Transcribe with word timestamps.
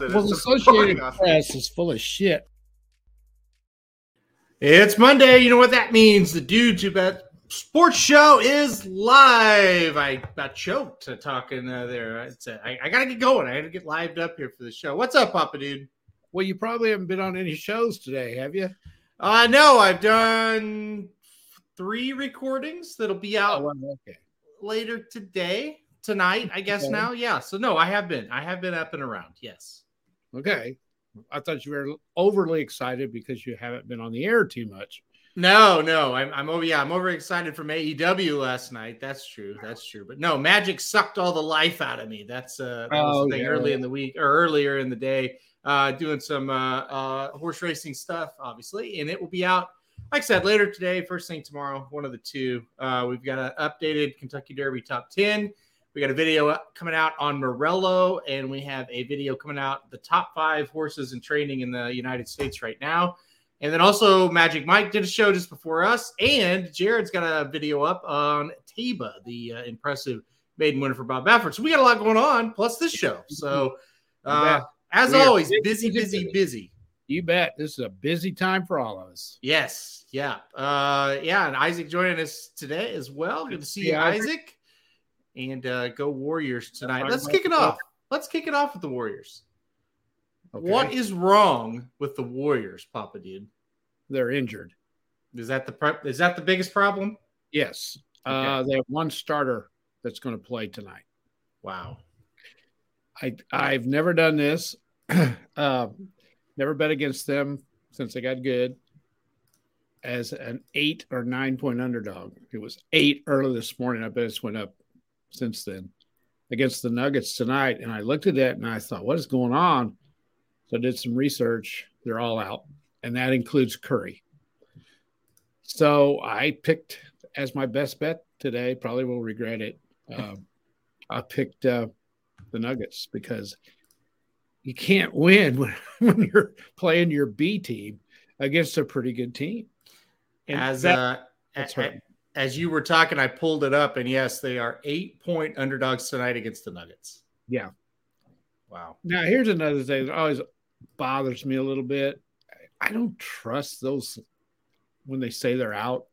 Well, 0.00 0.26
the 0.26 0.34
Associated 0.34 0.98
Press 1.16 1.54
is 1.54 1.68
full 1.68 1.92
of 1.92 2.00
shit. 2.00 2.48
It's 4.60 4.98
Monday. 4.98 5.38
You 5.38 5.50
know 5.50 5.56
what 5.56 5.70
that 5.72 5.92
means. 5.92 6.32
The 6.32 6.40
Dudes 6.40 6.82
Who 6.82 6.90
Bet 6.90 7.22
Sports 7.48 7.96
Show 7.96 8.40
is 8.40 8.86
live. 8.86 9.96
I 9.96 10.16
got 10.36 10.54
choked 10.54 11.08
talking 11.20 11.68
uh, 11.68 11.86
there. 11.86 12.24
It's, 12.24 12.48
uh, 12.48 12.58
I, 12.64 12.78
I 12.84 12.88
got 12.88 13.00
to 13.00 13.06
get 13.06 13.20
going. 13.20 13.46
I 13.46 13.56
got 13.56 13.62
to 13.62 13.70
get 13.70 13.86
lived 13.86 14.18
up 14.18 14.36
here 14.36 14.52
for 14.56 14.64
the 14.64 14.72
show. 14.72 14.96
What's 14.96 15.14
up, 15.14 15.32
Papa 15.32 15.58
Dude? 15.58 15.88
Well, 16.32 16.44
you 16.44 16.54
probably 16.56 16.90
haven't 16.90 17.06
been 17.06 17.20
on 17.20 17.36
any 17.36 17.54
shows 17.54 17.98
today, 17.98 18.36
have 18.36 18.54
you? 18.54 18.70
Uh, 19.20 19.46
no, 19.48 19.78
I've 19.78 20.00
done 20.00 21.08
three 21.76 22.12
recordings 22.12 22.96
that'll 22.96 23.14
be 23.16 23.38
out 23.38 23.60
Oh, 23.60 23.64
well, 23.66 23.98
okay. 24.08 24.18
later 24.60 24.98
today, 24.98 25.78
tonight, 26.02 26.50
I 26.52 26.60
guess 26.60 26.82
Okay. 26.84 26.90
now. 26.92 27.12
Yeah. 27.12 27.38
So, 27.38 27.56
no, 27.58 27.76
I 27.76 27.86
have 27.86 28.08
been. 28.08 28.28
I 28.32 28.42
have 28.42 28.60
been 28.60 28.74
up 28.74 28.94
and 28.94 29.02
around. 29.02 29.34
Yes. 29.40 29.82
Okay. 30.36 30.76
I 31.30 31.40
thought 31.40 31.64
you 31.64 31.72
were 31.72 31.94
overly 32.16 32.60
excited 32.60 33.12
because 33.12 33.46
you 33.46 33.56
haven't 33.58 33.86
been 33.86 34.00
on 34.00 34.10
the 34.12 34.24
air 34.24 34.44
too 34.44 34.66
much. 34.66 35.02
No, 35.36 35.80
no, 35.80 36.14
I'm, 36.14 36.32
I'm 36.32 36.48
over. 36.48 36.64
Yeah, 36.64 36.80
I'm 36.80 36.92
overexcited 36.92 37.56
from 37.56 37.68
AEW 37.68 38.38
last 38.40 38.70
night. 38.72 39.00
That's 39.00 39.28
true. 39.28 39.56
That's 39.62 39.84
true. 39.84 40.04
But 40.06 40.20
no, 40.20 40.38
Magic 40.38 40.80
sucked 40.80 41.18
all 41.18 41.32
the 41.32 41.42
life 41.42 41.80
out 41.80 41.98
of 41.98 42.08
me. 42.08 42.24
That's 42.28 42.60
uh, 42.60 42.86
that 42.90 43.02
was 43.02 43.16
Oh, 43.16 43.24
the 43.24 43.30
thing 43.32 43.42
yeah. 43.42 43.48
early 43.48 43.72
in 43.72 43.80
the 43.80 43.90
week 43.90 44.14
or 44.16 44.22
earlier 44.22 44.78
in 44.78 44.90
the 44.90 44.96
day. 44.96 45.38
Uh, 45.64 45.90
doing 45.92 46.20
some 46.20 46.50
uh, 46.50 46.80
uh, 46.82 47.30
horse 47.32 47.62
racing 47.62 47.94
stuff, 47.94 48.34
obviously, 48.38 49.00
and 49.00 49.08
it 49.10 49.20
will 49.20 49.28
be 49.30 49.44
out. 49.44 49.68
Like 50.12 50.22
I 50.22 50.24
said, 50.24 50.44
later 50.44 50.70
today, 50.70 51.04
first 51.04 51.26
thing 51.26 51.42
tomorrow, 51.42 51.86
one 51.90 52.04
of 52.04 52.12
the 52.12 52.18
two. 52.18 52.62
Uh, 52.78 53.06
we've 53.08 53.24
got 53.24 53.38
an 53.38 53.52
updated 53.58 54.18
Kentucky 54.18 54.54
Derby 54.54 54.82
top 54.82 55.10
ten. 55.10 55.52
We 55.94 56.00
got 56.00 56.10
a 56.10 56.14
video 56.14 56.58
coming 56.74 56.94
out 56.94 57.12
on 57.20 57.38
Morello, 57.38 58.18
and 58.26 58.50
we 58.50 58.60
have 58.62 58.88
a 58.90 59.04
video 59.04 59.36
coming 59.36 59.58
out 59.58 59.88
the 59.92 59.98
top 59.98 60.34
five 60.34 60.68
horses 60.70 61.12
in 61.12 61.20
training 61.20 61.60
in 61.60 61.70
the 61.70 61.94
United 61.94 62.26
States 62.26 62.62
right 62.62 62.76
now. 62.80 63.16
And 63.60 63.72
then 63.72 63.80
also 63.80 64.28
Magic 64.28 64.66
Mike 64.66 64.90
did 64.90 65.04
a 65.04 65.06
show 65.06 65.32
just 65.32 65.48
before 65.48 65.84
us, 65.84 66.12
and 66.18 66.72
Jared's 66.72 67.12
got 67.12 67.22
a 67.22 67.48
video 67.48 67.82
up 67.82 68.02
on 68.04 68.50
Taiba, 68.76 69.12
the 69.24 69.52
uh, 69.52 69.62
impressive 69.62 70.22
maiden 70.58 70.80
winner 70.80 70.94
for 70.94 71.04
Bob 71.04 71.26
Baffert. 71.26 71.54
So 71.54 71.62
we 71.62 71.70
got 71.70 71.78
a 71.78 71.82
lot 71.82 72.00
going 72.00 72.16
on, 72.16 72.52
plus 72.52 72.76
this 72.78 72.92
show. 72.92 73.22
So 73.28 73.76
uh, 74.24 74.62
as 74.90 75.12
We 75.12 75.18
always, 75.18 75.48
busy, 75.62 75.90
busy, 75.90 75.90
busy, 75.90 76.30
busy. 76.32 76.72
You 77.06 77.22
bet. 77.22 77.54
This 77.56 77.72
is 77.72 77.84
a 77.84 77.88
busy 77.88 78.32
time 78.32 78.66
for 78.66 78.80
all 78.80 78.98
of 78.98 79.10
us. 79.10 79.38
Yes, 79.42 80.06
yeah, 80.10 80.38
uh, 80.56 81.18
yeah. 81.22 81.46
And 81.46 81.54
Isaac 81.56 81.88
joining 81.88 82.18
us 82.18 82.48
today 82.56 82.94
as 82.94 83.10
well. 83.10 83.46
Good 83.46 83.60
to 83.60 83.66
see 83.66 83.82
you, 83.82 83.92
Yeah. 83.92 84.04
Isaac. 84.04 84.53
And 85.36 85.66
uh, 85.66 85.88
go 85.88 86.10
Warriors 86.10 86.70
tonight. 86.70 87.06
Let's 87.08 87.26
kick 87.26 87.44
it 87.44 87.52
off. 87.52 87.78
Let's 88.10 88.28
kick 88.28 88.46
it 88.46 88.54
off 88.54 88.74
with 88.74 88.82
the 88.82 88.88
Warriors. 88.88 89.42
Okay. 90.54 90.70
What 90.70 90.92
is 90.92 91.12
wrong 91.12 91.88
with 91.98 92.14
the 92.14 92.22
Warriors, 92.22 92.86
Papa 92.92 93.18
dude? 93.18 93.48
They're 94.08 94.30
injured. 94.30 94.72
Is 95.34 95.48
that 95.48 95.66
the 95.66 95.72
pro- 95.72 95.98
is 96.04 96.18
that 96.18 96.36
the 96.36 96.42
biggest 96.42 96.72
problem? 96.72 97.16
Yes. 97.50 97.98
Uh, 98.24 98.62
they 98.62 98.74
have 98.76 98.84
one 98.88 99.10
starter 99.10 99.68
that's 100.02 100.20
going 100.20 100.36
to 100.38 100.42
play 100.42 100.68
tonight. 100.68 101.02
Wow. 101.62 101.98
I 103.20 103.36
I've 103.52 103.86
never 103.86 104.14
done 104.14 104.36
this. 104.36 104.76
uh, 105.56 105.88
never 106.56 106.74
bet 106.74 106.90
against 106.90 107.26
them 107.26 107.58
since 107.90 108.14
they 108.14 108.20
got 108.20 108.42
good. 108.42 108.76
As 110.02 110.32
an 110.32 110.60
eight 110.74 111.06
or 111.10 111.24
nine 111.24 111.56
point 111.56 111.80
underdog, 111.80 112.36
it 112.52 112.58
was 112.58 112.78
eight 112.92 113.24
early 113.26 113.54
this 113.54 113.78
morning. 113.78 114.04
I 114.04 114.08
bet 114.08 114.24
it's 114.24 114.42
went 114.42 114.56
up 114.56 114.74
since 115.34 115.64
then 115.64 115.90
against 116.50 116.82
the 116.82 116.90
Nuggets 116.90 117.36
tonight. 117.36 117.80
And 117.80 117.92
I 117.92 118.00
looked 118.00 118.26
at 118.26 118.36
that 118.36 118.56
and 118.56 118.66
I 118.66 118.78
thought, 118.78 119.04
what 119.04 119.18
is 119.18 119.26
going 119.26 119.52
on? 119.52 119.96
So 120.68 120.76
I 120.76 120.80
did 120.80 120.98
some 120.98 121.14
research. 121.14 121.86
They're 122.04 122.20
all 122.20 122.38
out, 122.38 122.64
and 123.02 123.16
that 123.16 123.32
includes 123.32 123.76
Curry. 123.76 124.22
So 125.62 126.20
I 126.22 126.56
picked 126.62 126.98
as 127.36 127.54
my 127.54 127.66
best 127.66 127.98
bet 127.98 128.24
today. 128.38 128.74
Probably 128.74 129.04
will 129.04 129.20
regret 129.20 129.60
it. 129.60 129.78
Um, 130.14 130.46
I 131.08 131.22
picked 131.22 131.64
uh, 131.64 131.88
the 132.50 132.58
Nuggets 132.58 133.08
because 133.10 133.56
you 134.62 134.74
can't 134.74 135.14
win 135.14 135.56
when, 135.56 135.74
when 135.98 136.30
you're 136.32 136.52
playing 136.76 137.10
your 137.10 137.26
B 137.26 137.58
team 137.58 138.00
against 138.38 138.78
a 138.78 138.84
pretty 138.84 139.12
good 139.12 139.34
team. 139.34 139.66
And 140.48 140.60
as 140.60 140.82
that- 140.82 140.98
uh, 140.98 141.16
that's 141.54 141.76
right. 141.76 142.00
As 142.34 142.58
you 142.58 142.70
were 142.70 142.80
talking, 142.80 143.18
I 143.18 143.28
pulled 143.28 143.64
it 143.64 143.72
up, 143.72 143.96
and 143.96 144.08
yes, 144.08 144.40
they 144.40 144.58
are 144.58 144.80
eight 144.84 145.20
point 145.22 145.58
underdogs 145.58 146.08
tonight 146.08 146.36
against 146.36 146.64
the 146.64 146.70
Nuggets. 146.70 147.22
Yeah. 147.48 147.70
Wow. 148.68 148.96
now 149.04 149.22
here's 149.22 149.46
another 149.46 149.84
thing 149.84 150.06
that 150.06 150.14
always 150.14 150.40
bothers 150.96 151.46
me 151.46 151.56
a 151.56 151.62
little 151.62 151.84
bit. 151.84 152.20
I 152.80 152.90
don't 152.90 153.16
trust 153.18 153.80
those 153.80 154.18
when 155.06 155.20
they 155.20 155.30
say 155.30 155.54
they're 155.54 155.72
out. 155.72 156.06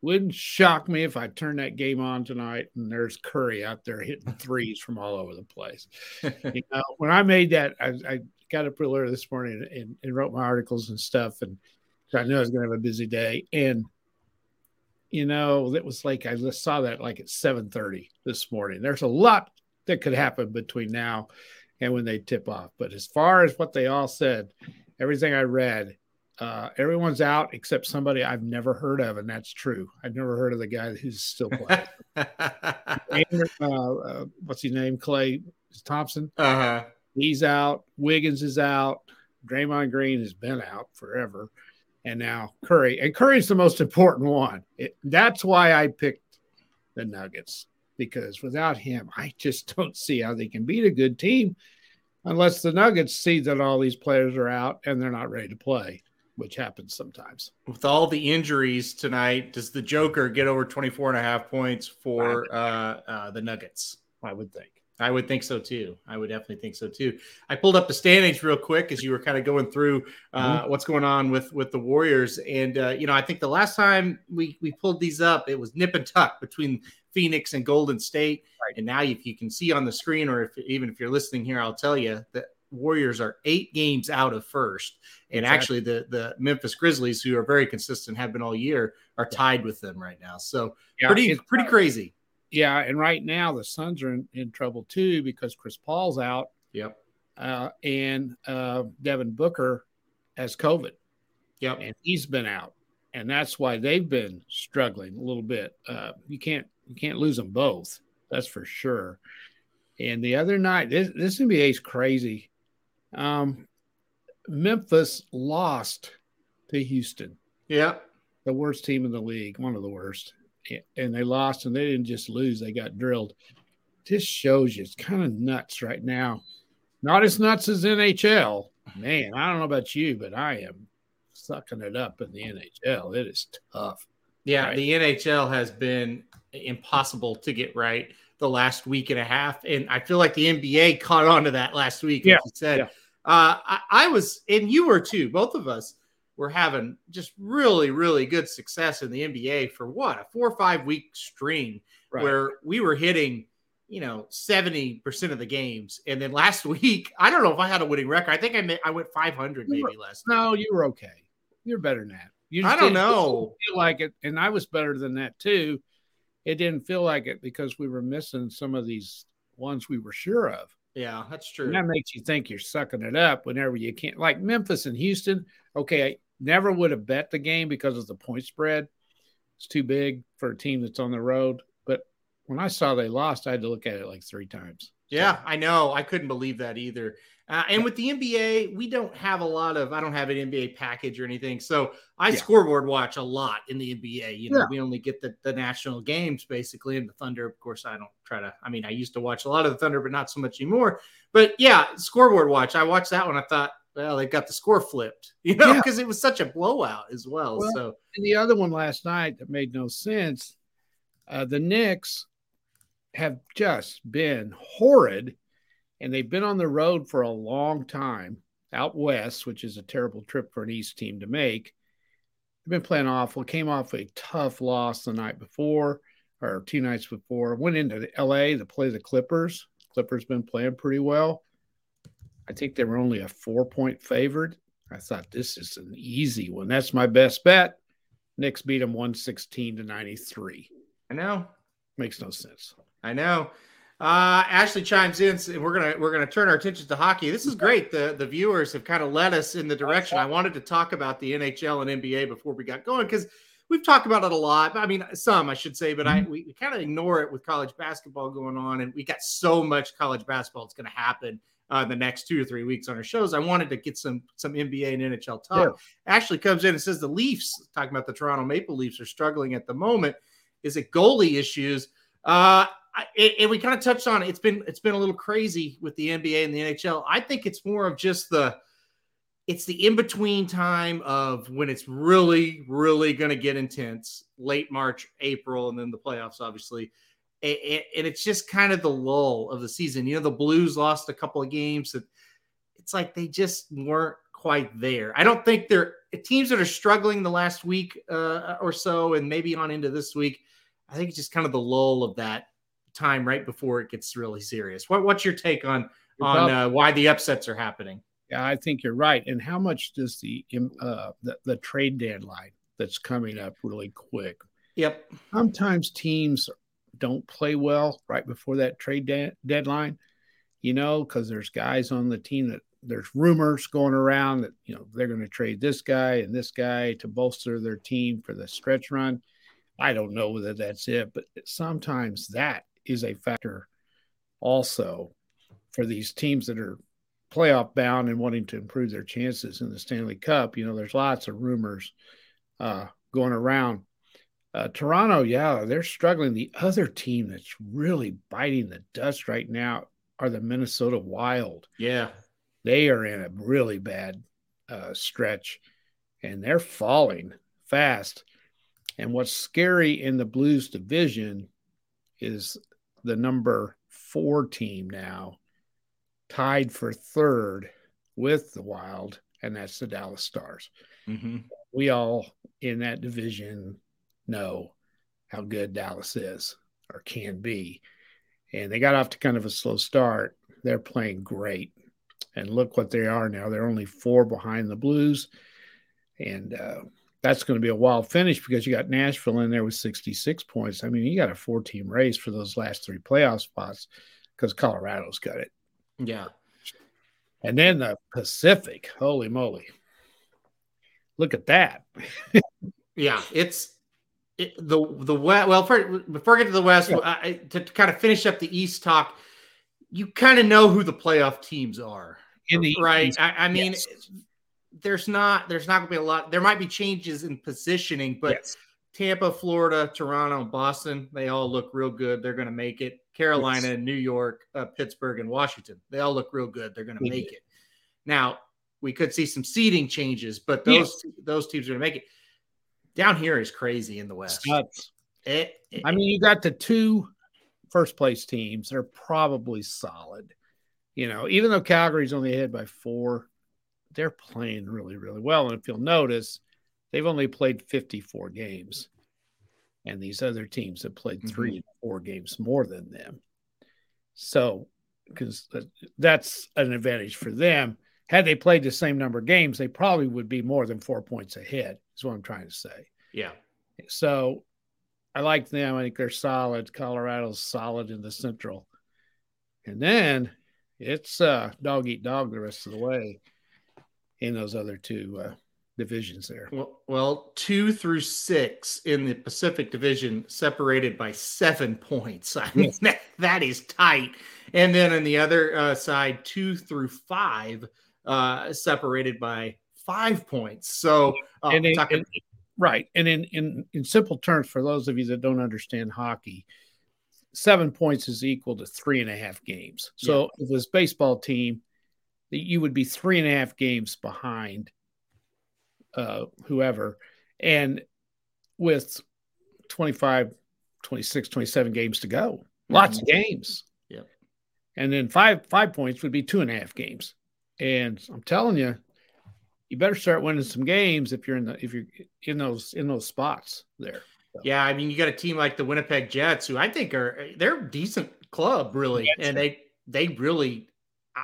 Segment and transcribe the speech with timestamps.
[0.00, 4.00] Wouldn't shock me if I turn that game on tonight and there's Curry out there
[4.00, 5.86] hitting threes from all over the place.
[6.22, 8.18] you know, when I made that, I, I
[8.50, 11.58] got up real early this morning and, and wrote my articles and stuff, and
[12.14, 13.46] I knew I was going to have a busy day.
[13.52, 13.84] And
[15.10, 18.82] you know, that was like I just saw that like at seven thirty this morning.
[18.82, 19.50] There's a lot
[19.86, 21.28] that could happen between now
[21.80, 22.70] and when they tip off.
[22.78, 24.52] But as far as what they all said,
[25.00, 25.96] everything I read,
[26.38, 29.88] uh, everyone's out except somebody I've never heard of, and that's true.
[30.04, 31.86] I've never heard of the guy who's still playing.
[33.10, 34.98] Andrew, uh, uh, what's his name?
[34.98, 35.42] Klay
[35.84, 36.30] Thompson.
[36.36, 36.84] uh-huh.
[37.14, 37.84] He's out.
[37.96, 39.00] Wiggins is out.
[39.50, 41.50] Draymond Green has been out forever.
[42.08, 43.00] And now Curry.
[43.00, 44.64] And Curry's the most important one.
[44.78, 46.38] It, that's why I picked
[46.94, 47.66] the Nuggets
[47.98, 51.54] because without him, I just don't see how they can beat a good team
[52.24, 55.56] unless the Nuggets see that all these players are out and they're not ready to
[55.56, 56.02] play,
[56.36, 57.52] which happens sometimes.
[57.66, 61.86] With all the injuries tonight, does the Joker get over 24 and a half points
[61.86, 63.98] for uh, uh, the Nuggets?
[64.22, 64.77] I would think.
[65.00, 65.96] I would think so too.
[66.06, 67.18] I would definitely think so too.
[67.48, 70.64] I pulled up the standings real quick as you were kind of going through uh,
[70.64, 73.76] what's going on with with the Warriors, and uh, you know, I think the last
[73.76, 78.00] time we we pulled these up, it was nip and tuck between Phoenix and Golden
[78.00, 78.42] State.
[78.60, 78.76] Right.
[78.76, 81.44] And now, if you can see on the screen, or if even if you're listening
[81.44, 84.98] here, I'll tell you that Warriors are eight games out of first,
[85.30, 85.56] and Exactly.
[85.56, 89.64] actually the the Memphis Grizzlies, who are very consistent, have been all year, are tied
[89.64, 90.38] with them right now.
[90.38, 92.14] So pretty pretty crazy.
[92.50, 96.48] Yeah, and right now the Suns are in, in trouble too because Chris Paul's out
[96.72, 96.96] Yep.
[97.36, 99.84] uh, and uh, Devin Booker
[100.36, 100.92] has COVID.
[101.60, 101.78] Yep.
[101.80, 102.74] and he's been out,
[103.12, 105.76] and that's why they've been struggling a little bit.
[105.88, 107.98] Uh, you can't you can't lose them both,
[108.30, 109.18] that's for sure.
[110.00, 112.50] And the other night, this this NBA is crazy.
[113.12, 113.66] Um,
[114.46, 116.12] Memphis lost
[116.70, 117.36] to Houston.
[117.66, 117.96] Yeah.
[118.44, 120.32] The worst team in the league, one of the worst.
[120.96, 123.34] And they lost, and they didn't just lose, they got drilled.
[124.08, 126.42] This shows you it's kind of nuts right now.
[127.02, 128.68] Not as nuts as NHL.
[128.96, 130.86] Man, I don't know about you, but I am
[131.34, 133.16] sucking it up in the NHL.
[133.16, 134.06] It is tough.
[134.44, 134.76] Yeah, right?
[134.76, 139.64] the NHL has been impossible to get right the last week and a half.
[139.64, 142.38] And I feel like the NBA caught on to that last week, yeah.
[142.44, 142.78] you said.
[142.78, 142.84] Yeah.
[143.24, 145.94] Uh, I, I, was, and you were too, both of us
[146.38, 150.56] were having just really, really good success in the NBA for what, a four or
[150.56, 152.24] five week string right.
[152.24, 153.44] where we were hitting,
[153.88, 156.00] you know, 70% of the games.
[156.06, 158.30] And then last week, I don't know if I had a winning record.
[158.30, 161.24] I think I, made, I went 500 maybe were, last No, you were okay.
[161.64, 162.30] You're better than that.
[162.48, 163.54] You I don't know.
[163.66, 165.82] Feel like it, and I was better than that too
[166.48, 169.26] it didn't feel like it because we were missing some of these
[169.58, 170.74] ones we were sure of.
[170.94, 171.66] Yeah, that's true.
[171.66, 174.18] And that makes you think you're sucking it up whenever you can't.
[174.18, 175.44] Like Memphis and Houston.
[175.76, 178.88] Okay, I never would have bet the game because of the point spread.
[179.56, 181.62] It's too big for a team that's on the road.
[181.86, 182.02] But
[182.46, 184.92] when I saw they lost, I had to look at it like three times.
[185.10, 185.42] Yeah, so.
[185.46, 185.92] I know.
[185.92, 187.16] I couldn't believe that either.
[187.50, 189.92] Uh, and with the NBA, we don't have a lot of.
[189.94, 192.36] I don't have an NBA package or anything, so I yeah.
[192.36, 194.38] scoreboard watch a lot in the NBA.
[194.38, 194.66] You know, yeah.
[194.68, 197.46] we only get the, the national games basically, and the Thunder.
[197.46, 198.52] Of course, I don't try to.
[198.62, 200.60] I mean, I used to watch a lot of the Thunder, but not so much
[200.60, 201.00] anymore.
[201.32, 202.74] But yeah, scoreboard watch.
[202.74, 203.36] I watched that one.
[203.38, 206.04] I thought, well, they got the score flipped, you know, because yeah.
[206.04, 207.58] it was such a blowout as well.
[207.58, 207.72] well.
[207.74, 210.56] So, and the other one last night that made no sense.
[211.26, 212.26] Uh, the Knicks
[213.14, 215.34] have just been horrid
[216.00, 218.36] and they've been on the road for a long time
[218.72, 221.74] out west, which is a terrible trip for an East team to make.
[222.64, 223.42] They've been playing awful.
[223.42, 226.00] Came off a tough loss the night before
[226.40, 227.56] or two nights before.
[227.56, 229.66] Went into LA to play the Clippers.
[229.92, 231.42] Clippers been playing pretty well.
[232.48, 234.56] I think they were only a four point favorite.
[234.90, 236.66] I thought this is an easy one.
[236.66, 237.78] That's my best bet.
[238.38, 240.70] Knicks beat them 116 to 93.
[241.10, 241.46] I know.
[241.98, 242.74] Makes no sense.
[243.02, 243.50] I know.
[244.00, 247.30] Uh, Ashley chimes in, and we're gonna we're gonna turn our attention to hockey.
[247.30, 247.90] This is great.
[247.90, 250.18] The the viewers have kind of led us in the direction.
[250.18, 253.26] I wanted to talk about the NHL and NBA before we got going because
[253.68, 254.76] we've talked about it a lot.
[254.76, 256.30] I mean, some I should say, but I mm-hmm.
[256.30, 259.64] we, we kind of ignore it with college basketball going on, and we got so
[259.64, 261.40] much college basketball that's going to happen
[261.70, 263.34] uh, the next two or three weeks on our shows.
[263.34, 265.78] I wanted to get some some NBA and NHL talk.
[266.06, 266.14] Yeah.
[266.14, 269.54] Ashley comes in and says the Leafs, talking about the Toronto Maple Leafs, are struggling
[269.54, 270.16] at the moment.
[270.62, 271.88] Is it goalie issues?
[272.24, 272.66] Uh,
[273.38, 274.28] and we kind of touched on it.
[274.28, 277.04] It's been it's been a little crazy with the NBA and the NHL.
[277.08, 278.56] I think it's more of just the
[279.46, 284.72] it's the in between time of when it's really really going to get intense, late
[284.72, 286.90] March, April, and then the playoffs, obviously.
[287.42, 290.06] And it's just kind of the lull of the season.
[290.06, 292.04] You know, the Blues lost a couple of games that
[292.76, 295.12] it's like they just weren't quite there.
[295.16, 295.94] I don't think they're
[296.24, 300.14] teams that are struggling the last week uh, or so, and maybe on into this
[300.14, 300.40] week.
[300.88, 302.46] I think it's just kind of the lull of that
[302.94, 304.88] time right before it gets really serious.
[304.88, 308.00] What, what's your take on on uh, why the upsets are happening?
[308.30, 309.22] Yeah, I think you're right.
[309.26, 310.44] And how much does the
[310.80, 314.38] uh, the, the trade deadline that's coming up really quick?
[314.76, 315.12] Yep.
[315.32, 316.48] Sometimes teams
[316.98, 319.98] don't play well right before that trade de- deadline,
[320.62, 324.74] you know, because there's guys on the team that there's rumors going around that you
[324.74, 328.34] know they're going to trade this guy and this guy to bolster their team for
[328.34, 329.20] the stretch run.
[329.78, 333.68] I don't know whether that's it, but sometimes that is a factor
[334.40, 335.12] also
[335.72, 336.78] for these teams that are
[337.32, 340.56] playoff bound and wanting to improve their chances in the Stanley Cup.
[340.56, 341.92] You know, there's lots of rumors
[342.58, 343.82] uh, going around.
[344.54, 346.34] Uh, Toronto, yeah, they're struggling.
[346.34, 349.86] The other team that's really biting the dust right now
[350.18, 351.68] are the Minnesota Wild.
[351.78, 352.08] Yeah.
[352.64, 354.22] They are in a really bad
[354.68, 355.60] uh, stretch
[356.22, 357.32] and they're falling
[357.66, 358.24] fast.
[358.96, 361.48] And what's scary in the Blues division
[362.20, 362.56] is
[363.04, 365.38] the number four team now,
[366.28, 367.70] tied for third
[368.16, 370.70] with the Wild, and that's the Dallas Stars.
[371.08, 371.38] Mm-hmm.
[371.72, 372.26] We all
[372.60, 373.76] in that division
[374.28, 374.72] know
[375.28, 376.56] how good Dallas is
[376.92, 377.82] or can be.
[378.52, 380.36] And they got off to kind of a slow start.
[380.64, 381.72] They're playing great.
[382.34, 383.48] And look what they are now.
[383.48, 385.28] They're only four behind the Blues.
[386.18, 386.82] And uh,
[387.22, 390.44] that's going to be a wild finish because you got Nashville in there with 66
[390.44, 390.84] points.
[390.84, 393.88] I mean, you got a four team race for those last three playoff spots
[394.36, 395.50] because Colorado's got it.
[395.98, 396.26] Yeah.
[397.42, 399.66] And then the Pacific, holy moly.
[401.18, 401.82] Look at that.
[402.96, 403.76] yeah, it's
[404.38, 405.48] it, the the west.
[405.48, 406.98] Well, for, before I get to the West, yeah.
[407.02, 409.18] I, to, to kind of finish up the East talk,
[409.90, 412.18] you kind of know who the playoff teams are
[412.48, 413.08] in the right.
[413.08, 413.86] East, I, I mean, yes.
[414.80, 416.30] there's not there's not gonna be a lot.
[416.30, 418.56] There might be changes in positioning, but Yes.
[418.94, 422.22] Tampa, Florida, Toronto, Boston, they all look real good.
[422.22, 423.00] They're gonna make it.
[423.14, 426.74] Carolina, New York, uh, Pittsburgh, and Washington, they all look real good.
[426.74, 427.34] They're gonna make do.
[427.34, 427.42] it.
[428.06, 428.38] Now
[428.80, 432.04] we could see some seeding changes, but those those teams are gonna make it.
[432.98, 434.42] Down here is crazy in the West.
[434.44, 434.90] Nuts.
[435.24, 437.08] It- it- I mean, you got the two
[437.70, 438.70] first place teams.
[438.70, 440.34] They're probably solid.
[440.96, 443.30] You know, even though Calgary's only ahead by four,
[443.92, 445.48] they're playing really, really well.
[445.48, 446.40] And if you'll notice,
[446.90, 448.88] they've only played 54 games.
[449.86, 451.28] And these other teams have played mm-hmm.
[451.28, 453.20] 3 and four games more than them.
[454.14, 454.66] So,
[455.06, 455.48] because
[455.98, 457.78] that's an advantage for them.
[458.08, 461.02] Had they played the same number of games, they probably would be more than four
[461.02, 462.86] points ahead, is what I'm trying to say.
[463.12, 463.30] yeah.
[463.88, 464.42] So
[465.14, 465.76] I like them.
[465.76, 466.72] I think they're solid.
[466.72, 468.66] Colorado's solid in the central.
[469.66, 470.30] And then
[470.80, 473.20] it's uh, dog eat dog the rest of the way
[474.20, 475.34] in those other two uh,
[475.76, 476.48] divisions there.
[476.50, 482.36] Well, well, two through six in the Pacific Division separated by seven points.
[482.36, 482.78] I mean, Yes.
[482.80, 484.10] that, that is tight.
[484.54, 487.64] And then on the other uh, side, two through five
[488.08, 490.74] uh, separated by five points.
[490.74, 492.06] So, uh, and, in- and-
[492.56, 492.86] right.
[492.94, 496.44] And in, in, in simple terms, for those of you that don't understand hockey,
[497.34, 499.92] seven points is equal to three and a half games.
[499.96, 501.60] So if this baseball team,
[502.30, 504.70] you would be three and a half games behind
[505.94, 506.98] uh, whoever.
[507.38, 507.82] And
[508.56, 509.00] with
[509.68, 510.32] 25,
[510.82, 513.64] 26, 27 games to go, lots of games.
[513.88, 514.06] Yep.
[514.76, 517.14] And then five five points would be two and a half games.
[517.60, 518.76] And I'm telling you,
[519.68, 521.84] you better start winning some games if you're in the if you're
[522.22, 524.00] in those in those spots there.
[524.42, 527.28] yeah, I mean, you got a team like the Winnipeg Jets, who I think are
[527.36, 530.68] they're a decent club, really, and they they really.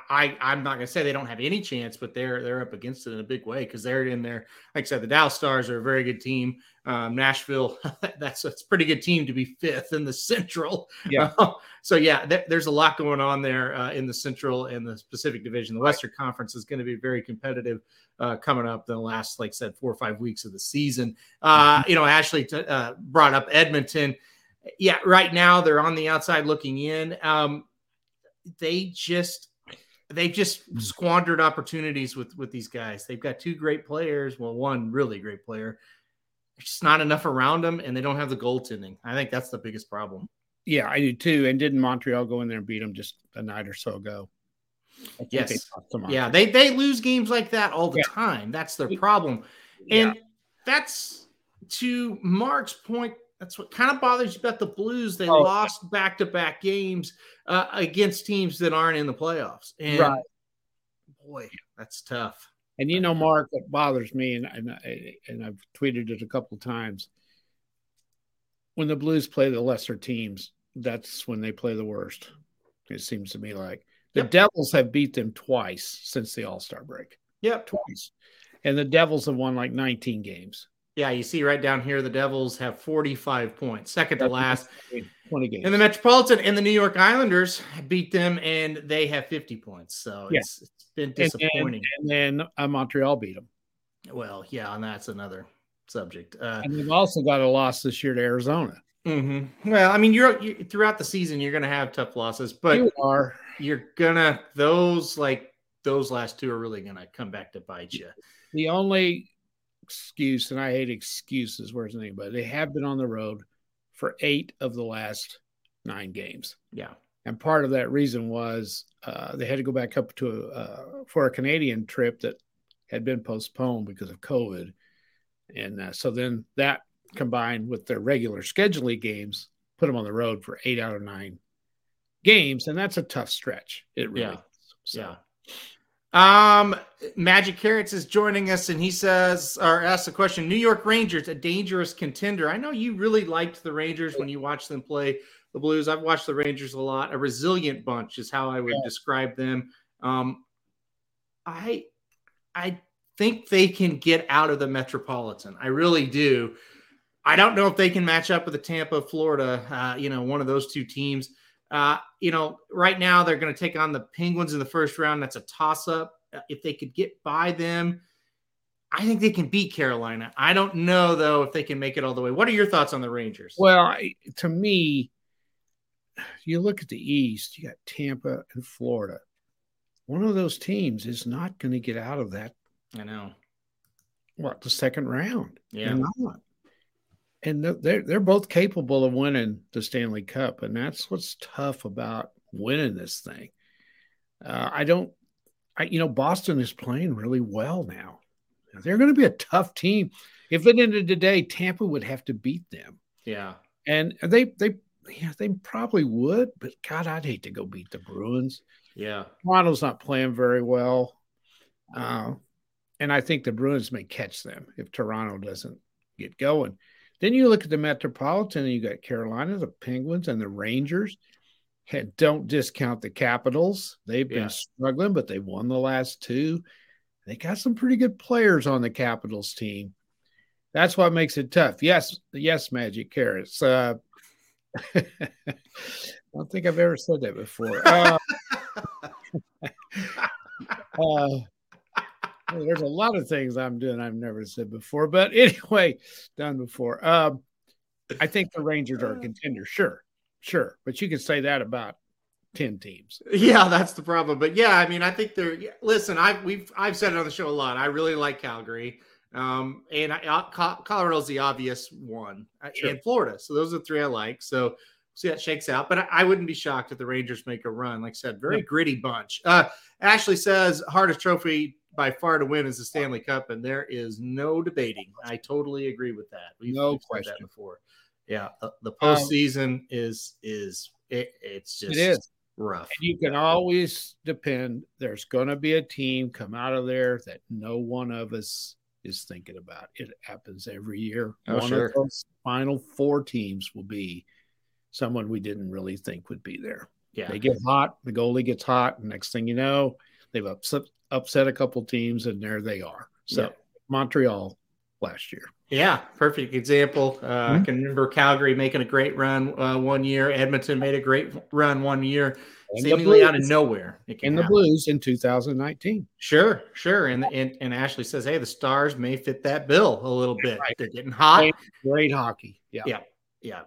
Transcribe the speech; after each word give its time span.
I, 0.09 0.37
I'm 0.41 0.63
not 0.63 0.75
going 0.75 0.85
to 0.85 0.91
say 0.91 1.03
they 1.03 1.13
don't 1.13 1.27
have 1.27 1.39
any 1.39 1.61
chance, 1.61 1.97
but 1.97 2.13
they're 2.13 2.41
they're 2.43 2.61
up 2.61 2.73
against 2.73 3.07
it 3.07 3.11
in 3.11 3.19
a 3.19 3.23
big 3.23 3.45
way 3.45 3.65
because 3.65 3.83
they're 3.83 4.05
in 4.05 4.21
there. 4.21 4.47
Like 4.73 4.85
I 4.85 4.87
said, 4.87 5.01
the 5.01 5.07
Dallas 5.07 5.33
Stars 5.33 5.69
are 5.69 5.79
a 5.79 5.83
very 5.83 6.03
good 6.03 6.21
team. 6.21 6.57
Um, 6.85 7.15
Nashville, 7.15 7.77
that's 8.19 8.41
that's 8.41 8.61
a 8.61 8.65
pretty 8.67 8.85
good 8.85 9.01
team 9.01 9.25
to 9.25 9.33
be 9.33 9.55
fifth 9.59 9.93
in 9.93 10.05
the 10.05 10.13
Central. 10.13 10.89
Yeah. 11.09 11.31
so 11.81 11.95
yeah, 11.95 12.25
there, 12.25 12.45
there's 12.47 12.67
a 12.67 12.71
lot 12.71 12.97
going 12.97 13.21
on 13.21 13.41
there 13.41 13.75
uh, 13.75 13.91
in 13.91 14.05
the 14.05 14.13
Central 14.13 14.67
and 14.67 14.87
the 14.87 15.01
Pacific 15.09 15.43
Division. 15.43 15.75
The 15.75 15.81
Western 15.81 16.11
Conference 16.17 16.55
is 16.55 16.65
going 16.65 16.79
to 16.79 16.85
be 16.85 16.95
very 16.95 17.21
competitive 17.21 17.81
uh, 18.19 18.37
coming 18.37 18.67
up 18.67 18.85
the 18.85 18.97
last, 18.97 19.39
like 19.39 19.49
I 19.49 19.51
said, 19.51 19.75
four 19.75 19.91
or 19.91 19.97
five 19.97 20.19
weeks 20.19 20.45
of 20.45 20.53
the 20.53 20.59
season. 20.59 21.15
Uh, 21.41 21.83
you 21.87 21.95
know, 21.95 22.05
Ashley 22.05 22.45
t- 22.45 22.57
uh, 22.57 22.93
brought 22.99 23.33
up 23.33 23.47
Edmonton. 23.51 24.15
Yeah, 24.79 24.97
right 25.05 25.33
now 25.33 25.61
they're 25.61 25.79
on 25.79 25.95
the 25.95 26.09
outside 26.09 26.45
looking 26.45 26.79
in. 26.79 27.17
Um, 27.21 27.65
they 28.59 28.91
just 28.93 29.49
they 30.09 30.29
just 30.29 30.63
hmm. 30.65 30.79
squandered 30.79 31.41
opportunities 31.41 32.15
with 32.15 32.35
with 32.37 32.51
these 32.51 32.67
guys. 32.67 33.05
They've 33.05 33.19
got 33.19 33.39
two 33.39 33.55
great 33.55 33.85
players. 33.85 34.39
Well, 34.39 34.53
one 34.53 34.91
really 34.91 35.19
great 35.19 35.45
player. 35.45 35.79
There's 36.57 36.69
just 36.69 36.83
not 36.83 37.01
enough 37.01 37.25
around 37.25 37.61
them, 37.61 37.79
and 37.79 37.95
they 37.95 38.01
don't 38.01 38.15
have 38.15 38.29
the 38.29 38.37
goaltending. 38.37 38.97
I 39.03 39.13
think 39.13 39.29
that's 39.29 39.49
the 39.49 39.57
biggest 39.57 39.89
problem. 39.89 40.29
Yeah, 40.65 40.89
I 40.89 40.99
do 40.99 41.13
too. 41.13 41.47
And 41.47 41.59
didn't 41.59 41.79
Montreal 41.79 42.25
go 42.25 42.41
in 42.41 42.47
there 42.47 42.57
and 42.57 42.65
beat 42.65 42.79
them 42.79 42.93
just 42.93 43.15
a 43.35 43.41
night 43.41 43.67
or 43.67 43.73
so 43.73 43.95
ago? 43.95 44.29
Yes. 45.29 45.49
they 45.49 45.99
Yeah, 46.07 46.29
they 46.29 46.45
they 46.45 46.71
lose 46.71 47.01
games 47.01 47.29
like 47.29 47.49
that 47.51 47.73
all 47.73 47.89
the 47.89 47.99
Yeah. 47.99 48.13
time. 48.13 48.51
That's 48.51 48.75
their 48.75 48.89
problem. 48.97 49.43
Yeah. 49.85 49.95
And 49.95 50.17
that's 50.65 51.27
to 51.69 52.17
Mark's 52.21 52.73
point. 52.73 53.13
That's 53.45 53.59
what 53.59 53.69
kind 53.69 53.91
of 53.91 54.01
bothers 54.01 54.33
you 54.33 54.39
about 54.39 54.57
the 54.57 54.65
Blues. 54.65 55.17
They 55.17 55.29
Oh. 55.29 55.43
lost 55.43 55.87
back 55.91 56.17
to 56.17 56.25
back 56.25 56.61
games 56.61 57.13
uh, 57.45 57.67
against 57.73 58.25
teams 58.25 58.57
that 58.57 58.73
aren't 58.73 58.97
in 58.97 59.05
the 59.05 59.13
playoffs. 59.13 59.73
And 59.77 59.99
Right. 59.99 60.23
boy, 61.23 61.47
that's 61.77 62.01
tough. 62.01 62.51
And 62.79 62.89
you 62.89 62.99
know, 63.01 63.13
Mark, 63.13 63.49
what 63.51 63.69
bothers 63.69 64.15
me, 64.15 64.33
and 64.33 64.47
and, 64.47 64.71
I, 64.71 65.13
and 65.27 65.45
I've 65.45 65.59
tweeted 65.75 66.09
it 66.09 66.23
a 66.23 66.27
couple 66.27 66.57
times. 66.57 67.07
When 68.73 68.87
the 68.87 68.95
Blues 68.95 69.27
play 69.27 69.51
the 69.51 69.61
lesser 69.61 69.95
teams, 69.95 70.51
that's 70.75 71.27
when 71.27 71.39
they 71.39 71.51
play 71.51 71.75
the 71.75 71.85
worst. 71.85 72.31
It 72.89 73.01
seems 73.01 73.33
to 73.33 73.37
me 73.37 73.53
like 73.53 73.85
the 74.15 74.21
Yep. 74.21 74.31
Devils 74.31 74.71
have 74.71 74.91
beat 74.91 75.13
them 75.13 75.33
twice 75.33 75.99
since 76.01 76.33
the 76.33 76.45
All 76.45 76.59
Star 76.59 76.83
break, 76.83 77.19
Yep. 77.41 77.67
twice, 77.67 78.11
and 78.63 78.75
the 78.75 78.85
Devils 78.85 79.27
have 79.27 79.35
won 79.35 79.53
like 79.55 79.71
19 79.71 80.23
games, 80.23 80.67
Yeah, 80.95 81.09
you 81.09 81.23
see 81.23 81.43
right 81.43 81.61
down 81.61 81.81
here, 81.81 82.01
the 82.01 82.09
Devils 82.09 82.57
have 82.59 82.79
45 82.79 83.57
points, 83.57 83.91
second 83.91 84.19
to 84.19 84.27
last. 84.29 84.69
20 85.29 85.47
games. 85.49 85.65
And 85.65 85.73
the 85.73 85.77
Metropolitan 85.77 86.39
and 86.39 86.55
the 86.57 86.61
New 86.61 86.69
York 86.71 86.95
Islanders 86.97 87.61
beat 87.87 88.11
them, 88.11 88.39
and 88.43 88.77
they 88.77 89.07
have 89.07 89.25
50 89.27 89.57
points. 89.57 89.95
So 89.97 90.29
Yeah. 90.31 90.39
it's, 90.39 90.61
it's 90.61 90.91
been 90.95 91.09
And 91.09 91.15
then- 91.15 91.25
disappointing. 91.25 91.81
And 91.99 92.09
then 92.09 92.47
uh, 92.57 92.67
Montreal 92.67 93.17
beat 93.17 93.35
them, 93.35 93.49
well, 94.13 94.45
yeah, 94.51 94.73
and 94.73 94.83
that's 94.83 95.07
another 95.09 95.47
subject. 95.87 96.37
Uh, 96.39 96.61
and 96.63 96.73
they've 96.79 96.91
also 96.91 97.21
got 97.21 97.41
a 97.41 97.47
loss 97.47 97.81
this 97.81 98.01
year 98.03 98.13
to 98.13 98.21
Arizona. 98.21 98.75
mhm. 99.05 99.49
Well, 99.65 99.91
I 99.91 99.97
mean, 99.97 100.13
you're, 100.13 100.41
you 100.41 100.63
throughout 100.63 100.97
the 100.97 101.03
season, 101.03 101.41
you're 101.41 101.51
going 101.51 101.63
to 101.63 101.67
have 101.69 101.91
tough 101.91 102.15
losses, 102.15 102.53
but 102.53 102.77
you 102.77 102.91
are 103.03 103.35
you're 103.59 103.85
gonna 103.95 104.39
those 104.55 105.17
like 105.17 105.51
those 105.83 106.09
last 106.11 106.39
two 106.39 106.51
are 106.51 106.57
really 106.59 106.81
going 106.81 106.95
to 106.97 107.05
come 107.13 107.29
back 107.31 107.51
to 107.53 107.61
bite 107.61 107.93
you. 107.93 108.09
the 108.53 108.69
only 108.69 109.29
excuse, 109.85 110.51
and 110.51 110.59
I 110.59 110.71
hate 110.71 110.89
excuses 110.89 111.73
worse 111.73 111.93
than 111.93 112.01
anybody. 112.01 112.31
They 112.31 112.43
have 112.43 112.73
been 112.73 112.83
on 112.85 112.97
the 112.97 113.07
road 113.07 113.43
for 113.93 114.15
eight 114.19 114.53
of 114.59 114.73
the 114.73 114.83
last 114.83 115.39
nine 115.85 116.11
games, 116.11 116.55
Yeah. 116.71 116.93
and 117.25 117.39
part 117.39 117.63
of 117.65 117.71
that 117.71 117.91
reason 117.91 118.27
was 118.29 118.85
uh, 119.03 119.35
they 119.35 119.45
had 119.45 119.57
to 119.57 119.63
go 119.63 119.71
back 119.71 119.97
up 119.97 120.13
to 120.15 120.45
uh, 120.51 121.03
for 121.07 121.25
a 121.27 121.31
Canadian 121.31 121.85
trip 121.85 122.21
that 122.21 122.41
had 122.87 123.05
been 123.05 123.21
postponed 123.23 123.85
because 123.85 124.09
of 124.09 124.19
COVID, 124.21 124.73
and 125.55 125.79
uh, 125.79 125.91
so 125.93 126.11
then 126.11 126.45
that 126.57 126.81
combined 127.15 127.69
with 127.69 127.85
their 127.85 127.99
regular 127.99 128.41
scheduling 128.41 128.99
games 129.01 129.47
put 129.77 129.87
them 129.87 129.95
on 129.95 130.03
the 130.03 130.11
road 130.11 130.43
for 130.43 130.59
eight 130.65 130.79
out 130.79 130.95
of 130.95 131.01
nine 131.01 131.37
games, 132.23 132.67
and 132.67 132.77
that's 132.77 132.97
a 132.97 133.03
tough 133.03 133.29
stretch. 133.29 133.85
It 133.95 134.09
really, 134.11 134.33
Yeah. 134.33 134.37
So, 134.83 134.99
Yeah. 135.01 135.15
Um, 136.15 136.75
Magic 137.17 137.57
Carrots 137.57 137.91
is 137.91 138.05
joining 138.05 138.49
us, 138.49 138.69
and 138.69 138.81
he 138.81 138.89
says, 138.89 139.57
or 139.61 139.83
asks 139.83 140.07
a 140.07 140.11
question: 140.11 140.47
New 140.47 140.55
York 140.55 140.85
Rangers, 140.85 141.27
a 141.27 141.35
dangerous 141.35 141.93
contender. 141.93 142.49
I 142.49 142.57
know 142.57 142.71
you 142.71 142.95
really 142.95 143.25
liked 143.25 143.61
the 143.61 143.73
Rangers 143.73 144.15
when 144.17 144.29
you 144.29 144.39
watched 144.39 144.69
them 144.69 144.81
play 144.81 145.19
the 145.53 145.59
Blues. 145.59 145.87
I've 145.89 146.01
watched 146.01 146.25
the 146.25 146.33
Rangers 146.33 146.73
a 146.73 146.79
lot. 146.79 147.13
A 147.13 147.17
resilient 147.17 147.83
bunch 147.83 148.17
is 148.17 148.31
how 148.31 148.49
I 148.49 148.61
would 148.61 148.73
Yeah. 148.73 148.81
describe 148.85 149.35
them. 149.35 149.69
Um, 150.01 150.45
I, 151.45 151.83
I 152.55 152.79
think 153.17 153.49
they 153.49 153.67
can 153.67 153.97
get 153.97 154.25
out 154.29 154.49
of 154.49 154.59
the 154.59 154.67
Metropolitan. 154.67 155.57
I 155.61 155.67
really 155.67 156.05
do. 156.05 156.55
I 157.25 157.35
don't 157.35 157.55
know 157.55 157.67
if 157.67 157.75
they 157.75 157.89
can 157.89 158.05
match 158.05 158.31
up 158.31 158.45
with 158.45 158.53
the 158.53 158.59
Tampa, 158.59 159.01
Florida. 159.01 159.65
Uh, 159.69 159.95
you 159.97 160.09
know, 160.09 160.21
one 160.21 160.41
of 160.41 160.47
those 160.47 160.71
two 160.71 160.85
teams. 160.85 161.29
Uh, 161.71 161.97
you 162.19 162.31
know, 162.31 162.57
right 162.71 162.99
now 162.99 163.23
they're 163.23 163.37
going 163.37 163.53
to 163.53 163.59
take 163.59 163.77
on 163.77 163.91
the 163.91 164.07
Penguins 164.15 164.53
in 164.53 164.59
the 164.59 164.65
first 164.65 164.97
round. 164.97 165.21
That's 165.21 165.35
a 165.35 165.41
toss 165.41 165.87
up. 165.87 166.13
If 166.49 166.61
they 166.61 166.73
could 166.73 166.93
get 166.93 167.23
by 167.23 167.51
them, 167.53 168.01
I 168.91 169.05
think 169.05 169.19
they 169.19 169.31
can 169.31 169.47
beat 169.47 169.73
Carolina. 169.73 170.31
I 170.37 170.53
don't 170.53 170.75
know, 170.75 171.15
though, 171.15 171.43
if 171.43 171.51
they 171.51 171.63
can 171.63 171.79
make 171.79 171.97
it 171.97 172.03
all 172.03 172.13
the 172.13 172.21
way. 172.21 172.31
What 172.31 172.47
are 172.47 172.51
your 172.51 172.65
thoughts 172.65 172.93
on 172.93 173.01
the 173.01 173.09
Rangers? 173.09 173.55
Well, 173.57 173.79
I, 173.79 174.15
to 174.37 174.49
me, 174.49 175.11
you 176.45 176.59
look 176.59 176.81
at 176.81 176.89
the 176.89 177.13
East, 177.13 177.57
you 177.57 177.67
got 177.67 177.77
Tampa 177.85 178.43
and 178.53 178.65
Florida. 178.65 179.19
one 180.05 180.23
of 180.23 180.35
those 180.35 180.57
teams 180.57 181.05
is 181.05 181.25
not 181.25 181.57
going 181.57 181.71
to 181.71 181.79
get 181.79 181.97
out 181.97 182.19
of 182.19 182.31
that. 182.31 182.53
I 182.97 183.03
know. 183.03 183.31
What 184.37 184.61
the 184.61 184.69
second 184.69 185.07
round? 185.07 185.59
Yeah. 185.71 185.95
They're 185.95 186.05
not. 186.17 186.39
And 187.45 187.63
they're 187.63 188.01
they're 188.01 188.19
both 188.19 188.49
capable 188.49 189.05
of 189.05 189.13
winning 189.13 189.61
the 189.71 189.81
Stanley 189.81 190.23
Cup, 190.23 190.63
and 190.63 190.75
that's 190.75 191.09
what's 191.11 191.37
tough 191.39 191.85
about 191.85 192.31
winning 192.51 192.95
this 192.95 193.19
thing. 193.19 193.49
Uh, 194.43 194.69
I 194.73 194.83
don't, 194.83 195.11
I 195.77 195.83
you 195.83 195.99
know, 195.99 196.09
Boston 196.09 196.59
is 196.59 196.73
playing 196.73 197.13
really 197.13 197.39
well 197.39 197.83
now. 197.83 198.19
They're 198.73 198.97
going 198.97 199.13
to 199.13 199.19
be 199.19 199.25
a 199.25 199.29
tough 199.29 199.73
team. 199.75 200.09
If 200.49 200.65
it 200.65 200.79
ended 200.79 201.07
today, 201.07 201.43
Tampa 201.43 201.85
would 201.85 202.03
have 202.03 202.25
to 202.25 202.33
beat 202.33 202.63
them. 202.71 202.99
Yeah. 203.23 203.53
And 203.87 204.15
they 204.21 204.45
they 204.45 204.75
yeah, 205.07 205.31
they 205.37 205.49
probably 205.49 206.03
would, 206.03 206.49
but 206.59 206.71
God, 206.87 207.05
I'd 207.05 207.25
hate 207.25 207.43
to 207.43 207.51
go 207.51 207.65
beat 207.65 207.91
the 207.91 207.99
Bruins. 207.99 208.63
Yeah. 208.95 209.25
Toronto's 209.43 209.81
not 209.81 209.99
playing 209.99 210.33
very 210.33 210.61
well. 210.61 211.15
Uh, 211.95 212.33
and 212.99 213.13
I 213.13 213.21
think 213.21 213.43
the 213.43 213.51
Bruins 213.51 213.91
may 213.91 214.03
catch 214.03 214.41
them 214.41 214.67
if 214.77 214.91
Toronto 214.91 215.37
doesn't 215.37 215.77
get 216.17 216.37
going. 216.37 216.77
Then 217.21 217.33
you 217.33 217.49
look 217.49 217.63
at 217.63 217.69
the 217.69 217.77
Metropolitan 217.77 218.65
and 218.65 218.73
you 218.73 218.81
got 218.81 219.01
Carolina, 219.01 219.57
the 219.57 219.67
Penguins, 219.67 220.27
and 220.27 220.39
the 220.41 220.47
Rangers. 220.47 221.17
And 221.91 222.15
don't 222.17 222.47
discount 222.47 223.01
the 223.01 223.11
Capitals. 223.11 223.97
They've 224.07 224.27
been 224.27 224.43
Yeah. 224.43 224.47
struggling, 224.47 225.13
but 225.13 225.27
they 225.27 225.39
won 225.39 225.67
the 225.67 225.77
last 225.77 226.21
two. 226.21 226.63
They 227.27 227.35
got 227.35 227.57
some 227.59 227.75
pretty 227.75 227.95
good 227.95 228.17
players 228.17 228.65
on 228.67 228.81
the 228.81 228.89
Capitals 228.89 229.53
team. 229.53 229.93
That's 230.73 230.97
what 230.97 231.13
makes 231.13 231.37
it 231.37 231.51
tough. 231.51 231.81
Yes, 231.83 232.19
yes, 232.33 232.71
Magic 232.71 233.11
Carrots. 233.11 233.61
Uh, 233.61 233.95
I 234.95 235.05
don't 236.33 236.51
think 236.51 236.65
I've 236.65 236.79
ever 236.79 236.97
said 236.97 237.21
that 237.21 237.35
before. 237.35 237.81
Uh, 239.63 239.69
uh, 240.99 241.39
there's 242.53 242.81
a 242.81 242.85
lot 242.85 243.15
of 243.15 243.27
things 243.27 243.57
I'm 243.57 243.79
doing 243.79 243.99
I've 243.99 244.13
never 244.13 244.45
said 244.45 244.71
before, 244.71 245.07
but 245.07 245.31
anyway, 245.35 245.97
done 246.37 246.57
before. 246.57 247.05
Um, 247.05 247.41
I 248.21 248.27
think 248.27 248.51
the 248.51 248.61
Rangers 248.61 249.01
are 249.01 249.13
a 249.13 249.19
contender, 249.19 249.65
sure, 249.65 250.03
sure, 250.41 250.77
but 250.85 251.01
you 251.01 251.09
can 251.09 251.17
say 251.19 251.41
that 251.41 251.61
about 251.61 251.95
ten 252.53 252.77
teams. 252.77 253.21
Yeah, 253.31 253.67
that's 253.67 253.93
the 253.93 254.03
problem. 254.03 254.37
But 254.37 254.55
yeah, 254.55 254.77
I 254.77 254.87
mean, 254.87 255.01
I 255.01 255.09
think 255.11 255.33
they're. 255.33 255.55
yeah, 255.55 255.71
Listen, 255.81 256.17
I've 256.17 256.43
we've 256.43 256.71
I've 256.77 256.95
said 256.95 257.13
it 257.13 257.17
on 257.17 257.25
the 257.25 257.31
show 257.31 257.47
a 257.47 257.49
lot. 257.49 257.77
I 257.77 257.85
really 257.85 258.13
like 258.15 258.39
Calgary, 258.41 258.99
um, 259.33 259.83
and 259.91 260.13
I, 260.13 260.17
uh, 260.19 260.75
Colorado's 260.83 261.25
the 261.27 261.39
obvious 261.39 261.89
one, 261.91 262.45
uh, 262.63 262.69
Sure. 262.75 262.91
and 262.91 263.01
Florida. 263.01 263.39
So 263.39 263.55
those 263.55 263.73
are 263.73 263.79
the 263.79 263.83
three 263.85 264.01
I 264.01 264.05
like. 264.05 264.43
So 264.43 264.75
see 265.15 265.29
it 265.29 265.41
shakes 265.41 265.67
out. 265.67 265.89
But 265.89 265.97
I, 265.99 266.07
I 266.11 266.23
wouldn't 266.25 266.47
be 266.47 266.53
shocked 266.53 266.91
if 266.91 266.99
the 266.99 267.05
Rangers 267.07 267.47
make 267.47 267.65
a 267.65 267.71
run. 267.71 268.03
Like 268.03 268.11
I 268.11 268.13
said, 268.13 268.39
very 268.39 268.61
gritty 268.61 268.97
bunch. 268.97 269.41
Uh, 269.45 269.63
Ashley 269.99 270.35
says 270.35 270.83
hardest 270.89 271.19
trophy 271.21 271.77
by 271.95 272.11
far 272.11 272.37
to 272.37 272.45
win 272.45 272.65
is 272.65 272.77
the 272.77 272.85
Stanley 272.85 273.19
Cup, 273.19 273.49
and 273.49 273.63
there 273.63 273.83
is 273.83 274.19
no 274.19 274.61
debating. 274.61 275.11
I 275.23 275.37
totally 275.37 275.87
agree 275.87 276.11
with 276.11 276.29
that. 276.31 276.53
We've, 276.59 276.73
No 276.73 276.91
we've 276.91 277.01
said 277.01 277.07
question. 277.07 277.33
that 277.39 277.45
before. 277.47 277.79
Yeah, 278.27 278.49
the, 278.61 278.71
the 278.81 278.91
um, 278.91 278.97
postseason 279.17 279.81
is 279.89 280.35
is 280.41 280.91
it, 281.09 281.33
it's 281.41 281.79
just 281.79 281.93
It 281.95 281.99
is. 281.99 282.29
rough. 282.57 282.89
And 282.99 283.07
you 283.07 283.17
can 283.17 283.35
always 283.35 284.15
depend. 284.25 284.83
There's 284.99 285.25
going 285.25 285.47
to 285.49 285.55
be 285.55 285.73
a 285.73 285.81
team 285.81 286.29
come 286.31 286.55
out 286.55 286.73
of 286.73 286.87
there 286.87 287.19
that 287.27 287.41
no 287.49 287.77
one 287.77 288.11
of 288.11 288.33
us 288.33 288.75
is 289.03 289.23
thinking 289.25 289.57
about. 289.57 289.89
It 289.95 290.09
happens 290.21 290.67
every 290.67 290.99
year. 290.99 291.35
Oh, 291.47 291.57
one 291.57 291.67
sure. 291.69 291.85
of 291.85 291.93
those 291.93 292.25
final 292.43 292.79
four 292.97 293.23
teams 293.23 293.69
will 293.75 293.83
be 293.83 294.25
someone 294.89 295.29
we 295.29 295.39
didn't 295.39 295.69
really 295.69 295.97
think 295.97 296.29
would 296.29 296.41
be 296.41 296.57
there. 296.59 296.89
Yeah, 297.13 297.29
They 297.29 297.37
get 297.39 297.57
hot. 297.65 297.97
The 298.03 298.11
goalie 298.11 298.43
gets 298.43 298.63
hot. 298.63 298.99
And 298.99 299.09
next 299.09 299.31
thing 299.31 299.47
you 299.47 299.53
know, 299.53 299.97
they've 300.33 300.45
upset 300.45 300.81
upset 301.11 301.47
a 301.47 301.53
couple 301.53 301.83
teams, 301.83 302.25
and 302.25 302.41
there 302.41 302.61
they 302.61 302.81
are. 302.81 303.07
So 303.25 303.41
Yeah. 303.43 303.49
Montreal 303.89 304.57
last 305.01 305.31
year. 305.31 305.43
Yeah, 305.69 305.97
perfect 306.17 306.53
example. 306.53 307.19
Uh, 307.23 307.25
I 307.25 307.57
Mhm. 307.59 307.65
can 307.65 307.75
remember 307.77 308.07
Calgary 308.07 308.53
making 308.55 308.81
a 308.81 308.85
great 308.85 309.15
run 309.17 309.59
uh, 309.59 309.77
one 309.77 310.03
year. 310.03 310.31
Edmonton 310.31 310.79
made 310.79 310.93
a 310.95 311.01
great 311.01 311.33
run 311.51 311.81
one 311.81 312.03
year, 312.03 312.37
And 312.71 312.83
seemingly 312.83 313.23
out 313.23 313.35
of 313.35 313.47
nowhere. 313.47 313.99
In 314.21 314.35
the. 314.35 314.43
Blues 314.43 314.87
in 314.87 314.99
2019. 314.99 316.07
Sure, 316.17 316.61
sure. 316.73 317.07
And, 317.07 317.25
and 317.33 317.57
and 317.61 317.73
Ashley 317.73 318.03
says, 318.03 318.25
hey, 318.25 318.37
the 318.37 318.45
Stars 318.45 318.95
may 318.95 319.17
fit 319.17 319.41
that 319.43 319.67
bill 319.67 320.01
a 320.03 320.07
little 320.09 320.37
bit. 320.41 320.59
Right. 320.59 320.75
They're 320.77 320.87
getting 320.89 321.11
hot. 321.11 321.39
Great, 321.41 321.53
great 321.83 322.11
hockey. 322.11 322.61
Yeah. 322.71 322.83
Yeah. 322.85 322.99
Yeah. 323.41 323.61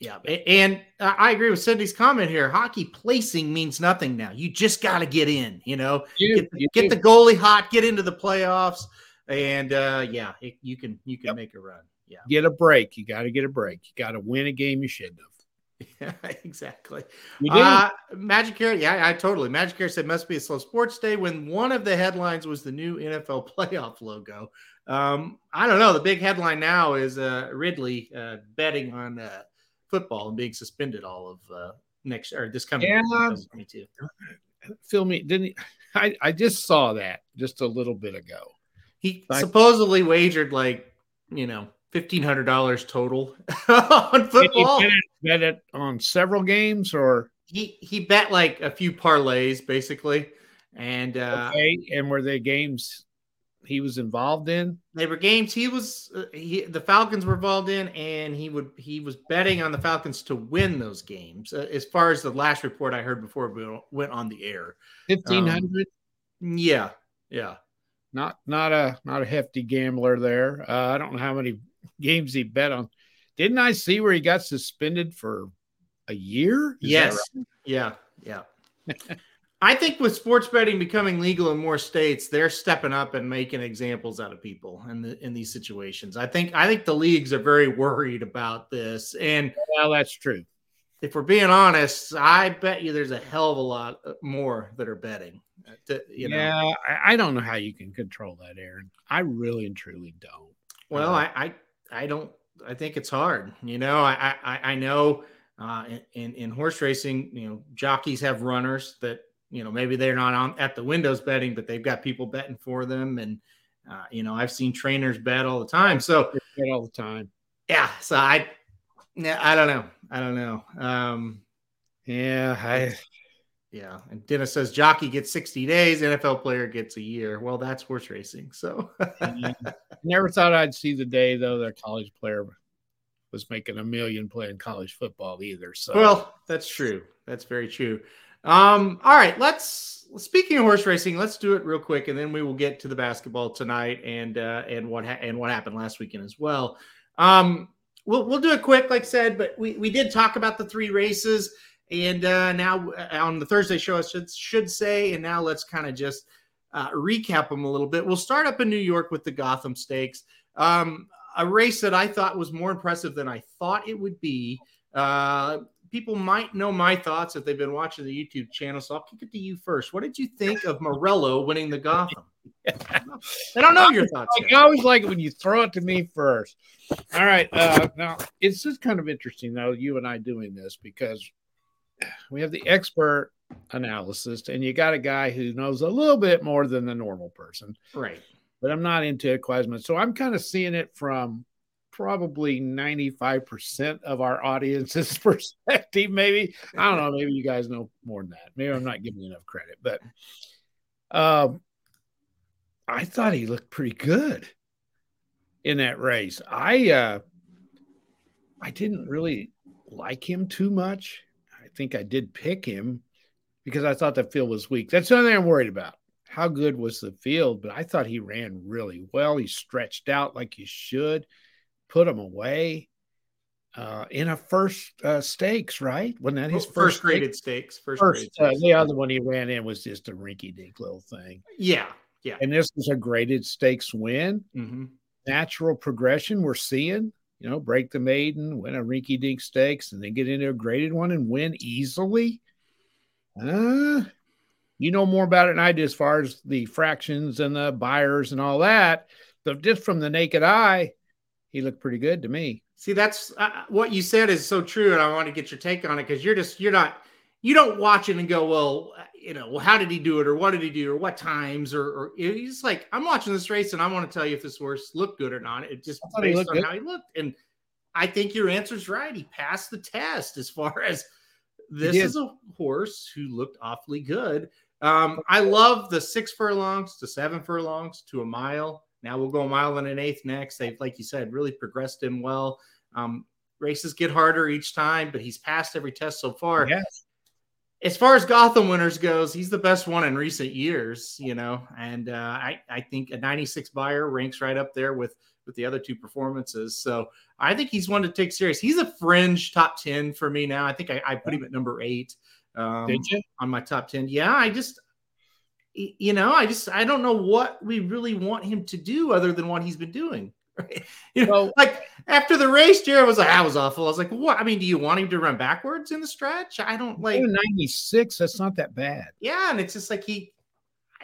Yeah. 0.00 0.18
And 0.46 0.80
I 1.00 1.30
agree 1.30 1.50
with 1.50 1.62
Cindy's 1.62 1.92
comment 1.92 2.28
here. 2.30 2.50
Hockey 2.50 2.84
placing 2.84 3.52
means 3.52 3.80
nothing 3.80 4.16
now. 4.16 4.32
You 4.32 4.50
just 4.50 4.82
got 4.82 4.98
to 4.98 5.06
get 5.06 5.28
in, 5.28 5.62
you 5.64 5.76
know, 5.76 6.04
You- 6.18 6.36
get, 6.42 6.48
you 6.54 6.68
get 6.74 6.90
the 6.90 6.96
goalie 6.96 7.36
hot, 7.38 7.70
get 7.70 7.84
into 7.84 8.02
the 8.02 8.12
playoffs. 8.12 8.82
And 9.28 9.72
uh, 9.72 10.06
yeah, 10.10 10.32
it, 10.42 10.56
you 10.62 10.76
can 10.76 10.98
you 11.04 11.16
can 11.16 11.28
Yep. 11.28 11.36
make 11.36 11.54
a 11.54 11.60
run. 11.60 11.80
Yeah. 12.06 12.18
get 12.28 12.44
a 12.44 12.50
break. 12.50 12.96
You 12.98 13.06
got 13.06 13.22
to 13.22 13.30
get 13.30 13.44
a 13.44 13.48
break. 13.48 13.80
You 13.84 14.04
got 14.04 14.12
to 14.12 14.20
win 14.20 14.46
a 14.46 14.52
game 14.52 14.82
you 14.82 14.88
shouldn't 14.88 15.18
have. 15.18 16.14
Yeah, 16.22 16.30
exactly. 16.44 17.02
Uh, 17.50 17.88
Magic 18.14 18.56
Carrot, 18.56 18.80
yeah, 18.80 19.06
I 19.06 19.14
totally. 19.14 19.48
Magic 19.48 19.78
Carrot 19.78 19.92
said 19.94 20.06
must 20.06 20.28
be 20.28 20.36
a 20.36 20.40
slow 20.40 20.58
sports 20.58 20.98
day 20.98 21.16
when 21.16 21.46
one 21.46 21.72
of 21.72 21.84
the 21.84 21.96
headlines 21.96 22.46
was 22.46 22.62
the 22.62 22.70
new 22.72 22.98
NFL 22.98 23.48
playoff 23.56 24.00
logo. 24.02 24.50
Um, 24.86 25.38
I 25.52 25.66
don't 25.66 25.78
know. 25.78 25.94
The 25.94 26.00
big 26.00 26.20
headline 26.20 26.60
now 26.60 26.94
is 26.94 27.16
uh, 27.18 27.48
Ridley 27.54 28.10
uh, 28.14 28.36
betting 28.56 28.92
on 28.92 29.18
uh, 29.18 29.42
football 29.98 30.28
and 30.28 30.36
being 30.36 30.52
suspended 30.52 31.04
all 31.04 31.30
of 31.30 31.38
uh, 31.54 31.72
next 32.04 32.32
or 32.32 32.50
this 32.50 32.64
coming 32.64 32.88
Yeah. 32.88 33.00
2022. 33.02 33.86
Phil 34.88 35.04
me 35.04 35.22
didn't 35.22 35.46
he? 35.48 35.56
I, 35.94 36.16
I 36.20 36.32
just 36.32 36.66
saw 36.66 36.94
that 36.94 37.20
just 37.36 37.60
a 37.60 37.66
little 37.66 37.94
bit 37.94 38.14
ago. 38.16 38.42
He 38.98 39.26
supposedly 39.32 40.02
wagered 40.02 40.52
like 40.52 40.92
you 41.30 41.46
know 41.46 41.68
fifteen 41.92 42.22
hundred 42.22 42.44
dollars 42.44 42.84
total 42.84 43.36
on 43.68 44.10
Did 44.12 44.22
he 44.24 44.28
football. 44.30 44.80
bet 44.80 44.88
it, 44.90 45.04
bet 45.22 45.42
it 45.42 45.58
on 45.72 46.00
several 46.00 46.42
games 46.42 46.94
or 46.94 47.30
He 47.46 47.78
he 47.80 48.00
bet 48.00 48.32
like 48.32 48.60
a 48.62 48.70
few 48.70 48.92
parlays 48.92 49.64
basically, 49.64 50.30
and 50.74 51.16
uh, 51.16 51.50
okay? 51.52 51.78
And 51.94 52.10
were 52.10 52.22
they 52.22 52.40
games 52.40 53.04
he 53.66 53.80
was 53.80 53.98
involved 53.98 54.48
in? 54.48 54.78
they 54.94 55.06
were 55.06 55.16
games 55.16 55.52
he 55.52 55.68
was 55.68 56.10
uh, 56.14 56.24
he 56.32 56.62
the 56.62 56.80
Falcons 56.80 57.24
were 57.24 57.34
involved 57.34 57.68
in, 57.68 57.88
and 57.88 58.34
he 58.34 58.48
would 58.48 58.70
he 58.76 59.00
was 59.00 59.16
betting 59.28 59.62
on 59.62 59.72
the 59.72 59.78
Falcons 59.78 60.22
to 60.22 60.34
win 60.34 60.78
those 60.78 61.02
games. 61.02 61.52
Uh, 61.52 61.66
as 61.72 61.84
far 61.84 62.10
as 62.10 62.22
the 62.22 62.30
last 62.30 62.62
report 62.64 62.94
I 62.94 63.02
heard 63.02 63.20
before 63.20 63.48
we 63.48 63.78
went 63.90 64.12
on 64.12 64.28
the 64.28 64.44
air, 64.44 64.76
Fifteen 65.08 65.46
hundred. 65.46 65.86
yeah, 66.40 66.90
yeah, 67.30 67.56
not 68.12 68.38
not 68.46 68.72
a 68.72 68.98
not 69.04 69.22
a 69.22 69.26
hefty 69.26 69.62
gambler 69.62 70.18
there. 70.18 70.64
Uh, 70.68 70.94
I 70.94 70.98
don't 70.98 71.12
know 71.12 71.18
how 71.18 71.34
many 71.34 71.58
games 72.00 72.32
he 72.32 72.42
bet 72.42 72.72
on. 72.72 72.88
Didn't 73.36 73.58
I 73.58 73.72
see 73.72 74.00
where 74.00 74.12
he 74.12 74.20
got 74.20 74.44
suspended 74.44 75.14
for 75.14 75.48
a 76.08 76.14
year? 76.14 76.76
Is 76.80 76.90
yes, 76.90 77.18
right? 77.34 77.46
yeah, 77.64 77.92
yeah. 78.22 78.42
I 79.64 79.74
think 79.74 79.98
with 79.98 80.14
sports 80.14 80.46
betting 80.48 80.78
becoming 80.78 81.18
legal 81.20 81.50
in 81.52 81.58
more 81.58 81.78
states, 81.78 82.28
they're 82.28 82.50
stepping 82.50 82.92
up 82.92 83.14
and 83.14 83.28
making 83.28 83.62
examples 83.62 84.20
out 84.20 84.32
of 84.32 84.42
people 84.42 84.84
in 84.90 85.00
the, 85.02 85.18
in 85.24 85.32
these 85.32 85.52
situations. 85.52 86.16
I 86.16 86.26
think 86.26 86.54
I 86.54 86.66
think 86.66 86.84
the 86.84 86.94
leagues 86.94 87.32
are 87.32 87.38
very 87.42 87.68
worried 87.68 88.22
about 88.22 88.70
this, 88.70 89.14
and 89.14 89.54
Well, 89.76 89.90
that's 89.90 90.12
true. 90.12 90.44
if 91.00 91.14
we're 91.14 91.22
being 91.22 91.50
honest, 91.50 92.14
I 92.14 92.50
bet 92.50 92.82
you 92.82 92.92
there's 92.92 93.10
a 93.10 93.18
hell 93.18 93.50
of 93.52 93.56
a 93.58 93.60
lot 93.62 94.00
uh, 94.04 94.12
more 94.22 94.72
that 94.76 94.88
are 94.88 94.94
betting. 94.96 95.40
uh, 95.66 95.72
To, 95.86 96.02
you 96.10 96.28
know, 96.28 96.36
yeah, 96.36 96.72
I, 96.88 97.12
I 97.12 97.16
don't 97.16 97.34
know 97.34 97.40
how 97.40 97.56
you 97.56 97.72
can 97.72 97.90
control 97.92 98.36
that, 98.42 98.58
Aaron. 98.60 98.90
I 99.08 99.20
really 99.20 99.64
and 99.66 99.76
truly 99.76 100.14
don't. 100.20 100.52
well, 100.90 101.14
Uh, 101.14 101.28
I, 101.34 101.44
I 101.44 101.54
I 102.02 102.06
don't. 102.06 102.30
I 102.66 102.74
think 102.74 102.96
it's 102.96 103.10
hard. 103.10 103.52
You 103.62 103.78
know, 103.78 103.98
I 104.02 104.34
I, 104.44 104.72
I 104.72 104.74
know 104.74 105.24
uh, 105.58 105.84
in- 105.88 106.02
in 106.22 106.34
in 106.34 106.50
horse 106.50 106.82
racing, 106.82 107.30
you 107.32 107.48
know, 107.48 107.62
jockeys 107.74 108.20
have 108.20 108.42
runners 108.42 108.96
that 109.00 109.20
you 109.50 109.64
know 109.64 109.70
maybe 109.70 109.96
they're 109.96 110.14
not 110.14 110.34
on 110.34 110.58
at 110.58 110.74
the 110.74 110.84
windows 110.84 111.20
betting, 111.20 111.54
but 111.54 111.66
they've 111.66 111.82
got 111.82 112.02
people 112.02 112.26
betting 112.26 112.56
for 112.56 112.84
them, 112.84 113.18
and 113.18 113.38
uh, 113.90 114.04
you 114.10 114.22
know, 114.22 114.34
I've 114.34 114.52
seen 114.52 114.72
trainers 114.72 115.18
bet 115.18 115.46
all 115.46 115.60
the 115.60 115.66
time. 115.66 116.00
So 116.00 116.32
bet 116.32 116.68
all 116.72 116.82
the 116.82 117.02
time. 117.02 117.30
yeah, 117.68 117.90
so 118.00 118.16
I. 118.16 118.48
Yeah, 119.16 119.38
I 119.40 119.54
don't 119.54 119.68
know. 119.68 119.84
I 120.10 120.18
don't 120.20 120.34
know. 120.34 120.64
Um, 120.76 121.42
Yeah, 122.06 122.56
I 122.58 122.94
Yeah, 123.70 124.00
and 124.10 124.26
Dennis 124.26 124.52
says 124.52 124.72
jockey 124.72 125.08
gets 125.08 125.32
60 125.32 125.66
days, 125.66 126.00
NFL 126.00 126.42
player 126.42 126.66
gets 126.66 126.96
a 126.96 127.00
year. 127.00 127.38
Well, 127.38 127.58
that's 127.58 127.82
horse 127.82 128.10
racing. 128.10 128.50
So, 128.52 128.90
never 130.04 130.28
thought 130.28 130.52
I'd 130.52 130.74
see 130.74 130.94
the 130.94 131.04
day 131.04 131.36
though 131.36 131.58
that 131.58 131.66
a 131.66 131.72
college 131.72 132.12
player 132.18 132.46
was 133.32 133.50
making 133.50 133.78
a 133.78 133.84
million 133.84 134.28
playing 134.28 134.58
college 134.58 134.96
football 134.96 135.42
either. 135.42 135.74
So 135.74 135.92
well, 135.94 136.34
that's 136.46 136.68
true. 136.68 137.02
That's 137.26 137.44
very 137.44 137.68
true. 137.68 138.00
Um, 138.44 139.00
all 139.02 139.16
right, 139.16 139.38
let's 139.38 140.06
speaking 140.16 140.58
of 140.58 140.64
horse 140.64 140.86
racing, 140.86 141.16
let's 141.16 141.38
do 141.38 141.54
it 141.54 141.64
real 141.64 141.78
quick, 141.78 142.08
and 142.08 142.18
then 142.18 142.32
we 142.32 142.42
will 142.42 142.54
get 142.54 142.78
to 142.80 142.88
the 142.88 142.94
basketball 142.94 143.50
tonight 143.50 144.02
and 144.04 144.38
uh, 144.38 144.62
and 144.68 144.88
what 144.88 145.04
ha- 145.04 145.18
and 145.20 145.38
what 145.38 145.50
happened 145.50 145.76
last 145.76 145.98
weekend 145.98 146.24
as 146.24 146.38
well. 146.38 146.78
Um, 147.18 147.68
we'll 148.04 148.26
we'll 148.26 148.40
do 148.40 148.52
it 148.52 148.62
quick, 148.62 148.90
like 148.90 149.02
I 149.02 149.06
said, 149.06 149.38
but 149.38 149.58
we 149.58 149.72
we 149.72 149.90
did 149.90 150.10
talk 150.10 150.36
about 150.36 150.58
the 150.58 150.64
three 150.64 150.90
races, 150.90 151.54
and 151.90 152.24
uh, 152.24 152.52
now 152.52 152.90
uh, 152.90 153.18
on 153.18 153.38
the 153.38 153.46
Thursday 153.46 153.78
show, 153.78 153.96
I 153.96 154.02
should 154.02 154.30
should 154.30 154.70
say, 154.70 155.14
and 155.14 155.22
now 155.22 155.40
let's 155.40 155.64
kind 155.64 155.86
of 155.86 155.94
just 155.94 156.26
uh, 156.72 156.90
recap 156.90 157.48
them 157.48 157.64
a 157.64 157.70
little 157.70 157.86
bit. 157.86 158.04
We'll 158.04 158.16
start 158.16 158.46
up 158.46 158.60
in 158.60 158.68
New 158.68 158.76
York 158.76 159.10
with 159.10 159.24
the 159.24 159.32
Gotham 159.32 159.74
Stakes, 159.74 160.24
um, 160.56 161.08
a 161.36 161.46
race 161.46 161.80
that 161.80 161.94
I 161.94 162.06
thought 162.06 162.38
was 162.38 162.52
more 162.52 162.70
impressive 162.70 163.14
than 163.14 163.28
I 163.28 163.42
thought 163.58 163.88
it 163.88 163.98
would 163.98 164.20
be. 164.20 164.60
Uh, 164.92 165.60
people 165.94 166.16
might 166.16 166.52
know 166.56 166.72
my 166.72 166.96
thoughts 166.96 167.36
if 167.36 167.44
they've 167.44 167.56
been 167.56 167.72
watching 167.72 168.04
the 168.04 168.10
YouTube 168.10 168.50
channel, 168.50 168.80
so 168.80 168.96
I'll 168.96 169.02
kick 169.02 169.22
it 169.22 169.30
to 169.30 169.38
you 169.38 169.56
first. 169.56 169.92
What 169.92 170.02
did 170.02 170.18
you 170.18 170.26
think 170.26 170.64
of 170.64 170.80
Morello 170.80 171.42
winning 171.42 171.70
the 171.70 171.78
Gotham? 171.78 172.24
I 172.66 173.00
don't 173.54 173.74
know 173.74 173.90
your 173.90 174.08
thoughts. 174.08 174.36
Like, 174.40 174.52
I 174.52 174.62
always 174.62 174.82
like 174.82 175.04
it 175.04 175.08
when 175.08 175.20
you 175.20 175.30
throw 175.30 175.62
it 175.62 175.72
to 175.74 175.80
me 175.80 176.10
first. 176.12 176.56
All 177.14 177.24
right. 177.24 177.48
Uh, 177.52 177.86
now, 177.96 178.16
it's 178.40 178.60
just 178.60 178.80
kind 178.80 178.98
of 178.98 179.08
interesting, 179.08 179.54
though, 179.54 179.70
you 179.70 179.96
and 179.96 180.04
I 180.04 180.18
doing 180.18 180.52
this 180.52 180.76
because 180.82 181.24
we 182.28 182.40
have 182.40 182.50
the 182.50 182.66
expert 182.66 183.30
analysis, 183.70 184.48
and 184.48 184.64
you 184.64 184.72
got 184.72 184.94
a 184.94 184.98
guy 184.98 185.30
who 185.30 185.52
knows 185.52 185.82
a 185.82 185.88
little 185.88 186.16
bit 186.16 186.42
more 186.42 186.66
than 186.66 186.86
the 186.86 186.94
normal 186.96 187.28
person. 187.30 187.76
Right. 187.94 188.20
But 188.60 188.72
I'm 188.72 188.82
not 188.82 189.04
into 189.04 189.32
it 189.32 189.42
quite 189.42 189.60
as 189.60 189.68
much. 189.68 189.82
So 189.82 189.94
I'm 189.94 190.12
kind 190.12 190.34
of 190.34 190.42
seeing 190.42 190.74
it 190.74 190.90
from 190.96 191.44
probably 191.94 192.60
95% 192.60 194.02
of 194.02 194.20
our 194.20 194.44
audience's 194.44 195.16
perspective, 195.18 196.10
maybe. 196.10 196.54
I 196.76 196.90
don't 196.90 196.98
know. 196.98 197.16
Maybe 197.16 197.32
you 197.32 197.44
guys 197.44 197.68
know 197.68 197.88
more 198.04 198.22
than 198.22 198.30
that. 198.30 198.50
Maybe 198.56 198.72
I'm 198.72 198.84
not 198.84 199.02
giving 199.02 199.22
enough 199.22 199.46
credit, 199.46 199.78
but 199.80 200.00
um, 201.10 201.60
I 202.88 203.04
thought 203.04 203.32
he 203.32 203.46
looked 203.46 203.70
pretty 203.70 203.94
good 203.94 204.48
in 205.62 205.78
that 205.78 206.00
race. 206.00 206.42
I 206.50 206.90
uh, 206.90 207.18
I 208.60 208.70
didn't 208.70 209.08
really 209.08 209.52
like 209.86 210.28
him 210.28 210.48
too 210.48 210.70
much. 210.70 211.22
I 211.64 211.68
think 211.76 211.94
I 211.94 212.02
did 212.02 212.34
pick 212.34 212.64
him 212.64 213.02
because 213.64 213.84
I 213.84 213.94
thought 213.94 214.16
the 214.16 214.24
field 214.24 214.50
was 214.50 214.68
weak. 214.68 214.90
That's 214.90 215.08
the 215.08 215.16
only 215.16 215.30
thing 215.30 215.38
I'm 215.38 215.46
worried 215.46 215.68
about. 215.68 215.94
How 216.28 216.48
good 216.48 216.76
was 216.76 216.98
the 216.98 217.12
field? 217.12 217.62
But 217.62 217.70
I 217.70 217.84
thought 217.84 218.06
he 218.06 218.18
ran 218.18 218.62
really 218.66 219.06
well. 219.12 219.36
He 219.36 219.46
stretched 219.46 220.08
out 220.08 220.34
like 220.34 220.54
he 220.54 220.64
should 220.64 221.24
put 221.94 222.08
him 222.08 222.18
away 222.18 222.88
uh, 223.76 224.04
in 224.10 224.28
a 224.28 224.36
first 224.36 224.92
uh, 225.04 225.20
stakes, 225.20 225.80
right? 225.80 226.14
Wasn't 226.20 226.36
that 226.42 226.50
his 226.50 226.64
first, 226.64 226.74
first 226.74 227.02
graded 227.02 227.34
stakes. 227.36 227.78
First, 227.78 228.00
First, 228.00 228.18
graded 228.18 228.32
uh, 228.40 228.48
stakes. 228.50 228.62
the 228.62 228.72
other 228.74 228.94
one 228.96 229.08
he 229.08 229.20
ran 229.20 229.48
in 229.48 229.64
was 229.64 229.82
just 229.84 230.08
a 230.08 230.12
rinky 230.12 230.54
dink 230.54 230.80
little 230.80 231.02
thing. 231.08 231.42
yeah, 231.56 231.86
yeah. 232.24 232.36
And 232.40 232.52
this 232.52 232.68
was 232.76 232.88
a 232.88 232.96
graded 232.96 233.46
stakes 233.46 233.94
win. 233.94 234.44
hmm 234.52 234.84
Natural 235.26 235.74
progression 235.74 236.42
we're 236.42 236.54
seeing, 236.54 237.10
you 237.40 237.48
know, 237.48 237.58
break 237.58 237.90
the 237.90 237.98
maiden, 237.98 238.58
win 238.58 238.74
a 238.74 238.84
rinky 238.84 239.18
dink 239.18 239.40
stakes, 239.40 239.92
and 239.92 240.02
then 240.02 240.12
get 240.12 240.28
into 240.28 240.50
a 240.50 240.52
graded 240.52 240.92
one 240.92 241.12
and 241.12 241.28
win 241.30 241.54
easily. 241.60 242.42
Uh, 243.40 244.02
you 244.78 244.90
know 244.90 245.06
more 245.06 245.24
about 245.24 245.48
it 245.48 245.52
than 245.52 245.60
I 245.60 245.72
do 245.72 245.82
as 245.82 245.94
far 245.94 246.20
as 246.20 246.42
the 246.44 246.66
fractions 246.66 247.40
and 247.40 247.56
the 247.56 247.72
Beyers 247.72 248.32
and 248.32 248.40
all 248.40 248.58
that. 248.58 249.06
But 249.44 249.62
just 249.62 249.82
from 249.82 250.00
the 250.00 250.10
naked 250.10 250.42
eye, 250.42 250.92
he 251.54 251.62
looked 251.62 251.80
pretty 251.80 251.98
good 251.98 252.20
to 252.20 252.28
me. 252.28 252.62
See, 252.74 252.92
that's 252.92 253.32
uh, 253.38 253.62
what 253.68 253.92
you 253.92 254.02
said 254.02 254.28
is 254.28 254.44
so 254.44 254.60
true, 254.60 254.92
and 254.92 255.00
I 255.00 255.10
want 255.12 255.28
to 255.28 255.32
get 255.32 255.52
your 255.52 255.60
take 255.60 255.88
on 255.88 256.00
it 256.00 256.06
because 256.06 256.24
you're 256.24 256.34
just 256.34 256.58
you're 256.58 256.72
not 256.72 257.06
you 257.42 257.54
don't 257.54 257.78
watch 257.78 258.08
it 258.08 258.16
and 258.16 258.28
go, 258.28 258.44
well, 258.44 258.92
you 259.14 259.34
know, 259.34 259.48
well, 259.48 259.60
how 259.60 259.78
did 259.78 259.88
he 259.88 260.00
do 260.00 260.18
it, 260.18 260.26
or 260.26 260.34
what 260.34 260.50
did 260.50 260.62
he 260.62 260.70
do, 260.70 260.92
or 260.92 260.96
what 260.96 261.16
times, 261.16 261.72
or, 261.72 261.86
or 261.86 262.12
he's 262.16 262.64
like, 262.64 262.86
I'm 262.92 263.04
watching 263.04 263.32
this 263.32 263.50
race 263.50 263.72
and 263.72 263.80
I 263.80 263.86
want 263.86 264.10
to 264.10 264.12
tell 264.12 264.26
you 264.26 264.34
if 264.34 264.42
this 264.42 264.58
horse 264.58 264.90
looked 264.94 265.18
good 265.18 265.32
or 265.32 265.38
not. 265.38 265.62
It 265.62 265.84
just 265.84 266.02
based 266.20 266.38
on 266.48 266.56
good. 266.56 266.64
how 266.64 266.72
he 266.72 266.80
looked, 266.80 267.16
and 267.16 267.32
I 267.94 268.08
think 268.08 268.34
your 268.34 268.48
answer's 268.48 268.88
right. 268.88 269.14
He 269.14 269.24
passed 269.24 269.70
the 269.70 269.78
test 269.78 270.36
as 270.38 270.50
far 270.50 270.82
as 270.82 271.04
this 271.70 271.94
is 271.94 272.16
a 272.16 272.34
horse 272.56 273.08
who 273.14 273.28
looked 273.28 273.58
awfully 273.62 274.00
good. 274.00 274.50
Um, 274.82 275.20
I 275.28 275.38
love 275.38 275.88
the 275.88 276.00
six 276.00 276.32
furlongs 276.32 276.96
to 276.96 277.06
seven 277.06 277.40
furlongs 277.40 278.02
to 278.10 278.22
a 278.22 278.26
mile. 278.26 278.84
Now 279.04 279.18
we'll 279.18 279.28
go 279.28 279.42
a 279.42 279.48
mile 279.48 279.78
and 279.78 279.86
an 279.86 279.98
eighth 279.98 280.24
next. 280.24 280.56
They've, 280.56 280.80
like 280.80 280.98
you 280.98 281.04
said, 281.04 281.32
really 281.32 281.52
progressed 281.52 282.02
him 282.02 282.22
well. 282.22 282.58
Um, 282.94 283.26
races 283.60 283.92
get 283.92 284.10
harder 284.10 284.48
each 284.48 284.74
time, 284.74 285.10
but 285.12 285.20
he's 285.20 285.38
passed 285.38 285.76
every 285.76 285.92
test 285.92 286.20
so 286.20 286.32
far. 286.32 286.66
Yes. 286.68 287.04
As 287.82 287.96
far 287.98 288.16
as 288.16 288.24
Gotham 288.24 288.68
winners 288.68 288.96
goes, 288.96 289.34
he's 289.34 289.50
the 289.50 289.58
best 289.58 289.86
one 289.86 290.04
in 290.04 290.16
recent 290.16 290.54
years, 290.54 291.16
you 291.18 291.34
know, 291.34 291.60
and 291.78 292.08
uh, 292.08 292.12
I, 292.12 292.60
I 292.70 292.80
think 292.80 293.10
a 293.10 293.18
96 293.18 293.68
Beyer 293.70 294.08
ranks 294.08 294.40
right 294.40 294.56
up 294.56 294.72
there 294.72 294.94
with 294.94 295.14
with 295.46 295.54
the 295.56 295.66
other 295.66 295.78
two 295.78 295.94
performances. 295.94 296.78
So 296.78 297.08
I 297.38 297.54
think 297.54 297.70
he's 297.70 297.88
one 297.88 298.02
to 298.02 298.08
take 298.08 298.32
serious. 298.32 298.58
He's 298.58 298.78
a 298.78 298.92
fringe 298.98 299.52
top 299.52 299.82
10 299.82 300.14
for 300.14 300.30
me 300.30 300.46
now. 300.46 300.64
I 300.64 300.72
think 300.72 300.90
I, 300.90 301.02
I 301.06 301.16
put 301.16 301.34
him 301.34 301.44
at 301.44 301.52
number 301.52 301.82
eight 301.82 302.14
um, 302.56 302.88
on 303.40 303.50
my 303.50 303.60
top 303.60 303.88
10. 303.88 304.08
Yeah, 304.08 304.32
I 304.32 304.48
just, 304.48 304.80
you 305.74 306.12
know, 306.12 306.32
I 306.32 306.46
just, 306.46 306.68
I 306.68 306.84
don't 306.84 307.02
know 307.02 307.12
what 307.12 307.62
we 307.64 307.80
really 307.80 308.14
want 308.14 308.44
him 308.44 308.64
to 308.66 308.76
do 308.76 309.12
other 309.12 309.32
than 309.32 309.48
what 309.48 309.62
he's 309.62 309.76
been 309.76 309.92
doing. 309.92 310.32
Right? 310.56 310.84
You 311.16 311.26
know, 311.26 311.52
like 311.56 311.82
after 312.06 312.36
the 312.36 312.46
race, 312.46 312.82
Jared 312.82 313.08
was 313.08 313.18
like, 313.18 313.26
that 313.26 313.44
was 313.44 313.56
awful. 313.56 313.86
I 313.86 313.88
was 313.88 313.98
like, 313.98 314.10
what? 314.10 314.38
I 314.38 314.44
mean, 314.44 314.60
do 314.60 314.64
you 314.66 314.78
want 314.78 315.00
him 315.00 315.08
to 315.08 315.18
run 315.18 315.36
backwards 315.36 315.90
in 315.90 316.00
the 316.00 316.06
stretch? 316.06 316.60
I 316.60 316.76
don't 316.76 317.00
like, 317.00 317.20
96, 317.24 318.16
that's 318.18 318.38
not 318.38 318.54
that 318.54 318.72
bad. 318.72 319.06
yeah. 319.18 319.50
And 319.50 319.58
it's 319.58 319.72
just 319.72 319.90
like 319.90 320.04
he, 320.04 320.30
I- 320.30 320.33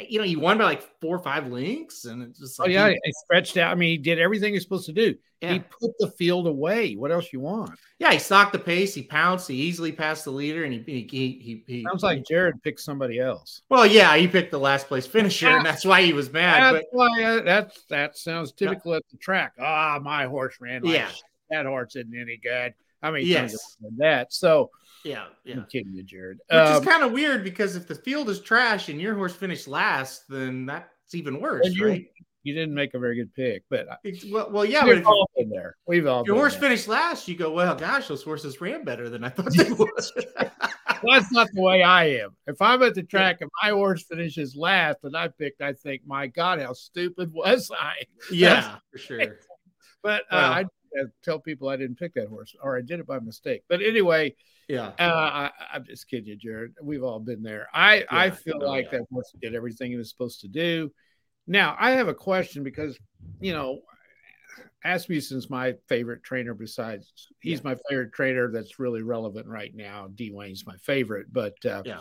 you 0.09 0.19
know, 0.19 0.25
he 0.25 0.37
won 0.37 0.59
by 0.59 0.65
like 0.65 0.83
four 1.01 1.17
or 1.17 1.23
five 1.23 1.47
links. 1.49 2.05
And 2.05 2.23
it's 2.23 2.39
just 2.39 2.61
Oh, 2.61 2.67
yeah. 2.67 2.89
he- 2.89 2.99
He 3.05 3.13
stretched 3.25 3.57
out. 3.57 3.73
I 3.73 3.75
mean, 3.75 3.91
he 3.91 3.99
did 3.99 4.19
everything 4.19 4.55
he's 4.55 4.63
supposed 4.63 4.87
to 4.87 4.93
do. 4.93 5.15
yeah. 5.41 5.53
He 5.55 5.59
put 5.61 5.93
the 5.99 6.11
field 6.19 6.47
away. 6.47 6.95
What 6.97 7.11
else 7.13 7.33
you 7.33 7.41
want? 7.41 7.79
yeah, 7.99 8.13
he 8.13 8.19
stalked 8.19 8.53
the 8.53 8.59
pace. 8.59 8.95
He 8.95 9.03
pounced. 9.03 9.49
He 9.49 9.55
easily 9.57 9.93
passed 9.93 10.25
the 10.25 10.31
leader. 10.31 10.65
And 10.65 10.73
he, 10.73 10.81
he, 10.81 11.01
he, 11.11 11.39
he, 11.43 11.65
he 11.77 11.83
Sounds 11.85 12.03
like 12.03 12.25
Jared 12.27 12.63
picked 12.63 12.81
somebody 12.81 13.19
else. 13.19 13.63
well, 13.69 13.87
yeah, 13.87 14.17
he 14.17 14.27
picked 14.29 14.51
the 14.51 14.59
last 14.61 14.87
place 14.89 15.07
finisher. 15.07 15.49
And 15.49 15.65
that's 15.67 15.85
why 15.85 16.03
he 16.03 16.13
was 16.13 16.33
mad. 16.33 16.75
That's 16.75 16.87
But 16.93 16.97
why 16.97 17.23
uh, 17.23 17.43
that's 17.43 17.85
that 17.91 18.17
sounds 18.17 18.53
typical 18.53 18.95
at 18.95 19.03
the 19.11 19.17
track. 19.19 19.53
Ah, 19.61 19.99
my 20.03 20.25
horse 20.27 20.57
ran 20.61 20.83
like 20.83 20.95
Yeah. 20.95 21.11
that 21.51 21.67
horse 21.67 21.97
isn't 21.97 22.15
any 22.19 22.39
good. 22.43 22.75
How 23.03 23.11
many 23.13 23.25
times 23.25 23.53
Yes. 23.53 23.53
have 23.53 23.61
I 23.61 23.89
said 23.89 23.99
that? 23.99 24.33
So 24.33 24.71
yeah, 25.05 25.27
yeah. 25.45 25.57
I'm 25.57 25.67
kidding 25.73 25.93
you, 25.95 26.03
Jared. 26.03 26.39
Which 26.51 26.59
Um, 26.59 26.83
is 26.83 26.89
kind 26.89 27.03
of 27.03 27.13
weird 27.13 27.43
because 27.45 27.75
if 27.77 27.87
the 27.89 27.95
field 27.95 28.29
is 28.29 28.41
trash 28.41 28.89
and 28.89 29.01
your 29.01 29.15
horse 29.15 29.35
finished 29.35 29.67
last, 29.67 30.29
then 30.29 30.67
that's 30.67 31.15
even 31.15 31.41
worse, 31.41 31.67
you- 31.75 31.87
right? 31.87 32.07
you 32.43 32.55
didn't 32.55 32.75
make 32.75 32.95
a 32.95 32.99
very 32.99 33.17
good 33.17 33.33
pick, 33.35 33.63
but 33.69 33.87
It's, 34.03 34.25
well, 34.31 34.51
well, 34.51 34.65
yeah, 34.65 34.81
but 34.81 34.89
we've 34.89 34.99
if 34.99 35.07
all 35.07 35.29
been 35.37 35.51
there. 35.51 35.77
We've 35.87 36.07
all 36.07 36.25
your 36.25 36.35
been 36.35 36.41
horse 36.41 36.53
there. 36.55 36.63
finished 36.63 36.89
last, 36.89 37.29
you 37.29 37.37
go, 37.37 37.51
well, 37.53 37.75
gosh, 37.75 38.09
those 38.09 38.23
horses 38.23 38.61
ran 38.63 38.83
better 38.85 39.09
than 39.11 39.25
I 39.25 39.29
thought 39.31 39.53
they 39.55 39.71
would. 39.73 39.91
That's 41.03 41.33
not 41.33 41.49
the 41.53 41.61
way 41.63 41.83
I 41.83 42.05
am. 42.21 42.31
If 42.47 42.61
I'm 42.61 42.83
at 42.83 42.95
the 42.95 43.03
track 43.03 43.39
and 43.41 43.51
my 43.63 43.71
horse 43.71 44.05
finishes 44.05 44.55
last 44.57 44.99
and 45.03 45.17
I 45.17 45.29
picked, 45.29 45.61
I 45.63 45.73
think, 45.73 46.03
my 46.07 46.27
God, 46.27 46.61
how 46.61 46.73
stupid 46.75 47.33
was 47.33 47.71
I? 47.79 47.95
yeah, 48.31 48.77
for 48.93 48.99
sure. 48.99 49.39
But 50.03 50.23
uh, 50.23 50.25
Well. 50.33 50.53
I 50.53 50.61
uh, 50.63 50.65
tell 51.23 51.39
people 51.39 51.69
I 51.69 51.77
didn't 51.77 51.99
pick 51.99 52.15
that 52.15 52.29
horse 52.29 52.55
or 52.63 52.77
I 52.77 52.81
did 52.83 53.01
it 53.01 53.07
by 53.07 53.19
mistake. 53.19 53.63
But 53.69 53.83
anyway, 53.83 54.35
Yeah. 54.69 54.93
uh, 54.99 55.03
I, 55.03 55.51
I'm 55.73 55.85
just 55.85 56.09
kidding 56.09 56.27
you, 56.27 56.37
Jared. 56.37 56.75
We've 56.83 57.03
all 57.05 57.21
been 57.21 57.43
there. 57.43 57.69
I, 57.73 58.05
I 58.11 58.31
feel 58.31 58.61
Oh, 58.63 58.67
like 58.67 58.87
yeah. 58.93 58.99
that 58.99 59.07
horse 59.13 59.33
did 59.41 59.55
everything 59.55 59.91
he 59.91 59.97
was 59.97 60.11
supposed 60.11 60.41
to 60.41 60.49
do. 60.49 60.93
Now, 61.47 61.77
I 61.79 61.93
have 61.93 62.09
a 62.09 62.15
question 62.15 62.63
because, 62.63 62.99
you 63.41 63.53
know, 63.53 63.81
Asmussen's 64.85 65.51
my 65.51 65.75
favorite 65.89 66.23
trainer 66.23 66.55
besides 66.55 67.13
he's 67.41 67.59
Yeah. 67.59 67.71
my 67.71 67.77
favorite 67.89 68.13
trainer 68.13 68.51
that's 68.51 68.79
really 68.79 69.03
relevant 69.03 69.47
right 69.47 69.75
now. 69.75 70.09
D 70.15 70.31
Wayne's 70.33 70.67
my 70.67 70.77
favorite, 70.79 71.27
but 71.33 71.55
uh, 71.67 71.83
Yeah. 71.85 72.01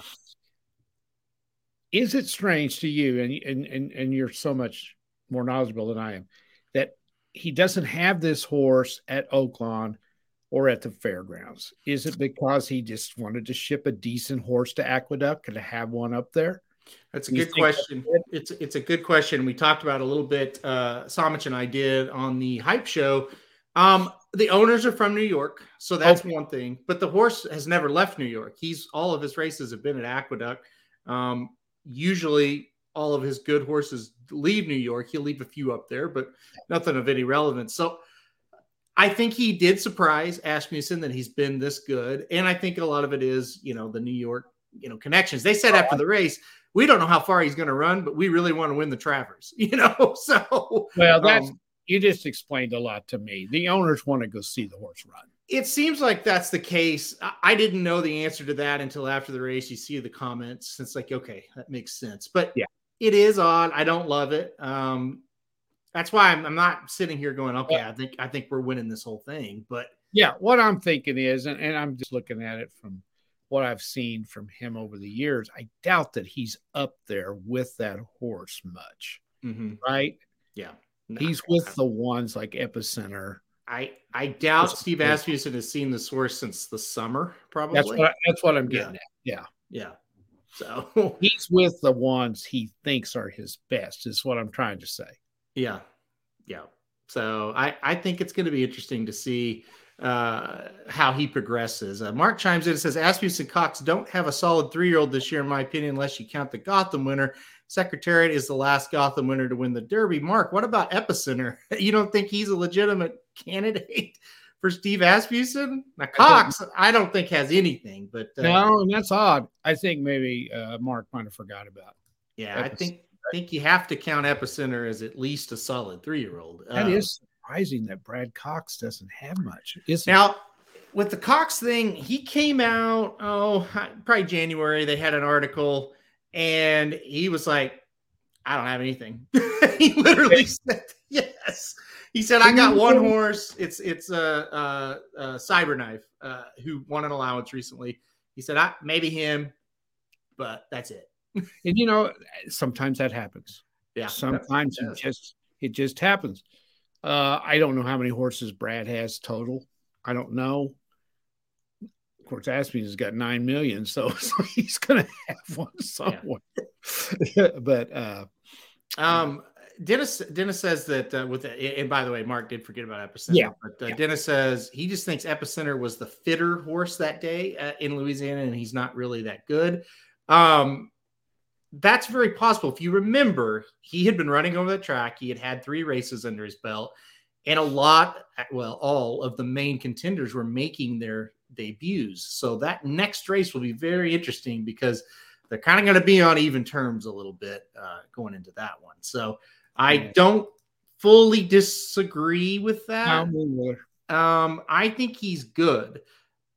is 1.92 2.16
it 2.16 2.28
strange 2.28 2.80
to 2.80 2.88
you 2.88 3.22
and, 3.22 3.34
and 3.34 3.66
and 3.66 3.92
and 3.92 4.14
you're 4.14 4.32
so 4.32 4.54
much 4.54 4.96
more 5.30 5.44
knowledgeable 5.44 5.88
than 5.88 5.98
I 5.98 6.16
am 6.16 6.28
that 6.74 6.92
he 7.34 7.52
doesn't 7.52 7.86
have 7.86 8.22
this 8.22 8.44
horse 8.44 9.02
at 9.08 9.32
Oaklawn 9.32 9.96
or 10.52 10.70
at 10.70 10.82
the 10.82 10.92
fairgrounds? 10.92 11.74
Is 11.86 12.06
it 12.06 12.18
because 12.18 12.68
he 12.68 12.82
just 12.82 13.18
wanted 13.18 13.46
to 13.48 13.54
ship 13.54 13.86
a 13.88 13.92
decent 13.92 14.44
horse 14.44 14.74
to 14.74 14.88
Aqueduct 14.88 15.48
and 15.48 15.56
to 15.56 15.62
have 15.62 15.90
one 15.90 16.14
up 16.14 16.32
there? 16.34 16.62
That's 17.14 17.30
a 17.30 17.36
You 17.36 17.46
good 17.46 17.54
question. 17.54 18.06
It's 18.32 18.52
it's 18.52 18.76
a 18.76 18.80
good 18.80 19.04
question. 19.04 19.46
We 19.46 19.54
talked 19.54 19.84
about 19.84 20.02
a 20.02 20.06
little 20.06 20.26
bit. 20.26 20.60
Uh, 20.64 21.04
Samich 21.06 21.46
and 21.46 21.56
I 21.56 21.66
did 21.66 22.10
on 22.10 22.40
the 22.40 22.58
hype 22.58 22.88
show. 22.88 23.30
Um, 23.76 24.12
the 24.34 24.50
owners 24.50 24.86
are 24.86 24.92
from 24.92 25.16
New 25.16 25.22
York, 25.22 25.64
so 25.78 25.98
that's 25.98 26.24
one 26.24 26.48
thing. 26.48 26.80
But 26.88 27.00
the 27.00 27.08
horse 27.08 27.46
has 27.52 27.68
never 27.68 27.90
left 27.90 28.20
New 28.20 28.26
York. 28.26 28.58
He's 28.60 28.88
all 28.94 29.14
of 29.14 29.22
his 29.22 29.38
races 29.38 29.72
have 29.72 29.84
been 29.84 29.98
at 29.98 30.06
Aqueduct. 30.06 30.66
Um, 31.06 31.50
usually, 31.86 32.69
all 33.00 33.14
of 33.14 33.22
his 33.24 33.40
good 33.40 33.66
horses 33.66 34.12
leave 34.30 34.68
New 34.68 34.74
York. 34.76 35.10
He'll 35.10 35.22
leave 35.22 35.42
a 35.42 35.46
few 35.46 35.72
up 35.72 35.88
there, 35.88 36.10
but 36.10 36.32
nothing 36.70 36.96
of 36.98 37.08
any 37.10 37.24
relevance. 37.24 37.74
So. 37.74 38.00
I 38.98 39.08
think 39.08 39.34
he 39.34 39.54
did 39.54 39.80
surprise 39.80 40.40
Asmussen 40.44 41.00
that 41.00 41.12
he's 41.12 41.30
been 41.30 41.58
this 41.58 41.80
good, 41.80 42.28
and 42.32 42.46
I 42.46 42.54
think 42.54 42.80
a 42.80 42.86
lot 42.86 43.06
of 43.06 43.14
it 43.14 43.24
is, 43.24 43.62
you 43.64 43.74
know, 43.74 43.88
the 43.90 44.02
New 44.02 44.12
York, 44.12 44.48
you 44.78 44.90
know, 44.90 44.98
connections. 44.98 45.42
They 45.42 45.54
said 45.54 45.74
after 45.74 45.96
the 45.96 46.06
race, 46.06 46.38
we 46.74 46.86
don't 46.86 47.00
know 47.00 47.08
how 47.08 47.22
far 47.22 47.40
he's 47.42 47.56
going 47.56 47.70
to 47.70 47.74
run, 47.74 48.04
but 48.04 48.18
we 48.18 48.28
really 48.28 48.52
want 48.52 48.72
to 48.72 48.74
win 48.74 48.90
the 48.90 48.98
Travers, 48.98 49.54
you 49.58 49.78
know. 49.78 50.16
So, 50.22 50.90
Well, 50.98 51.22
that's 51.22 51.48
um, 51.48 51.60
you 51.86 52.02
just 52.02 52.26
explained 52.26 52.74
a 52.74 52.80
lot 52.80 53.08
to 53.08 53.18
me. 53.20 53.48
The 53.52 53.70
owners 53.70 54.06
want 54.06 54.22
to 54.22 54.28
go 54.28 54.42
see 54.42 54.68
the 54.68 54.76
horse 54.76 55.06
run. 55.06 55.24
It 55.48 55.66
seems 55.66 56.02
like 56.02 56.26
that's 56.26 56.50
the 56.50 56.60
case. 56.60 57.16
I- 57.22 57.34
I 57.42 57.56
didn't 57.56 57.82
know 57.82 58.02
the 58.02 58.26
answer 58.26 58.44
to 58.46 58.54
that 58.56 58.82
until 58.82 59.08
after 59.08 59.32
the 59.32 59.40
race. 59.40 59.72
You 59.72 59.78
see 59.78 59.98
the 60.00 60.10
comments. 60.10 60.78
It's 60.78 60.96
like, 60.96 61.12
okay, 61.12 61.46
that 61.56 61.70
makes 61.70 61.94
sense. 61.98 62.28
But 62.28 62.52
Yeah. 62.56 62.66
It 63.00 63.14
is 63.14 63.40
odd. 63.40 63.72
I 63.74 63.84
don't 63.84 64.08
love 64.10 64.32
it. 64.32 64.56
Um, 64.60 65.24
that's 65.94 66.12
why 66.12 66.32
I'm, 66.32 66.46
I'm 66.46 66.56
not 66.56 66.92
sitting 66.92 67.18
here 67.18 67.34
going, 67.34 67.56
okay, 67.58 67.82
I 67.82 67.92
think 67.94 68.16
I 68.20 68.28
think 68.28 68.48
we're 68.50 68.62
winning 68.62 68.88
this 68.88 69.04
whole 69.04 69.20
thing. 69.26 69.66
But 69.70 69.88
Yeah, 70.12 70.34
what 70.40 70.60
I'm 70.60 70.80
thinking 70.80 71.18
is, 71.18 71.46
and, 71.46 71.60
and 71.60 71.76
I'm 71.76 71.98
just 71.98 72.14
looking 72.14 72.44
at 72.44 72.60
it 72.60 72.72
from 72.82 73.02
what 73.48 73.64
I've 73.66 73.82
seen 73.82 74.24
from 74.26 74.48
him 74.60 74.78
over 74.78 75.00
the 75.00 75.10
years, 75.10 75.50
I 75.58 75.68
doubt 75.82 76.14
that 76.14 76.28
he's 76.28 76.58
up 76.76 76.94
there 77.08 77.34
with 77.34 77.76
that 77.78 77.98
horse 78.20 78.62
much, 78.64 79.22
right? 79.88 80.16
yeah, 80.54 80.72
No, 81.08 81.20
He's 81.20 81.42
with 81.48 81.74
the 81.74 81.86
ones 81.86 82.36
like 82.36 82.52
Epicenter. 82.52 83.38
I 83.68 83.94
I 84.14 84.28
doubt 84.28 84.64
That's- 84.66 84.80
Steve 84.80 85.02
Asmussen 85.02 85.54
has 85.54 85.72
seen 85.72 85.90
the 85.90 85.98
source 86.00 86.38
since 86.40 86.68
the 86.68 86.78
summer. 86.78 87.36
Probably. 87.50 87.76
That's 87.76 87.88
what 87.88 88.02
I, 88.02 88.14
that's 88.28 88.44
what 88.44 88.58
I'm 88.58 88.70
Yeah. 88.70 88.80
getting 88.80 88.96
at. 88.96 89.02
Yeah, 89.24 89.46
yeah. 89.72 89.92
So 90.54 91.18
he's 91.22 91.48
with 91.50 91.80
the 91.82 91.92
ones 91.92 92.44
he 92.44 92.70
thinks 92.84 93.16
are 93.16 93.30
his 93.30 93.60
best. 93.70 94.08
Is 94.08 94.26
what 94.26 94.38
I'm 94.38 94.52
trying 94.52 94.80
to 94.80 94.88
say. 94.88 95.10
Yeah, 95.56 95.80
yeah. 96.46 96.64
So 97.08 97.54
I 97.56 97.76
I 97.82 97.96
think 97.96 98.22
it's 98.22 98.34
going 98.34 98.46
to 98.46 98.52
be 98.52 98.64
interesting 98.64 99.06
to 99.06 99.14
see 99.14 99.66
uh, 100.02 100.70
how 100.88 101.12
he 101.12 101.28
progresses. 101.28 102.02
Uh, 102.02 102.12
Mark 102.14 102.38
chimes 102.38 102.68
in 102.68 102.72
and 102.72 102.80
says 102.80 102.96
Asmussen 102.96 103.48
Cox 103.48 103.80
don't 103.80 104.08
have 104.10 104.28
a 104.28 104.32
solid 104.32 104.72
three 104.72 104.90
year 104.90 104.98
old 104.98 105.12
this 105.12 105.32
year, 105.32 105.42
in 105.42 105.48
my 105.48 105.62
opinion, 105.62 105.92
unless 105.92 106.20
you 106.20 106.28
count 106.28 106.52
the 106.52 106.58
Gotham 106.58 107.06
winner. 107.06 107.36
Secretariat 107.68 108.32
is 108.32 108.48
the 108.48 108.56
last 108.56 108.92
Gotham 108.92 109.28
winner 109.28 109.48
to 109.48 109.56
win 109.56 109.74
the 109.74 109.82
Derby. 109.82 110.20
Mark, 110.20 110.52
what 110.52 110.64
about 110.64 110.92
Epicenter? 110.92 111.58
You 111.80 111.92
don't 111.92 112.12
think 112.12 112.28
he's 112.28 112.50
a 112.50 112.56
legitimate 112.56 113.16
candidate 113.46 114.18
for 114.62 114.70
Steve 114.70 115.02
Asmussen? 115.02 115.84
Now 115.98 116.08
Cox, 116.08 116.62
I 116.78 116.92
don't 116.92 117.12
think 117.14 117.30
has 117.30 117.52
anything, 117.52 118.10
but 118.12 118.30
uh, 118.38 118.44
no, 118.44 118.82
and 118.82 118.94
that's 118.94 119.12
odd. 119.12 119.48
I 119.64 119.76
think 119.76 120.02
maybe 120.02 120.52
uh, 120.54 120.78
Mark 120.80 121.08
might 121.14 121.26
have 121.26 121.34
forgot 121.34 121.68
about. 121.68 121.96
yeah, 122.38 122.60
I 122.60 122.70
Epicenter. 122.70 122.78
think 122.78 123.02
think 123.32 123.54
you 123.54 123.62
have 123.62 123.88
to 123.88 123.96
count 123.96 124.26
Epicenter 124.26 124.90
as 124.90 125.02
at 125.02 125.18
least 125.18 125.52
a 125.52 125.58
solid 125.58 126.04
three 126.04 126.22
year 126.22 126.40
old. 126.40 126.64
That 126.70 126.90
is 126.90 127.22
surprising 127.44 127.86
that 127.88 128.04
Brad 128.04 128.34
Cox 128.34 128.78
doesn't 128.78 129.10
have 129.12 129.38
much. 129.40 129.78
It? 129.88 130.04
Now, 130.08 130.36
with 130.94 131.12
the 131.12 131.18
Cox 131.18 131.60
thing, 131.60 131.96
he 131.96 132.24
came 132.24 132.60
out, 132.60 133.18
oh, 133.20 133.68
probably 134.06 134.24
January. 134.24 134.86
They 134.86 134.96
had 134.96 135.14
an 135.14 135.24
article 135.24 135.94
and 136.34 136.94
he 136.94 137.30
was 137.30 137.48
like, 137.48 137.74
I 138.46 138.56
don't 138.56 138.66
have 138.66 138.82
anything. 138.82 139.28
he 139.78 139.94
literally 139.94 140.46
said, 140.46 140.84
yes. 141.10 141.76
He 142.14 142.22
said, 142.24 142.42
I 142.42 142.52
got 142.52 142.76
one 142.76 142.98
horse. 142.98 143.56
It's 143.60 143.80
it's 143.80 144.10
a, 144.10 144.18
a, 144.18 145.00
a 145.18 145.26
Cyberknife 145.36 146.02
uh, 146.22 146.44
who 146.64 146.84
won 146.88 147.06
an 147.06 147.12
allowance 147.12 147.54
recently. 147.54 148.00
He 148.36 148.42
said, 148.42 148.58
I 148.58 148.74
maybe 148.82 149.10
him, 149.10 149.52
but 150.38 150.66
that's 150.72 150.92
it. 150.92 151.10
And 151.36 151.78
you 151.78 151.86
know, 151.86 152.12
sometimes 152.48 152.98
that 152.98 153.12
happens. 153.12 153.64
Yeah. 153.96 154.08
Sometimes 154.08 154.78
it 154.80 154.96
just 154.98 155.36
it 155.62 155.72
just 155.72 156.00
happens. 156.00 156.44
Uh, 157.04 157.40
I 157.44 157.60
don't 157.60 157.76
know 157.76 157.84
how 157.84 157.98
many 157.98 158.10
horses 158.10 158.52
Brad 158.52 158.88
has 158.88 159.20
total. 159.20 159.66
I 160.04 160.14
don't 160.14 160.34
know. 160.34 160.74
Of 161.82 162.26
course, 162.26 162.48
Aspie 162.48 162.82
has 162.82 162.96
got 162.96 163.14
nine 163.14 163.46
million, 163.46 163.86
so, 163.86 164.10
so 164.10 164.44
he's 164.56 164.78
going 164.78 165.04
to 165.04 165.10
have 165.28 165.58
one 165.58 165.80
somewhere. 165.80 166.42
but 167.62 167.92
uh, 167.92 168.26
Um, 168.98 169.44
Dennis 169.84 170.18
Dennis 170.34 170.60
says 170.60 170.86
that 170.86 171.14
uh, 171.14 171.26
with 171.26 171.44
the, 171.44 171.80
and 171.80 171.90
by 171.90 172.04
the 172.04 172.12
way, 172.12 172.24
Mark 172.24 172.50
did 172.50 172.66
forget 172.66 172.84
about 172.84 173.14
Epicenter. 173.14 173.36
Yeah. 173.36 173.50
but 173.62 173.82
uh, 173.82 173.88
Yeah. 173.88 173.96
Dennis 173.96 174.24
says 174.26 174.70
he 174.74 174.88
just 174.88 175.06
thinks 175.06 175.24
Epicenter 175.24 175.80
was 175.80 175.98
the 175.98 176.06
fitter 176.06 176.62
horse 176.64 176.98
that 176.98 177.22
day 177.22 177.56
uh, 177.58 177.72
in 177.80 177.98
Louisiana, 177.98 178.42
and 178.42 178.56
he's 178.56 178.74
not 178.74 178.96
really 178.96 179.24
that 179.24 179.46
good. 179.48 179.84
Um, 180.28 180.92
that's 181.72 182.08
very 182.08 182.32
possible. 182.32 182.74
If 182.74 182.82
you 182.82 182.92
remember, 182.92 183.64
he 183.82 184.06
had 184.06 184.18
been 184.18 184.30
running 184.30 184.58
over 184.58 184.72
the 184.72 184.78
track. 184.78 185.18
He 185.20 185.30
had 185.30 185.40
had 185.40 185.64
three 185.64 185.84
races 185.84 186.26
under 186.26 186.44
his 186.44 186.56
belt, 186.56 186.92
and 187.46 187.58
a 187.58 187.64
lot, 187.64 188.18
well, 188.52 188.74
all 188.82 189.24
of 189.24 189.38
the 189.38 189.44
main 189.44 189.80
contenders 189.80 190.34
were 190.34 190.44
making 190.44 191.00
their 191.00 191.34
debuts. 191.54 192.24
So 192.24 192.58
that 192.58 192.84
next 192.86 193.30
race 193.30 193.54
will 193.54 193.62
be 193.62 193.72
very 193.72 194.14
interesting 194.14 194.66
because 194.66 195.04
they're 195.50 195.58
kind 195.58 195.80
of 195.80 195.86
going 195.86 196.00
to 196.00 196.06
be 196.06 196.22
on 196.22 196.38
even 196.38 196.64
terms 196.64 197.06
a 197.06 197.12
little 197.12 197.34
bit 197.34 197.64
uh, 197.80 198.00
going 198.12 198.34
into 198.34 198.52
that 198.56 198.74
one. 198.82 198.98
So 199.02 199.40
I 199.76 199.94
Yeah. 199.94 200.12
don't 200.14 200.50
fully 200.98 201.44
disagree 201.44 202.60
with 202.60 202.86
that. 202.88 203.28
Um, 204.10 204.62
I 204.68 204.90
think 204.90 205.16
he's 205.18 205.44
good, 205.44 206.02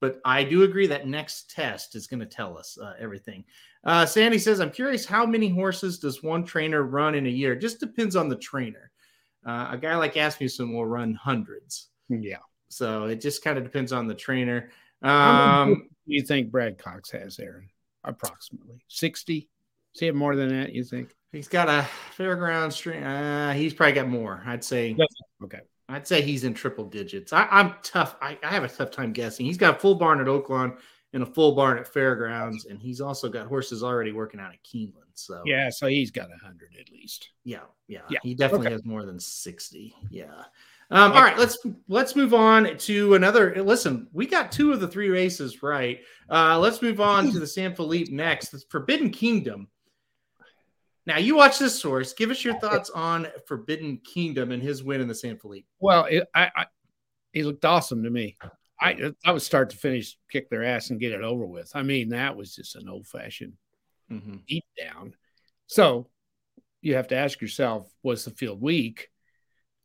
but 0.01 0.20
I 0.25 0.42
do 0.44 0.62
agree 0.62 0.87
that 0.88 1.07
next 1.07 1.51
test 1.51 1.94
is 1.94 2.07
going 2.07 2.20
to 2.20 2.27
tell 2.27 2.57
us 2.59 2.79
uh, 2.83 2.94
everything. 2.98 3.44
Uh, 3.85 4.07
Sandy 4.07 4.38
says, 4.38 4.61
I'm 4.61 4.70
curious 4.70 5.05
how 5.05 5.27
many 5.27 5.48
horses 5.48 5.98
does 5.98 6.22
one 6.22 6.44
trainer 6.44 6.83
run 6.83 7.14
in 7.14 7.27
a 7.27 7.31
year? 7.31 7.55
Just 7.55 7.79
depends 7.81 8.16
on 8.16 8.29
the 8.29 8.37
trainer. 8.37 8.90
Uh, 9.46 9.68
a 9.72 9.79
guy 9.79 9.96
like 9.96 10.16
Asmussen 10.16 10.72
will 10.72 10.87
run 10.87 11.14
hundreds. 11.14 11.88
yeah. 12.09 12.38
So 12.68 13.05
it 13.05 13.20
just 13.20 13.44
kind 13.44 13.59
of 13.59 13.64
depends 13.64 13.92
on 13.92 14.07
the 14.07 14.14
trainer. 14.14 14.70
Um, 15.03 15.75
do 16.07 16.14
you 16.14 16.22
think 16.22 16.51
Brad 16.51 16.79
Cox 16.79 17.11
has, 17.11 17.38
Aaron? 17.38 17.68
Approximately 18.05 18.83
sixty. 18.88 19.51
See 19.94 20.07
it 20.07 20.14
more 20.14 20.37
than 20.37 20.48
that? 20.48 20.72
You 20.72 20.85
think? 20.85 21.14
he's 21.33 21.48
got 21.48 21.68
a 21.68 21.87
fairground 22.16 22.72
string. 22.72 23.02
Uh, 23.02 23.52
he's 23.55 23.72
probably 23.74 23.92
got 23.94 24.09
more. 24.09 24.42
I'd 24.46 24.62
say. 24.64 24.96
Okay. 25.42 25.61
I'd 25.88 26.07
say 26.07 26.22
he's 26.22 26.44
in 26.44 26.55
triple 26.55 26.85
digits. 26.87 27.33
I, 27.33 27.46
I'm 27.50 27.74
tough. 27.83 28.16
I, 28.22 28.38
I 28.42 28.48
have 28.48 28.64
a 28.64 28.68
tough 28.68 28.90
time 28.90 29.12
guessing. 29.12 29.44
He's 29.46 29.59
got 29.59 29.76
a 29.76 29.78
full 29.78 29.94
barn 29.96 30.20
at 30.20 30.26
Oaklawn 30.26 30.76
and 31.12 31.22
a 31.22 31.26
full 31.26 31.52
barn 31.55 31.76
at 31.78 31.87
Fairgrounds, 31.87 32.64
and 32.66 32.81
he's 32.81 33.00
also 33.00 33.28
got 33.28 33.46
horses 33.46 33.83
already 33.83 34.12
working 34.12 34.40
out 34.40 34.52
at 34.52 34.62
Keeneland. 34.62 34.94
So 35.14 35.42
Yeah. 35.44 35.68
So 35.70 35.87
he's 35.88 36.11
got 36.11 36.28
a 36.31 36.44
hundred 36.44 36.70
at 36.81 36.90
least. 36.90 37.31
yeah, 37.44 37.61
yeah, 37.88 38.00
Yeah, 38.09 38.20
he 38.22 38.35
definitely 38.35 38.68
okay. 38.68 38.74
has 38.74 38.85
more 38.85 39.05
than 39.05 39.20
sixty. 39.20 39.94
Yeah. 40.11 40.44
Um, 40.90 41.12
all 41.12 41.22
right, 41.22 41.38
let's 41.38 41.57
let's 41.88 42.14
move 42.16 42.35
on 42.35 42.76
to 42.76 43.14
another. 43.14 43.62
Listen, 43.62 44.09
we 44.12 44.26
got 44.26 44.52
two 44.52 44.72
of 44.72 44.81
the 44.81 44.88
three 44.88 45.09
races 45.09 45.62
right. 45.62 46.00
Uh, 46.31 46.59
let's 46.59 46.83
move 46.83 47.00
on 47.00 47.31
to 47.33 47.38
the 47.40 47.46
San 47.46 47.74
Felipe 47.74 48.11
next. 48.11 48.50
The 48.50 48.62
Forbidden 48.70 49.11
Kingdom. 49.11 49.68
Now 51.07 51.19
you 51.19 51.37
watch 51.37 51.59
this 51.59 51.81
source. 51.81 52.12
Give 52.12 52.31
us 52.31 52.45
your 52.45 52.59
thoughts 52.61 52.91
on 52.91 53.27
Forbidden 53.47 53.99
Kingdom 53.99 54.53
and 54.53 54.62
his 54.62 54.85
win 54.85 55.01
in 55.01 55.09
the 55.09 55.15
San 55.15 55.37
Felipe. 55.37 55.67
Well, 55.81 56.05
it, 56.05 56.29
I, 56.35 56.51
I 56.55 56.67
he 57.33 57.43
looked 57.43 57.65
awesome 57.65 58.05
to 58.05 58.11
me. 58.11 58.37
I 58.81 59.12
I 59.25 59.33
would 59.33 59.43
start 59.43 59.71
to 59.71 59.77
finish, 59.77 60.17
kick 60.31 60.49
their 60.51 60.65
ass, 60.65 60.91
and 60.91 61.01
get 61.01 61.12
it 61.12 61.23
over 61.23 61.47
with. 61.47 61.73
I 61.75 61.83
mean, 61.83 62.11
that 62.11 62.37
was 62.37 62.55
just 62.55 62.77
an 62.77 62.88
old 62.88 63.07
fashioned 63.07 63.55
Mm-hmm. 64.11 64.37
deep 64.47 64.65
down. 64.79 65.15
So 65.69 66.09
you 66.83 66.97
have 66.97 67.09
to 67.09 67.17
ask 67.17 67.41
yourself, 67.41 67.91
was 68.03 68.27
the 68.27 68.31
field 68.31 68.61
weak, 68.61 69.09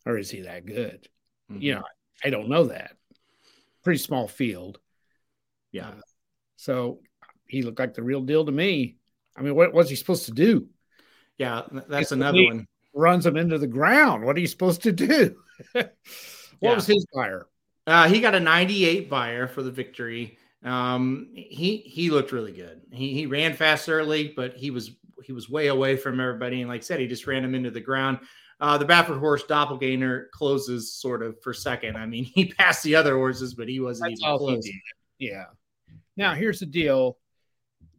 or 0.06 0.18
is 0.18 0.30
he 0.30 0.42
that 0.42 0.66
good? 0.66 1.08
Mm-hmm. 1.50 1.62
You 1.62 1.76
know, 1.76 1.84
I 2.26 2.30
don't 2.30 2.50
know 2.50 2.66
that. 2.66 2.98
Pretty 3.84 4.00
small 4.00 4.28
field. 4.28 4.80
Yeah. 5.72 5.88
Uh, 5.90 6.02
so 6.58 7.00
he 7.48 7.62
looked 7.62 7.80
like 7.80 7.94
the 7.94 8.04
real 8.04 8.22
deal 8.22 8.46
to 8.46 8.52
me. 8.52 8.98
I 9.38 9.42
mean, 9.44 9.56
what 9.56 9.74
was 9.74 9.90
he 9.90 9.96
supposed 9.96 10.26
to 10.26 10.32
do? 10.32 10.68
Yeah, 11.38 11.64
that's 11.88 12.12
another 12.12 12.44
one. 12.46 12.68
Runs 12.94 13.26
him 13.26 13.38
into 13.38 13.58
the 13.58 13.68
ground. 13.68 14.24
What 14.26 14.36
are 14.36 14.40
you 14.40 14.48
supposed 14.48 14.82
to 14.84 14.92
do? 14.92 15.36
what 15.74 15.96
Yeah. 16.62 16.74
was 16.76 16.88
his 16.88 17.06
Beyer? 17.14 17.48
Uh, 17.86 18.08
he 18.10 18.20
got 18.20 18.36
a 18.36 18.40
98 18.40 19.10
Beyer 19.10 19.48
for 19.48 19.62
the 19.64 19.72
victory. 19.72 20.38
Um, 20.64 21.30
he 21.34 21.78
he 21.78 22.10
looked 22.10 22.32
really 22.32 22.52
good. 22.52 22.82
He 22.92 23.14
he 23.14 23.26
ran 23.28 23.54
fast 23.54 23.88
early, 23.88 24.34
but 24.36 24.56
he 24.58 24.72
was 24.72 24.92
he 25.24 25.32
was 25.32 25.50
way 25.50 25.68
away 25.68 25.96
from 25.96 26.20
everybody. 26.20 26.62
And 26.62 26.70
like 26.70 26.82
I 26.82 26.84
said, 26.84 27.00
he 27.00 27.08
just 27.08 27.28
ran 27.28 27.44
him 27.44 27.54
into 27.56 27.70
the 27.72 27.80
ground. 27.80 28.20
Uh, 28.60 28.78
the 28.78 28.86
Baffert 28.86 29.20
horse 29.20 29.44
Doppelganger 29.44 30.30
closes 30.34 30.92
sort 30.96 31.22
of 31.22 31.40
for 31.44 31.54
second. 31.54 31.96
I 31.96 32.08
mean, 32.08 32.24
he 32.36 32.46
passed 32.46 32.84
the 32.84 32.96
other 32.96 33.16
horses, 33.16 33.54
but 33.54 33.70
he 33.70 33.80
wasn't 33.80 34.12
That's 34.12 34.22
even 34.24 34.38
close. 34.38 34.70
Yeah. 35.20 35.46
Now 36.18 36.34
here's 36.34 36.60
the 36.60 36.66
deal: 36.66 37.20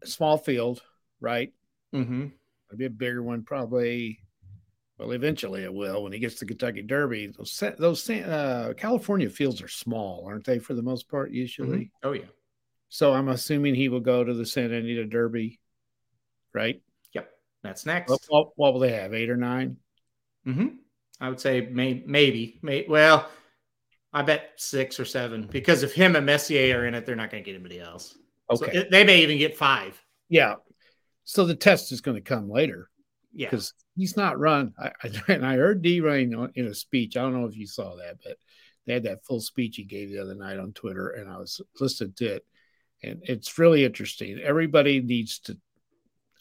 small 0.05 0.37
field, 0.37 0.83
right? 1.21 1.53
Mm-hmm. 1.95 2.27
It'll 2.69 2.79
be 2.79 2.85
a 2.87 2.91
bigger 2.91 3.23
one, 3.23 3.43
probably. 3.43 4.21
Well, 4.99 5.13
eventually 5.13 5.63
it 5.63 5.73
will 5.73 6.03
when 6.03 6.13
he 6.13 6.19
gets 6.19 6.35
to 6.37 6.47
Kentucky 6.47 6.83
Derby. 6.83 7.29
Those 7.29 7.63
those 7.79 8.11
uh, 8.11 8.73
California 8.77 9.31
fields 9.31 9.63
are 9.63 9.69
small, 9.69 10.25
aren't 10.27 10.45
they? 10.45 10.59
For 10.59 10.75
the 10.75 10.83
most 10.83 11.09
part, 11.09 11.31
usually. 11.31 11.93
Oh 12.03 12.13
yeah. 12.13 12.25
So 12.89 13.13
I'm 13.15 13.29
assuming 13.29 13.75
he 13.75 13.89
will 13.89 14.01
go 14.01 14.25
to 14.25 14.35
the 14.35 14.45
Santa 14.47 14.77
Anita 14.77 15.05
Derby, 15.05 15.61
right? 16.53 16.83
Yep. 17.13 17.31
That's 17.63 17.87
next. 17.87 18.11
What, 18.11 18.21
what, 18.29 18.49
what 18.57 18.73
will 18.73 18.81
they 18.81 18.93
have? 18.93 19.15
Eight 19.15 19.31
or 19.31 19.37
nine? 19.37 19.77
Mm-hmm. 20.47 20.69
I 21.21 21.29
would 21.29 21.41
say 21.41 21.69
may, 21.71 22.03
maybe, 22.07 22.59
may, 22.63 22.87
well, 22.89 23.29
I 24.13 24.23
bet 24.23 24.53
six 24.57 24.99
or 24.99 25.05
seven 25.05 25.47
because 25.51 25.83
if 25.83 25.93
him 25.93 26.17
and 26.17 26.25
Messier 26.25 26.81
are 26.81 26.87
in 26.87 26.95
it, 26.95 27.05
they're 27.05 27.15
not 27.17 27.31
going 27.31 27.45
to 27.45 27.47
get 27.49 27.55
anybody 27.57 27.79
else. 27.81 28.17
So 28.55 28.65
Okay. 28.65 28.79
it- 28.79 28.91
they 28.91 29.05
may 29.05 29.23
even 29.23 29.39
get 29.39 29.57
five. 29.57 30.03
yeah. 30.29 30.55
So 31.29 31.45
the 31.45 31.55
test 31.55 31.93
is 31.93 32.01
going 32.01 32.15
to 32.15 32.23
come 32.23 32.49
later 32.49 32.89
Yeah. 33.35 33.51
because 33.51 33.75
he's 33.95 34.17
not 34.17 34.39
run. 34.39 34.73
I, 34.79 34.93
I, 35.03 35.33
and 35.33 35.45
I 35.45 35.57
heard 35.57 35.83
D 35.83 36.01
Wayne 36.01 36.51
in 36.55 36.67
a 36.67 36.75
speech. 36.75 37.19
I 37.19 37.21
don't 37.21 37.39
know 37.39 37.47
if 37.47 37.55
you 37.55 37.67
saw 37.67 37.97
that, 37.97 38.17
but 38.25 38.39
They 38.87 38.95
had 38.95 39.03
that 39.03 39.27
full 39.27 39.43
speech 39.43 39.77
he 39.77 39.85
gave 39.85 40.09
the 40.11 40.21
other 40.23 40.35
night 40.35 40.59
on 40.59 40.73
Twitter, 40.73 41.11
and 41.11 41.31
I 41.31 41.37
was 41.37 41.61
listening 41.79 42.15
to 42.17 42.37
it, 42.37 42.47
and 43.03 43.21
it's 43.25 43.59
really 43.59 43.85
interesting. 43.85 44.39
Everybody 44.39 45.03
needs 45.03 45.41
to. 45.41 45.59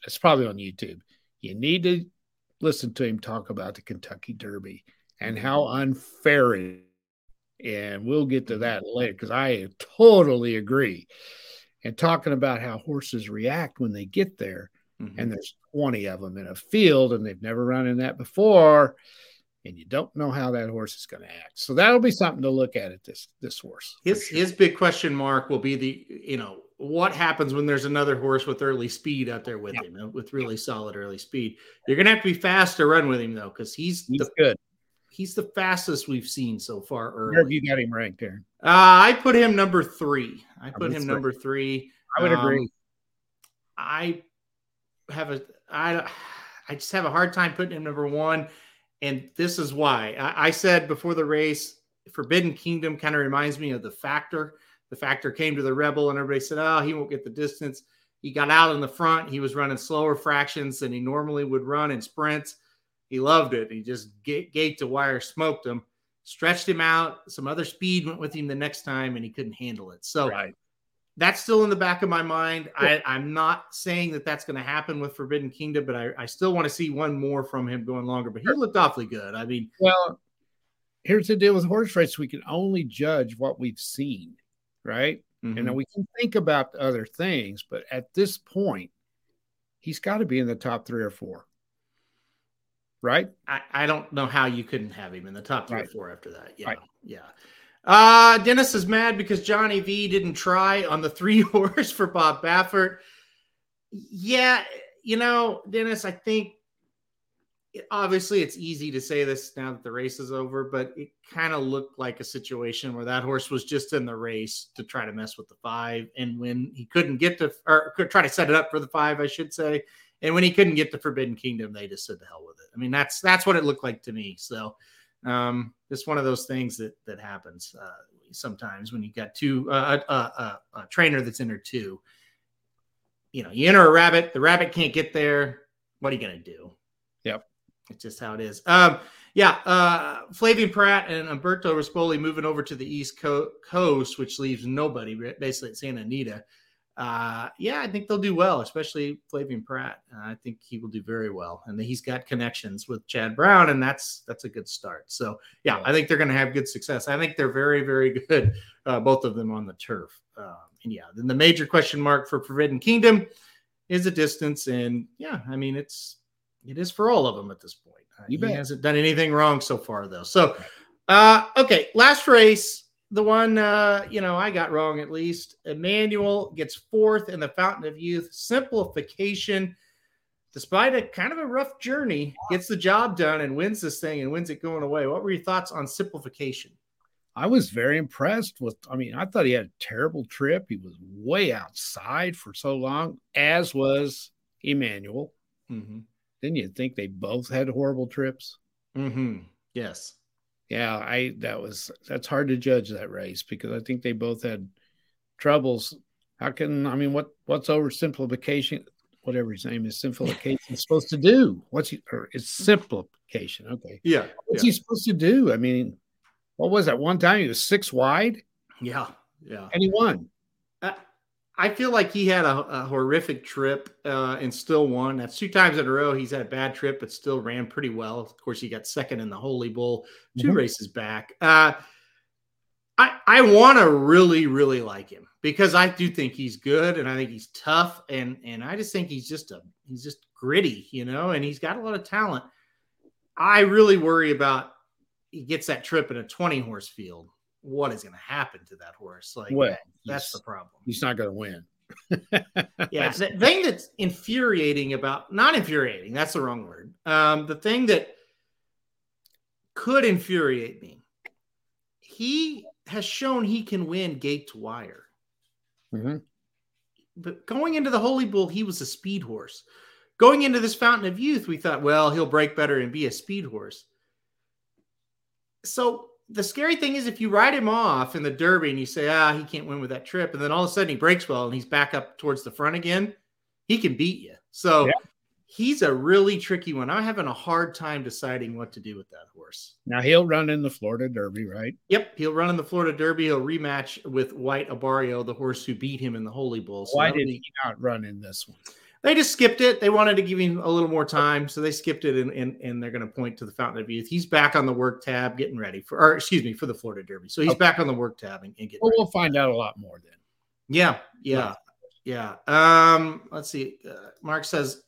It's 0.06 0.18
probably 0.18 0.48
on 0.48 0.56
YouTube. 0.56 1.02
You 1.42 1.56
need 1.56 1.84
to 1.84 2.06
listen 2.62 2.94
to 2.94 3.04
him 3.04 3.20
talk 3.20 3.50
about 3.50 3.76
the 3.76 3.82
Kentucky 3.82 4.32
Derby 4.32 4.86
and 5.20 5.38
how 5.38 5.64
mm-hmm. 5.64 5.82
unfair 5.82 6.54
it 6.56 6.62
is. 6.62 6.82
And 7.66 8.06
we'll 8.06 8.28
get 8.28 8.48
to 8.48 8.60
that 8.60 8.84
later 8.86 9.14
because 9.14 9.32
I 9.32 9.68
totally 9.98 10.56
agree. 10.56 11.08
And 11.84 11.98
talking 11.98 12.34
about 12.34 12.62
how 12.62 12.78
horses 12.78 13.30
react 13.30 13.80
when 13.80 13.92
they 13.92 14.06
get 14.06 14.38
there, 14.38 14.70
mm-hmm. 15.02 15.20
and 15.20 15.32
there's 15.32 15.56
20 15.74 16.06
of 16.06 16.22
them 16.22 16.38
in 16.38 16.48
a 16.48 16.56
field 16.56 17.14
and 17.14 17.26
they've 17.26 17.42
never 17.42 17.66
run 17.66 17.88
in 17.88 17.98
that 17.98 18.18
before 18.18 18.96
and 19.68 19.78
you 19.78 19.86
don't 19.86 20.16
know 20.16 20.32
how 20.32 20.52
that 20.52 20.70
horse 20.70 20.96
is 20.96 21.06
going 21.06 21.24
to 21.24 21.30
act. 21.30 21.60
So 21.60 21.74
that'll 21.74 22.00
be 22.00 22.12
something 22.12 22.42
to 22.44 22.50
look 22.50 22.76
at 22.76 22.92
at 22.92 23.04
this 23.04 23.28
this 23.42 23.60
horse. 23.60 23.96
His 24.04 24.26
sure. 24.26 24.38
his 24.40 24.52
big 24.52 24.78
question 24.78 25.14
mark 25.14 25.50
will 25.50 25.60
be 25.60 25.76
the 25.76 26.06
you 26.10 26.38
know 26.38 26.62
what 26.78 27.12
happens 27.14 27.54
when 27.54 27.66
there's 27.66 27.86
another 27.86 28.16
horse 28.20 28.46
with 28.46 28.62
early 28.62 28.88
speed 28.88 29.30
out 29.30 29.44
there 29.44 29.58
with 29.58 29.74
yeah. 29.74 29.90
him 29.90 30.12
with 30.14 30.32
really 30.32 30.56
yeah. 30.56 30.62
solid 30.62 30.96
early 30.96 31.18
speed. 31.18 31.58
You're 31.88 31.98
going 31.98 32.06
to 32.06 32.14
have 32.14 32.24
to 32.24 32.34
be 32.34 32.40
fast 32.40 32.78
to 32.78 32.86
run 32.86 33.08
with 33.08 33.20
him 33.20 33.34
though 33.34 33.50
because 33.50 33.74
he's, 33.74 34.06
he's 34.08 34.20
the, 34.20 34.30
good. 34.38 34.58
He's 35.10 35.34
the 35.34 35.50
fastest 35.56 36.08
we've 36.08 36.28
seen 36.28 36.60
so 36.60 36.82
far. 36.82 37.12
Early. 37.12 37.32
Where 37.32 37.44
have 37.44 37.52
you 37.52 37.68
got 37.68 37.80
him 37.80 37.92
ranked 37.92 38.20
there? 38.20 38.44
Uh, 38.64 38.70
I 38.70 39.18
put 39.22 39.36
him 39.36 39.56
number 39.56 39.84
three. 39.84 40.46
I 40.62 40.70
put 40.70 40.92
him 40.92 41.02
three. 41.02 41.06
number 41.06 41.32
three. 41.32 41.92
I 42.18 42.22
would 42.22 42.34
um, 42.34 42.46
agree. 42.46 42.70
I 43.76 44.22
have 45.10 45.32
a 45.32 45.42
I 45.70 46.10
I 46.70 46.76
just 46.76 46.92
have 46.92 47.06
a 47.06 47.12
hard 47.12 47.34
time 47.34 47.54
putting 47.54 47.76
him 47.76 47.84
number 47.84 48.08
one 48.08 48.48
and 49.02 49.30
this 49.36 49.60
is 49.60 49.74
why 49.74 50.16
I, 50.20 50.48
I 50.48 50.52
said 50.52 50.88
before 50.88 51.14
the 51.14 51.26
race, 51.26 51.80
Forbidden 52.12 52.54
Kingdom 52.54 52.98
kind 52.98 53.16
of 53.16 53.22
reminds 53.22 53.60
me 53.60 53.72
of 53.72 53.84
the 53.84 53.92
factor. 53.92 54.56
The 54.90 54.96
factor 54.96 55.32
came 55.32 55.56
to 55.56 55.62
the 55.62 55.74
rebel, 55.74 56.10
and 56.10 56.18
everybody 56.18 56.40
said, 56.40 56.58
Oh, 56.58 56.80
he 56.80 56.94
won't 56.94 57.10
get 57.10 57.24
the 57.24 57.30
distance. 57.30 57.84
He 58.22 58.32
got 58.32 58.50
out 58.50 58.74
in 58.74 58.82
the 58.82 58.88
front. 58.88 59.30
He 59.30 59.40
was 59.40 59.56
running 59.56 59.78
slower 59.78 60.16
fractions 60.16 60.80
than 60.80 60.92
he 60.92 61.00
normally 61.00 61.44
would 61.44 61.64
run 61.64 61.92
in 61.92 62.02
sprints. 62.02 62.56
He 63.10 63.20
loved 63.20 63.54
it. 63.54 63.72
He 63.72 63.82
just 63.82 64.10
gate 64.24 64.78
to 64.80 64.88
wire 64.88 65.20
smoked 65.20 65.66
him, 65.66 65.84
stretched 66.24 66.68
him 66.68 66.82
out. 66.82 67.32
Some 67.32 67.48
other 67.48 67.66
speed 67.66 68.06
went 68.06 68.20
with 68.20 68.34
him 68.34 68.48
the 68.48 68.56
next 68.56 68.84
time, 68.84 69.16
and 69.16 69.24
he 69.24 69.32
couldn't 69.32 69.54
handle 69.54 69.92
it. 69.92 70.04
So 70.04 70.30
right 70.30 70.56
that's 71.18 71.42
still 71.42 71.64
in 71.64 71.70
the 71.70 71.76
back 71.76 72.04
of 72.04 72.10
my 72.10 72.22
mind. 72.22 72.70
I, 72.78 73.02
am 73.06 73.34
not 73.34 73.74
saying 73.74 74.12
that 74.12 74.24
that's 74.24 74.46
going 74.46 74.56
to 74.56 74.64
happen 74.64 75.00
with 75.00 75.16
Forbidden 75.16 75.50
Kingdom, 75.50 75.86
but 75.86 75.96
I, 75.96 76.12
I 76.18 76.26
still 76.28 76.54
want 76.54 76.66
to 76.66 76.70
see 76.70 76.92
one 76.92 77.20
more 77.20 77.44
from 77.44 77.68
him 77.68 77.84
going 77.84 78.06
longer. 78.06 78.30
But 78.30 78.44
he 78.44 78.48
looked 78.50 78.78
awfully 78.78 79.08
good. 79.08 79.34
I 79.34 79.44
mean, 79.46 79.72
well, 79.80 80.20
here's 81.04 81.28
the 81.28 81.36
deal 81.36 81.56
with 81.56 81.66
horse 81.66 81.96
race: 81.96 82.20
we 82.20 82.28
can 82.28 82.44
only 82.48 82.84
judge 82.84 83.38
what 83.38 83.60
we've 83.60 83.80
seen, 83.80 84.34
right? 84.84 85.24
Mm-hmm. 85.44 85.58
And 85.58 85.76
we 85.76 85.86
can 85.94 86.08
think 86.20 86.36
about 86.36 86.76
other 86.76 87.06
things, 87.06 87.64
but 87.68 87.84
at 87.92 88.14
this 88.14 88.38
point, 88.38 88.92
he's 89.80 90.00
got 90.00 90.18
to 90.20 90.26
be 90.26 90.40
in 90.40 90.48
the 90.48 90.56
top 90.56 90.86
three 90.86 91.04
or 91.04 91.12
four, 91.12 91.46
right? 93.02 93.30
I, 93.48 93.62
I 93.72 93.86
don't 93.86 94.12
know 94.12 94.26
how 94.26 94.46
you 94.46 94.64
couldn't 94.64 94.92
have 94.92 95.14
him 95.14 95.28
in 95.28 95.34
the 95.34 95.42
top 95.42 95.68
three 95.68 95.78
right. 95.78 95.86
or 95.86 95.90
four 95.90 96.12
after 96.12 96.32
that. 96.32 96.54
Yeah, 96.58 96.70
right. 96.70 96.80
yeah. 97.04 97.20
Uh, 97.88 98.38
Dennis 98.40 98.76
is 98.76 98.86
mad 98.86 99.18
because 99.18 99.42
Johnny 99.42 99.80
V 99.80 100.10
didn't 100.10 100.34
try 100.34 100.86
on 100.86 101.02
the 101.02 101.10
three 101.10 101.42
horse 101.54 101.90
for 101.90 102.06
Bob 102.06 102.44
Baffert. 102.44 102.98
Yeah, 103.92 104.64
you 105.04 105.16
know, 105.16 105.62
Dennis, 105.70 106.04
I 106.04 106.12
think 106.12 106.56
obviously 107.92 108.42
it's 108.42 108.58
easy 108.58 108.92
to 108.92 109.00
say 109.00 109.24
this 109.24 109.56
now 109.56 109.72
that 109.72 109.84
the 109.84 109.92
race 109.92 110.20
is 110.20 110.34
over, 110.34 110.66
but 110.66 110.92
it 110.98 111.12
kind 111.32 111.54
of 111.54 111.64
looked 111.64 111.98
like 111.98 112.20
a 112.20 112.26
situation 112.26 112.94
where 112.94 113.06
that 113.06 113.24
horse 113.24 113.50
was 113.50 113.64
just 113.64 113.94
in 113.94 114.06
the 114.06 114.16
race 114.16 114.68
to 114.76 114.84
try 114.84 115.06
to 115.06 115.14
mess 115.14 115.38
with 115.38 115.48
the 115.48 115.56
five. 115.64 116.08
And 116.18 116.38
when 116.38 116.72
he 116.76 116.86
couldn't 116.86 117.18
get 117.18 117.38
to, 117.38 117.54
or 117.68 117.94
try 118.10 118.22
to 118.22 118.30
set 118.30 118.50
it 118.50 118.56
up 118.56 118.70
for 118.70 118.80
the 118.80 118.88
five, 118.88 119.22
I 119.22 119.28
should 119.28 119.54
say. 119.54 119.84
And 120.22 120.34
when 120.34 120.44
he 120.44 120.52
couldn't 120.52 120.76
get 120.76 120.92
to 120.92 120.98
Forbidden 120.98 121.36
Kingdom, 121.36 121.72
they 121.72 121.88
just 121.88 122.06
said 122.06 122.20
the 122.20 122.26
hell 122.26 122.44
with 122.46 122.58
it. 122.60 122.70
I 122.76 122.78
mean, 122.78 122.92
that's 122.92 123.22
that's 123.22 123.46
what 123.46 123.56
it 123.56 123.64
looked 123.64 123.84
like 123.84 124.02
to 124.04 124.12
me. 124.12 124.36
So 124.38 124.76
um, 125.26 125.74
just 125.90 126.08
one 126.08 126.18
of 126.18 126.24
those 126.26 126.46
things 126.46 126.78
that 126.78 126.94
that 127.06 127.20
happens 127.20 127.76
uh, 127.80 127.90
sometimes 128.32 128.92
when 128.92 129.04
you 129.04 129.12
got 129.14 129.36
two 129.36 129.70
uh, 129.72 130.00
a, 130.08 130.14
a, 130.14 130.60
a 130.82 130.88
trainer 130.90 131.22
that's 131.22 131.40
in 131.40 131.50
her 131.50 131.58
two. 131.58 132.00
You 133.32 133.44
know, 133.44 133.52
you 133.52 133.68
enter 133.68 133.86
a 133.86 133.92
rabbit, 133.92 134.34
the 134.34 134.40
rabbit 134.40 134.72
can't 134.72 134.94
get 134.94 135.14
there. 135.14 135.62
What 136.00 136.12
are 136.12 136.16
you 136.16 136.22
gonna 136.22 136.38
do? 136.38 136.72
Yep, 137.24 137.46
it's 137.90 138.04
just 138.04 138.20
how 138.20 138.34
it 138.34 138.42
is. 138.42 138.62
Um, 138.66 139.00
yeah, 139.34 139.58
uh, 139.66 140.22
Flavien 140.32 140.72
Prat 140.72 141.10
and 141.12 141.30
Umberto 141.30 141.76
Rispoli 141.76 142.20
moving 142.20 142.46
over 142.46 142.64
to 142.64 142.76
the 142.76 142.86
East 142.86 143.20
Co- 143.20 143.52
Coast, 143.68 144.18
which 144.18 144.40
leaves 144.40 144.66
nobody 144.66 145.16
basically 145.40 145.70
at 145.70 145.78
Santa 145.78 146.02
Anita 146.02 146.44
uh, 146.98 147.50
yeah, 147.60 147.80
I 147.82 147.88
think 147.88 148.08
they'll 148.08 148.18
do 148.18 148.34
well, 148.34 148.62
especially 148.62 149.20
Flavien 149.32 149.64
Prat. 149.64 150.02
Uh, 150.12 150.22
I 150.22 150.36
think 150.44 150.58
he 150.68 150.80
will 150.80 150.90
do 150.90 151.04
very 151.04 151.30
well, 151.30 151.62
and 151.68 151.80
he's 151.80 152.02
got 152.02 152.26
connections 152.26 152.88
with 152.88 153.06
Chad 153.06 153.36
Brown, 153.36 153.70
and 153.70 153.82
that's 153.82 154.24
that's 154.28 154.46
a 154.46 154.50
good 154.50 154.68
start. 154.68 155.12
So 155.12 155.40
yeah, 155.64 155.78
yeah. 155.78 155.84
I 155.86 155.92
think 155.92 156.08
they're 156.08 156.18
going 156.18 156.30
to 156.30 156.34
have 156.34 156.54
good 156.54 156.68
success. 156.68 157.08
I 157.08 157.20
think 157.20 157.38
they're 157.38 157.52
very 157.52 157.84
very 157.84 158.20
good, 158.28 158.56
uh, 158.88 159.00
both 159.00 159.26
of 159.26 159.36
them 159.36 159.52
on 159.52 159.68
the 159.68 159.74
turf. 159.74 160.20
Um, 160.38 160.56
and 160.84 160.92
yeah, 160.92 161.04
then 161.16 161.28
the 161.28 161.36
major 161.36 161.68
question 161.68 162.02
mark 162.02 162.28
for 162.28 162.44
Forbidden 162.44 162.80
Kingdom 162.80 163.28
is 163.90 164.06
the 164.06 164.12
distance, 164.12 164.66
and 164.66 165.06
yeah, 165.20 165.42
I 165.48 165.56
mean 165.56 165.76
it's 165.76 166.18
it 166.66 166.80
is 166.80 166.90
for 166.90 167.12
all 167.12 167.28
of 167.28 167.36
them 167.36 167.52
at 167.52 167.62
this 167.62 167.76
point. 167.76 167.96
Uh, 168.20 168.24
he 168.28 168.38
hasn't 168.52 168.82
done 168.82 168.96
anything 168.96 169.32
wrong 169.32 169.62
so 169.62 169.78
far 169.78 170.08
though. 170.08 170.24
So 170.24 170.58
uh, 171.10 171.46
okay, 171.58 171.90
last 171.94 172.28
race 172.28 172.86
the 173.12 173.24
one 173.24 173.58
uh, 173.58 174.06
you 174.10 174.22
know 174.22 174.36
I 174.36 174.52
got 174.52 174.72
wrong 174.72 175.00
at 175.00 175.12
least. 175.12 175.56
Emmanuel 175.66 176.52
gets 176.56 176.76
fourth 176.92 177.30
in 177.30 177.40
the 177.40 177.50
Fountain 177.50 177.86
of 177.86 178.00
Youth. 178.00 178.30
Simplification, 178.32 179.76
despite 180.54 180.96
a 180.96 181.02
kind 181.02 181.32
of 181.32 181.38
a 181.38 181.46
rough 181.46 181.80
journey, 181.80 182.36
gets 182.50 182.68
the 182.68 182.76
job 182.76 183.18
done 183.18 183.42
and 183.42 183.56
wins 183.56 183.82
this 183.82 184.00
thing 184.00 184.22
and 184.22 184.32
wins 184.32 184.50
it 184.50 184.62
going 184.62 184.84
away. 184.84 185.08
What 185.08 185.24
were 185.24 185.32
your 185.32 185.44
thoughts 185.44 185.72
on 185.72 185.88
simplification? 185.88 186.72
I 187.36 187.48
was 187.48 187.70
very 187.70 187.98
impressed 187.98 188.60
with. 188.60 188.76
I 188.90 188.96
mean, 188.96 189.14
I 189.16 189.26
thought 189.26 189.46
he 189.46 189.52
had 189.52 189.66
a 189.68 189.72
terrible 189.80 190.26
trip. 190.26 190.66
He 190.68 190.78
was 190.78 190.98
way 191.02 191.54
outside 191.54 192.36
for 192.36 192.54
so 192.54 192.76
long, 192.76 193.20
as 193.36 193.74
was 193.74 194.32
Emmanuel. 194.64 195.34
Mm-hmm. 195.72 196.00
Didn't 196.42 196.58
you 196.58 196.68
think 196.70 196.96
they 196.96 197.08
both 197.08 197.50
had 197.50 197.70
horrible 197.70 198.08
trips? 198.08 198.58
Mm-hmm. 198.98 199.40
Yes 199.74 200.16
yeah, 200.70 200.98
I 200.98 201.34
that 201.40 201.62
was 201.62 201.92
that's 202.08 202.28
hard 202.28 202.50
to 202.50 202.58
judge 202.58 202.90
that 202.90 203.10
race 203.10 203.44
because 203.44 203.72
I 203.72 203.84
think 203.84 204.02
they 204.02 204.12
both 204.12 204.44
had 204.44 204.68
troubles. 205.38 205.96
How 206.40 206.52
can 206.52 206.86
I 206.86 206.96
mean 206.96 207.14
what 207.14 207.30
what's 207.46 207.70
oversimplification? 207.70 208.86
Whatever 209.22 209.52
his 209.52 209.66
name 209.66 209.86
is, 209.86 210.00
simplification 210.02 210.76
supposed 210.76 211.10
to 211.10 211.18
do? 211.18 211.62
What's 211.70 211.90
he? 211.90 212.02
Or 212.12 212.30
it's 212.34 212.50
simplification. 212.50 213.68
Okay. 213.68 214.00
Yeah. 214.04 214.28
What's 214.46 214.64
yeah. 214.64 214.68
he 214.68 214.72
supposed 214.74 215.06
to 215.06 215.14
do? 215.14 215.54
I 215.54 215.58
mean, 215.58 215.98
what 216.58 216.72
was 216.72 216.86
that 216.88 217.00
one 217.00 217.20
time 217.20 217.42
he 217.42 217.48
was 217.48 217.64
six 217.64 217.94
wide? 217.94 218.42
Yeah. 218.82 219.08
Yeah. 219.42 219.70
And 219.74 219.82
he 219.82 219.90
won. 219.94 220.30
Uh, 220.82 220.92
I 221.60 221.70
feel 221.70 221.92
like 221.92 222.12
he 222.12 222.28
had 222.28 222.46
a, 222.46 222.60
a 222.60 222.86
horrific 222.86 223.44
trip 223.44 223.90
uh, 224.06 224.38
and 224.40 224.54
still 224.54 224.88
won. 224.88 225.18
That's 225.18 225.38
two 225.38 225.50
times 225.50 225.80
in 225.80 225.88
a 225.88 225.92
row 225.92 226.14
he's 226.14 226.32
had 226.32 226.42
a 226.42 226.46
bad 226.46 226.76
trip, 226.76 227.00
but 227.00 227.12
still 227.12 227.42
ran 227.42 227.66
pretty 227.66 227.90
well. 227.90 228.20
Of 228.20 228.38
course, 228.38 228.62
he 228.62 228.70
got 228.70 228.86
second 228.86 229.22
in 229.22 229.30
the 229.30 229.38
Holy 229.38 229.70
Bull 229.70 230.06
2 230.40 230.48
mm-hmm. 230.48 230.56
races 230.56 230.88
back. 230.88 231.34
Uh, 231.42 231.74
I 232.98 233.20
I 233.26 233.42
want 233.42 233.78
to 233.80 233.90
really 233.90 234.48
really 234.48 234.82
like 234.82 235.10
him 235.10 235.28
because 235.42 235.76
I 235.76 235.88
do 235.88 236.10
think 236.10 236.34
he's 236.34 236.58
good 236.58 236.98
and 236.98 237.08
I 237.08 237.16
think 237.16 237.30
he's 237.30 237.48
tough 237.48 238.02
and 238.10 238.38
and 238.44 238.64
I 238.64 238.76
just 238.76 238.92
think 238.92 239.10
he's 239.10 239.28
just 239.28 239.52
a 239.52 239.62
he's 239.88 240.04
just 240.04 240.26
gritty, 240.36 240.88
you 240.92 241.06
know, 241.06 241.32
and 241.32 241.44
he's 241.44 241.60
got 241.60 241.78
a 241.78 241.82
lot 241.82 241.96
of 241.96 242.04
talent. 242.04 242.44
I 243.36 243.62
really 243.62 243.98
worry 243.98 244.32
about 244.32 244.74
he 245.32 245.44
gets 245.44 245.68
that 245.68 245.84
trip 245.84 246.10
in 246.12 246.18
a 246.18 246.24
20 246.24 246.60
horse 246.60 246.88
field 246.88 247.30
what 247.62 247.94
is 247.94 248.04
going 248.04 248.14
to 248.14 248.20
happen 248.20 248.62
to 248.70 248.76
that 248.78 248.96
horse. 248.96 249.36
Like, 249.36 249.52
well, 249.52 249.78
that's 250.06 250.32
the 250.32 250.40
problem. 250.40 250.70
He's 250.86 251.02
not 251.02 251.18
going 251.18 251.30
to 251.30 251.34
win. 251.34 251.64
yeah, 252.92 253.10
the 253.10 253.36
thing 253.40 253.64
that's 253.64 253.90
infuriating 253.98 254.94
about 254.94 255.32
not 255.32 255.56
infuriating, 255.56 256.14
that's 256.14 256.34
the 256.34 256.42
wrong 256.42 256.66
word. 256.66 256.94
Um, 257.06 257.48
the 257.48 257.56
thing 257.56 257.88
that 257.88 258.10
could 259.74 260.06
infuriate 260.06 260.82
me, 260.82 261.02
he 262.00 262.66
has 262.88 263.06
shown 263.06 263.44
he 263.44 263.64
can 263.64 263.86
win 263.86 264.20
gate 264.20 264.50
to 264.52 264.58
wire. 264.58 265.04
Mm-hmm. 265.94 266.18
But 267.16 267.46
going 267.46 267.76
into 267.76 267.90
the 267.90 268.00
Holy 268.00 268.26
Bull, 268.26 268.48
he 268.48 268.64
was 268.64 268.82
a 268.82 268.86
speed 268.86 269.24
horse. 269.24 269.64
Going 270.18 270.44
into 270.44 270.60
this 270.60 270.76
Fountain 270.76 271.12
of 271.12 271.20
Youth, 271.20 271.48
we 271.48 271.58
thought, 271.58 271.84
well, 271.84 272.12
he'll 272.12 272.26
break 272.26 272.56
better 272.56 272.80
and 272.80 272.92
be 272.92 273.06
a 273.06 273.12
speed 273.12 273.46
horse. 273.46 273.86
So 275.64 276.08
the 276.30 276.44
scary 276.44 276.76
thing 276.76 276.96
is 276.96 277.08
if 277.08 277.22
you 277.22 277.30
ride 277.30 277.54
him 277.54 277.70
off 277.70 278.16
in 278.16 278.24
the 278.24 278.32
Derby 278.32 278.70
and 278.70 278.80
you 278.80 278.86
say, 278.86 279.08
ah, 279.08 279.38
he 279.38 279.44
can't 279.44 279.66
win 279.66 279.80
with 279.80 279.90
that 279.92 280.06
trip, 280.06 280.34
and 280.34 280.42
then 280.42 280.52
all 280.52 280.64
of 280.64 280.70
a 280.70 280.74
sudden 280.74 280.90
he 280.90 280.96
breaks 280.96 281.30
well 281.30 281.46
and 281.46 281.54
he's 281.54 281.66
back 281.66 281.94
up 281.94 282.18
towards 282.18 282.44
the 282.44 282.52
front 282.52 282.76
again, 282.76 283.14
he 283.68 283.78
can 283.78 283.96
beat 283.96 284.20
you. 284.20 284.36
So, 284.52 284.88
yeah. 284.88 284.94
he's 285.46 285.82
a 285.82 285.94
really 285.94 286.38
tricky 286.38 286.74
one. 286.74 286.90
I'm 286.90 287.04
having 287.04 287.28
a 287.28 287.34
hard 287.34 287.76
time 287.76 288.04
deciding 288.04 288.58
what 288.58 288.74
to 288.74 288.80
do 288.80 288.98
with 288.98 289.10
that 289.12 289.28
horse. 289.36 289.76
Now 289.86 290.02
he'll 290.02 290.26
run 290.26 290.50
in 290.50 290.62
the 290.62 290.70
Florida 290.70 291.08
Derby, 291.08 291.46
right? 291.46 291.76
Yep, 291.90 292.18
he'll 292.18 292.34
run 292.34 292.50
in 292.50 292.58
the 292.58 292.64
Florida 292.64 292.98
Derby. 292.98 293.26
He'll 293.26 293.42
rematch 293.42 294.04
with 294.06 294.34
White 294.34 294.70
Abarrio, 294.70 295.26
the 295.26 295.34
horse 295.34 295.64
who 295.64 295.76
beat 295.76 296.02
him 296.02 296.16
in 296.16 296.24
the 296.24 296.32
Holy 296.32 296.60
Bull. 296.60 296.86
So 296.86 296.98
Why 296.98 297.12
did 297.12 297.28
he 297.28 297.42
not 297.64 297.80
run 297.82 298.04
in 298.04 298.20
this 298.20 298.48
one? 298.48 298.58
They 299.04 299.14
just 299.14 299.32
skipped 299.32 299.62
it. 299.62 299.80
They 299.80 299.90
wanted 299.90 300.16
to 300.18 300.22
give 300.22 300.40
him 300.40 300.60
a 300.60 300.68
little 300.68 300.90
more 300.90 301.06
time, 301.06 301.48
so 301.48 301.62
they 301.62 301.72
skipped 301.72 302.04
it, 302.06 302.16
and, 302.16 302.32
and, 302.32 302.60
and 302.62 302.82
they're 302.82 302.92
going 302.92 303.06
to 303.06 303.14
point 303.14 303.38
to 303.38 303.46
the 303.46 303.52
Fountain 303.52 303.82
of 303.82 303.90
Youth. 303.90 304.08
He's 304.08 304.26
back 304.26 304.56
on 304.56 304.66
the 304.66 304.74
work 304.74 305.04
tab, 305.04 305.38
getting 305.38 305.58
ready 305.58 305.82
for, 305.82 306.00
or 306.00 306.16
excuse 306.16 306.44
me, 306.44 306.54
for 306.54 306.66
the 306.66 306.74
Florida 306.74 307.04
Derby. 307.04 307.30
So 307.30 307.42
he's 307.42 307.52
okay. 307.52 307.60
back 307.60 307.80
on 307.80 307.88
the 307.88 307.94
work 307.94 308.18
tab 308.18 308.44
and, 308.44 308.56
and 308.60 308.70
getting. 308.70 308.80
Well, 308.82 308.94
we'll 308.98 309.08
find 309.08 309.38
out 309.38 309.50
a 309.50 309.56
lot 309.56 309.78
more 309.80 310.02
then. 310.04 310.14
Yeah, 310.68 310.98
yeah, 311.22 311.54
yeah. 312.04 312.36
Um, 312.48 313.22
let's 313.32 313.50
see. 313.50 313.78
Uh, 313.88 314.10
Mark 314.22 314.46
says 314.46 314.82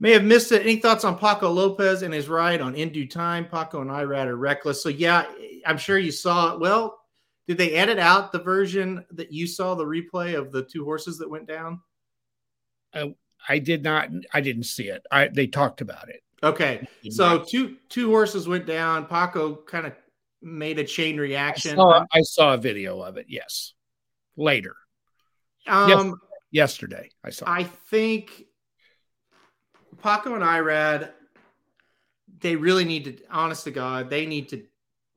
may 0.00 0.12
have 0.12 0.24
missed 0.24 0.52
it. 0.52 0.62
Any 0.62 0.76
thoughts 0.76 1.04
on 1.04 1.18
Paco 1.18 1.50
Lopez 1.50 2.02
and 2.02 2.14
his 2.14 2.28
ride 2.28 2.60
on 2.60 2.74
In 2.74 2.90
Due 2.90 3.08
Time? 3.08 3.44
Paco 3.44 3.80
and 3.80 3.90
Irad 3.90 4.26
are 4.26 4.36
reckless. 4.36 4.82
So 4.82 4.88
yeah, 4.88 5.26
I'm 5.66 5.78
sure 5.78 5.98
you 5.98 6.12
saw. 6.12 6.54
it. 6.54 6.60
Well, 6.60 6.98
did 7.46 7.58
they 7.58 7.72
edit 7.72 7.98
out 7.98 8.30
the 8.30 8.38
version 8.38 9.04
that 9.12 9.32
you 9.32 9.46
saw 9.46 9.74
the 9.74 9.84
replay 9.84 10.38
of 10.38 10.52
the 10.52 10.64
two 10.64 10.84
horses 10.84 11.18
that 11.18 11.30
went 11.30 11.46
down? 11.46 11.80
Uh, 12.94 13.06
I 13.48 13.58
did 13.58 13.82
not. 13.82 14.08
I 14.32 14.40
didn't 14.40 14.64
see 14.64 14.88
it. 14.88 15.04
I 15.10 15.28
they 15.28 15.46
talked 15.46 15.80
about 15.80 16.08
it. 16.08 16.22
Okay, 16.42 16.86
so 17.10 17.44
two 17.46 17.76
two 17.88 18.10
horses 18.10 18.46
went 18.46 18.66
down. 18.66 19.06
Paco 19.06 19.56
kind 19.56 19.86
of 19.86 19.92
made 20.40 20.78
a 20.78 20.84
chain 20.84 21.18
reaction. 21.18 21.72
I 21.72 21.74
saw, 21.74 22.06
I 22.12 22.20
saw, 22.22 22.54
a 22.54 22.58
video 22.58 23.00
of 23.00 23.16
it. 23.16 23.26
Yes, 23.28 23.74
later. 24.36 24.76
Um, 25.66 25.88
yes, 25.88 26.14
yesterday 26.50 27.10
I 27.24 27.30
saw. 27.30 27.50
I 27.50 27.64
think 27.64 28.44
Paco 30.00 30.34
and 30.34 30.44
Irad, 30.44 31.10
they 32.40 32.54
really 32.54 32.84
need 32.84 33.04
to. 33.04 33.18
Honest 33.30 33.64
to 33.64 33.70
God, 33.72 34.08
they 34.08 34.24
need 34.24 34.48
to 34.50 34.62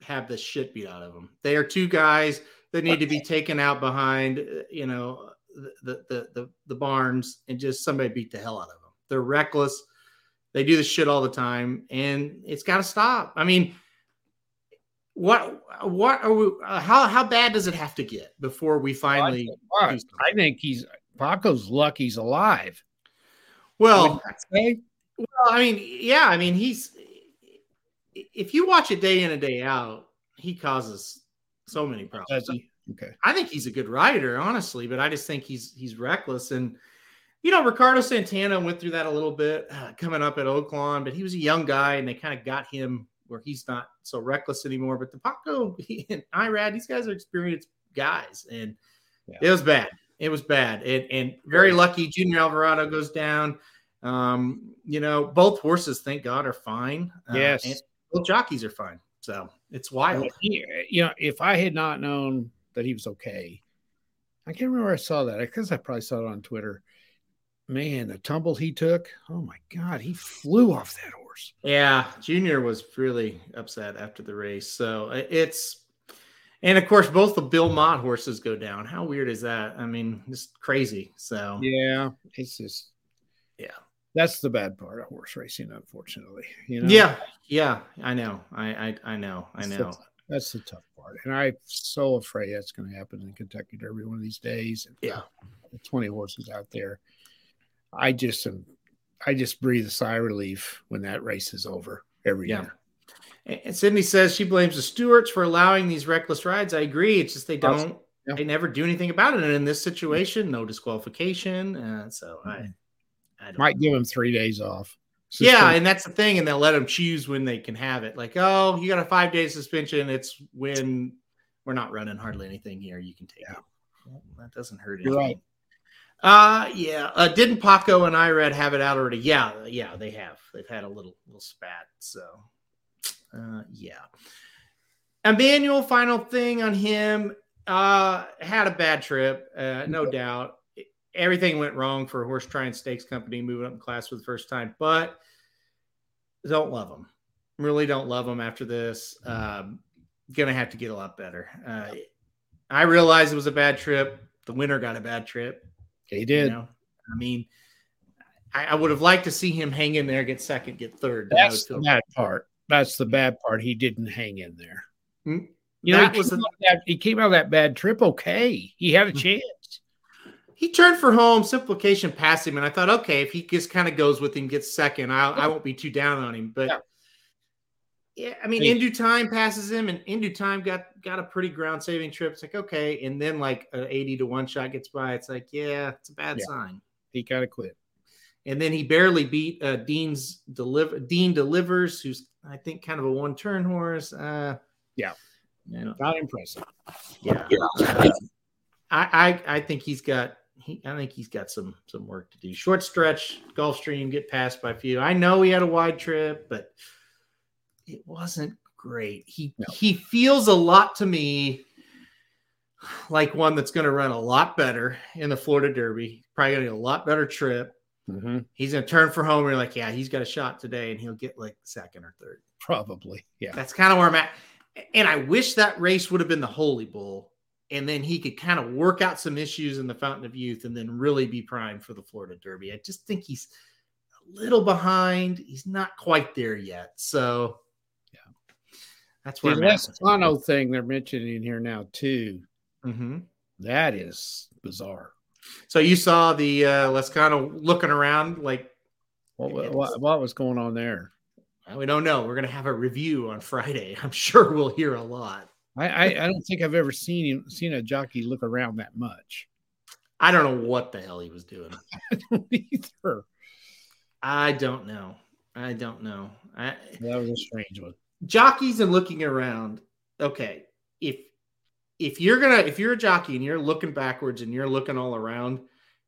have 0.01 0.27
the 0.27 0.37
shit 0.37 0.73
beat 0.73 0.87
out 0.87 1.03
of 1.03 1.13
them. 1.13 1.29
They 1.43 1.55
are 1.55 1.63
two 1.63 1.87
guys 1.87 2.41
that 2.71 2.83
need 2.83 3.01
to 3.01 3.07
be 3.07 3.21
taken 3.21 3.59
out 3.59 3.79
behind. 3.79 4.43
You 4.71 4.87
know 4.87 5.30
the, 5.83 6.03
the 6.09 6.27
the 6.33 6.49
the 6.67 6.75
barns 6.75 7.39
and 7.47 7.59
just 7.59 7.83
somebody 7.83 8.09
beat 8.09 8.31
the 8.31 8.37
hell 8.37 8.59
out 8.59 8.69
of 8.69 8.81
them. 8.81 8.91
They're 9.09 9.21
reckless. 9.21 9.81
They 10.53 10.63
do 10.63 10.75
this 10.75 10.87
shit 10.87 11.07
all 11.07 11.21
the 11.21 11.29
time, 11.29 11.85
and 11.89 12.41
it's 12.45 12.63
got 12.63 12.77
to 12.77 12.83
stop. 12.83 13.33
I 13.35 13.43
mean, 13.43 13.75
what 15.13 15.61
what 15.83 16.23
are 16.23 16.33
we? 16.33 16.51
Uh, 16.65 16.79
how 16.79 17.07
how 17.07 17.23
bad 17.23 17.53
does 17.53 17.67
it 17.67 17.73
have 17.73 17.95
to 17.95 18.03
get 18.03 18.33
before 18.39 18.79
we 18.79 18.93
finally? 18.93 19.49
Well, 19.71 19.89
I, 19.89 19.91
think, 19.91 20.03
I 20.19 20.33
think 20.33 20.57
he's 20.59 20.85
Paco's 21.17 21.69
lucky 21.69 22.05
he's 22.05 22.17
alive. 22.17 22.83
Well, 23.79 24.21
well, 25.17 25.27
I 25.49 25.59
mean, 25.59 25.79
yeah, 26.01 26.25
I 26.27 26.37
mean, 26.37 26.53
he's 26.53 26.91
if 28.13 28.53
you 28.53 28.67
watch 28.67 28.91
it 28.91 29.01
day 29.01 29.23
in 29.23 29.31
and 29.31 29.41
day 29.41 29.61
out, 29.61 30.07
he 30.37 30.53
causes 30.53 31.23
so 31.67 31.87
many 31.87 32.05
problems. 32.05 32.49
Okay. 32.91 33.11
I 33.23 33.33
think 33.33 33.49
he's 33.49 33.67
a 33.67 33.71
good 33.71 33.87
rider, 33.87 34.39
honestly, 34.39 34.87
but 34.87 34.99
I 34.99 35.09
just 35.09 35.27
think 35.27 35.43
he's 35.43 35.73
he's 35.75 35.95
reckless. 35.95 36.51
And 36.51 36.75
you 37.43 37.51
know, 37.51 37.63
Ricardo 37.63 38.01
Santana 38.01 38.59
went 38.59 38.79
through 38.79 38.91
that 38.91 39.05
a 39.05 39.09
little 39.09 39.31
bit 39.31 39.67
uh, 39.71 39.93
coming 39.97 40.21
up 40.21 40.37
at 40.37 40.45
Oaklawn, 40.45 41.03
but 41.03 41.13
he 41.13 41.23
was 41.23 41.33
a 41.33 41.39
young 41.39 41.65
guy, 41.65 41.95
and 41.95 42.07
they 42.07 42.13
kind 42.13 42.37
of 42.37 42.45
got 42.45 42.67
him 42.67 43.07
where 43.27 43.41
he's 43.43 43.67
not 43.67 43.87
so 44.03 44.19
reckless 44.19 44.65
anymore. 44.65 44.97
But 44.97 45.11
the 45.11 45.19
Paco 45.19 45.75
and 46.09 46.23
Irad, 46.35 46.73
these 46.73 46.87
guys 46.87 47.07
are 47.07 47.11
experienced 47.11 47.69
guys, 47.95 48.45
and 48.51 48.75
yeah. 49.27 49.37
it 49.41 49.49
was 49.49 49.61
bad. 49.61 49.89
It 50.19 50.29
was 50.29 50.41
bad, 50.41 50.83
and, 50.83 51.05
and 51.11 51.35
very 51.45 51.71
lucky. 51.71 52.07
Junior 52.07 52.39
Alvarado 52.39 52.89
goes 52.89 53.11
down. 53.11 53.57
Um, 54.03 54.73
you 54.85 54.99
know, 54.99 55.25
both 55.25 55.59
horses, 55.59 56.01
thank 56.01 56.23
God, 56.23 56.45
are 56.45 56.53
fine. 56.53 57.11
Uh, 57.29 57.37
yes, 57.37 57.81
both 58.11 58.25
jockeys 58.25 58.63
are 58.63 58.69
fine. 58.69 58.99
So 59.21 59.49
it's 59.71 59.91
wild. 59.91 60.27
You 60.41 61.03
know, 61.03 61.11
if 61.17 61.41
I 61.41 61.55
had 61.55 61.73
not 61.73 62.01
known 62.01 62.51
that 62.73 62.85
he 62.85 62.93
was 62.93 63.07
okay. 63.07 63.61
I 64.47 64.53
can't 64.53 64.71
remember 64.71 64.91
I 64.91 64.97
saw 64.97 65.25
that. 65.25 65.39
I 65.39 65.45
guess 65.45 65.71
I 65.71 65.77
probably 65.77 66.01
saw 66.01 66.19
it 66.19 66.27
on 66.27 66.41
Twitter. 66.41 66.81
Man, 67.67 68.07
the 68.07 68.17
tumble 68.17 68.55
he 68.55 68.71
took. 68.73 69.07
Oh 69.29 69.41
my 69.41 69.55
God, 69.73 70.01
he 70.01 70.13
flew 70.13 70.73
off 70.73 70.95
that 70.95 71.13
horse. 71.13 71.53
Yeah, 71.63 72.05
Junior 72.19 72.59
was 72.59 72.83
really 72.97 73.39
upset 73.53 73.97
after 73.97 74.23
the 74.23 74.35
race. 74.35 74.71
So 74.71 75.09
uh, 75.11 75.23
it's, 75.29 75.77
and 76.63 76.77
of 76.77 76.87
course, 76.87 77.09
both 77.09 77.35
the 77.35 77.41
Bill 77.41 77.71
Mott 77.71 78.01
horses 78.01 78.39
go 78.39 78.55
down. 78.55 78.85
How 78.85 79.05
weird 79.05 79.29
is 79.29 79.41
that? 79.41 79.75
I 79.77 79.85
mean, 79.85 80.23
it's 80.27 80.49
crazy. 80.59 81.13
So 81.15 81.59
yeah, 81.61 82.09
it's 82.33 82.57
just, 82.57 82.89
yeah, 83.57 83.67
that's 84.15 84.41
the 84.41 84.49
bad 84.49 84.77
part 84.77 84.99
of 84.99 85.05
horse 85.05 85.35
racing, 85.35 85.71
unfortunately. 85.71 86.43
You 86.67 86.81
know? 86.81 86.89
Yeah, 86.89 87.15
yeah, 87.45 87.79
I 88.03 88.13
know. 88.15 88.41
I, 88.51 88.67
I, 88.69 88.95
I 89.05 89.17
know. 89.17 89.47
I 89.55 89.65
know. 89.65 89.93
That's 90.27 90.51
the 90.51 90.59
tough 90.59 90.83
And 91.23 91.33
I'm 91.33 91.55
so 91.65 92.15
afraid 92.15 92.53
that's 92.53 92.71
going 92.71 92.89
to 92.89 92.95
happen 92.95 93.21
in 93.21 93.33
Kentucky 93.33 93.77
Derby 93.77 94.03
one 94.03 94.17
of 94.17 94.21
these 94.23 94.39
days. 94.39 94.87
Yeah. 95.01 95.21
20 95.83 96.07
horses 96.07 96.49
out 96.49 96.67
there. 96.71 96.99
I 97.93 98.11
just 98.11 98.45
am, 98.47 98.65
I 99.25 99.33
just 99.33 99.61
breathe 99.61 99.87
a 99.87 99.91
sigh 99.91 100.15
of 100.15 100.23
relief 100.23 100.83
when 100.87 101.01
that 101.03 101.23
race 101.23 101.53
is 101.53 101.65
over 101.65 102.03
every 102.25 102.49
yeah. 102.49 102.61
year. 102.61 102.75
And 103.45 103.75
Sydney 103.75 104.03
says 104.03 104.35
she 104.35 104.43
blames 104.43 104.75
the 104.75 104.81
stewards 104.81 105.29
for 105.29 105.43
allowing 105.43 105.87
these 105.87 106.07
reckless 106.07 106.45
rides. 106.45 106.73
I 106.73 106.81
agree. 106.81 107.19
It's 107.19 107.33
just 107.33 107.47
they 107.47 107.57
don't, 107.57 107.97
yeah. 108.27 108.35
they 108.35 108.43
never 108.43 108.67
do 108.67 108.83
anything 108.83 109.09
about 109.09 109.33
it. 109.33 109.43
And 109.43 109.51
in 109.51 109.65
this 109.65 109.81
situation, 109.81 110.51
no 110.51 110.63
disqualification. 110.63 111.75
Uh, 111.75 112.09
so 112.09 112.39
mm-hmm. 112.45 112.49
I, 113.41 113.47
I 113.47 113.51
might 113.57 113.77
know. 113.77 113.81
give 113.81 113.93
them 113.93 114.05
three 114.05 114.31
days 114.31 114.61
off. 114.61 114.95
Yeah, 115.39 115.71
and 115.71 115.85
that's 115.85 116.03
the 116.03 116.11
thing, 116.11 116.37
and 116.37 116.47
they'll 116.47 116.59
let 116.59 116.71
them 116.71 116.85
choose 116.85 117.27
when 117.27 117.45
they 117.45 117.57
can 117.57 117.75
have 117.75 118.03
it. 118.03 118.17
Like, 118.17 118.33
oh, 118.35 118.77
you 118.77 118.89
got 118.89 118.99
a 118.99 119.05
five 119.05 119.31
day 119.31 119.47
suspension. 119.47 120.09
It's 120.09 120.41
when 120.53 121.13
we're 121.65 121.73
not 121.73 121.91
running 121.91 122.17
hardly 122.17 122.47
anything 122.47 122.81
here. 122.81 122.99
You 122.99 123.15
can 123.15 123.27
take 123.27 123.43
yeah. 123.47 123.53
it. 123.53 123.63
Well, 124.05 124.23
that 124.39 124.51
doesn't 124.51 124.79
hurt 124.79 124.95
anything. 124.95 125.13
You're 125.13 125.21
right. 125.21 125.39
Uh 126.23 126.69
yeah. 126.75 127.09
Uh, 127.15 127.29
didn't 127.29 127.61
Paco 127.61 128.05
and 128.05 128.15
Irad 128.15 128.51
have 128.51 128.75
it 128.75 128.81
out 128.81 128.97
already? 128.97 129.17
Yeah, 129.17 129.53
yeah, 129.65 129.95
they 129.95 130.11
have. 130.11 130.37
They've 130.53 130.67
had 130.67 130.83
a 130.83 130.87
little 130.87 131.15
little 131.25 131.41
spat. 131.41 131.87
So 131.99 132.21
uh 133.33 133.63
yeah. 133.71 134.03
Emmanuel, 135.25 135.81
final 135.81 136.19
thing 136.19 136.61
on 136.61 136.75
him. 136.75 137.35
Uh 137.65 138.25
had 138.39 138.67
a 138.67 138.71
bad 138.71 139.01
trip, 139.01 139.47
uh, 139.57 139.85
no 139.87 140.05
doubt 140.05 140.57
everything 141.13 141.59
went 141.59 141.75
wrong 141.75 142.07
for 142.07 142.23
Horse 142.25 142.45
Trying 142.45 142.73
Stakes 142.73 143.03
Company 143.03 143.41
moving 143.41 143.65
up 143.65 143.73
in 143.73 143.79
class 143.79 144.07
for 144.07 144.15
the 144.15 144.23
first 144.23 144.49
time, 144.49 144.75
but 144.79 145.19
don't 146.47 146.71
love 146.71 146.89
them. 146.89 147.07
Really 147.57 147.85
don't 147.85 148.07
love 148.07 148.25
them 148.25 148.39
after 148.39 148.65
this. 148.65 149.17
Um, 149.25 149.79
gonna 150.31 150.53
have 150.53 150.69
to 150.71 150.77
get 150.77 150.91
a 150.91 150.95
lot 150.95 151.17
better. 151.17 151.49
Uh, 151.67 151.95
I 152.69 152.83
realized 152.83 153.33
it 153.33 153.35
was 153.35 153.47
a 153.47 153.51
bad 153.51 153.77
trip. 153.77 154.23
The 154.45 154.53
winner 154.53 154.79
got 154.79 154.95
a 154.95 155.01
bad 155.01 155.27
trip. 155.27 155.65
He 156.05 156.25
did. 156.25 156.45
You 156.45 156.51
know? 156.51 156.67
I 157.11 157.17
mean, 157.17 157.45
I, 158.53 158.65
I, 158.65 158.75
would 158.75 158.91
have 158.91 159.01
liked 159.01 159.25
to 159.25 159.31
see 159.31 159.51
him 159.51 159.71
hang 159.71 159.95
in 159.95 160.07
there, 160.07 160.23
get 160.23 160.41
second, 160.41 160.77
get 160.77 160.97
third. 160.99 161.31
That's 161.35 161.65
the 161.65 161.79
bad 161.79 162.01
part. 162.15 162.47
That's 162.69 162.95
the 162.95 163.05
bad 163.05 163.37
part. 163.39 163.61
He 163.61 163.75
didn't 163.75 164.07
hang 164.07 164.37
in 164.37 164.55
there. 164.55 164.85
Mm-hmm. 165.27 165.45
You 165.83 165.97
know, 165.97 166.09
he 166.09 166.21
came, 166.21 166.33
a, 166.33 166.37
that, 166.61 166.81
he 166.85 166.97
came 166.97 167.19
out 167.19 167.25
of 167.25 167.31
that 167.31 167.49
bad 167.49 167.75
trip 167.75 168.01
okay. 168.01 168.71
He 168.77 168.93
had 168.93 169.07
a 169.07 169.11
hmm. 169.11 169.17
chance 169.17 169.81
he 170.61 170.69
turned 170.69 170.97
for 170.97 171.11
home. 171.11 171.43
Simplification 171.43 172.11
passed 172.11 172.47
him, 172.47 172.55
and 172.55 172.63
I 172.63 172.69
thought, 172.69 172.87
okay, 172.87 173.23
if 173.23 173.31
he 173.31 173.41
just 173.41 173.71
kind 173.71 173.87
of 173.87 173.97
goes 173.97 174.21
with 174.21 174.37
him, 174.37 174.47
gets 174.47 174.71
second, 174.71 175.11
I, 175.11 175.31
I 175.31 175.47
won't 175.47 175.63
be 175.63 175.73
too 175.73 175.89
down 175.89 176.19
on 176.19 176.35
him. 176.35 176.51
But 176.53 176.67
yeah, 176.67 178.27
yeah 178.27 178.33
I 178.43 178.47
mean, 178.47 178.61
in 178.61 178.77
due 178.77 178.93
time 178.93 179.27
passes 179.27 179.71
him, 179.71 179.89
and 179.89 180.03
in 180.05 180.21
due 180.21 180.35
time 180.35 180.61
got 180.61 180.85
got 181.01 181.17
a 181.17 181.23
pretty 181.23 181.49
ground 181.49 181.81
saving 181.81 182.11
trip. 182.11 182.33
It's 182.33 182.43
like 182.43 182.53
okay, 182.53 183.03
and 183.03 183.19
then 183.19 183.39
like 183.39 183.69
an 183.73 183.87
eighty 183.89 184.17
to 184.17 184.27
one 184.27 184.45
shot 184.45 184.71
gets 184.71 184.89
by. 184.89 185.15
It's 185.15 185.29
like 185.29 185.47
yeah, 185.51 185.93
it's 185.99 186.09
a 186.09 186.13
bad 186.13 186.37
yeah. 186.37 186.45
sign. 186.45 186.79
He 187.11 187.23
kind 187.23 187.43
of 187.43 187.49
quit, 187.49 187.75
and 188.45 188.61
then 188.61 188.71
he 188.71 188.83
barely 188.83 189.25
beat 189.25 189.63
uh, 189.63 189.77
Dean's 189.77 190.43
deliver. 190.53 190.99
Dean 190.99 191.33
delivers, 191.33 192.01
who's 192.01 192.27
I 192.47 192.57
think 192.57 192.85
kind 192.85 192.99
of 192.99 193.07
a 193.07 193.11
one 193.11 193.35
turn 193.35 193.63
horse. 193.63 194.13
Uh, 194.13 194.59
yeah, 194.95 195.13
you 195.67 195.85
know, 195.85 195.95
not 195.99 196.17
impressive. 196.17 196.65
Yeah. 197.23 197.47
yeah. 197.49 198.11
I, 198.91 199.41
I 199.47 199.55
I 199.55 199.59
think 199.61 199.81
he's 199.81 200.01
got 200.01 200.35
he, 200.63 200.81
I 200.85 200.95
think 200.95 201.11
he's 201.11 201.27
got 201.27 201.49
some 201.49 201.75
some 201.87 202.07
work 202.07 202.31
to 202.31 202.37
do. 202.39 202.53
Short 202.53 202.83
stretch, 202.83 203.41
Gulfstream, 203.55 204.11
get 204.11 204.29
passed 204.29 204.61
by 204.61 204.71
a 204.71 204.75
few. 204.75 204.99
I 204.99 205.13
know 205.13 205.41
he 205.41 205.51
had 205.51 205.61
a 205.61 205.67
wide 205.67 205.99
trip, 205.99 206.47
but 206.49 206.71
it 207.87 208.01
wasn't 208.05 208.57
great. 208.77 209.23
He 209.27 209.53
no. 209.57 209.65
he 209.73 209.93
feels 209.93 210.47
a 210.47 210.53
lot 210.53 210.95
to 210.97 211.05
me 211.05 211.65
like 213.09 213.35
one 213.35 213.55
that's 213.55 213.71
going 213.71 213.85
to 213.85 213.91
run 213.91 214.11
a 214.11 214.19
lot 214.19 214.57
better 214.57 214.97
in 215.15 215.29
the 215.29 215.37
Florida 215.37 215.73
Derby. 215.73 216.23
Probably 216.35 216.53
going 216.53 216.65
to 216.65 216.71
get 216.71 216.77
a 216.77 216.81
lot 216.81 217.05
better 217.05 217.25
trip. 217.25 217.73
Mm-hmm. 218.09 218.39
He's 218.53 218.71
going 218.71 218.83
to 218.83 218.89
turn 218.89 219.11
for 219.11 219.23
home. 219.23 219.39
And 219.39 219.49
you're 219.49 219.57
like, 219.57 219.75
yeah, 219.75 219.91
he's 219.91 220.09
got 220.09 220.21
a 220.21 220.25
shot 220.25 220.59
today, 220.59 220.91
and 220.91 220.99
he'll 220.99 221.13
get 221.13 221.37
like 221.37 221.55
second 221.63 222.03
or 222.03 222.15
third. 222.19 222.41
Probably, 222.59 223.25
yeah. 223.39 223.51
That's 223.53 223.73
kind 223.73 223.91
of 223.91 223.99
where 223.99 224.07
I'm 224.07 224.15
at. 224.15 224.31
And 224.93 225.07
I 225.07 225.17
wish 225.17 225.55
that 225.55 225.79
race 225.79 226.09
would 226.09 226.21
have 226.21 226.27
been 226.27 226.41
the 226.41 226.47
Holy 226.47 226.85
Bull 226.85 227.31
and 227.71 227.87
then 227.87 228.03
he 228.03 228.19
could 228.19 228.37
kind 228.37 228.59
of 228.59 228.73
work 228.73 229.01
out 229.01 229.19
some 229.19 229.37
issues 229.37 229.77
in 229.79 229.87
the 229.87 229.95
Fountain 229.95 230.25
of 230.25 230.35
Youth 230.35 230.65
and 230.65 230.75
then 230.75 230.97
really 230.97 231.25
be 231.25 231.41
primed 231.41 231.83
for 231.83 231.93
the 231.93 232.03
Florida 232.03 232.35
Derby. 232.35 232.71
I 232.73 232.79
just 232.83 233.07
think 233.07 233.23
he's 233.23 233.47
a 234.13 234.39
little 234.39 234.61
behind. 234.63 235.39
He's 235.39 235.65
not 235.65 235.95
quite 235.97 236.35
there 236.35 236.55
yet. 236.55 236.91
So, 236.97 237.59
Yeah. 238.13 238.19
that's 239.23 239.39
The 239.39 239.47
where 239.55 239.63
at. 239.63 239.79
Lezcano 239.79 240.43
thing 240.43 240.69
they're 240.69 240.83
mentioning 240.83 241.41
here 241.41 241.59
now 241.59 241.87
too. 241.93 242.41
hmm 242.83 243.19
That 243.59 243.93
is 243.95 244.49
bizarre. 244.63 245.11
So 245.67 245.79
you 245.79 245.95
saw 245.95 246.33
the 246.33 246.65
uh, 246.65 246.89
Lezcano 246.91 247.51
looking 247.55 247.89
around 247.89 248.39
like 248.43 248.69
What, 249.37 249.73
what, 249.73 249.99
what 249.99 250.19
was 250.21 250.33
going 250.33 250.57
on 250.59 250.73
there? 250.75 251.13
"Uh, 251.65 251.77
we 251.77 251.85
don't 251.85 252.03
know. 252.03 252.25
We're 252.25 252.35
gonna 252.35 252.47
have 252.47 252.65
a 252.67 252.73
review 252.73 253.29
on 253.31 253.39
Friday. 253.39 253.95
I'm 254.03 254.11
sure 254.11 254.51
we'll 254.53 254.75
hear 254.75 254.95
a 254.95 255.01
lot. 255.01 255.49
I, 255.77 255.87
I, 255.87 256.05
I 256.05 256.27
don't 256.27 256.41
think 256.41 256.61
I've 256.61 256.75
ever 256.75 256.91
seen 256.91 257.25
him 257.25 257.45
seen 257.49 257.73
a 257.73 257.81
jockey 257.81 258.23
look 258.23 258.43
around 258.43 258.77
that 258.77 258.95
much. 258.95 259.47
I 260.19 260.31
don't 260.31 260.43
know 260.43 260.67
what 260.67 260.91
the 260.91 261.01
hell 261.01 261.19
he 261.19 261.29
was 261.29 261.43
doing. 261.45 261.73
I 262.11 262.17
don't 262.29 262.47
either. 262.51 263.23
I 264.21 264.51
don't 264.51 264.85
know. 264.87 265.15
I 265.55 265.73
don't 265.73 266.03
know. 266.03 266.29
I, 266.55 266.75
That 266.99 267.17
was 267.17 267.29
a 267.29 267.35
strange 267.35 267.79
one. 267.81 267.93
jockeys 268.25 268.79
and 268.79 268.91
looking 268.91 269.23
around. 269.23 269.79
Okay, 270.19 270.63
if 270.99 271.17
if 271.99 272.21
you're 272.21 272.39
gonna 272.39 272.57
if 272.57 272.77
you're 272.79 272.93
a 272.93 272.97
jockey 272.97 273.35
and 273.35 273.43
you're 273.43 273.59
looking 273.59 273.93
backwards 273.93 274.41
and 274.41 274.53
you're 274.53 274.69
looking 274.69 274.97
all 274.97 275.15
around, 275.15 275.59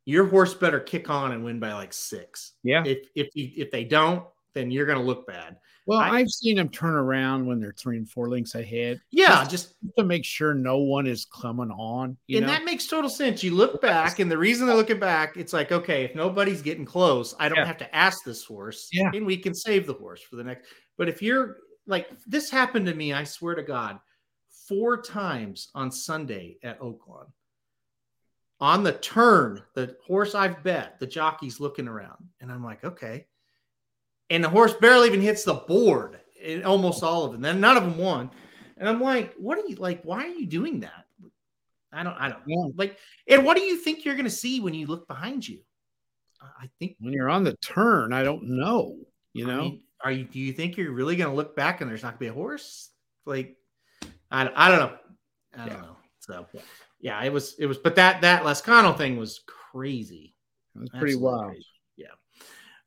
your 0.06 0.28
horse 0.28 0.54
better 0.54 0.80
kick 0.80 1.10
on 1.10 1.32
and 1.32 1.44
win 1.44 1.60
by 1.60 1.74
like 1.74 1.94
six. 1.94 2.52
Yeah. 2.64 2.84
If 2.86 3.08
if 3.16 3.30
you, 3.34 3.50
if 3.56 3.72
they 3.72 3.84
don't, 3.86 4.26
then 4.54 4.70
you're 4.70 4.86
gonna 4.86 5.02
look 5.04 5.26
bad. 5.26 5.58
Well, 5.86 6.00
I- 6.00 6.20
have 6.20 6.30
seen 6.30 6.56
them 6.56 6.70
turn 6.70 6.94
around 6.96 7.46
when 7.46 7.60
they're 7.60 7.74
three 7.74 7.98
and 7.98 8.10
four 8.10 8.30
links 8.30 8.56
ahead 8.56 9.02
Yeah, 9.12 9.46
just 9.46 9.76
to 9.98 10.04
make 10.06 10.24
sure 10.24 10.54
no 10.54 10.78
one 10.78 11.06
is 11.08 11.26
coming 11.26 11.72
on. 11.72 12.18
You 12.28 12.38
and 12.38 12.48
know? 12.48 12.54
that 12.54 12.64
makes 12.64 12.88
total 12.88 13.10
sense. 13.10 13.44
You 13.44 13.54
look 13.54 13.82
back, 13.82 14.20
and 14.20 14.32
the 14.32 14.38
reason 14.38 14.66
they're 14.68 14.76
looking 14.76 15.00
back, 15.00 15.36
it's 15.36 15.52
like, 15.54 15.72
okay, 15.72 16.06
if 16.06 16.16
nobody's 16.16 16.62
getting 16.62 16.86
close, 16.86 17.36
I 17.40 17.50
don't 17.50 17.58
Yeah. 17.58 17.66
have 17.66 17.78
to 17.80 17.96
ask 17.96 18.24
this 18.24 18.46
horse, 18.46 18.88
Yeah. 18.94 19.12
and 19.14 19.26
we 19.26 19.38
can 19.38 19.54
save 19.54 19.86
the 19.86 19.94
horse 19.94 20.22
for 20.22 20.38
the 20.38 20.44
next. 20.44 20.70
But 20.98 21.10
if 21.10 21.22
you're 21.22 21.58
like, 21.86 22.10
this 22.26 22.50
happened 22.50 22.86
to 22.86 22.94
me, 22.94 23.12
I 23.12 23.26
swear 23.26 23.56
to 23.56 23.64
God, 23.64 24.00
four 24.70 25.02
times 25.02 25.70
on 25.76 25.92
Sunday 25.92 26.58
at 26.64 26.80
Oaklawn. 26.80 27.28
On 28.62 28.84
the 28.84 28.94
turn, 28.94 29.62
the 29.74 29.98
horse 30.06 30.34
I've 30.36 30.64
bet, 30.64 30.98
the 31.00 31.08
jockey's 31.08 31.60
looking 31.60 31.90
around, 31.90 32.30
and 32.40 32.50
I'm 32.50 32.64
like, 32.64 32.86
okay. 32.86 33.28
And 34.34 34.44
the 34.44 34.50
horse 34.50 34.74
barely 34.74 35.08
even 35.08 35.22
hits 35.22 35.44
the 35.44 35.54
board 35.54 36.20
in 36.42 36.64
almost 36.64 37.04
all 37.04 37.24
of 37.24 37.32
them. 37.34 37.42
Then 37.42 37.62
none 37.62 37.78
of 37.78 37.84
them 37.84 37.98
won. 38.00 38.32
And 38.78 38.90
I'm 38.90 39.00
like, 39.00 39.36
what 39.36 39.60
are 39.60 39.68
you 39.68 39.76
like? 39.76 40.02
Why 40.04 40.24
are 40.24 40.28
you 40.28 40.48
doing 40.48 40.80
that? 40.80 41.06
I 41.92 42.04
don't, 42.04 42.16
I 42.16 42.30
don't 42.30 42.42
Yeah. 42.48 42.66
like. 42.76 42.98
And 43.28 43.46
what 43.46 43.56
do 43.56 43.62
you 43.64 43.78
think 43.78 44.04
you're 44.04 44.16
going 44.16 44.26
to 44.26 44.32
see 44.32 44.60
when 44.60 44.74
you 44.74 44.88
look 44.88 45.08
behind 45.08 45.48
you? 45.48 45.60
I 46.42 46.64
I 46.64 46.70
think 46.80 46.96
when 47.00 47.14
you're 47.14 47.30
on 47.30 47.44
the 47.44 47.56
turn, 47.58 48.12
I 48.12 48.24
don't 48.24 48.44
know. 48.44 48.98
You 49.34 49.46
I 49.46 49.48
know, 49.48 49.62
mean, 49.62 49.82
are 50.04 50.12
you? 50.12 50.24
Do 50.26 50.40
you 50.40 50.52
think 50.52 50.78
you're 50.78 50.92
really 50.92 51.16
going 51.16 51.30
to 51.30 51.36
look 51.36 51.56
back 51.56 51.82
and 51.82 51.90
there's 51.90 52.02
not 52.02 52.18
going 52.18 52.18
to 52.18 52.20
be 52.26 52.28
a 52.28 52.34
horse? 52.34 52.90
Like, 53.26 53.56
I, 54.32 54.50
I 54.56 54.70
don't 54.70 54.80
know. 54.80 54.98
I 55.54 55.58
don't 55.58 55.68
Yeah. 55.68 55.82
know. 55.82 55.98
So, 56.20 56.48
yeah, 57.00 57.24
it 57.24 57.32
was, 57.32 57.56
it 57.60 57.68
was, 57.68 57.78
but 57.78 57.96
that 57.98 58.22
that 58.22 58.44
Lezcano 58.44 58.98
thing 58.98 59.18
was 59.18 59.42
crazy. 59.46 60.34
it 60.76 60.82
was 60.82 60.90
pretty 60.90 61.14
Absolutely 61.14 61.30
wild. 61.32 61.52
crazy. 61.52 61.66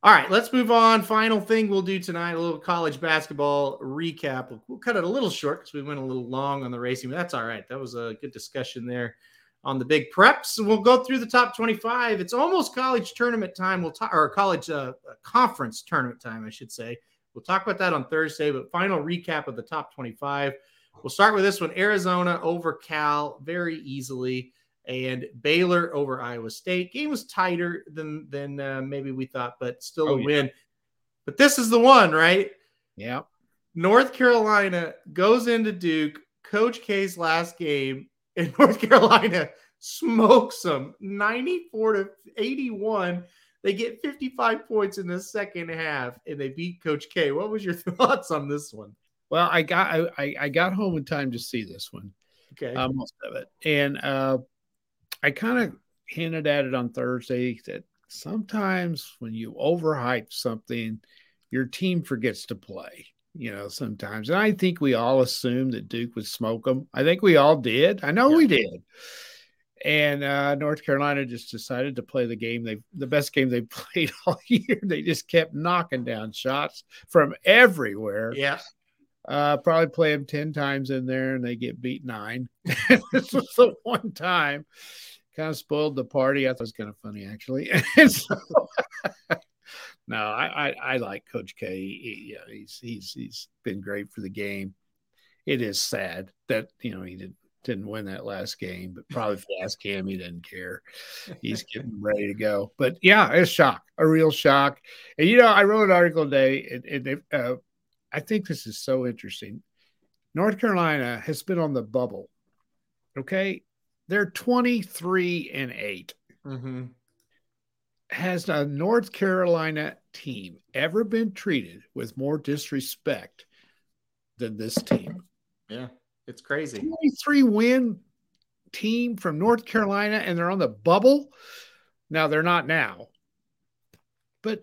All 0.06 0.12
right, 0.12 0.30
let's 0.30 0.52
move 0.52 0.70
on. 0.70 1.02
Final 1.02 1.40
thing 1.40 1.66
we'll 1.66 1.82
do 1.82 1.98
tonight 1.98 2.34
a 2.34 2.38
little 2.38 2.60
college 2.60 3.00
basketball 3.00 3.76
recap. 3.80 4.50
We'll, 4.50 4.62
we'll 4.68 4.78
cut 4.78 4.94
it 4.94 5.02
a 5.02 5.08
little 5.08 5.28
short 5.28 5.62
because 5.62 5.74
we 5.74 5.82
went 5.82 5.98
a 5.98 6.04
little 6.04 6.28
long 6.28 6.62
on 6.62 6.70
the 6.70 6.78
racing, 6.78 7.10
but 7.10 7.16
that's 7.16 7.34
all 7.34 7.44
right. 7.44 7.68
That 7.68 7.80
was 7.80 7.96
a 7.96 8.14
good 8.20 8.30
discussion 8.30 8.86
there 8.86 9.16
on 9.64 9.80
the 9.80 9.84
big 9.84 10.04
preps. 10.16 10.64
We'll 10.64 10.80
go 10.80 11.02
through 11.02 11.18
the 11.18 11.26
top 11.26 11.56
25. 11.56 12.20
It's 12.20 12.32
almost 12.32 12.72
college 12.72 13.14
tournament 13.14 13.56
time. 13.56 13.82
We'll 13.82 13.90
talk, 13.90 14.14
or 14.14 14.28
college 14.28 14.70
uh, 14.70 14.92
conference 15.24 15.82
tournament 15.82 16.20
time, 16.20 16.46
I 16.46 16.50
should 16.50 16.70
say. 16.70 16.96
We'll 17.34 17.42
talk 17.42 17.64
about 17.64 17.78
that 17.78 17.92
on 17.92 18.06
Thursday, 18.06 18.52
but 18.52 18.70
final 18.70 19.02
recap 19.02 19.48
of 19.48 19.56
the 19.56 19.62
top 19.62 19.92
25. 19.92 20.52
We'll 21.02 21.10
start 21.10 21.34
with 21.34 21.42
this 21.42 21.60
one 21.60 21.76
Arizona 21.76 22.38
over 22.44 22.74
Cal 22.74 23.40
very 23.42 23.80
easily 23.80 24.52
and 24.86 25.26
Baylor 25.42 25.94
over 25.94 26.20
Iowa 26.22 26.50
State. 26.50 26.92
Game 26.92 27.10
was 27.10 27.26
tighter 27.26 27.84
than 27.92 28.26
than 28.30 28.60
uh, 28.60 28.82
maybe 28.82 29.10
we 29.12 29.26
thought, 29.26 29.54
but 29.60 29.82
still 29.82 30.08
Oh, 30.10 30.16
a 30.16 30.18
yeah. 30.20 30.24
win. 30.26 30.50
But 31.24 31.36
this 31.36 31.58
is 31.58 31.70
the 31.70 31.78
one, 31.80 32.12
right? 32.12 32.50
Yeah. 32.96 33.22
North 33.74 34.12
Carolina 34.12 34.94
goes 35.12 35.48
into 35.48 35.72
Duke, 35.72 36.18
Coach 36.44 36.80
K's 36.82 37.18
last 37.18 37.58
game, 37.58 38.08
and 38.36 38.56
North 38.58 38.78
Carolina 38.80 39.50
smokes 39.78 40.62
them 40.62 40.94
94 41.00 41.92
to 41.94 42.10
81. 42.36 43.24
They 43.62 43.72
get 43.74 44.00
55 44.02 44.68
points 44.68 44.98
in 44.98 45.06
the 45.08 45.20
second 45.20 45.70
half 45.70 46.18
and 46.26 46.38
they 46.40 46.50
beat 46.50 46.80
Coach 46.82 47.06
K. 47.12 47.32
What 47.32 47.50
was 47.50 47.64
your 47.64 47.74
thoughts 47.74 48.30
on 48.30 48.48
this 48.48 48.72
one? 48.72 48.94
Well, 49.28 49.48
I 49.50 49.62
got 49.62 49.90
I, 49.90 50.06
I- 50.18 50.34
I 50.42 50.48
got 50.48 50.72
home 50.72 50.96
in 50.96 51.04
time 51.04 51.32
to 51.32 51.38
see 51.38 51.64
this 51.64 51.92
one, 51.92 52.12
Okay. 52.52 52.74
uh, 52.74 52.88
most 52.88 53.14
of 53.24 53.34
it, 53.34 53.48
and 53.64 53.98
uh, 53.98 54.38
I 55.22 55.30
kind 55.30 55.58
of 55.58 55.76
hinted 56.08 56.46
at 56.46 56.64
it 56.64 56.74
on 56.74 56.90
Thursday 56.90 57.60
that 57.66 57.84
sometimes 58.08 59.16
when 59.18 59.34
you 59.34 59.52
overhype 59.52 60.32
something, 60.32 61.00
your 61.50 61.66
team 61.66 62.02
forgets 62.02 62.46
to 62.46 62.54
play. 62.54 63.06
You 63.38 63.52
know, 63.52 63.68
sometimes, 63.68 64.30
and 64.30 64.38
I 64.38 64.52
think 64.52 64.80
we 64.80 64.94
all 64.94 65.20
assumed 65.20 65.74
that 65.74 65.90
Duke 65.90 66.16
would 66.16 66.26
smoke 66.26 66.64
them. 66.64 66.88
I 66.94 67.02
think 67.02 67.20
we 67.20 67.36
all 67.36 67.56
did. 67.56 68.02
I 68.02 68.10
know 68.10 68.30
we 68.30 68.46
did. 68.46 68.82
And 69.84 70.24
uh, 70.24 70.54
North 70.54 70.82
Carolina 70.82 71.26
just 71.26 71.50
decided 71.50 71.96
to 71.96 72.02
play 72.02 72.24
the 72.24 72.34
game 72.34 72.64
they 72.64 72.78
the 72.94 73.06
best 73.06 73.34
game 73.34 73.50
they 73.50 73.60
played 73.92 74.10
all 74.26 74.38
year. 74.48 74.80
They 74.82 75.02
just 75.02 75.28
kept 75.28 75.54
knocking 75.54 76.02
down 76.02 76.32
shots 76.32 76.84
from 77.08 77.34
everywhere. 77.44 78.32
yeah. 78.34 78.58
Uh, 79.28 79.56
probably 79.56 79.88
play 79.88 80.12
them 80.12 80.24
10 80.24 80.52
times 80.52 80.90
in 80.90 81.06
there 81.06 81.34
and 81.34 81.44
they 81.44 81.56
get 81.56 81.80
beat 81.80 82.04
nine. 82.04 82.48
this 82.64 83.32
was 83.32 83.52
the 83.56 83.74
one 83.82 84.12
time. 84.12 84.64
Kind 85.34 85.50
of 85.50 85.56
spoiled 85.56 85.96
the 85.96 86.04
party. 86.04 86.48
I 86.48 86.52
thought 86.52 86.60
it 86.60 86.62
was 86.62 86.72
kind 86.72 86.88
of 86.88 86.96
funny, 86.98 87.26
actually. 87.26 87.70
So, 88.08 88.36
no, 90.08 90.16
I, 90.16 90.68
I, 90.68 90.74
I 90.82 90.96
like 90.98 91.24
Coach 91.30 91.56
K. 91.56 91.76
Yeah, 91.76 92.38
he's, 92.48 92.78
he's, 92.80 93.12
he's 93.12 93.48
been 93.64 93.80
great 93.80 94.10
for 94.12 94.20
the 94.20 94.30
game. 94.30 94.74
It 95.44 95.60
is 95.60 95.80
sad 95.80 96.30
that, 96.48 96.68
you 96.80 96.92
know, 96.92 97.02
he 97.02 97.16
didn't, 97.16 97.36
didn't 97.64 97.88
win 97.88 98.06
that 98.06 98.24
last 98.24 98.60
game, 98.60 98.92
but 98.94 99.08
probably 99.08 99.34
if 99.34 99.44
you 99.48 99.58
ask 99.62 99.84
him, 99.84 100.06
he 100.06 100.16
didn't 100.16 100.48
care. 100.48 100.82
He's 101.42 101.64
getting 101.64 102.00
ready 102.00 102.28
to 102.28 102.34
go. 102.34 102.72
But 102.78 102.96
yeah, 103.02 103.30
it's 103.32 103.50
a 103.50 103.54
shock, 103.54 103.82
a 103.98 104.06
real 104.06 104.30
shock. 104.30 104.78
And, 105.18 105.28
you 105.28 105.38
know, 105.38 105.48
I 105.48 105.64
wrote 105.64 105.84
an 105.84 105.90
article 105.90 106.24
today 106.24 106.68
and, 106.70 107.06
and 107.06 107.22
uh, 107.32 107.56
I 108.16 108.20
think 108.20 108.48
this 108.48 108.66
is 108.66 108.78
so 108.78 109.06
interesting. 109.06 109.62
North 110.34 110.58
Carolina 110.58 111.20
has 111.20 111.42
been 111.42 111.58
on 111.58 111.74
the 111.74 111.82
bubble. 111.82 112.30
Okay. 113.18 113.62
They're 114.08 114.30
23 114.30 115.50
and 115.52 115.70
8. 115.70 116.14
Mm-hmm. 116.46 116.84
Has 118.08 118.48
a 118.48 118.64
North 118.64 119.12
Carolina 119.12 119.96
team 120.14 120.56
ever 120.72 121.04
been 121.04 121.32
treated 121.32 121.82
with 121.94 122.16
more 122.16 122.38
disrespect 122.38 123.44
than 124.38 124.56
this 124.56 124.76
team? 124.76 125.24
Yeah. 125.68 125.88
It's 126.26 126.40
crazy. 126.40 126.78
23 126.78 127.42
win 127.42 127.98
team 128.72 129.18
from 129.18 129.38
North 129.38 129.66
Carolina 129.66 130.16
and 130.16 130.38
they're 130.38 130.50
on 130.50 130.58
the 130.58 130.68
bubble. 130.68 131.28
Now 132.08 132.28
they're 132.28 132.42
not 132.42 132.66
now. 132.66 133.08
But 134.42 134.62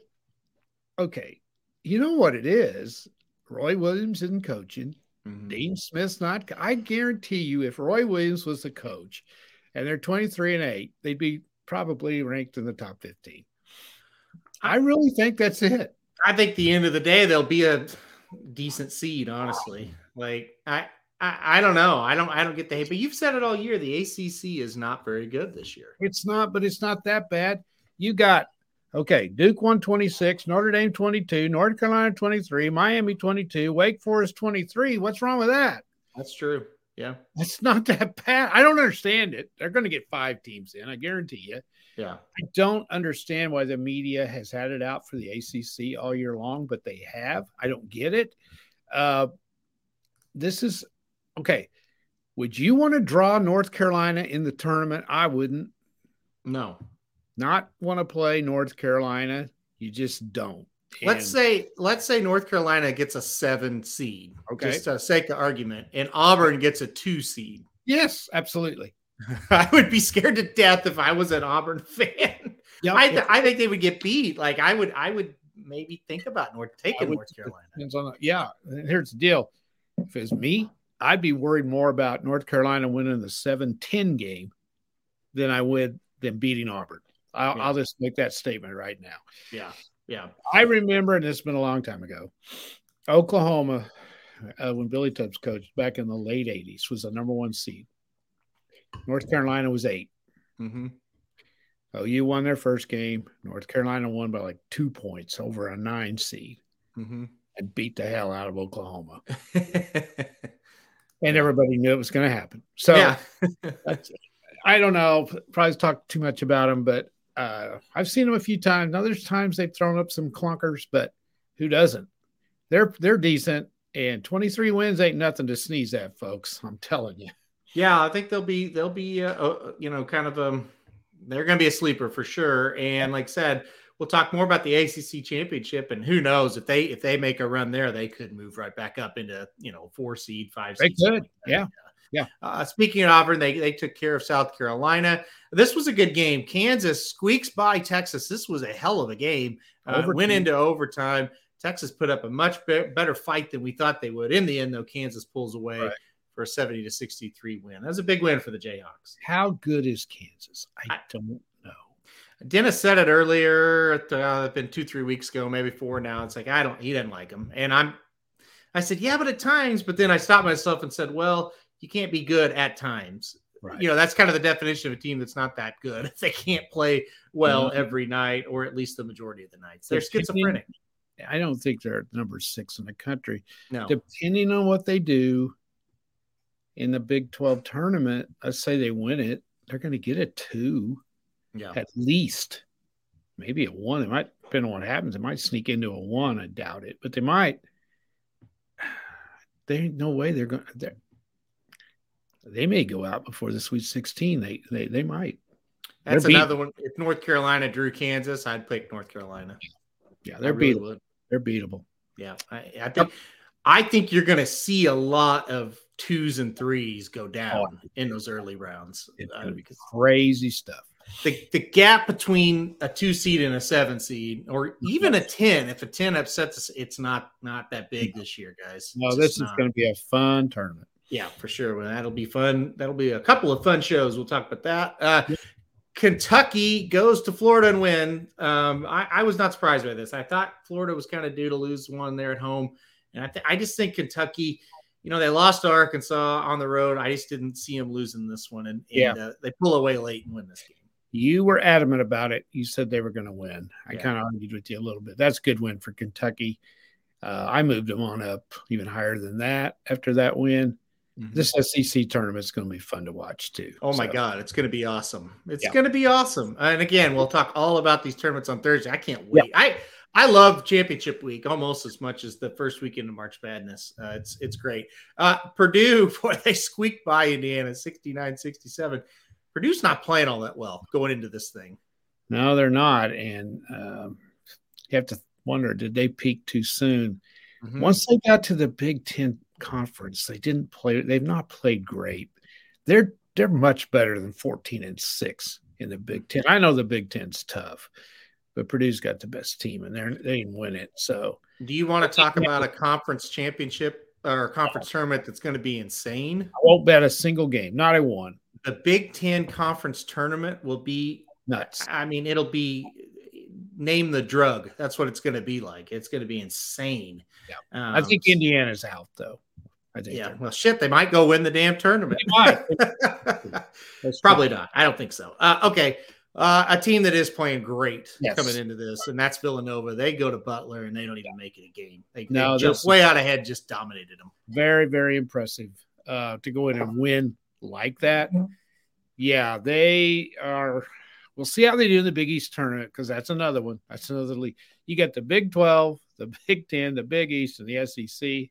okay, 0.98 1.42
you 1.84 2.00
know 2.00 2.14
what 2.14 2.36
it 2.36 2.48
is? 2.48 3.08
Roy 3.50 3.78
Williams 3.78 4.22
isn't 4.22 4.44
coaching. 4.44 4.96
Mhm. 5.28 5.50
Dean 5.50 5.76
Smith's 5.76 6.20
not. 6.20 6.52
I 6.58 6.76
guarantee 6.76 7.44
you, 7.44 7.62
if 7.64 7.80
Roy 7.80 8.06
Williams 8.06 8.46
was 8.46 8.64
the 8.64 8.72
coach 8.72 9.24
and 9.74 9.88
they're 9.88 9.98
23 9.98 10.56
and 10.56 10.64
8, 10.64 10.94
they'd 11.02 11.18
be 11.18 11.42
probably 11.66 12.24
ranked 12.24 12.58
in 12.58 12.66
the 12.66 12.74
top 12.74 13.02
15. 13.02 13.46
I 14.62 14.76
really 14.76 15.12
think 15.12 15.38
that's 15.38 15.62
it. 15.62 15.96
I 16.26 16.34
think 16.34 16.56
the 16.56 16.72
end 16.72 16.86
of 16.86 16.94
the 16.94 17.00
day 17.00 17.26
they'll 17.26 17.44
be 17.44 17.66
a 17.66 17.86
decent 18.54 18.92
seed, 18.92 19.30
honestly. 19.30 19.94
Like 20.16 20.52
I, 20.66 20.88
I 21.20 21.58
I 21.58 21.62
don't 21.62 21.76
know. 21.76 22.00
I 22.00 22.16
don't 22.16 22.30
I 22.30 22.44
don't 22.44 22.56
get 22.56 22.70
the 22.70 22.76
hate, 22.76 22.88
but 22.88 22.98
you've 22.98 23.14
said 23.14 23.36
it 23.36 23.44
all 23.44 23.56
year. 23.56 23.78
The 23.78 23.98
ACC 24.02 24.60
is 24.60 24.78
not 24.78 25.06
very 25.06 25.28
good 25.28 25.54
this 25.54 25.76
year. 25.76 25.96
It's 26.00 26.26
not, 26.26 26.54
but 26.54 26.64
it's 26.64 26.82
not 26.82 27.04
that 27.06 27.30
bad. 27.30 27.64
You 27.98 28.14
got 28.14 28.48
okay, 28.94 29.28
Duke 29.28 29.62
126, 29.62 30.48
Notre 30.48 30.72
Dame 30.72 30.92
22, 30.92 31.50
North 31.50 31.80
Carolina 31.80 32.14
23, 32.14 32.70
Miami 32.70 33.16
22, 33.16 33.74
Wake 33.74 34.02
Forest 34.02 34.36
23. 34.36 34.98
What's 34.98 35.22
wrong 35.22 35.40
with 35.40 35.50
that? 35.50 35.84
That's 36.16 36.36
true. 36.36 36.66
Yeah. 36.96 37.16
It's 37.38 37.62
not 37.62 37.86
that 37.86 38.24
bad. 38.24 38.52
I 38.54 38.62
don't 38.62 38.80
understand 38.80 39.34
it. 39.34 39.50
They're 39.58 39.70
going 39.70 39.86
to 39.86 39.90
get 39.90 40.08
five 40.12 40.44
teams 40.44 40.76
in, 40.76 40.88
I 40.88 40.96
guarantee 40.96 41.46
you. 41.48 41.62
Yeah. 41.98 42.14
I 42.14 42.48
don't 42.54 42.90
understand 42.90 43.52
why 43.52 43.66
the 43.66 43.78
media 43.78 44.26
has 44.28 44.52
had 44.52 44.72
it 44.72 44.82
out 44.82 45.08
for 45.08 45.18
the 45.18 45.30
ACC 45.30 46.00
all 46.00 46.14
year 46.14 46.36
long, 46.36 46.66
but 46.66 46.84
they 46.84 47.06
have. 47.12 47.46
I 47.60 47.68
don't 47.68 47.90
get 47.90 48.14
it. 48.14 48.36
Uh, 48.92 49.28
this 50.36 50.64
is 50.64 50.86
okay. 51.40 51.70
Would 52.36 52.58
you 52.58 52.76
want 52.76 52.96
to 52.96 53.00
draw 53.00 53.38
North 53.38 53.72
Carolina 53.72 54.22
in 54.22 54.44
the 54.44 54.52
tournament? 54.52 55.06
I 55.08 55.28
wouldn't. 55.28 55.70
No. 56.44 56.78
Not 57.38 57.70
want 57.82 58.00
to 58.00 58.06
play 58.06 58.42
North 58.42 58.76
Carolina. 58.76 59.50
You 59.80 59.90
just 59.92 60.32
don't. 60.32 60.68
Let's 61.02 61.26
say 61.28 61.70
let's 61.78 62.06
say 62.06 62.22
North 62.22 62.48
Carolina 62.48 62.92
gets 62.92 63.16
a 63.16 63.22
seven 63.22 63.82
seed, 63.84 64.36
Okay. 64.52 64.72
just 64.72 64.84
to 64.84 65.00
sake 65.00 65.30
of 65.30 65.40
argument, 65.40 65.88
and 65.94 66.08
Auburn 66.14 66.60
gets 66.60 66.82
a 66.82 66.88
two 66.88 67.22
seed. 67.22 67.64
yes, 67.86 68.30
absolutely. 68.32 68.94
I 69.50 69.68
would 69.74 69.90
be 69.90 70.00
scared 70.00 70.36
to 70.36 70.54
death 70.54 70.86
if 70.86 71.00
I 71.00 71.12
was 71.14 71.32
an 71.32 71.44
Auburn 71.44 71.80
fan. 71.88 72.56
Yeah, 72.84 72.94
I, 72.96 73.10
th- 73.10 73.24
I 73.28 73.42
think 73.42 73.58
they 73.58 73.68
would 73.68 73.82
get 73.82 74.04
beat. 74.04 74.38
Like 74.38 74.60
I 74.60 74.74
would, 74.76 74.92
I 74.96 75.10
would 75.10 75.34
maybe 75.56 76.04
think 76.08 76.28
about 76.28 76.54
North 76.54 76.72
taking 76.78 77.10
would- 77.10 77.16
North 77.16 77.36
Carolina. 77.36 77.66
Depends 77.76 77.96
on 77.96 78.06
the- 78.06 78.14
yeah. 78.20 78.50
Here's 78.88 79.12
the 79.12 79.18
deal. 79.18 79.50
If 79.98 80.16
it's 80.16 80.32
me, 80.32 80.70
I'd 81.02 81.22
be 81.22 81.32
worried 81.34 81.66
more 81.66 81.90
about 81.90 82.24
North 82.24 82.46
Carolina 82.46 82.88
winning 82.88 83.22
the 83.22 83.28
7-10 83.28 84.18
game 84.18 84.52
than 85.34 85.50
I 85.50 85.62
would 85.62 86.00
them 86.20 86.38
beating 86.38 86.68
Auburn. 86.70 87.00
I'll, 87.34 87.58
Yeah. 87.58 87.64
I'll 87.64 87.74
just 87.74 87.96
make 88.00 88.16
that 88.16 88.34
statement 88.34 88.74
right 88.74 88.98
now. 89.02 89.18
Yeah, 89.52 89.72
yeah. 90.08 90.28
I 90.52 90.62
remember, 90.62 91.16
and 91.16 91.26
it's 91.26 91.42
been 91.42 91.56
a 91.56 91.62
long 91.62 91.82
time 91.82 92.04
ago, 92.04 92.32
Oklahoma, 93.10 93.86
uh, 94.60 94.74
when 94.74 94.88
Billy 94.88 95.12
Tubbs 95.12 95.38
coached 95.38 95.76
back 95.76 95.98
in 95.98 96.08
the 96.08 96.16
late 96.16 96.48
80s, 96.48 96.90
was 96.90 97.04
the 97.04 97.12
number 97.12 97.34
one 97.34 97.54
seed. 97.54 97.88
North 99.08 99.30
Carolina 99.30 99.70
was 99.70 99.86
eight. 99.86 100.10
hmm 100.58 100.88
OU 101.96 102.26
won 102.26 102.44
their 102.44 102.56
first 102.56 102.90
game. 102.90 103.26
North 103.44 103.68
Carolina 103.68 104.10
won 104.10 104.32
by 104.32 104.40
like 104.40 104.58
two 104.72 104.90
points 104.90 105.40
over 105.40 105.68
a 105.68 105.78
nine 105.78 106.18
seed 106.18 106.60
hmm 106.96 107.26
and 107.56 107.76
beat 107.76 107.96
the 107.96 108.04
hell 108.04 108.32
out 108.32 108.48
of 108.48 108.58
Oklahoma. 108.58 109.22
And 111.26 111.38
everybody 111.38 111.78
knew 111.78 111.94
it 111.94 111.98
was 111.98 112.12
going 112.12 112.28
to 112.30 112.36
happen. 112.36 112.64
So 112.76 112.98
yeah, 112.98 113.18
I 114.66 114.78
don't 114.78 114.92
know. 114.92 115.30
Probably 115.54 115.74
talked 115.76 116.10
too 116.10 116.20
much 116.20 116.42
about 116.42 116.68
them, 116.68 116.84
but 116.84 117.08
uh, 117.38 117.80
I've 117.96 118.10
seen 118.10 118.26
them 118.26 118.36
a 118.36 118.40
few 118.40 118.60
times. 118.60 118.92
Now 118.94 119.02
there's 119.02 119.24
times 119.24 119.58
they've 119.58 119.76
thrown 119.76 119.98
up 119.98 120.12
some 120.12 120.30
clunkers, 120.30 120.88
but 120.92 121.14
who 121.58 121.68
doesn't? 121.68 122.08
They're 122.70 122.94
they're 123.00 123.18
decent, 123.18 123.68
and 123.96 124.24
23 124.24 124.72
wins 124.72 125.00
ain't 125.02 125.18
nothing 125.18 125.48
to 125.48 125.56
sneeze 125.56 125.94
at, 125.94 126.18
folks. 126.18 126.60
I'm 126.64 126.78
telling 126.80 127.20
you. 127.20 127.30
yeah. 127.74 128.02
I 128.02 128.10
think 128.10 128.30
they'll 128.30 128.42
be 128.42 128.68
they'll 128.68 128.90
be 128.90 129.24
uh, 129.24 129.34
uh, 129.34 129.72
you 129.80 129.90
know 129.90 130.04
kind 130.04 130.28
of 130.28 130.40
um 130.40 130.68
they're 131.28 131.46
going 131.46 131.58
to 131.58 131.64
be 131.64 131.68
a 131.68 131.72
sleeper 131.72 132.10
for 132.10 132.24
sure. 132.24 132.76
And 132.78 133.12
like 133.14 133.26
I 133.26 133.28
said, 133.28 133.64
we'll 133.98 134.08
talk 134.08 134.34
more 134.34 134.44
about 134.44 134.64
the 134.64 134.76
ACC 134.76 135.24
championship, 135.24 135.92
and 135.92 136.04
who 136.04 136.20
knows 136.22 136.58
if 136.58 136.66
they 136.66 136.86
if 136.86 137.02
they 137.02 137.16
make 137.18 137.40
a 137.40 137.48
run 137.48 137.72
there, 137.72 137.92
they 137.92 138.08
could 138.10 138.34
move 138.34 138.58
right 138.58 138.76
back 138.76 138.98
up 138.98 139.18
into 139.18 139.48
you 139.60 139.72
know 139.72 139.90
four 139.96 140.16
seed, 140.16 140.52
five 140.52 140.76
They 140.78 140.88
seed. 140.90 140.98
could, 140.98 141.14
like 141.14 141.24
that. 141.48 141.70
Yeah. 142.14 142.26
Uh, 142.42 142.64
speaking 142.64 143.04
of 143.04 143.10
Auburn, 143.10 143.40
they, 143.40 143.58
they 143.60 143.72
took 143.74 143.96
care 143.96 144.16
of 144.16 144.24
South 144.24 144.58
Carolina. 144.58 145.26
This 145.52 145.76
was 145.76 145.88
a 145.88 145.92
good 145.94 146.14
game. 146.14 146.44
Kansas 146.46 147.10
squeaks 147.10 147.50
by 147.50 147.80
Texas. 147.80 148.28
This 148.30 148.48
was 148.48 148.62
a 148.64 148.72
hell 148.72 149.02
of 149.02 149.10
a 149.10 149.16
game. 149.16 149.58
Uh, 149.86 150.04
went 150.14 150.32
into 150.32 150.52
overtime. 150.52 151.30
Texas 151.62 151.92
put 151.92 152.10
up 152.10 152.24
a 152.24 152.30
much 152.30 152.66
be- 152.66 152.88
better 152.96 153.16
fight 153.16 153.52
than 153.52 153.62
we 153.62 153.72
thought 153.72 154.02
they 154.02 154.12
would. 154.12 154.32
In 154.32 154.46
the 154.46 154.60
end, 154.60 154.74
though, 154.74 154.84
Kansas 154.84 155.26
pulls 155.26 155.56
away 155.56 155.80
Right. 155.80 155.92
for 156.36 156.44
a 156.44 156.48
70 156.48 156.84
to 156.84 156.92
63 156.92 157.60
win. 157.64 157.82
That 157.82 157.88
was 157.88 158.00
a 158.00 158.04
big 158.04 158.22
win 158.22 158.40
for 158.40 158.52
the 158.52 158.58
Jayhawks. 158.60 159.16
How 159.24 159.52
good 159.62 159.86
is 159.88 160.06
Kansas? 160.06 160.68
I 160.78 160.96
I- 160.96 161.00
don't 161.10 161.28
know. 161.30 161.72
Dennis 162.48 162.80
said 162.80 162.98
it 162.98 163.08
earlier. 163.08 164.06
Uh, 164.12 164.46
it's 164.46 164.54
been 164.54 164.68
two, 164.68 164.84
three 164.84 165.04
weeks 165.04 165.30
ago, 165.30 165.48
maybe 165.48 165.70
four 165.72 166.02
now. 166.02 166.24
It's 166.26 166.36
like 166.36 166.48
I 166.50 166.62
don't. 166.64 166.82
He 166.82 166.92
doesn't 166.92 167.10
like 167.12 167.32
him, 167.32 167.52
and 167.56 167.74
I'm. 167.74 167.94
I 168.76 168.80
said, 168.80 169.00
yeah, 169.00 169.18
but 169.18 169.28
at 169.28 169.38
times. 169.40 169.84
But 169.84 169.98
then 169.98 170.10
I 170.12 170.18
stopped 170.18 170.44
myself 170.46 170.82
and 170.84 170.92
said, 170.92 171.14
well, 171.14 171.54
you 171.84 171.90
can't 171.90 172.12
be 172.14 172.24
good 172.24 172.52
at 172.52 172.78
times. 172.78 173.36
Right. 173.62 173.80
You 173.82 173.90
know, 173.90 173.96
that's 173.96 174.14
kind 174.14 174.30
of 174.30 174.34
the 174.34 174.40
definition 174.40 174.92
of 174.92 174.98
a 174.98 175.02
team 175.02 175.20
that's 175.20 175.36
not 175.36 175.56
that 175.58 175.76
good. 175.82 176.06
If 176.06 176.18
they 176.20 176.32
can't 176.32 176.64
play 176.72 177.06
well 177.34 177.70
Mhm. 177.70 177.76
every 177.76 178.06
night, 178.06 178.46
or 178.50 178.64
at 178.66 178.76
least 178.76 178.98
the 178.98 179.04
majority 179.04 179.44
of 179.44 179.52
the 179.52 179.58
nights, 179.58 179.88
they're 179.90 180.00
Depending- 180.00 180.22
schizophrenic. 180.26 180.66
I 181.30 181.38
don't 181.38 181.56
think 181.58 181.82
they're 181.82 182.08
number 182.12 182.40
six 182.40 182.80
in 182.80 182.86
the 182.86 182.94
country. 182.94 183.44
No, 183.70 183.88
Depending 183.88 184.52
on 184.52 184.66
what 184.66 184.86
they 184.86 184.98
do 185.00 185.54
in 186.76 186.92
the 186.92 187.00
Big 187.00 187.32
12 187.32 187.64
tournament, 187.64 188.34
let's 188.44 188.60
say 188.60 188.78
they 188.78 188.90
win 188.92 189.20
it, 189.20 189.44
they're 189.68 189.78
going 189.80 189.92
to 189.92 189.98
get 190.00 190.18
a 190.18 190.26
two 190.26 191.02
yeah, 191.54 191.72
at 191.76 191.88
least. 191.96 192.64
Maybe 193.38 193.66
a 193.66 193.70
one. 193.70 194.02
It 194.02 194.10
might 194.10 194.30
depend 194.42 194.66
on 194.66 194.72
what 194.72 194.84
happens. 194.84 195.16
It 195.16 195.22
might 195.22 195.40
sneak 195.40 195.70
into 195.70 195.92
a 195.92 196.00
one. 196.00 196.40
I 196.40 196.48
doubt 196.48 196.84
it, 196.84 196.98
but 197.02 197.12
they 197.14 197.22
might. 197.22 197.60
There 199.68 199.82
ain't 199.82 199.96
no 199.96 200.10
way 200.10 200.34
they're 200.34 200.46
going. 200.46 200.66
to 200.80 200.94
They 202.46 202.68
may 202.68 202.84
go 202.84 203.06
out 203.06 203.26
before 203.26 203.52
the 203.52 203.60
Sweet 203.60 203.84
16. 203.84 204.40
They 204.40 204.62
they 204.70 204.88
they 204.88 205.04
might. 205.04 205.40
that's 206.04 206.24
they're 206.24 206.30
beat- 206.30 206.36
another 206.36 206.56
one. 206.56 206.72
If 206.78 206.98
North 206.98 207.22
Carolina 207.22 207.72
drew 207.72 207.92
Kansas, 207.92 208.46
I'd 208.46 208.68
pick 208.68 208.92
North 208.92 209.08
Carolina. 209.10 209.58
Yeah, 210.24 210.38
they're 210.40 210.54
really 210.54 210.76
beatable. 210.76 210.82
would. 210.82 211.00
They're 211.30 211.40
beatable. 211.40 211.86
Yeah, 212.18 212.36
I, 212.52 212.72
I 212.82 212.90
think 212.90 213.12
I 213.66 213.82
think 213.82 214.12
you're 214.12 214.24
going 214.24 214.40
to 214.40 214.46
see 214.46 214.86
a 214.86 214.94
lot 214.94 215.50
of 215.50 215.80
twos 215.98 216.40
and 216.40 216.58
threes 216.58 217.08
go 217.08 217.28
down 217.28 217.80
in 217.96 218.10
those 218.10 218.28
early 218.28 218.56
rounds 218.56 219.10
It's 219.18 219.32
uh, 219.32 219.52
Crazy 219.92 220.50
stuff. 220.50 220.84
the 221.24 221.48
the 221.52 221.60
gap 221.60 222.08
between 222.08 222.76
a 222.82 222.90
two 222.90 223.14
seed 223.14 223.42
and 223.42 223.56
a 223.56 223.62
seven 223.62 224.00
seed, 224.00 224.46
or 224.50 224.78
even 224.82 225.16
a 225.16 225.24
ten, 225.24 225.70
if 225.70 225.82
a 225.82 225.86
ten 225.86 226.16
upsets 226.16 226.58
us, 226.58 226.72
it's 226.76 227.00
not 227.00 227.32
not 227.42 227.72
that 227.72 227.90
big 227.90 228.14
this 228.16 228.38
year, 228.38 228.56
guys. 228.64 228.94
No, 228.96 229.08
It's 229.10 229.18
this 229.18 229.32
is 229.42 229.50
going 229.58 229.70
to 229.70 229.74
be 229.74 229.90
a 229.90 229.96
fun 229.96 230.50
tournament. 230.50 230.88
Yeah 231.14 231.28
for 231.38 231.48
sure. 231.48 231.76
Well, 231.78 231.88
that'll 231.88 232.10
be 232.12 232.26
fun. 232.26 232.74
That'll 232.76 232.96
be 232.96 233.12
a 233.12 233.20
couple 233.20 233.52
of 233.52 233.64
fun 233.64 233.82
shows. 233.82 234.18
We'll 234.18 234.26
talk 234.26 234.48
about 234.48 234.64
that. 234.64 234.96
Uh, 235.00 235.36
Kentucky 235.96 236.88
goes 236.88 237.22
to 237.22 237.32
Florida 237.32 237.70
and 237.70 237.80
win. 237.80 238.28
Um, 238.40 238.86
I, 238.88 239.08
I 239.12 239.24
was 239.24 239.38
not 239.38 239.54
surprised 239.54 239.86
by 239.86 239.94
this. 239.94 240.12
I 240.14 240.24
thought 240.24 240.54
Florida 240.66 240.94
was 240.96 241.06
kind 241.06 241.24
of 241.26 241.36
due 241.36 241.50
to 241.50 241.56
lose 241.56 241.88
one 241.88 242.16
there 242.16 242.32
at 242.32 242.40
home, 242.40 242.72
and 243.14 243.24
I, 243.24 243.28
th- 243.28 243.46
I 243.48 243.56
just 243.56 243.78
think 243.78 243.96
Kentucky. 243.96 244.60
You 245.04 245.10
know, 245.10 245.20
they 245.20 245.30
lost 245.30 245.62
to 245.64 245.70
Arkansas 245.70 246.42
on 246.46 246.60
the 246.60 246.68
road. 246.68 246.98
I 246.98 247.12
just 247.12 247.28
didn't 247.30 247.58
see 247.58 247.78
them 247.78 247.92
losing 247.92 248.28
this 248.28 248.50
one, 248.50 248.68
and, 248.68 248.80
and 248.80 248.86
Yeah. 248.90 249.12
uh, 249.14 249.32
they 249.44 249.52
pull 249.62 249.76
away 249.76 249.98
late 249.98 250.26
and 250.26 250.34
win 250.34 250.48
this 250.48 250.64
game. 250.68 250.78
You 251.12 251.44
were 251.44 251.60
adamant 251.60 252.02
about 252.02 252.32
it. 252.32 252.46
You 252.54 252.64
said 252.66 252.90
they 252.90 253.02
were 253.02 253.10
going 253.12 253.26
to 253.28 253.32
win. 253.34 253.70
I 253.88 253.94
Yeah. 253.94 254.00
kind 254.02 254.18
of 254.18 254.24
argued 254.24 254.54
with 254.54 254.70
you 254.70 254.80
a 254.80 254.82
little 254.82 255.02
bit. 255.02 255.18
That's 255.18 255.40
a 255.40 255.42
good 255.42 255.60
win 255.60 255.80
for 255.80 255.92
Kentucky. 255.92 256.58
Uh, 257.22 257.46
I 257.50 257.64
moved 257.64 257.88
them 257.88 258.02
on 258.02 258.22
up 258.22 258.46
even 258.70 258.88
higher 258.88 259.20
than 259.20 259.38
that 259.40 259.78
after 259.90 260.14
that 260.16 260.36
win. 260.38 260.78
This 261.16 261.52
SEC 261.60 262.10
tournament's 262.10 262.50
going 262.52 262.68
to 262.68 262.72
be 262.72 262.80
fun 262.80 263.06
to 263.06 263.12
watch 263.12 263.52
too. 263.54 263.74
Oh 263.84 263.94
my 263.94 264.08
So, 264.08 264.14
God, 264.14 264.40
it's 264.40 264.52
going 264.52 264.64
to 264.64 264.70
be 264.70 264.86
awesome. 264.86 265.32
It's 265.48 265.64
Yeah. 265.64 265.72
going 265.72 265.84
to 265.84 265.92
be 265.92 266.08
awesome. 266.08 266.56
And 266.60 266.82
again, 266.82 267.16
we'll 267.16 267.28
talk 267.28 267.52
all 267.56 267.78
about 267.78 268.02
these 268.02 268.16
tournaments 268.16 268.50
on 268.50 268.62
Thursday. 268.62 268.90
I 268.90 268.98
can't 268.98 269.26
wait. 269.28 269.52
I 269.54 269.78
I 270.16 270.28
love 270.28 270.64
championship 270.64 271.24
week 271.24 271.46
almost 271.48 271.86
as 271.88 272.00
much 272.00 272.24
as 272.24 272.38
the 272.38 272.52
first 272.52 272.82
weekend 272.82 273.10
of 273.10 273.16
March 273.16 273.40
Madness. 273.44 273.94
Uh, 274.02 274.10
it's 274.16 274.38
it's 274.42 274.56
great. 274.56 274.88
Uh, 275.18 275.38
Purdue, 275.56 276.12
boy, 276.22 276.34
they 276.44 276.54
squeaked 276.54 277.06
by 277.06 277.30
Indiana 277.30 277.72
69-67. 277.72 279.04
Purdue's 279.54 279.84
not 279.84 280.04
playing 280.04 280.28
all 280.28 280.40
that 280.42 280.58
well 280.58 280.86
going 280.92 281.12
into 281.12 281.30
this 281.30 281.52
thing. 281.52 281.78
No, 282.30 282.56
they're 282.56 282.70
not, 282.72 283.12
and 283.12 283.62
um, 283.70 284.18
you 284.90 284.96
have 284.96 285.06
to 285.08 285.20
wonder: 285.46 285.74
did 285.76 285.94
they 285.94 286.08
peak 286.08 286.46
too 286.48 286.64
soon? 286.64 287.22
Mhm. 287.64 287.82
Once 287.82 288.06
they 288.08 288.18
got 288.26 288.44
to 288.44 288.56
the 288.56 288.68
Big 288.68 289.06
Ten 289.06 289.38
conference, 289.64 290.28
they 290.28 290.38
didn't 290.38 290.72
play. 290.72 291.02
They've 291.02 291.22
not 291.24 291.50
played 291.50 291.86
great. 291.86 292.30
They're 292.86 293.14
they're 293.36 293.48
much 293.48 293.90
better 293.90 294.20
than 294.20 294.34
fourteen 294.34 294.84
and 294.84 295.00
six 295.00 295.60
in 295.80 295.90
the 295.90 295.98
Big 295.98 296.28
Ten. 296.28 296.44
I 296.48 296.60
know 296.60 296.74
the 296.74 296.84
Big 296.84 297.10
Ten's 297.10 297.44
tough, 297.44 297.90
but 298.56 298.68
Purdue's 298.68 299.00
got 299.00 299.20
the 299.20 299.28
best 299.28 299.60
team, 299.60 299.84
and 299.84 299.96
they're 299.96 300.14
they 300.14 300.38
didn't 300.38 300.58
win 300.58 300.76
it. 300.76 300.92
So 300.96 301.40
Do 301.66 301.74
you 301.74 301.88
want 301.88 302.10
to 302.10 302.16
talk 302.16 302.38
about 302.38 302.64
a 302.64 302.68
conference 302.68 303.30
championship 303.30 304.14
or 304.24 304.46
a 304.46 304.52
conference 304.52 304.90
tournament 304.90 305.26
that's 305.26 305.40
going 305.40 305.54
to 305.54 305.60
be 305.60 305.80
insane? 305.80 306.44
I 306.54 306.60
won't 306.64 306.86
bet 306.86 307.04
a 307.04 307.10
single 307.10 307.48
game, 307.48 307.76
not 307.76 307.96
a 307.96 308.04
one. 308.04 308.40
The 308.66 308.80
Big 308.84 309.14
Ten 309.14 309.46
conference 309.46 310.04
tournament 310.04 310.64
will 310.64 310.78
be 310.78 311.26
Nuts. 311.48 311.86
I 311.90 312.06
mean, 312.06 312.26
it'll 312.26 312.46
be 312.46 312.86
name 313.78 314.12
the 314.12 314.22
drug. 314.22 314.72
That's 314.78 314.98
what 314.98 315.08
it's 315.08 315.20
going 315.20 315.34
to 315.34 315.42
be 315.42 315.60
like. 315.60 315.92
It's 315.92 316.08
going 316.08 316.22
to 316.22 316.28
be 316.28 316.40
insane. 316.40 317.24
Yeah. 317.50 317.56
Um, 317.72 317.96
I 317.96 318.02
think 318.02 318.26
Indiana's 318.28 318.86
out 318.86 319.10
though. 319.18 319.40
I 319.96 320.02
think 320.02 320.18
Yeah. 320.18 320.30
they're- 320.30 320.38
Well, 320.40 320.52
shit, 320.52 320.80
they 320.80 320.88
might 320.88 321.12
go 321.12 321.28
win 321.28 321.44
the 321.44 321.52
damn 321.52 321.78
tournament. 321.78 322.20
They 322.26 322.32
might. 322.32 323.64
Probably 324.22 324.50
not. 324.50 324.70
I 324.74 324.84
don't 324.84 324.98
think 324.98 325.14
so. 325.14 325.36
Uh, 325.40 325.60
okay. 325.64 325.98
Uh, 326.36 326.66
a 326.68 326.80
team 326.82 327.04
that 327.04 327.14
is 327.14 327.30
playing 327.30 327.62
great 327.62 328.10
Yes. 328.20 328.36
coming 328.36 328.56
into 328.58 328.74
this, 328.74 329.08
and 329.08 329.20
that's 329.20 329.38
Villanova. 329.38 329.94
They 329.94 330.14
go 330.14 330.32
to 330.32 330.38
Butler 330.40 330.86
and 330.86 330.98
they 330.98 331.06
don't 331.06 331.20
even 331.20 331.36
make 331.38 331.60
it 331.60 331.66
a 331.66 331.72
game. 331.72 332.04
They, 332.14 332.26
No, 332.32 332.54
they 332.54 332.64
jumped 332.64 332.80
this- 332.80 332.86
way 332.86 333.04
out 333.04 333.18
ahead, 333.18 333.46
just 333.46 333.68
dominated 333.68 334.18
them. 334.20 334.32
very 334.50 334.86
very 334.88 335.16
impressive 335.18 335.70
uh 336.08 336.38
to 336.44 336.52
go 336.52 336.68
in 336.70 336.82
and 336.82 336.98
win 336.98 337.38
like 337.62 337.98
that 338.00 338.30
yeah 339.16 339.58
they 339.58 340.32
are 340.42 340.86
we'll 341.38 341.46
see 341.46 341.64
how 341.64 341.78
they 341.78 341.88
do 341.88 342.00
in 342.00 342.04
the 342.04 342.12
big 342.12 342.30
east 342.30 342.54
tournament 342.54 342.90
because 342.92 343.08
that's 343.08 343.30
another 343.30 343.62
one 343.62 343.80
that's 343.90 344.10
another 344.10 344.36
league 344.36 344.58
you 344.86 344.98
got 344.98 345.14
the 345.14 345.22
big 345.22 345.50
12 345.54 345.98
the 346.18 346.30
big 346.48 346.68
10 346.68 346.96
the 346.96 347.04
big 347.04 347.32
east 347.32 347.62
and 347.62 347.70
the 347.70 347.86
sec 347.86 348.50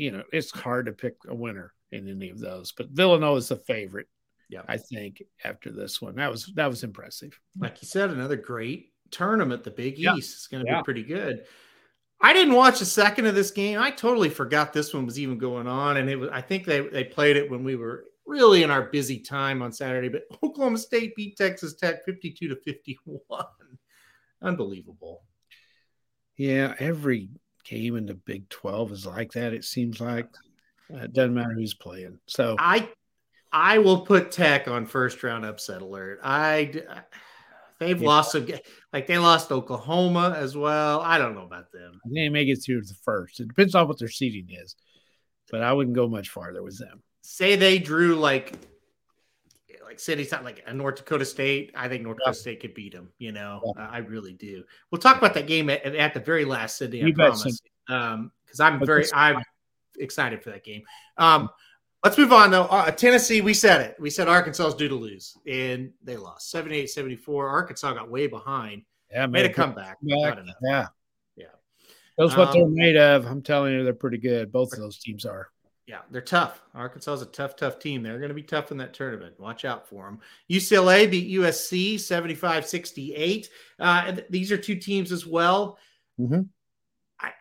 you 0.00 0.10
know 0.10 0.22
it's 0.32 0.50
hard 0.50 0.86
to 0.86 0.92
pick 0.92 1.16
a 1.28 1.34
winner 1.34 1.72
in 1.92 2.08
any 2.08 2.30
of 2.30 2.38
those 2.38 2.72
but 2.72 2.88
villanova 2.90 3.36
is 3.38 3.48
the 3.48 3.56
favorite 3.56 4.06
Yeah. 4.48 4.62
i 4.68 4.76
think 4.76 5.22
after 5.44 5.70
this 5.70 6.00
one 6.00 6.14
that 6.16 6.30
was 6.30 6.46
that 6.54 6.68
was 6.70 6.82
impressive 6.84 7.38
Like 7.58 7.82
you 7.82 7.88
said, 7.88 8.10
another 8.10 8.36
great, 8.36 8.92
tournament, 9.10 9.64
the 9.64 9.70
Big 9.70 9.98
Yeah. 9.98 10.14
East. 10.16 10.36
is 10.38 10.46
going 10.46 10.64
to 10.64 10.70
Yeah. 10.70 10.78
be 10.80 10.84
pretty 10.84 11.02
good. 11.02 11.44
I 12.20 12.32
didn't 12.32 12.54
watch 12.54 12.80
a 12.80 12.84
second 12.84 13.26
of 13.26 13.34
this 13.34 13.50
game. 13.50 13.78
I 13.80 13.90
totally 13.90 14.28
forgot 14.28 14.72
this 14.72 14.92
one 14.94 15.06
was 15.06 15.18
even 15.18 15.38
going 15.38 15.66
on, 15.66 15.96
and 15.96 16.08
it 16.08 16.16
was. 16.16 16.28
I 16.30 16.42
think 16.42 16.64
they 16.66 16.80
they 16.96 17.02
played 17.04 17.36
it 17.36 17.50
when 17.50 17.64
we 17.64 17.76
were 17.76 18.04
really 18.26 18.62
in 18.62 18.70
our 18.70 18.82
busy 18.82 19.18
time 19.18 19.62
on 19.62 19.72
Saturday. 19.72 20.08
But 20.08 20.24
Oklahoma 20.44 20.78
State 20.78 21.16
beat 21.16 21.36
Texas 21.36 21.74
Tech 21.74 22.04
fifty-two 22.04 22.48
to 22.48 22.56
fifty-one. 22.56 23.46
Unbelievable. 24.42 25.22
Yeah, 26.36 26.74
every 26.78 27.30
game 27.70 27.96
in 27.96 28.06
the 28.06 28.14
Big 28.14 28.48
12 28.48 28.92
is 28.92 29.06
like 29.06 29.32
that, 29.32 29.52
it 29.54 29.64
seems 29.64 30.00
like. 30.00 30.26
Uh, 30.92 30.98
It 31.04 31.12
doesn't 31.12 31.34
matter 31.34 31.54
who's 31.54 31.74
playing. 31.74 32.18
So 32.26 32.56
I 32.58 32.88
I 33.52 33.78
will 33.78 34.00
put 34.02 34.30
Tech 34.32 34.68
on 34.68 34.86
first 34.86 35.22
round 35.22 35.44
upset 35.44 35.82
alert. 35.82 36.20
I 36.22 36.72
they've 37.78 38.00
Yeah. 38.00 38.08
lost 38.08 38.32
some 38.32 38.46
like 38.92 39.06
they 39.06 39.18
lost 39.18 39.50
Oklahoma 39.52 40.34
as 40.36 40.56
well. 40.56 41.00
I 41.00 41.18
don't 41.18 41.34
know 41.34 41.44
about 41.44 41.70
them. 41.72 42.00
they 42.12 42.28
may 42.28 42.44
get 42.44 42.62
through 42.62 42.82
the 42.82 42.94
first. 43.04 43.40
It 43.40 43.48
depends 43.48 43.74
on 43.74 43.86
what 43.88 43.98
their 43.98 44.08
seating 44.08 44.48
is. 44.50 44.74
But 45.50 45.62
I 45.62 45.72
wouldn't 45.72 45.96
go 45.96 46.08
much 46.08 46.28
farther 46.28 46.62
with 46.62 46.78
them. 46.78 47.02
Say 47.22 47.56
they 47.56 47.78
drew 47.78 48.14
like 48.16 48.52
like 49.90 49.98
City 49.98 50.22
Side, 50.24 50.44
like 50.44 50.62
a 50.66 50.72
North 50.72 50.96
Dakota 50.96 51.24
State. 51.24 51.72
I 51.74 51.88
think 51.88 52.04
North 52.04 52.18
Yeah. 52.20 52.26
Dakota 52.30 52.38
State 52.40 52.60
could 52.60 52.74
beat 52.74 52.92
them. 52.92 53.12
You 53.18 53.32
know, 53.32 53.60
Yeah. 53.76 53.88
I 53.90 53.98
really 53.98 54.32
do. 54.32 54.62
We'll 54.90 55.00
talk 55.00 55.18
about 55.18 55.34
that 55.34 55.48
game 55.48 55.68
at, 55.68 55.84
at 55.84 56.14
the 56.14 56.20
very 56.20 56.44
last, 56.44 56.76
Sydney. 56.78 57.02
I 57.02 57.06
You 57.08 57.14
promise. 57.14 57.60
Um, 57.88 58.30
because 58.44 58.60
I'm 58.60 58.78
But 58.78 58.86
very 58.86 59.04
I'm 59.12 59.42
excited 59.98 60.42
for 60.44 60.50
that 60.50 60.62
game. 60.64 60.82
Um, 61.18 61.50
let's 62.04 62.16
move 62.16 62.32
on 62.32 62.52
though. 62.52 62.64
Uh, 62.66 62.90
Tennessee, 62.92 63.40
we 63.40 63.52
said 63.52 63.80
it. 63.80 63.96
We 63.98 64.10
said 64.10 64.28
Arkansas 64.28 64.68
is 64.68 64.74
due 64.74 64.88
to 64.88 64.94
lose, 64.94 65.36
and 65.46 65.92
they 66.04 66.16
lost 66.16 66.54
78-74. 66.54 67.50
Arkansas 67.50 67.92
got 67.94 68.08
way 68.08 68.28
behind. 68.28 68.82
Yeah, 69.10 69.26
Made 69.26 69.40
a 69.40 69.48
man, 69.48 69.54
comeback. 69.54 69.86
back. 69.86 69.96
Not 70.02 70.38
enough. 70.38 70.54
Yeah. 70.62 70.86
Yeah. 71.36 71.46
That's 72.16 72.36
what 72.36 72.52
they're 72.52 72.62
Um, 72.62 72.74
made 72.76 72.96
of. 72.96 73.26
I'm 73.26 73.42
telling 73.42 73.72
you, 73.72 73.82
they're 73.82 73.92
pretty 73.92 74.18
good. 74.18 74.52
Both 74.52 74.72
of 74.72 74.78
those 74.78 74.98
teams 74.98 75.24
are. 75.26 75.48
Yeah, 75.90 76.02
they're 76.12 76.20
tough. 76.20 76.62
Arkansas 76.72 77.14
is 77.14 77.22
a 77.22 77.26
tough, 77.26 77.56
tough 77.56 77.80
team. 77.80 78.00
They're 78.04 78.18
going 78.20 78.28
to 78.28 78.34
be 78.34 78.44
tough 78.44 78.70
in 78.70 78.76
that 78.78 78.94
tournament. 78.94 79.34
Watch 79.40 79.64
out 79.64 79.88
for 79.88 80.04
them. 80.04 80.20
UCLA 80.48 81.10
beat 81.10 81.28
USC 81.36 81.98
75 81.98 82.64
68. 82.64 83.50
Uh, 83.80 84.12
these 84.30 84.52
are 84.52 84.56
two 84.56 84.76
teams 84.76 85.10
as 85.10 85.26
well. 85.26 85.78
Mhm. 86.20 86.48
I, 87.20 87.32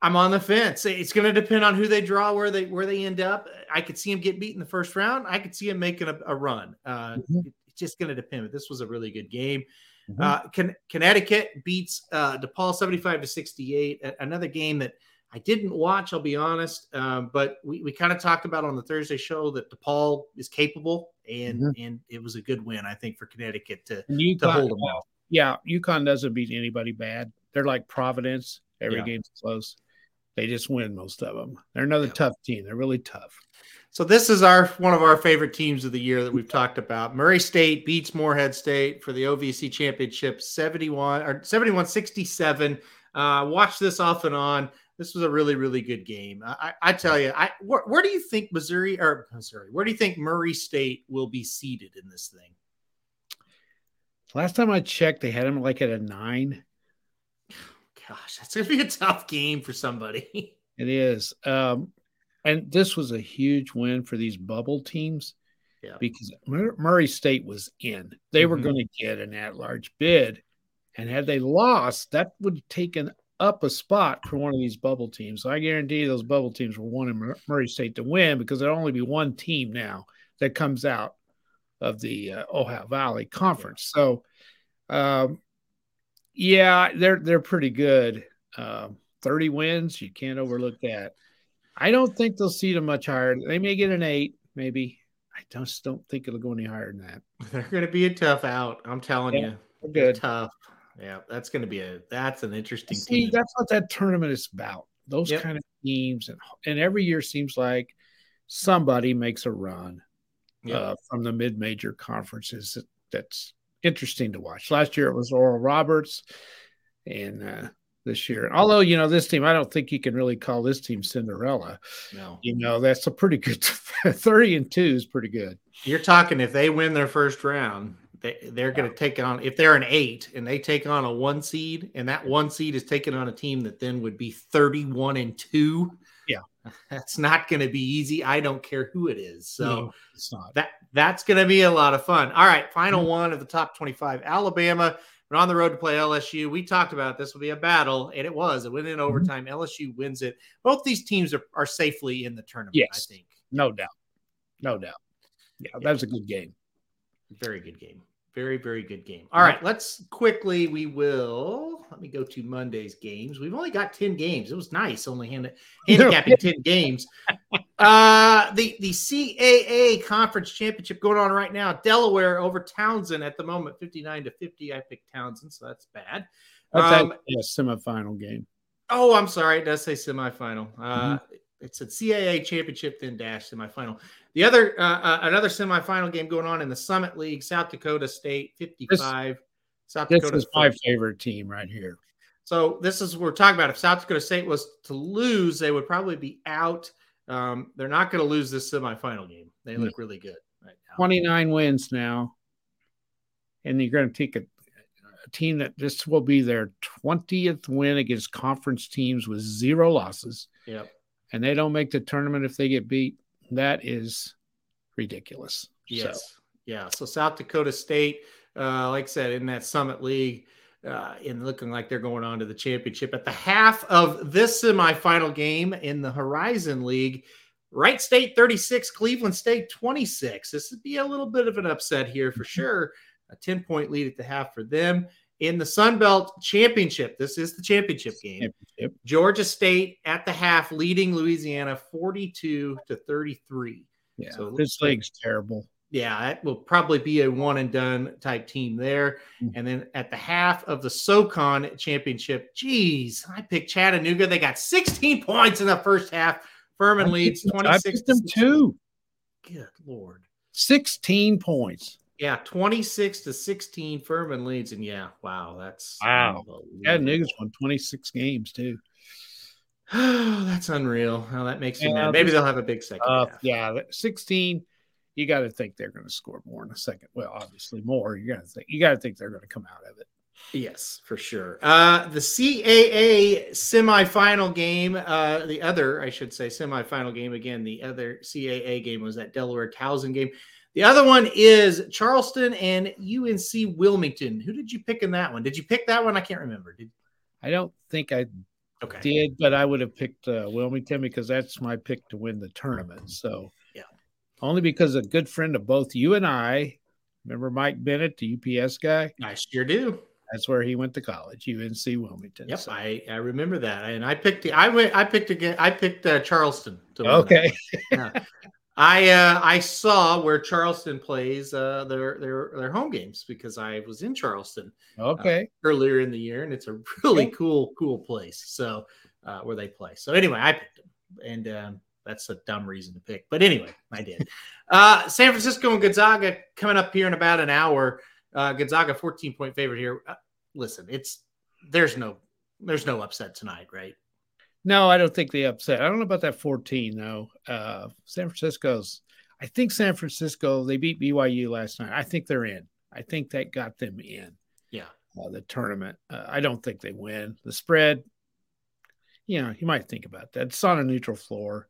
I'm 0.00 0.16
on 0.16 0.30
the 0.30 0.40
fence. 0.40 0.86
It's 0.86 1.12
going 1.12 1.26
to 1.32 1.38
depend 1.38 1.64
on 1.64 1.74
who 1.74 1.86
they 1.86 2.00
draw, 2.00 2.32
where 2.32 2.50
they 2.50 2.64
where 2.64 2.86
they 2.86 3.04
end 3.04 3.20
up. 3.20 3.46
I 3.70 3.82
could 3.82 3.98
see 3.98 4.10
them 4.10 4.22
get 4.22 4.40
beat 4.40 4.54
in 4.54 4.60
the 4.60 4.64
first 4.64 4.96
round. 4.96 5.26
I 5.28 5.38
could 5.38 5.54
see 5.54 5.68
them 5.68 5.78
making 5.78 6.08
a, 6.08 6.18
a 6.26 6.34
run. 6.34 6.76
Uh, 6.86 7.16
Mhm. 7.30 7.52
it's 7.66 7.76
just 7.78 7.98
going 7.98 8.08
to 8.08 8.14
depend. 8.14 8.44
But 8.44 8.52
this 8.52 8.70
was 8.70 8.80
a 8.80 8.86
really 8.86 9.10
good 9.10 9.30
game. 9.30 9.62
Mhm. 10.10 10.22
Uh, 10.24 10.48
Con- 10.54 10.76
Connecticut 10.88 11.62
beats 11.62 12.06
uh, 12.12 12.38
DePaul 12.38 12.74
75 12.74 13.20
to 13.20 13.26
68. 13.26 14.00
Another 14.18 14.48
game 14.48 14.78
that 14.78 14.94
I 15.32 15.38
didn't 15.40 15.72
watch, 15.74 16.12
I'll 16.12 16.20
be 16.20 16.36
honest. 16.36 16.88
Um, 16.94 17.30
but 17.32 17.58
we, 17.64 17.82
we 17.82 17.92
kind 17.92 18.12
of 18.12 18.18
talked 18.18 18.46
about 18.46 18.64
on 18.64 18.76
the 18.76 18.82
Thursday 18.82 19.16
show 19.18 19.50
that 19.50 19.70
DePaul 19.70 20.24
is 20.36 20.48
capable, 20.48 21.10
and 21.30 21.60
Mhm. 21.60 21.74
and 21.78 22.00
it 22.08 22.22
was 22.22 22.34
a 22.36 22.42
good 22.42 22.64
win, 22.64 22.86
I 22.86 22.94
think, 22.94 23.18
for 23.18 23.26
Connecticut 23.26 23.84
to, 23.86 24.04
And 24.08 24.40
to 24.40 24.50
hold 24.50 24.70
them 24.70 24.78
off. 24.80 25.04
yeah, 25.28 25.56
UConn 25.68 26.06
doesn't 26.06 26.32
beat 26.32 26.50
anybody 26.50 26.92
bad. 26.92 27.30
They're 27.52 27.64
like 27.64 27.88
Providence. 27.88 28.60
Every 28.80 28.98
Yeah. 28.98 29.04
game's 29.04 29.30
close. 29.40 29.76
They 30.36 30.46
just 30.46 30.70
win 30.70 30.94
most 30.94 31.22
of 31.22 31.34
them. 31.36 31.58
They're 31.74 31.84
another 31.84 32.06
Yeah. 32.06 32.12
tough 32.12 32.34
team. 32.44 32.64
They're 32.64 32.76
really 32.76 32.98
tough. 32.98 33.36
So 33.90 34.04
this 34.04 34.30
is 34.30 34.42
our 34.42 34.68
one 34.78 34.94
of 34.94 35.02
our 35.02 35.16
favorite 35.16 35.52
teams 35.52 35.84
of 35.84 35.92
the 35.92 36.00
year 36.00 36.22
that 36.22 36.32
we've 36.32 36.48
talked 36.48 36.78
about. 36.78 37.16
Murray 37.16 37.40
State 37.40 37.84
beats 37.84 38.14
Morehead 38.14 38.54
State 38.54 39.02
for 39.02 39.12
the 39.12 39.26
OVC 39.26 39.68
championship 39.68 40.40
71 40.40 41.22
or 41.22 41.42
71 41.42 41.86
67. 41.86 42.78
Uh, 43.14 43.46
watch 43.50 43.78
this 43.78 43.98
off 43.98 44.24
and 44.24 44.34
on. 44.34 44.70
This 44.98 45.14
was 45.14 45.22
a 45.22 45.30
really, 45.30 45.54
really 45.54 45.80
good 45.80 46.04
game. 46.04 46.42
I, 46.44 46.72
I 46.82 46.92
tell 46.92 47.18
you, 47.18 47.32
I 47.34 47.52
where, 47.60 47.82
where 47.86 48.02
do 48.02 48.08
you 48.08 48.20
think 48.20 48.52
Missouri 48.52 48.98
or 49.00 49.28
Missouri? 49.32 49.68
Where 49.70 49.84
do 49.84 49.92
you 49.92 49.96
think 49.96 50.18
Murray 50.18 50.52
State 50.52 51.04
will 51.08 51.28
be 51.28 51.44
seated 51.44 51.92
in 51.96 52.08
this 52.10 52.28
thing? 52.28 52.50
Last 54.34 54.56
time 54.56 54.70
I 54.70 54.80
checked, 54.80 55.20
they 55.20 55.30
had 55.30 55.46
them 55.46 55.62
like 55.62 55.80
at 55.80 55.88
a 55.90 55.98
nine. 55.98 56.64
Gosh, 58.08 58.38
that's 58.38 58.54
gonna 58.54 58.68
be 58.68 58.80
a 58.80 58.88
tough 58.88 59.26
game 59.26 59.60
for 59.62 59.72
somebody. 59.72 60.54
It 60.80 60.88
is. 60.88 61.34
Um, 61.44 61.88
and 62.44 62.70
this 62.70 62.96
was 62.96 63.10
a 63.10 63.18
huge 63.18 63.74
win 63.74 64.04
for 64.04 64.16
these 64.16 64.36
bubble 64.36 64.80
teams 64.84 65.34
Yeah. 65.82 65.96
because 65.98 66.32
Murray 66.46 67.08
State 67.08 67.44
was 67.44 67.72
in. 67.80 68.12
They 68.30 68.46
were 68.46 68.58
Mhm. 68.58 68.62
going 68.62 68.76
to 68.76 69.04
get 69.04 69.18
an 69.18 69.34
at 69.34 69.56
large 69.56 69.90
bid. 69.98 70.40
And 70.96 71.10
had 71.10 71.26
they 71.26 71.40
lost, 71.40 72.12
that 72.12 72.34
would 72.40 72.54
have 72.58 72.68
taken 72.68 73.10
up 73.40 73.62
a 73.62 73.70
spot 73.70 74.26
for 74.26 74.36
one 74.36 74.52
of 74.54 74.60
these 74.60 74.76
bubble 74.76 75.08
teams. 75.08 75.42
So 75.42 75.50
I 75.50 75.58
guarantee 75.58 76.04
those 76.04 76.22
bubble 76.22 76.52
teams 76.52 76.78
will 76.78 76.90
want 76.90 77.14
Mur- 77.14 77.36
Murray 77.46 77.68
State 77.68 77.94
to 77.96 78.02
win 78.02 78.38
because 78.38 78.58
there'll 78.58 78.78
only 78.78 78.92
be 78.92 79.00
one 79.00 79.34
team 79.36 79.72
now 79.72 80.06
that 80.40 80.54
comes 80.54 80.84
out 80.84 81.14
of 81.80 82.00
the 82.00 82.32
uh, 82.32 82.44
Ohio 82.52 82.86
Valley 82.88 83.24
Conference. 83.26 83.90
So, 83.94 84.24
um, 84.88 85.40
yeah, 86.34 86.90
they're 86.94 87.18
they're 87.20 87.40
pretty 87.40 87.70
good. 87.70 88.24
Um, 88.56 88.96
30 89.22 89.48
wins, 89.50 90.00
you 90.00 90.12
can't 90.12 90.38
overlook 90.38 90.80
that. 90.82 91.14
I 91.76 91.90
don't 91.90 92.16
think 92.16 92.36
they'll 92.36 92.48
see 92.50 92.72
them 92.72 92.86
much 92.86 93.06
higher. 93.06 93.36
They 93.36 93.58
may 93.58 93.76
get 93.76 93.90
an 93.90 94.02
eight, 94.02 94.34
maybe. 94.56 94.98
I 95.36 95.42
just 95.52 95.84
don't 95.84 96.06
think 96.08 96.26
it'll 96.26 96.40
go 96.40 96.52
any 96.52 96.64
higher 96.64 96.92
than 96.92 97.02
that. 97.06 97.22
They're 97.52 97.62
gonna 97.70 97.86
be 97.90 98.06
a 98.06 98.14
tough 98.14 98.42
out. 98.44 98.80
I'm 98.84 99.00
telling 99.00 99.34
Yeah, 99.34 99.52
you. 99.84 99.92
Good. 99.92 100.16
tough. 100.16 100.50
Yeah, 101.00 101.20
that's 101.28 101.48
gonna 101.48 101.66
be 101.66 101.80
a 101.80 102.00
that's 102.10 102.42
an 102.42 102.52
interesting 102.54 102.96
See, 102.98 103.20
team. 103.22 103.30
that's 103.32 103.52
what 103.56 103.68
that 103.68 103.88
tournament 103.90 104.32
is 104.32 104.48
about. 104.52 104.86
Those 105.06 105.30
Yep. 105.30 105.42
kind 105.42 105.56
of 105.56 105.62
teams, 105.84 106.28
and 106.28 106.38
and 106.66 106.78
every 106.78 107.04
year 107.04 107.22
seems 107.22 107.56
like 107.56 107.94
somebody 108.46 109.14
makes 109.14 109.46
a 109.46 109.50
run 109.52 110.02
Yeah. 110.64 110.76
uh, 110.76 110.94
from 111.08 111.22
the 111.22 111.32
mid-major 111.32 111.92
conferences. 111.92 112.72
That, 112.74 112.84
that's 113.12 113.54
interesting 113.82 114.32
to 114.32 114.40
watch. 114.40 114.70
Last 114.70 114.96
year 114.96 115.08
it 115.08 115.14
was 115.14 115.32
Oral 115.32 115.58
Roberts, 115.58 116.24
and 117.06 117.42
uh, 117.48 117.68
this 118.04 118.28
year, 118.28 118.50
although 118.52 118.80
you 118.80 118.96
know 118.96 119.06
this 119.08 119.28
team, 119.28 119.44
I 119.44 119.52
don't 119.52 119.72
think 119.72 119.92
you 119.92 120.00
can 120.00 120.14
really 120.14 120.36
call 120.36 120.62
this 120.62 120.80
team 120.80 121.02
Cinderella. 121.02 121.78
no. 122.14 122.38
You 122.42 122.56
know, 122.56 122.80
that's 122.80 123.06
a 123.06 123.10
pretty 123.10 123.36
good 123.36 123.62
thirty 124.04 124.56
and 124.56 124.70
two 124.70 124.82
is 124.96 125.06
pretty 125.06 125.28
good. 125.28 125.58
You're 125.84 125.98
talking 126.00 126.40
if 126.40 126.52
they 126.52 126.70
win 126.70 126.92
their 126.92 127.06
first 127.06 127.44
round, 127.44 127.94
they, 128.20 128.36
they're 128.52 128.72
going 128.72 128.90
to 128.90 128.96
take 128.96 129.18
on 129.20 129.42
if 129.42 129.56
they're 129.56 129.74
an 129.76 129.84
eight 129.86 130.30
and 130.34 130.46
they 130.46 130.58
take 130.58 130.86
on 130.86 131.04
a 131.04 131.12
one 131.12 131.40
seed, 131.42 131.90
and 131.94 132.08
that 132.08 132.26
one 132.26 132.50
seed 132.50 132.74
is 132.74 132.84
taking 132.84 133.14
on 133.14 133.28
a 133.28 133.32
team 133.32 133.60
that 133.62 133.78
then 133.78 134.00
would 134.02 134.16
be 134.16 134.30
31 134.30 135.16
and 135.16 135.36
two. 135.38 135.90
Yeah. 136.28 136.40
that's 136.90 137.16
not 137.18 137.48
going 137.48 137.60
to 137.60 137.68
be 137.68 137.80
easy. 137.80 138.22
I 138.24 138.40
don't 138.40 138.62
care 138.62 138.90
who 138.92 139.08
it 139.08 139.18
is. 139.18 139.48
So 139.48 139.64
No, 139.64 139.92
it's 140.14 140.32
not. 140.32 140.54
that 140.54 140.70
that's 140.92 141.22
going 141.22 141.38
to 141.38 141.46
be 141.46 141.62
a 141.62 141.70
lot 141.70 141.94
of 141.94 142.04
fun. 142.04 142.32
All 142.32 142.46
right, 142.46 142.72
final 142.72 143.00
Mm-hmm. 143.00 143.08
one 143.10 143.32
of 143.32 143.40
the 143.40 143.46
top 143.46 143.76
25. 143.76 144.22
Alabama. 144.24 144.98
We're 145.30 145.36
on 145.36 145.48
the 145.48 145.54
road 145.56 145.68
to 145.70 145.76
play 145.76 145.94
LSU. 145.96 146.50
We 146.50 146.62
talked 146.62 146.94
about 146.94 147.18
this 147.18 147.34
will 147.34 147.42
be 147.42 147.50
a 147.50 147.56
battle, 147.56 148.10
and 148.16 148.26
it 148.26 148.34
was. 148.34 148.64
It 148.64 148.72
went 148.72 148.86
Mm-hmm. 148.86 148.94
in 148.94 149.00
overtime. 149.00 149.44
LSU 149.44 149.94
wins 149.94 150.22
it. 150.22 150.38
Both 150.64 150.84
these 150.84 151.04
teams 151.04 151.34
are, 151.34 151.42
are 151.52 151.66
safely 151.66 152.24
in 152.24 152.34
the 152.34 152.40
tournament. 152.42 152.74
Yes. 152.76 153.06
I 153.10 153.14
think. 153.14 153.26
No 153.52 153.70
doubt. 153.70 153.88
No 154.62 154.78
doubt. 154.78 154.94
Yeah, 155.60 155.72
that 155.82 155.92
was 155.92 156.02
a 156.02 156.06
good 156.06 156.26
game. 156.26 156.54
Very 157.40 157.60
good 157.60 157.78
game. 157.78 158.00
Very, 158.38 158.56
very 158.56 158.84
good 158.84 159.04
game. 159.04 159.26
All 159.32 159.42
right, 159.42 159.60
let's 159.64 160.04
quickly. 160.10 160.68
We 160.68 160.86
will. 160.86 161.84
Let 161.90 162.00
me 162.00 162.06
go 162.06 162.22
to 162.22 162.42
Monday's 162.44 162.94
games. 162.94 163.40
We've 163.40 163.52
only 163.52 163.72
got 163.72 163.92
10 163.92 164.14
games. 164.14 164.52
It 164.52 164.54
was 164.54 164.70
nice, 164.70 165.08
only 165.08 165.28
hand, 165.28 165.50
handicapping 165.88 166.36
10 166.36 166.60
games. 166.62 167.04
Uh 167.80 168.52
the 168.54 168.76
the 168.78 168.90
CAA 168.90 170.04
conference 170.06 170.52
championship 170.52 171.00
going 171.00 171.18
on 171.18 171.32
right 171.32 171.52
now. 171.52 171.72
Delaware 171.72 172.38
over 172.38 172.60
Towson 172.60 173.26
at 173.26 173.36
the 173.36 173.42
moment, 173.42 173.76
59 173.80 174.22
to 174.24 174.30
50. 174.30 174.72
I 174.72 174.82
picked 174.88 175.12
Towson, 175.12 175.52
so 175.52 175.66
that's 175.66 175.88
bad. 175.92 176.28
That's 176.72 177.02
Um, 177.02 177.12
a 177.12 177.38
semifinal 177.42 178.20
game. 178.20 178.46
Oh, 178.88 179.16
I'm 179.16 179.26
sorry. 179.26 179.58
It 179.58 179.64
does 179.64 179.82
say 179.82 179.94
semifinal. 179.94 180.68
Uh, 180.80 181.18
Mm-hmm. 181.18 181.34
It's 181.60 181.80
a 181.80 181.86
CAA 181.86 182.44
championship, 182.44 183.00
then 183.00 183.16
dash 183.16 183.50
semifinal. 183.50 183.98
The 184.34 184.44
other, 184.44 184.78
uh, 184.78 185.00
uh, 185.00 185.18
another 185.22 185.48
semifinal 185.48 186.12
game 186.12 186.28
going 186.28 186.46
on 186.46 186.62
in 186.62 186.68
the 186.68 186.76
Summit 186.76 187.18
League, 187.18 187.42
South 187.42 187.70
Dakota 187.70 188.06
State 188.06 188.54
55. 188.58 189.38
South 189.88 190.08
Dakota. 190.08 190.32
This 190.32 190.44
is 190.44 190.48
my 190.54 190.70
favorite 190.84 191.18
team 191.18 191.48
right 191.48 191.68
here. 191.68 191.98
So 192.44 192.78
this 192.80 193.00
is 193.00 193.16
what 193.16 193.24
we're 193.24 193.32
talking 193.32 193.56
about. 193.56 193.70
If 193.70 193.76
South 193.76 194.00
Dakota 194.00 194.20
State 194.20 194.46
was 194.46 194.66
to 194.84 194.94
lose, 194.94 195.58
they 195.58 195.70
would 195.70 195.86
probably 195.86 196.16
be 196.16 196.40
out. 196.46 196.90
Um, 197.26 197.72
they're 197.76 197.88
not 197.88 198.10
going 198.10 198.22
to 198.22 198.28
lose 198.28 198.50
this 198.50 198.70
semifinal 198.70 199.28
game. 199.28 199.50
They 199.64 199.76
look 199.76 199.98
really 199.98 200.18
good 200.18 200.36
right 200.64 200.76
now. 200.88 200.96
29 200.96 201.50
wins 201.50 201.92
now. 201.92 202.34
And 203.64 203.82
you're 203.82 203.90
going 203.90 204.08
to 204.08 204.14
take 204.14 204.36
a, 204.36 204.40
a 204.40 205.30
team 205.30 205.58
that 205.58 205.74
this 205.76 206.06
will 206.06 206.22
be 206.22 206.40
their 206.40 206.70
20th 207.04 207.68
win 207.68 207.98
against 207.98 208.32
conference 208.32 208.88
teams 208.88 209.28
with 209.28 209.40
zero 209.40 209.92
losses. 209.92 210.48
Yep. 210.66 210.90
And 211.32 211.42
they 211.42 211.54
don't 211.54 211.72
make 211.72 211.90
the 211.90 212.00
tournament 212.00 212.44
if 212.44 212.56
they 212.56 212.68
get 212.68 212.88
beat. 212.88 213.16
That 213.50 213.84
is 213.84 214.34
ridiculous. 214.96 215.68
Yes. 215.88 216.20
So, 216.20 216.40
Yeah. 216.66 216.88
So 216.88 217.04
South 217.04 217.36
Dakota 217.36 217.72
State, 217.72 218.20
uh, 218.56 218.90
like 218.90 219.04
I 219.04 219.08
said, 219.08 219.32
in 219.32 219.46
that 219.46 219.64
Summit 219.64 220.02
League, 220.02 220.46
uh, 220.86 221.14
and 221.26 221.44
looking 221.44 221.70
like 221.70 221.88
they're 221.88 221.98
going 221.98 222.24
on 222.24 222.38
to 222.38 222.44
the 222.44 222.54
championship. 222.54 223.12
At 223.14 223.24
the 223.24 223.32
half 223.32 223.84
of 223.84 224.32
this 224.32 224.62
semifinal 224.62 225.34
game 225.34 225.74
in 225.74 226.00
the 226.00 226.10
Horizon 226.10 226.84
League, 226.84 227.24
Wright 227.70 228.00
State 228.00 228.34
36, 228.36 228.90
Cleveland 228.92 229.34
State 229.34 229.70
26. 229.70 230.50
This 230.50 230.70
would 230.70 230.82
be 230.82 230.96
a 230.96 231.04
little 231.04 231.26
bit 231.26 231.48
of 231.48 231.58
an 231.58 231.66
upset 231.66 232.08
here 232.08 232.32
for 232.32 232.44
sure. 232.44 232.92
A 233.30 233.36
10 233.36 233.64
point 233.64 233.90
lead 233.90 234.06
at 234.06 234.16
the 234.16 234.22
half 234.22 234.54
for 234.54 234.64
them. 234.64 235.06
In 235.40 235.56
the 235.56 235.66
Sun 235.66 235.98
Belt 235.98 236.32
Championship, 236.42 237.16
this 237.18 237.38
is 237.38 237.54
the 237.56 237.62
championship 237.62 238.14
game. 238.22 238.40
Championship. 238.42 238.98
Georgia 239.04 239.44
State 239.44 239.98
at 240.04 240.24
the 240.26 240.32
half 240.32 240.72
leading 240.72 241.14
Louisiana 241.14 241.76
42 241.92 242.76
to 242.88 242.96
33. 242.96 243.84
Yeah, 244.16 244.30
So 244.32 244.50
this 244.56 244.80
like- 244.80 244.90
league's 244.90 245.10
terrible. 245.10 245.66
Yeah, 245.90 246.28
it 246.30 246.44
will 246.44 246.56
probably 246.56 246.98
be 246.98 247.22
a 247.22 247.30
one 247.30 247.56
and 247.56 247.72
done 247.72 248.14
type 248.20 248.46
team 248.46 248.76
there. 248.76 249.20
Mm. 249.42 249.52
And 249.54 249.66
then 249.66 249.86
at 249.94 250.10
the 250.10 250.16
half 250.18 250.62
of 250.64 250.82
the 250.82 250.90
SoCon 250.90 251.70
championship, 251.78 252.54
geez, 252.54 253.24
I 253.34 253.40
picked 253.40 253.70
Chattanooga. 253.70 254.26
They 254.26 254.38
got 254.38 254.58
16 254.58 255.24
points 255.24 255.62
in 255.62 255.66
the 255.66 255.78
first 255.78 256.12
half. 256.12 256.40
Furman 256.76 257.10
leads 257.10 257.46
I 257.46 257.50
26 257.62 257.82
picked 257.84 258.06
them 258.06 258.20
too. 258.28 258.76
Good 259.46 259.68
lord. 259.86 260.24
16 260.52 261.38
points. 261.38 261.96
Yeah, 262.18 262.36
26 262.44 263.20
to 263.20 263.32
16. 263.32 264.00
Furman 264.00 264.44
leads. 264.44 264.72
And 264.72 264.84
yeah, 264.84 265.08
wow, 265.22 265.56
that's 265.58 265.98
Wow. 266.02 266.38
unbelievable. 266.40 266.68
Chattanooga's 266.84 267.32
won 267.38 267.50
26 267.60 268.10
games 268.10 268.52
too. 268.52 268.78
that's 269.92 270.68
unreal. 270.68 271.22
How 271.22 271.44
that 271.44 271.60
makes 271.60 271.80
me 271.80 271.88
Yeah, 271.88 271.94
mad. 271.94 272.12
Maybe 272.12 272.30
they'll 272.30 272.44
have 272.44 272.58
a 272.58 272.62
big 272.62 272.82
second 272.82 273.02
Uh, 273.08 273.26
half. 273.26 273.38
yeah, 273.42 273.78
16. 273.90 274.64
You 275.14 275.26
got 275.26 275.40
to 275.40 275.50
think 275.50 275.76
they're 275.76 275.90
going 275.90 276.06
to 276.06 276.12
score 276.12 276.42
more 276.44 276.64
in 276.64 276.70
a 276.70 276.76
second. 276.76 277.08
Well, 277.14 277.30
obviously 277.32 277.80
more. 277.80 278.16
You 278.16 278.34
got 278.34 278.42
to 278.42 278.46
think. 278.46 278.66
You 278.68 278.78
got 278.80 278.90
to 278.90 278.98
think 278.98 279.16
they're 279.16 279.30
going 279.30 279.40
to 279.40 279.48
come 279.48 279.66
out 279.72 279.90
of 279.90 279.98
it. 279.98 280.06
Yes, 280.52 281.00
for 281.04 281.16
sure. 281.16 281.58
Uh, 281.60 282.06
the 282.08 282.20
CAA 282.20 283.50
semifinal 283.50 284.54
game, 284.54 284.94
uh, 284.94 285.44
the 285.46 285.60
other, 285.62 286.00
I 286.00 286.10
should 286.10 286.32
say, 286.32 286.46
semifinal 286.46 287.12
game 287.14 287.32
again. 287.32 287.64
The 287.64 287.82
other 287.82 288.20
CAA 288.22 288.84
game 288.84 289.02
was 289.02 289.16
that 289.16 289.32
Delaware 289.32 289.68
Towson 289.70 290.14
game. 290.14 290.30
The 290.78 290.84
other 290.84 291.02
one 291.02 291.28
is 291.34 291.86
Charleston 291.90 292.54
and 292.54 292.94
UNC 293.00 293.76
Wilmington. 293.76 294.38
Who 294.38 294.52
did 294.52 294.70
you 294.70 294.78
pick 294.84 295.02
in 295.02 295.10
that 295.10 295.32
one? 295.32 295.42
Did 295.42 295.56
you 295.56 295.64
pick 295.64 295.88
that 295.88 296.04
one? 296.04 296.16
I 296.16 296.20
can't 296.20 296.40
remember. 296.42 296.72
Did 296.72 296.92
I 297.42 297.50
don't 297.50 297.72
think 297.90 298.12
I 298.12 298.26
okay? 298.84 299.00
did, 299.00 299.36
but 299.40 299.52
I 299.52 299.64
would 299.64 299.80
have 299.80 299.96
picked 299.96 300.28
uh, 300.28 300.44
Wilmington 300.46 301.00
because 301.00 301.26
that's 301.26 301.60
my 301.60 301.74
pick 301.74 302.08
to 302.10 302.16
win 302.16 302.38
the 302.38 302.48
tournament. 302.50 303.10
So, 303.10 303.50
Yeah. 303.74 303.82
only 304.40 304.60
because 304.60 304.94
a 304.94 305.02
good 305.02 305.28
friend 305.28 305.56
of 305.56 305.66
both 305.66 305.96
you 305.96 306.14
and 306.14 306.24
I, 306.24 306.78
remember 307.24 307.50
Mike 307.50 307.82
Bennett, 307.82 308.16
the 308.16 308.38
UPS 308.60 308.78
guy? 308.78 309.12
I 309.20 309.34
sure 309.34 309.64
do. 309.64 309.98
That's 310.30 310.48
where 310.48 310.62
he 310.62 310.76
went 310.76 310.94
to 310.94 311.00
college, 311.00 311.48
UNC 311.48 311.86
Wilmington. 312.00 312.48
Yep, 312.50 312.58
So- 312.60 312.70
I, 312.70 313.02
I 313.10 313.16
remember 313.16 313.58
that, 313.58 313.90
and 313.90 314.04
I 314.04 314.14
picked 314.14 314.44
the 314.44 314.52
I 314.52 314.68
went 314.68 314.94
I 314.94 315.02
picked 315.02 315.30
again 315.30 315.56
I 315.58 315.72
picked 315.72 316.06
uh, 316.06 316.20
Charleston. 316.20 316.78
To 316.94 317.04
okay. 317.16 317.50
yeah. 317.90 318.12
I 318.78 319.08
uh, 319.08 319.40
I 319.42 319.58
saw 319.58 320.22
where 320.22 320.38
Charleston 320.38 321.00
plays 321.00 321.52
uh, 321.52 321.84
their 321.84 322.18
their 322.20 322.52
their 322.54 322.70
home 322.70 322.90
games 322.90 323.24
because 323.26 323.58
I 323.58 323.80
was 323.80 324.02
in 324.02 324.14
Charleston 324.14 324.72
Okay. 324.96 325.50
earlier 325.64 325.98
in 325.98 326.12
the 326.12 326.18
year, 326.18 326.44
and 326.44 326.52
it's 326.52 326.68
a 326.68 326.78
really 327.02 327.26
Okay. 327.26 327.34
cool 327.36 327.72
cool 327.76 327.98
place. 327.98 328.44
So 328.46 328.86
uh, 329.26 329.40
where 329.40 329.56
they 329.56 329.66
play. 329.66 329.96
So 329.96 330.12
anyway, 330.12 330.38
I 330.40 330.52
picked 330.52 330.76
them, 330.76 330.88
and 331.26 331.48
um, 331.48 331.80
that's 332.06 332.30
a 332.30 332.36
dumb 332.46 332.66
reason 332.66 332.94
to 332.94 333.00
pick, 333.00 333.26
but 333.30 333.42
anyway, 333.42 333.74
I 333.90 334.02
did. 334.02 334.28
uh, 334.70 335.08
San 335.08 335.32
Francisco 335.32 335.72
and 335.72 335.82
Gonzaga 335.82 336.38
coming 336.54 336.76
up 336.76 336.94
here 336.94 337.08
in 337.08 337.14
about 337.14 337.40
an 337.40 337.50
hour. 337.50 338.00
Uh, 338.32 338.52
Gonzaga 338.52 338.94
14 338.94 339.34
point 339.34 339.56
favorite 339.56 339.80
here. 339.80 340.02
Uh, 340.06 340.14
listen, 340.54 340.86
it's 340.88 341.24
there's 341.68 341.96
no 341.96 342.18
there's 342.60 342.86
no 342.86 343.00
upset 343.00 343.34
tonight, 343.34 343.66
right? 343.72 343.94
No, 344.68 344.90
I 344.90 344.98
don't 344.98 345.14
think 345.14 345.32
they 345.32 345.44
upset. 345.46 345.80
I 345.80 345.88
don't 345.88 345.96
know 345.96 346.02
about 346.04 346.20
that 346.20 346.38
14 346.38 346.94
though. 346.94 347.30
Uh, 347.48 347.88
San 348.04 348.28
Francisco's. 348.28 349.00
I 349.40 349.46
think 349.46 349.70
San 349.72 349.94
Francisco. 349.94 350.62
They 350.64 350.76
beat 350.76 351.00
BYU 351.00 351.48
last 351.48 351.80
night. 351.80 351.90
I 351.90 352.02
think 352.02 352.26
they're 352.26 352.44
in. 352.44 352.68
I 352.92 353.00
think 353.00 353.30
that 353.30 353.50
got 353.50 353.78
them 353.78 353.98
in 353.98 354.32
Yeah. 354.70 354.88
uh, 355.18 355.30
the 355.30 355.40
tournament. 355.40 355.96
Uh, 356.10 356.22
I 356.28 356.40
don't 356.40 356.62
think 356.62 356.82
they 356.82 356.92
win 356.92 357.38
the 357.46 357.52
spread. 357.52 358.04
You 359.26 359.40
know, 359.40 359.54
you 359.58 359.66
might 359.66 359.88
think 359.88 360.04
about 360.04 360.32
that. 360.34 360.48
It's 360.48 360.62
on 360.64 360.78
a 360.78 360.84
neutral 360.84 361.16
floor, 361.16 361.66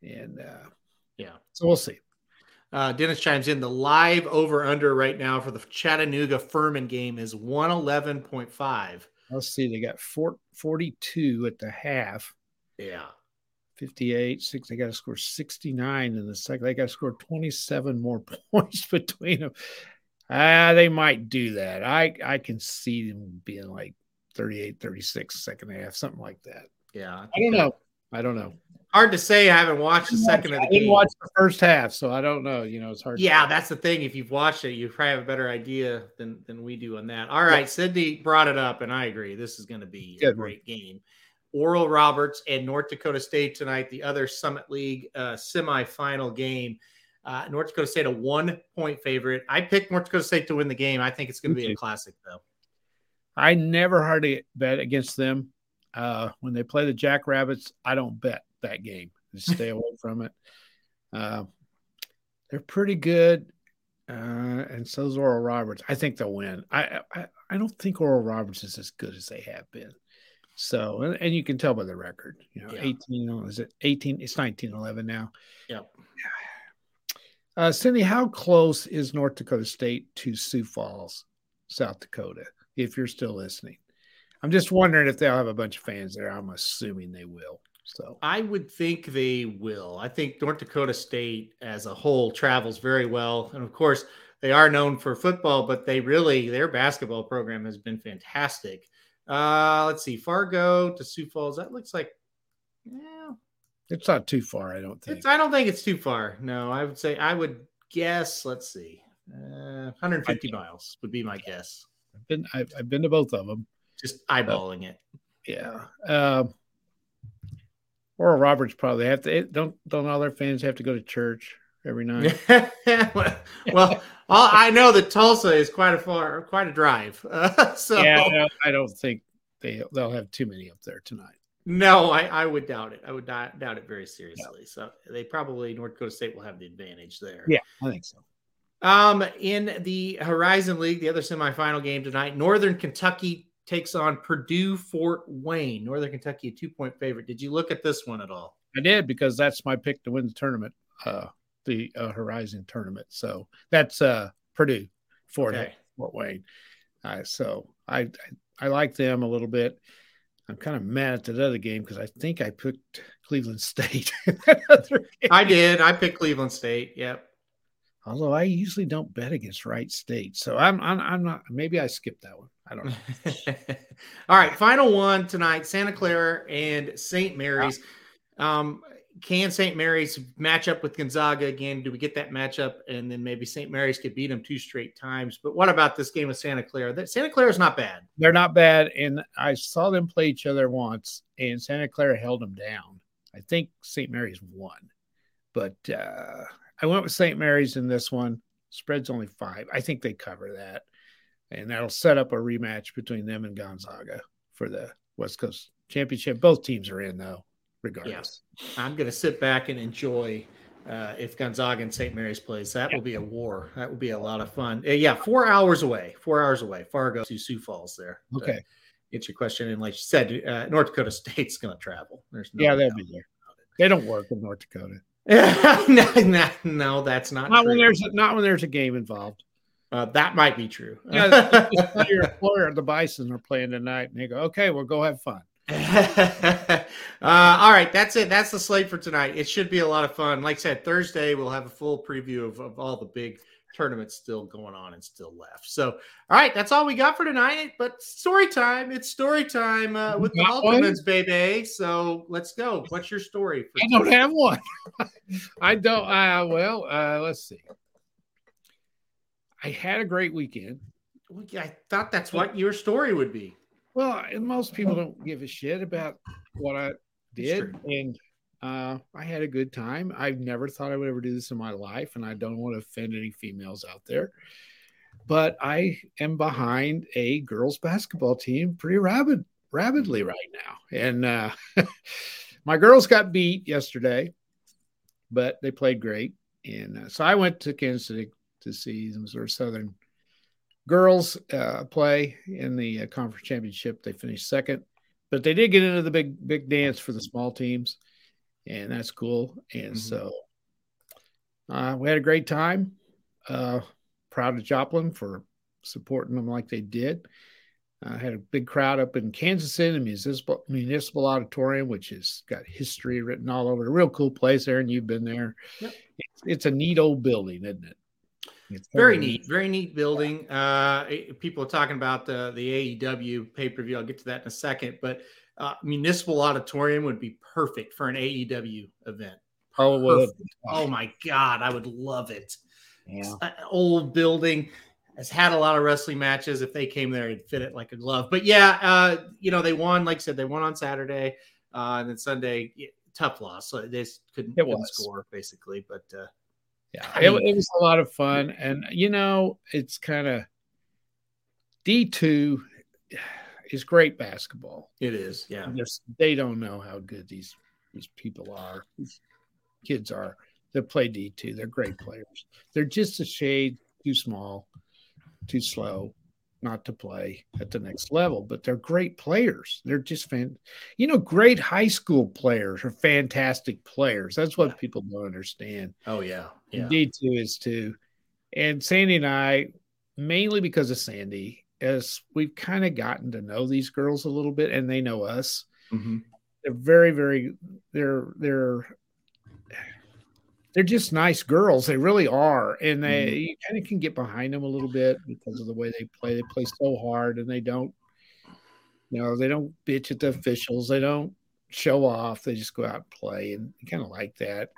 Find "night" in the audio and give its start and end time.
122.04-122.38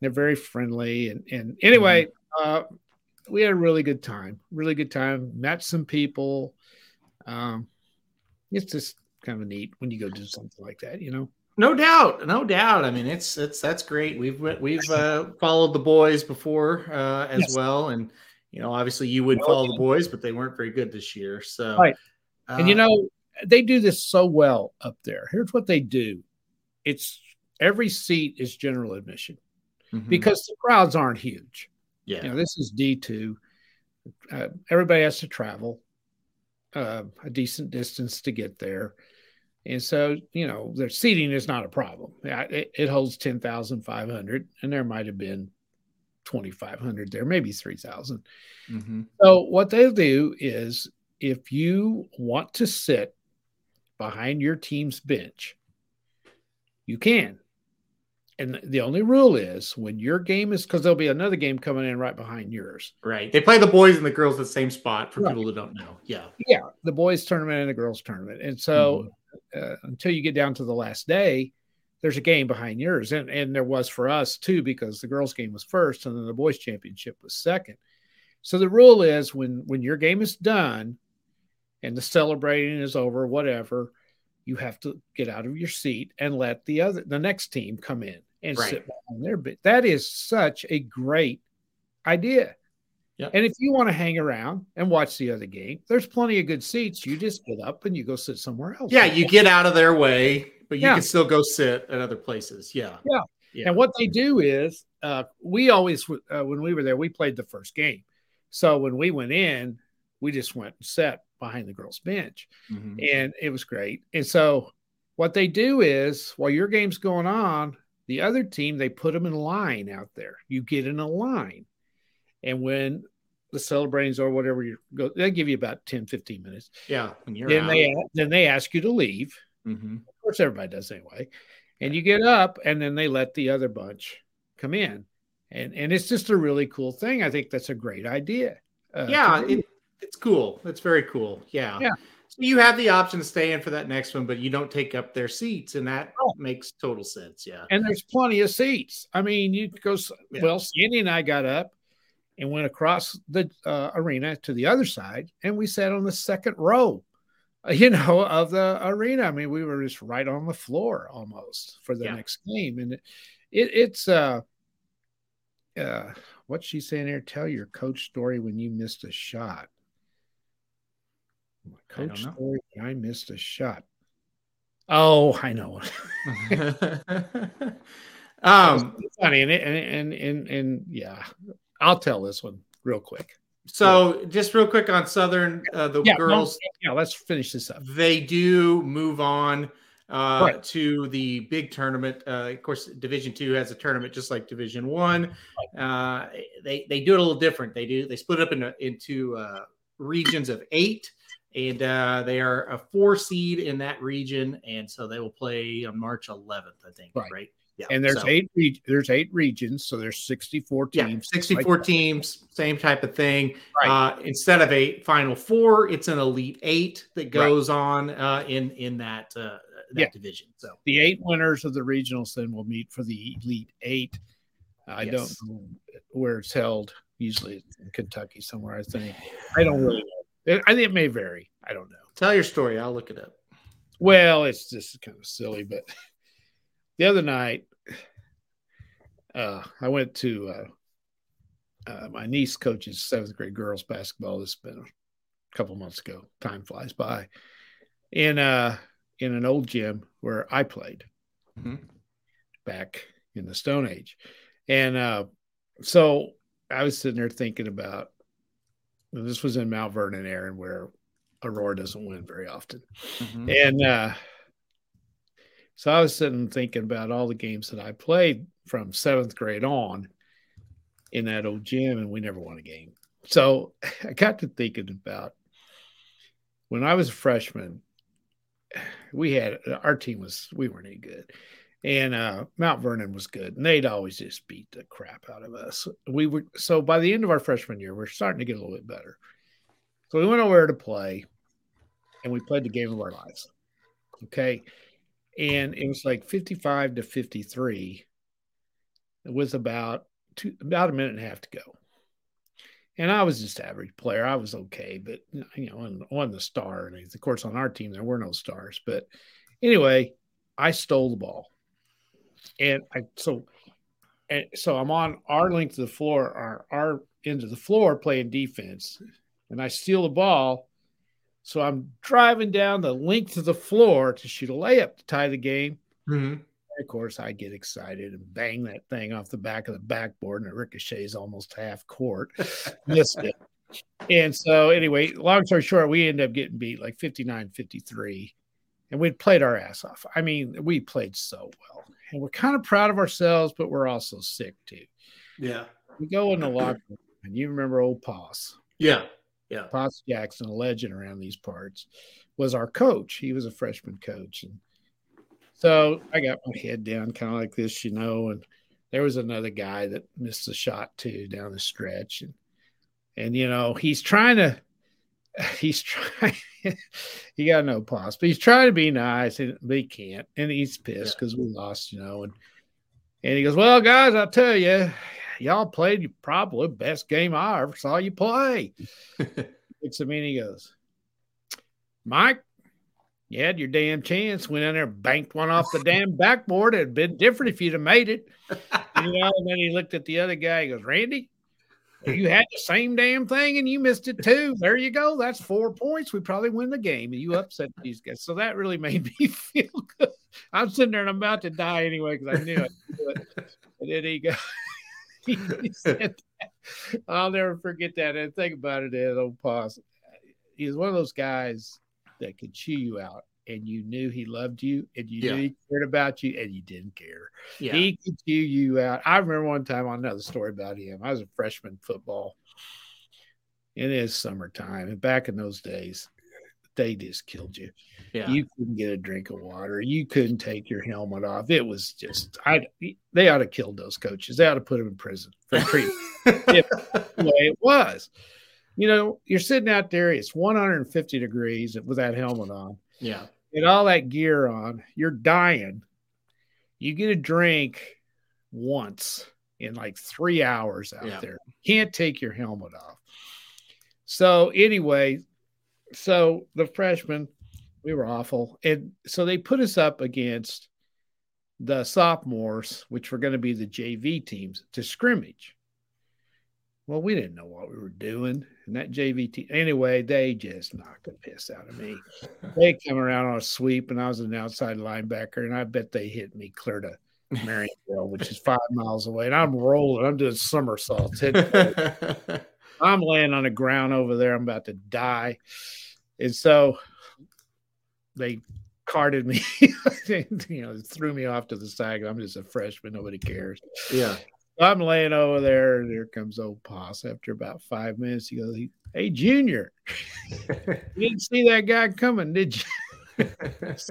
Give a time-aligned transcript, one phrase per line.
[0.00, 2.48] They're very friendly, and and anyway, mm-hmm.
[2.48, 2.62] uh,
[3.30, 4.40] we had a really good time.
[4.50, 5.32] Really good time.
[5.34, 6.54] Met some people.
[7.26, 7.66] Um,
[8.50, 11.28] it's just kind of neat when you go do something like that, you know.
[11.56, 12.84] No doubt, no doubt.
[12.84, 14.18] I mean, it's it's that's great.
[14.18, 17.56] We've we've uh, followed the boys before uh, as yes.
[17.56, 18.10] well, and
[18.50, 21.42] you know, obviously you would follow the boys, but they weren't very good this year.
[21.42, 21.94] So, right.
[22.48, 23.08] Uh, and you know,
[23.44, 25.28] they do this so well up there.
[25.30, 26.22] Here's what they do:
[26.84, 27.20] it's
[27.60, 29.36] every seat is general admission
[29.92, 30.08] mm-hmm.
[30.08, 31.68] because the crowds aren't huge.
[32.10, 33.36] Yeah, you know, this is D two.
[34.32, 35.80] Uh, everybody has to travel
[36.74, 38.94] uh, a decent distance to get there.
[39.66, 42.12] And so, you know, their seating is not a problem.
[42.24, 45.50] It, it holds 10,500, and there might have been
[46.24, 48.24] 2,500 there, maybe 3,000.
[48.70, 49.02] Mm-hmm.
[49.22, 50.90] So, what they'll do is
[51.20, 53.14] if you want to sit
[53.98, 55.56] behind your team's bench,
[56.86, 57.38] you can.
[58.40, 61.86] And the only rule is when your game is because there'll be another game coming
[61.86, 62.94] in right behind yours.
[63.04, 63.30] Right.
[63.30, 65.32] They play the boys and the girls the same spot for Right.
[65.34, 65.98] people who don't know.
[66.04, 66.24] Yeah.
[66.46, 68.40] Yeah, the boys tournament and the girls tournament.
[68.40, 69.08] And so
[69.54, 71.52] uh, until you get down to the last day,
[72.00, 73.12] there's a game behind yours.
[73.12, 76.24] And and there was for us too, because the girls game was first and then
[76.24, 77.76] the boys championship was second.
[78.40, 80.96] So the rule is when when your game is done
[81.82, 83.92] and the celebrating is over, whatever,
[84.46, 87.76] you have to get out of your seat and let the other the next team
[87.76, 88.70] come in and Right.
[88.70, 89.58] sit behind their bit.
[89.62, 91.40] That is such a great
[92.06, 92.56] idea.
[93.18, 93.30] Yep.
[93.34, 96.46] And if you want to hang around and watch the other game, there's plenty of
[96.46, 97.04] good seats.
[97.04, 98.90] You just get up and you go sit somewhere else.
[98.92, 99.04] Yeah.
[99.04, 100.94] You get out of their way, but you Yeah.
[100.94, 102.74] can still go sit at other places.
[102.74, 102.96] Yeah.
[103.04, 103.20] Yeah.
[103.52, 103.68] Yeah.
[103.68, 107.36] And what they do is, uh, we always, uh, when we were there, we played
[107.36, 108.04] the first game.
[108.48, 109.80] So when we went in,
[110.20, 113.12] we just went and sat behind the girls' bench, Mhm.
[113.12, 114.02] and it was great.
[114.14, 114.70] And so
[115.16, 117.76] what they do is, while your game's going on,
[118.10, 120.34] the other team they put them in line out there.
[120.48, 121.64] You get in a line,
[122.42, 123.04] and when
[123.52, 126.70] the celebrations or whatever you go, they give you about 10, 15 minutes.
[126.88, 127.12] Yeah.
[127.24, 127.68] When you're Then out.
[127.70, 129.32] they then they ask you to leave.
[129.64, 129.98] Mhm.
[130.08, 131.28] Of course, everybody does anyway.
[131.80, 134.16] And you get up, and then they let the other bunch
[134.58, 135.04] come in,
[135.52, 137.22] and and it's just a really cool thing.
[137.22, 138.58] I think that's a great idea.
[138.92, 139.64] uh, yeah, it,
[140.00, 140.60] it's cool.
[140.64, 141.42] It's very cool.
[141.50, 141.78] Yeah.
[141.80, 141.94] Yeah.
[142.40, 144.94] You have the option to stay in for that next one, but you don't take
[144.94, 146.32] up their seats, and that Oh.
[146.38, 147.46] makes total sense.
[147.46, 147.66] Yeah.
[147.70, 149.06] and there's plenty of seats.
[149.12, 149.96] I mean, you could go.
[150.30, 150.42] Yeah.
[150.42, 151.72] Well, Sandy and I got up
[152.38, 156.12] and went across the uh, arena to the other side, and we sat on the
[156.12, 157.04] second row.
[157.68, 159.24] uh, You know, of the arena.
[159.24, 162.14] I mean, we were just right on the floor almost for the Yeah.
[162.14, 163.02] next game, and it,
[163.52, 164.40] it it's uh,
[165.76, 166.12] uh,
[166.46, 167.20] what's she saying here?
[167.20, 169.68] Tell your coach story when you missed a shot.
[171.64, 173.84] My I coach story I missed a shot.
[174.88, 175.80] Oh, I know.
[178.42, 178.96] um.
[179.20, 181.22] funny and, and and and and yeah
[181.80, 183.36] i'll tell this one real quick
[183.66, 187.70] So just real quick on Southern, uh, the yeah no, girls, yeah let's finish this
[187.70, 189.70] up they do move on
[190.10, 190.62] uh, Right.
[190.64, 192.22] to the big tournament.
[192.26, 195.36] Uh, of course, Division Two has a tournament just like Division One.
[195.78, 196.26] Uh,
[196.64, 197.74] they they do it a little different.
[197.74, 199.60] They do they split up into into uh,
[199.98, 201.12] regions of eight,
[201.54, 205.84] and uh, they are a four seed in that region, and so they will play
[205.84, 207.12] on March 11th, I think.
[207.14, 207.30] Right.
[207.32, 207.48] Right.
[207.76, 207.86] Yeah.
[207.90, 210.94] and there's so- eight reg- there's eight regions so there's 64 teams.
[210.96, 213.54] Yeah, teams 64 teams, same type of thing.
[213.82, 213.88] Right.
[214.18, 218.70] Uh, instead of a final four, it's an elite eight that goes on uh, in
[218.72, 219.56] in that uh,
[219.92, 220.10] that Yeah.
[220.12, 220.48] division.
[220.58, 224.18] So the eight winners of the regionals then will meet for the elite eight
[224.86, 225.12] i Yes.
[225.14, 225.62] don't know
[226.10, 229.14] where it's held usually in kentucky somewhere i think
[229.56, 230.19] i don't really know
[230.50, 232.78] i think it may vary i don't know tell your story.
[232.78, 233.32] I'll look it up.
[233.98, 235.88] Well, it's just kind of silly, but
[236.98, 237.64] the other night,
[239.34, 240.48] uh, I went to
[241.86, 244.38] uh, uh, my niece coaches seventh grade girls basketball.
[244.38, 246.26] This has been a couple months ago.
[246.40, 247.28] Time flies by,
[248.12, 248.76] in uh,
[249.18, 251.04] in an old gym where I played
[251.58, 251.88] Mhm.
[252.66, 254.16] back in the Stone Age,
[254.68, 255.24] and uh,
[255.82, 256.32] so
[256.70, 258.08] I was sitting there thinking about.
[259.12, 260.88] This was in Mount Vernon, Aaron, where
[261.42, 262.82] Aurora doesn't win very often.
[263.18, 263.66] Mhm.
[263.66, 264.14] And uh,
[265.76, 269.64] so I was sitting thinking about all the games that I played from seventh grade
[269.64, 270.08] on
[271.12, 272.92] in that old gym, and we never won a game.
[273.24, 273.72] So
[274.04, 275.32] I got to thinking about
[276.68, 277.82] when I was a freshman,
[279.12, 281.30] we had our team was we weren't any good.
[281.82, 285.54] And uh, Mount Vernon was good, and they'd always just beat the crap out of
[285.54, 285.88] us.
[286.06, 288.60] We were so by the end of our freshman year, we're starting to get a
[288.60, 289.16] little bit better.
[290.10, 291.24] So we went over to play,
[292.24, 293.48] and we played the game of our lives.
[294.24, 294.62] Okay.
[295.38, 298.04] And it was like 55 to 53
[299.24, 300.04] with about
[300.36, 301.74] two, about a minute and a half to go.
[302.98, 304.26] And I was just average player.
[304.26, 306.86] I was okay, but you know, wasn't the star.
[306.86, 308.80] And of course, on our team, there were no stars.
[308.84, 309.06] But
[309.62, 310.12] anyway,
[310.58, 311.46] I stole the ball.
[312.58, 313.46] And I so
[314.28, 317.96] and so I'm on our length of the floor, our our end of the floor
[317.96, 319.00] playing defense,
[319.50, 320.68] and I steal the ball.
[321.42, 325.28] So I'm driving down the length of the floor to shoot a layup to tie
[325.28, 325.78] the game.
[326.08, 326.44] Mhm.
[326.78, 330.42] Of course, I get excited and bang that thing off the back of the backboard,
[330.42, 332.30] and it ricochets almost half court.
[332.86, 333.34] Missed it.
[334.08, 338.34] And so, anyway, long story short, we end up getting beat like 59 53.
[338.90, 340.04] And we'd played our ass off.
[340.14, 341.84] I mean, we played so well.
[342.12, 344.84] And we're kind of proud of ourselves, but we're also sick too.
[345.38, 345.64] Yeah.
[345.98, 348.56] We go in the locker room, and you remember old Poss.
[348.78, 349.04] Yeah.
[349.48, 349.64] Yeah.
[349.64, 351.86] Potts Jackson, a legend around these parts,
[352.36, 353.16] was our coach.
[353.16, 354.44] He was a freshman coach.
[354.44, 354.58] And
[355.54, 358.44] so I got my head down kind of like this, you know, and
[358.92, 362.22] there was another guy that missed a shot too down the stretch.
[362.22, 362.34] And
[363.16, 364.60] and you know, he's trying to
[365.58, 366.34] he's trying
[367.36, 370.26] he got no pause, but he's trying to be nice and but he can't.
[370.36, 371.40] And he's pissed because yeah.
[371.40, 372.32] we lost, you know, and
[373.22, 374.90] and he goes, Well, guys, I'll tell you,
[375.38, 378.74] y'all played probably best game I ever saw you play.
[379.18, 380.74] Looks at me and he goes,
[382.04, 382.42] Mike,
[383.28, 384.48] you had your damn chance.
[384.48, 386.74] Went in there, banked one off the damn backboard.
[386.74, 388.26] It'd been different if you'd have made it.
[388.50, 390.64] You know, and then he looked at the other guy.
[390.64, 391.30] He goes, Randy,
[392.06, 394.54] you had the same damn thing and you missed it too.
[394.58, 395.16] There you go.
[395.16, 396.12] That's four points.
[396.12, 397.12] We probably win the game.
[397.12, 398.22] And you upset these guys.
[398.22, 400.10] So that really made me feel good.
[400.52, 402.72] I'm sitting there and I'm about to die anyway because I knew it.
[403.80, 404.36] And then he goes,
[407.08, 408.16] I'll never forget that.
[408.16, 409.78] And think about it, Ed old Poss.
[410.56, 411.78] He's one of those guys
[412.20, 415.32] that could chew you out and you knew he loved you and you yeah.
[415.32, 417.30] knew he cared about you and you didn't care.
[417.58, 417.72] Yeah.
[417.72, 419.02] He could chew you out.
[419.04, 421.00] I remember one time on another story about him.
[421.02, 422.36] I was a freshman football
[423.76, 424.88] in his summertime.
[424.88, 426.08] And back in those days,
[426.76, 427.70] they just killed you.
[428.12, 428.28] Yeah.
[428.30, 429.80] You couldn't get a drink of water.
[429.80, 431.50] You couldn't take your helmet off.
[431.50, 432.66] It was just I
[433.12, 434.36] they ought to killed those coaches.
[434.36, 435.96] They ought to put them in prison for treatment.
[436.24, 438.10] the way it was.
[438.76, 442.78] You know, you're sitting out there, it's 150 degrees with that helmet on.
[442.98, 443.26] Yeah.
[443.52, 445.82] And all that gear on, you're dying.
[446.78, 447.96] You get a drink
[448.52, 449.26] once
[449.58, 451.20] in like three hours out yeah.
[451.20, 451.38] there.
[451.66, 452.96] Can't take your helmet off.
[454.06, 455.20] So anyway,
[455.92, 457.28] so the freshmen,
[457.84, 458.58] we were awful.
[458.64, 460.68] And so they put us up against
[461.60, 465.54] the sophomores, which were going to be the JV teams, to scrimmage.
[466.90, 468.44] Well, we didn't know what we were doing.
[468.66, 471.96] And that JVT, anyway, they just knocked the piss out of me.
[472.56, 475.92] they come around on a sweep, and I was an outside linebacker, and I bet
[475.92, 476.98] they hit me clear to
[477.32, 479.26] Marionville, which is five miles away.
[479.26, 481.22] And I'm rolling, I'm doing somersaults.
[482.82, 484.34] I'm laying on the ground over there.
[484.34, 485.38] I'm about to die.
[486.18, 486.76] And so
[488.16, 488.40] they
[488.84, 489.42] carted me,
[490.08, 492.02] you know, threw me off to the side.
[492.02, 492.94] I'm just a freshman.
[492.94, 493.60] Nobody cares.
[493.92, 494.16] Yeah.
[494.60, 497.04] I'm laying over there, and here comes old Poss.
[497.04, 498.56] After about five minutes, he goes,
[498.92, 499.72] Hey, Junior,
[500.30, 502.62] you didn't see that guy coming, did you?
[503.60, 503.86] It's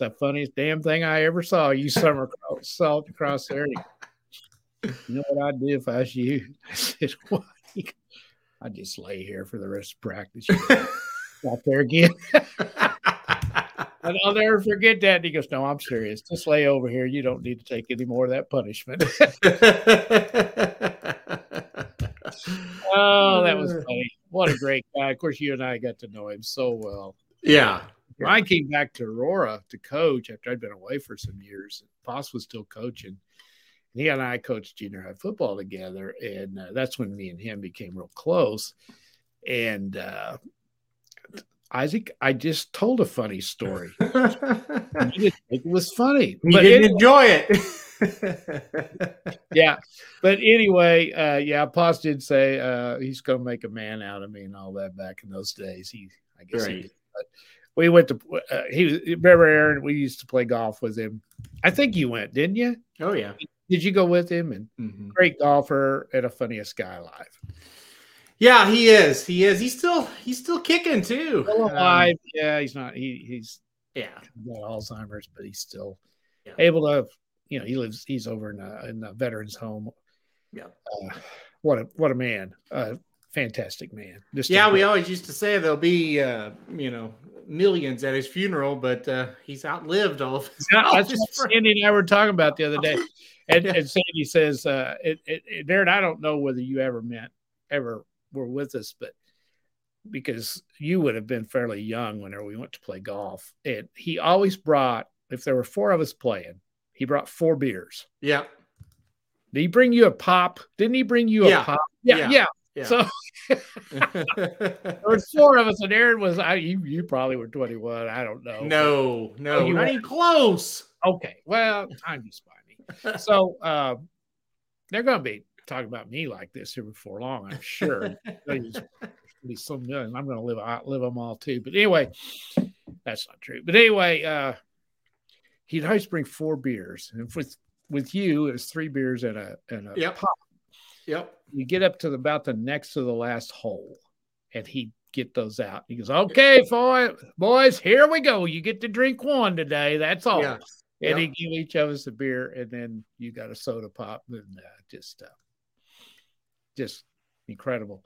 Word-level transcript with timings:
the 0.00 0.10
funniest 0.18 0.56
damn 0.56 0.82
thing 0.82 1.04
I 1.04 1.22
ever 1.22 1.44
saw. 1.44 1.70
You 1.70 1.88
summer 1.88 2.28
salt 2.60 3.08
across 3.08 3.46
there. 3.46 3.68
you 3.68 4.92
know 5.08 5.22
what 5.28 5.46
I'd 5.46 5.60
do 5.60 5.68
if 5.68 5.86
I 5.86 5.98
was 5.98 6.16
you? 6.16 6.44
I 6.70 6.74
said, 6.74 7.12
What? 7.28 7.44
I 8.60 8.68
just 8.68 8.98
lay 8.98 9.22
here 9.22 9.44
for 9.44 9.58
the 9.58 9.68
rest 9.68 9.94
of 9.94 10.00
practice. 10.00 10.48
Out 11.48 11.60
there 11.64 11.80
again. 11.80 12.10
And 14.02 14.18
I'll 14.24 14.34
never 14.34 14.60
forget 14.60 15.00
that. 15.02 15.16
And 15.16 15.24
he 15.24 15.30
goes, 15.30 15.50
No, 15.50 15.64
I'm 15.64 15.80
serious. 15.80 16.22
Just 16.22 16.46
lay 16.46 16.66
over 16.66 16.88
here. 16.88 17.06
You 17.06 17.22
don't 17.22 17.42
need 17.42 17.58
to 17.58 17.64
take 17.64 17.86
any 17.90 18.04
more 18.04 18.24
of 18.24 18.30
that 18.30 18.50
punishment. 18.50 19.02
oh, 22.92 23.42
that 23.44 23.56
was 23.56 23.72
funny. 23.72 24.10
What 24.30 24.48
a 24.48 24.56
great 24.56 24.86
guy. 24.96 25.10
Of 25.10 25.18
course, 25.18 25.40
you 25.40 25.52
and 25.52 25.62
I 25.62 25.78
got 25.78 25.98
to 26.00 26.08
know 26.08 26.28
him 26.28 26.42
so 26.42 26.78
well. 26.80 27.16
Yeah. 27.42 27.82
I 28.26 28.42
came 28.42 28.68
back 28.68 28.92
to 28.94 29.04
Aurora 29.04 29.62
to 29.70 29.78
coach 29.78 30.30
after 30.30 30.50
I'd 30.50 30.60
been 30.60 30.72
away 30.72 30.98
for 30.98 31.16
some 31.16 31.40
years. 31.40 31.82
Poss 32.04 32.34
was 32.34 32.44
still 32.44 32.64
coaching 32.64 33.16
And 33.94 34.02
he 34.02 34.08
and 34.08 34.20
I 34.20 34.38
coached 34.38 34.76
junior 34.76 35.02
high 35.02 35.14
football 35.14 35.56
together, 35.56 36.14
and 36.22 36.58
uh, 36.58 36.66
that's 36.72 36.98
when 36.98 37.16
me 37.16 37.30
and 37.30 37.40
him 37.40 37.60
became 37.60 37.96
real 37.96 38.10
close. 38.14 38.74
And 39.48 39.96
uh, 39.96 40.36
Isaac, 41.72 42.10
I 42.20 42.32
just 42.32 42.72
told 42.72 43.00
a 43.00 43.04
funny 43.04 43.40
story. 43.40 43.90
it 44.00 45.64
was 45.64 45.92
funny. 45.96 46.38
You 46.42 46.52
but 46.52 46.62
didn't 46.62 46.92
enjoy 46.92 47.24
it. 47.26 47.56
yeah, 49.54 49.76
but 50.22 50.38
anyway, 50.38 51.12
uh, 51.12 51.36
yeah, 51.36 51.66
Poss 51.66 52.00
did 52.00 52.22
say 52.22 52.58
uh, 52.58 52.98
he's 52.98 53.20
going 53.20 53.38
to 53.38 53.44
make 53.44 53.64
a 53.64 53.68
man 53.68 54.02
out 54.02 54.22
of 54.22 54.30
me 54.30 54.42
and 54.42 54.56
all 54.56 54.72
that 54.74 54.96
back 54.96 55.20
in 55.22 55.30
those 55.30 55.52
days. 55.52 55.90
He, 55.90 56.08
I 56.40 56.44
guess, 56.44 56.62
right. 56.62 56.76
he 56.76 56.82
did. 56.82 56.90
But 57.14 57.26
we 57.76 57.88
went 57.88 58.08
to 58.08 58.18
uh, 58.50 58.62
he 58.70 59.00
remember 59.06 59.44
Aaron. 59.44 59.82
We 59.82 59.94
used 59.94 60.20
to 60.20 60.26
play 60.26 60.44
golf 60.44 60.82
with 60.82 60.98
him. 60.98 61.22
I 61.62 61.70
think 61.70 61.94
you 61.94 62.08
went, 62.08 62.34
didn't 62.34 62.56
you? 62.56 62.76
Oh 63.00 63.12
yeah. 63.12 63.32
Did 63.68 63.84
you 63.84 63.92
go 63.92 64.04
with 64.04 64.28
him? 64.28 64.52
And 64.52 64.68
mm-hmm. 64.80 65.08
great 65.10 65.38
golfer 65.38 66.08
and 66.12 66.26
a 66.26 66.30
funniest 66.30 66.76
guy 66.76 66.96
alive. 66.96 67.40
Yeah, 68.40 68.70
he 68.70 68.88
is. 68.88 69.26
He 69.26 69.44
is. 69.44 69.60
He's 69.60 69.76
still 69.76 70.06
he's 70.24 70.38
still 70.38 70.60
kicking 70.60 71.02
too. 71.02 71.44
Still 71.44 71.64
um, 71.64 71.70
alive. 71.70 72.14
Um, 72.14 72.30
yeah, 72.34 72.58
he's 72.58 72.74
not. 72.74 72.94
He 72.94 73.24
he's 73.28 73.60
yeah 73.94 74.08
got 74.46 74.56
Alzheimer's, 74.56 75.28
but 75.36 75.44
he's 75.44 75.60
still 75.60 75.98
yeah. 76.44 76.54
able 76.58 76.82
to. 76.86 77.06
You 77.48 77.58
know, 77.58 77.66
he 77.66 77.76
lives. 77.76 78.02
He's 78.06 78.26
over 78.26 78.50
in 78.50 78.60
a, 78.60 78.86
in 78.88 79.04
a 79.04 79.12
veterans 79.12 79.56
home. 79.56 79.90
Yeah. 80.52 80.64
Uh, 80.64 81.18
what 81.60 81.78
a 81.78 81.88
what 81.96 82.10
a 82.10 82.14
man. 82.14 82.52
Uh, 82.70 82.94
fantastic 83.34 83.92
man. 83.92 84.20
Just 84.34 84.48
yeah, 84.48 84.70
we 84.70 84.84
always 84.84 85.08
used 85.10 85.26
to 85.26 85.32
say 85.32 85.58
there'll 85.58 85.76
be 85.76 86.20
uh, 86.20 86.50
you 86.74 86.90
know 86.90 87.14
millions 87.46 88.04
at 88.04 88.14
his 88.14 88.26
funeral, 88.26 88.74
but 88.74 89.06
uh, 89.06 89.28
he's 89.44 89.66
outlived 89.66 90.22
all 90.22 90.36
of 90.36 90.48
his. 90.48 90.66
Not, 90.72 90.94
that's 90.94 91.10
what 91.10 91.50
Sandy 91.52 91.72
and 91.72 91.86
I 91.86 91.90
were 91.90 92.04
talking 92.04 92.30
about 92.30 92.56
the 92.56 92.64
other 92.64 92.78
day. 92.78 92.96
And, 93.48 93.66
and 93.76 93.90
Sandy 93.90 94.24
says, 94.24 94.64
uh, 94.64 94.94
it, 95.02 95.18
it, 95.26 95.42
it, 95.46 95.66
Darren, 95.66 95.88
I 95.88 96.00
don't 96.00 96.20
know 96.20 96.38
whether 96.38 96.60
you 96.60 96.78
ever 96.78 97.02
met, 97.02 97.30
ever 97.68 98.04
were 98.32 98.46
with 98.46 98.74
us, 98.74 98.94
but 98.98 99.10
because 100.08 100.62
you 100.78 101.00
would 101.00 101.14
have 101.14 101.26
been 101.26 101.44
fairly 101.44 101.82
young 101.82 102.20
whenever 102.20 102.44
we 102.44 102.56
went 102.56 102.72
to 102.72 102.80
play 102.80 103.00
golf. 103.00 103.52
And 103.64 103.88
he 103.94 104.18
always 104.18 104.56
brought, 104.56 105.08
if 105.30 105.44
there 105.44 105.54
were 105.54 105.64
four 105.64 105.90
of 105.90 106.00
us 106.00 106.12
playing, 106.12 106.60
he 106.92 107.04
brought 107.04 107.28
four 107.28 107.56
beers. 107.56 108.06
Yeah. 108.20 108.44
Did 109.52 109.60
he 109.60 109.66
bring 109.66 109.92
you 109.92 110.06
a 110.06 110.10
pop? 110.10 110.60
Didn't 110.78 110.94
he 110.94 111.02
bring 111.02 111.28
you 111.28 111.48
yeah. 111.48 111.62
a 111.62 111.64
pop? 111.64 111.80
Yeah, 112.02 112.16
yeah. 112.16 112.30
yeah. 112.30 112.46
yeah. 112.74 112.84
So 112.84 113.04
there 113.90 115.00
was 115.04 115.28
four 115.30 115.58
of 115.58 115.66
us, 115.66 115.80
and 115.80 115.92
Aaron 115.92 116.20
was 116.20 116.38
I 116.38 116.54
you 116.54 116.84
you 116.84 117.02
probably 117.02 117.34
were 117.34 117.48
21. 117.48 118.08
I 118.08 118.22
don't 118.22 118.44
know. 118.44 118.60
No, 118.60 119.34
no, 119.38 119.58
oh, 119.58 119.66
you 119.66 119.74
not 119.74 119.88
even 119.88 120.02
close. 120.02 120.84
Okay. 121.04 121.36
Well, 121.44 121.88
time 122.06 122.22
just 122.24 122.44
by 122.44 122.52
so 123.18 123.56
uh, 123.62 123.96
they're 124.90 125.02
going 125.02 125.18
to 125.18 125.22
be 125.22 125.44
talking 125.70 125.86
about 125.86 126.10
me 126.10 126.28
like 126.28 126.52
this 126.52 126.74
here 126.74 126.84
before 126.84 127.20
long, 127.20 127.50
I'm 127.50 127.60
sure. 127.60 128.14
be 129.46 129.56
some 129.56 129.86
million. 129.86 130.14
I'm 130.14 130.26
going 130.26 130.36
to 130.36 130.42
live 130.42 130.58
live 130.84 131.00
them 131.00 131.16
all 131.16 131.36
too. 131.36 131.60
But 131.62 131.74
anyway, 131.74 132.10
that's 133.04 133.26
not 133.26 133.40
true. 133.40 133.62
But 133.64 133.76
anyway, 133.76 134.22
uh, 134.22 134.54
he'd 135.66 135.84
always 135.84 136.06
bring 136.06 136.24
four 136.24 136.56
beers, 136.56 137.10
and 137.14 137.32
with 137.34 137.56
with 137.88 138.14
you, 138.14 138.48
it 138.48 138.52
was 138.52 138.66
three 138.66 138.88
beers 138.88 139.24
and 139.24 139.38
a 139.38 139.56
and 139.70 139.88
a 139.88 139.94
yep. 139.96 140.16
pop. 140.16 140.30
Yep. 141.06 141.34
You 141.52 141.64
get 141.64 141.82
up 141.82 141.98
to 142.00 142.10
the, 142.10 142.16
about 142.16 142.44
the 142.44 142.52
next 142.52 142.92
to 142.92 143.02
the 143.02 143.12
last 143.12 143.50
hole, 143.50 143.98
and 144.54 144.66
he'd 144.66 144.92
get 145.12 145.34
those 145.34 145.58
out. 145.58 145.84
He 145.88 145.96
goes, 145.96 146.10
"Okay, 146.10 146.62
boy, 146.68 147.10
boys, 147.38 147.78
here 147.78 148.08
we 148.08 148.20
go. 148.20 148.44
You 148.44 148.60
get 148.60 148.82
to 148.82 148.88
drink 148.88 149.24
one 149.24 149.56
today. 149.56 149.96
That's 149.96 150.26
all." 150.26 150.42
Yeah. 150.42 150.58
And 151.02 151.18
Yep. 151.18 151.18
he 151.18 151.26
give 151.28 151.52
each 151.52 151.74
of 151.76 151.88
us 151.88 152.06
a 152.06 152.12
beer, 152.12 152.48
and 152.50 152.70
then 152.70 153.04
you 153.16 153.32
got 153.32 153.50
a 153.50 153.54
soda 153.54 153.88
pop, 153.88 154.22
and 154.28 154.58
uh, 154.58 154.82
just, 154.90 155.22
uh, 155.22 155.28
just 156.76 157.04
incredible. 157.48 158.04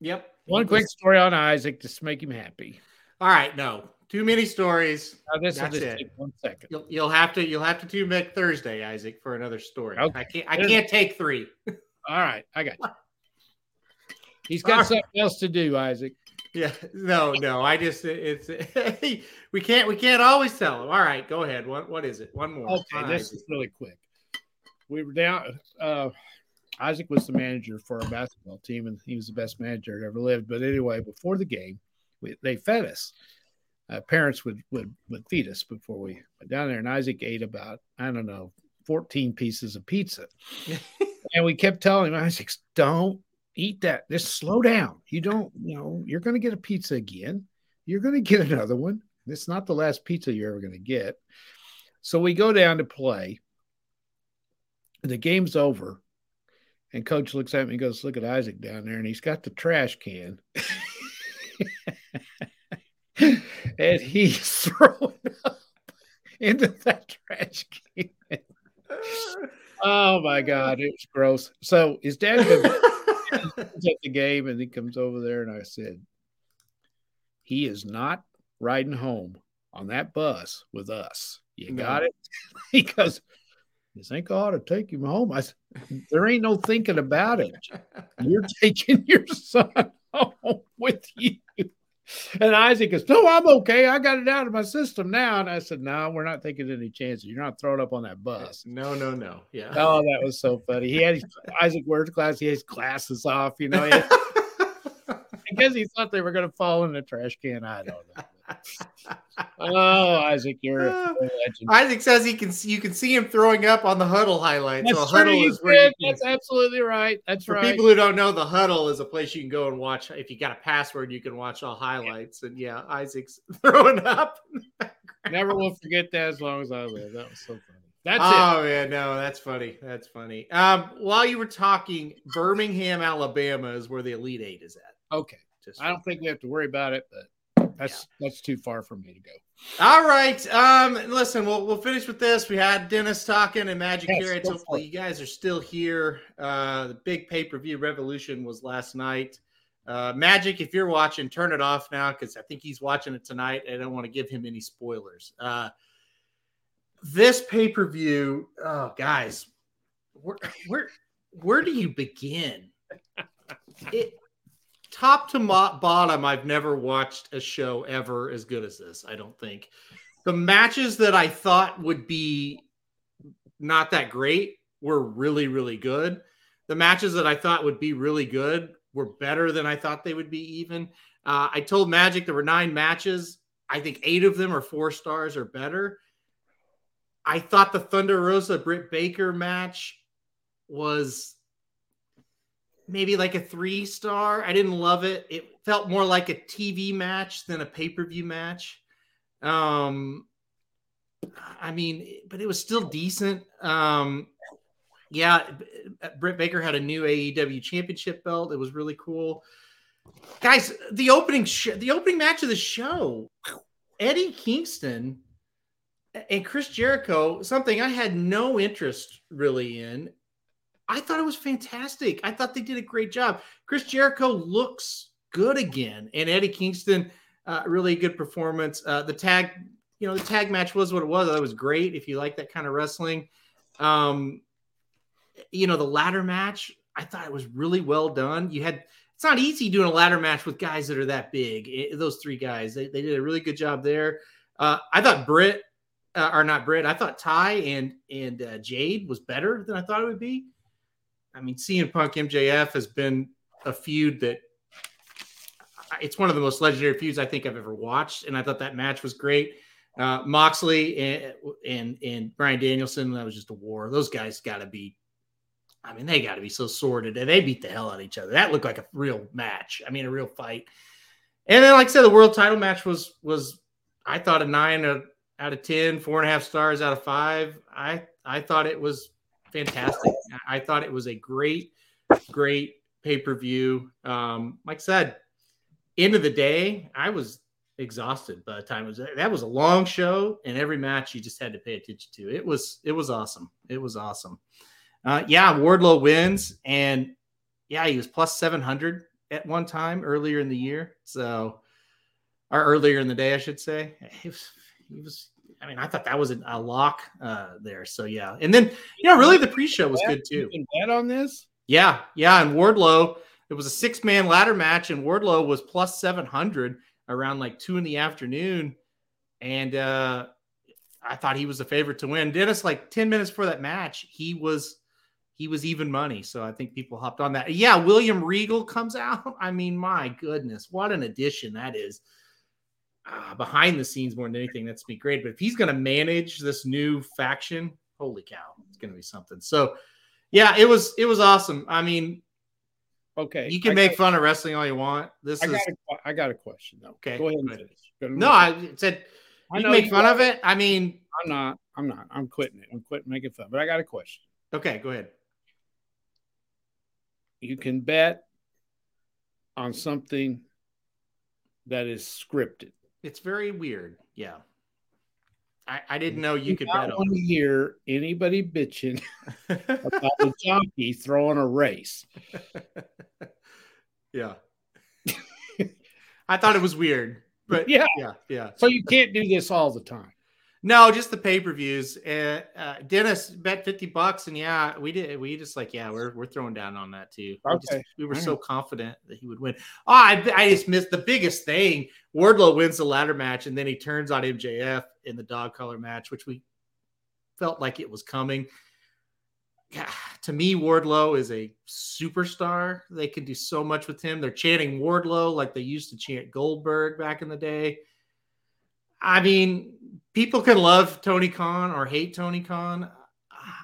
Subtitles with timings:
[0.00, 0.26] Yep.
[0.46, 2.80] One quick story on Isaac just to make him happy.
[3.20, 3.90] All right, no.
[4.08, 5.16] Too many stories.
[5.32, 6.12] Now, this That's just it.
[6.16, 6.68] one second.
[6.70, 9.98] You'll you'll have to you'll have to do back Thursday, Isaac, for another story.
[9.98, 10.18] Okay.
[10.18, 11.46] I can't I can't take three.
[12.08, 12.88] All right, I got you.
[14.48, 16.14] He's got All something else to do, Isaac.
[16.54, 17.60] Yeah, no, no.
[17.60, 18.48] I just it's
[19.52, 20.90] we can't we can't always tell him.
[20.90, 21.66] All right, go ahead.
[21.66, 22.30] What what is it?
[22.32, 22.66] One more.
[22.70, 23.36] Okay, All this right.
[23.36, 23.98] is really quick.
[24.88, 25.60] We were down.
[25.78, 26.08] Uh,
[26.80, 30.06] Isaac was the manager for our basketball team, and he was the best manager that
[30.06, 30.48] ever lived.
[30.48, 31.80] But anyway, before the game,
[32.20, 33.12] we, they fed us.
[33.90, 37.42] Uh, parents would, would would feed us before we went down there, and Isaac ate
[37.42, 38.52] about I don't know
[38.86, 40.26] fourteen pieces of pizza,
[41.34, 43.20] and we kept telling him, Isaac, don't
[43.58, 44.08] eat that.
[44.10, 45.00] Just slow down.
[45.08, 47.46] You don't, you know, you're going to get a pizza again.
[47.84, 49.02] You're going to get another one.
[49.26, 51.16] It's not the last pizza you're ever going to get.
[52.00, 53.40] So we go down to play.
[55.02, 56.00] The game's over.
[56.92, 58.96] And coach looks at me and goes, Look at Isaac down there.
[58.96, 60.38] And he's got the trash can.
[63.78, 64.38] and he's
[64.68, 65.58] throwing up
[66.40, 67.66] into that trash
[67.96, 68.10] can.
[69.82, 70.80] Oh my God.
[70.80, 71.50] It was gross.
[71.62, 72.38] So his dad
[73.30, 76.00] comes at the game and he comes over there and I said,
[77.42, 78.22] He is not
[78.60, 79.36] riding home
[79.72, 81.40] on that bus with us.
[81.56, 81.82] You No.
[81.82, 82.14] got it?
[82.72, 83.20] He goes,
[83.98, 85.32] You think I ought to take him home?
[85.32, 85.54] I said,
[86.10, 87.52] There ain't no thinking about it.
[88.22, 89.72] You're taking your son
[90.14, 91.34] home with you.
[92.40, 93.86] And Isaac goes, No, I'm okay.
[93.86, 95.40] I got it out of my system now.
[95.40, 97.24] And I said, No, we're not taking any chances.
[97.24, 98.62] You're not throwing up on that bus.
[98.64, 99.40] no, no, no.
[99.50, 99.74] Yeah.
[99.76, 100.88] Oh, that was so funny.
[100.88, 101.24] He had his,
[101.60, 102.38] Isaac wears class.
[102.38, 103.54] He has glasses off.
[103.58, 104.08] You know, had-
[105.08, 107.64] I guess he thought they were going to fall in the trash can.
[107.64, 108.22] I don't know.
[109.60, 111.68] Oh, Isaac, you're a legend.
[111.68, 114.86] Isaac says he can see, you can see him throwing up on the Hudl highlight.
[114.88, 117.20] so That's Hudl is where That's absolutely right.
[117.26, 117.64] That's for right.
[117.64, 120.10] people who don't know, the Hudl is a place you can go and watch.
[120.10, 122.42] If you got a password, you can watch all highlights.
[122.42, 124.38] And yeah, Isaac's throwing up.
[125.30, 127.12] Never will forget that as long as I live.
[127.12, 127.62] That was so funny.
[128.04, 129.76] That's oh yeah, no, that's funny.
[129.82, 130.50] That's funny.
[130.50, 135.16] Um, while you were talking, Birmingham, Alabama is where the Elite Eight is at.
[135.16, 135.36] Okay.
[135.64, 137.24] Just I don't think we have to worry about it, but
[137.78, 139.30] that's that's too far for me to go.
[139.80, 140.44] All right.
[140.52, 142.48] Um, listen, we'll we'll finish with this.
[142.48, 144.48] We had Dennis talking and Magic Yes, Carrots.
[144.48, 146.20] Hopefully, you guys are still here.
[146.38, 149.38] Uh, the big pay per view revolution was last night.
[149.86, 153.24] Uh, Magic, if you're watching, turn it off now because I think he's watching it
[153.24, 153.62] tonight.
[153.72, 155.32] I don't want to give him any spoilers.
[155.38, 155.70] Uh,
[157.02, 159.46] this pay per view, oh guys,
[160.14, 160.36] where
[160.66, 160.88] where
[161.30, 162.70] where do you begin?
[163.92, 164.14] It
[164.98, 169.04] top to bottom, I've never watched a show ever as good as this.
[169.06, 169.68] I don't think
[170.24, 172.60] the matches that I thought would be
[173.60, 176.20] not that great were really really good.
[176.66, 180.14] The matches that I thought would be really good were better than I thought they
[180.14, 180.60] would be.
[180.60, 180.88] Even
[181.24, 183.38] uh, I told Magic there were nine matches.
[183.70, 185.98] I think eight of them are four stars or better.
[187.24, 190.00] I thought the Thunder Rosa Britt Baker match
[190.68, 191.34] was
[192.88, 194.42] maybe like a three star.
[194.44, 195.26] I didn't love it.
[195.30, 198.82] It felt more like a TV match than a pay per view match.
[199.42, 200.26] Um,
[201.60, 203.42] I mean, but it was still decent.
[203.60, 204.28] Um,
[205.10, 205.46] yeah,
[206.18, 208.52] Britt Baker had a new AEW championship belt.
[208.52, 209.42] It was really cool.
[210.40, 213.30] Guys, the opening sh- the opening match of the show,
[214.00, 215.18] Eddie Kingston
[216.30, 220.10] and Chris Jericho, something I had no interest really in.
[220.88, 222.20] I thought it was fantastic.
[222.24, 223.42] I thought they did a great job.
[223.66, 227.10] Chris Jericho looks good again, and Eddie Kingston,
[227.46, 228.82] uh, really good performance.
[228.86, 229.50] Uh, the tag,
[230.00, 231.28] you know, the tag match was what it was.
[231.28, 233.28] That was great if you like that kind of wrestling.
[233.78, 234.40] Um,
[235.52, 238.50] you know, the ladder match, I thought it was really well done.
[238.50, 238.84] You had
[239.14, 241.68] it's not easy doing a ladder match with guys that are that big.
[241.68, 244.20] It- those three guys, they, they did a really good job there.
[244.58, 245.62] Uh, I thought Britt,
[246.14, 249.82] uh, or not Britt, I thought Ty and and uh, Jade was better than I
[249.82, 250.46] thought it would be.
[251.38, 253.28] I mean, CM Punk MJF has been
[253.64, 254.40] a feud that
[256.00, 258.58] it's one of the most legendary feuds I think I've ever watched, and I thought
[258.58, 259.54] that match was great.
[259.98, 261.34] Uh, Moxley and,
[261.66, 263.90] and and Bryan Danielson, that was just a war.
[263.90, 264.96] Those guys got to be,
[265.82, 268.00] I mean, they got to be so sordid, and they beat the hell out of
[268.00, 268.32] each other.
[268.32, 269.80] That looked like a real match.
[269.86, 270.66] I mean, a real fight.
[271.46, 273.60] And then, like I said, the world title match was was
[274.04, 277.58] I thought a nine out of ten, four and a half stars out of five.
[277.74, 279.10] I I thought it was
[279.52, 280.12] fantastic.
[280.46, 281.72] I thought it was a great,
[282.30, 283.90] great pay per view.
[284.04, 285.16] Um, like I said,
[285.96, 287.40] end of the day, I was
[287.78, 291.20] exhausted by the time it was that was a long show, and every match you
[291.20, 292.34] just had to pay attention to.
[292.34, 293.50] It was it was awesome.
[293.68, 294.38] It was awesome.
[295.04, 297.14] Uh, yeah, Wardlow wins, and
[297.68, 300.96] yeah, he was plus seven hundred at one time earlier in the year.
[301.04, 301.60] So,
[302.50, 303.94] or earlier in the day, I should say.
[304.22, 304.50] He was,
[304.88, 305.28] he was.
[305.60, 307.84] I mean, I thought that was a lock uh, there.
[307.84, 308.70] So yeah, and then
[309.02, 310.48] you know, really the pre-show was good too.
[310.80, 311.46] Bet on this?
[311.66, 313.18] Yeah, yeah, and Wardlow.
[313.50, 316.76] It was a six-man ladder match, and Wardlow was plus seven hundred
[317.08, 318.76] around like two in the afternoon,
[319.40, 320.26] and uh,
[321.02, 322.30] I thought he was the favorite to win.
[322.30, 324.76] Dennis, like ten minutes before that match, he was
[325.34, 326.22] he was even money.
[326.22, 327.52] So I think people hopped on that.
[327.52, 329.36] Yeah, William Regal comes out.
[329.40, 332.00] I mean, my goodness, what an addition that is.
[333.10, 335.22] Uh, behind the scenes more than anything, that's be great.
[335.22, 338.36] But if he's going to manage this new faction, holy cow,
[338.68, 339.40] it's going to be something.
[339.40, 339.74] So,
[340.30, 341.64] yeah, it was it was awesome.
[341.68, 342.22] I mean,
[343.16, 345.10] okay, you can I make got, fun of wrestling all you want.
[345.22, 346.90] This I is got, a, I got a question though.
[346.90, 347.68] Okay, go ahead and go ahead.
[348.00, 348.18] finish.
[348.18, 348.28] no.
[348.28, 349.04] I said
[349.50, 350.12] I you make fun are.
[350.12, 350.38] of it.
[350.42, 351.58] I mean, I'm not.
[351.76, 352.06] I'm not.
[352.10, 352.68] I'm quitting it.
[352.72, 353.46] I'm quitting making fun.
[353.50, 354.22] But I got a question.
[354.52, 355.08] okay, go ahead.
[357.40, 358.24] You can bet
[359.56, 360.40] on something
[361.66, 362.72] that is scripted.
[363.02, 363.96] It's very weird.
[364.14, 364.36] Yeah.
[365.66, 369.02] I, I didn't know you could bet want on to hear anybody bitching
[369.48, 372.06] about the jockey throwing a race.
[374.12, 374.34] yeah.
[376.28, 377.86] I thought it was weird, but Yeah.
[377.98, 378.50] yeah, yeah.
[378.56, 380.12] So you can't do this all the time.
[380.64, 381.96] No, just the pay per views.
[381.98, 385.18] Uh, uh, Dennis bet fifty bucks, and yeah, we did.
[385.20, 387.36] We just like, yeah, we're we're throwing down on that too.
[387.44, 387.84] We, just- Okay.
[387.96, 389.54] we were All so confident that he would win.
[389.86, 391.88] Oh, I, I just missed the biggest thing.
[392.14, 395.78] Wardlow wins the ladder match, and then he turns on MJF in the dog collar
[395.78, 396.42] match, which we
[397.38, 398.46] felt like it was coming.
[399.70, 399.88] Yeah,
[400.22, 402.80] to me, Wardlow is a superstar.
[402.90, 404.20] They can do so much with him.
[404.20, 407.78] They're chanting Wardlow like they used to chant Goldberg back in the day.
[409.00, 409.74] I mean,
[410.12, 412.90] people can love Tony Khan or hate Tony Khan.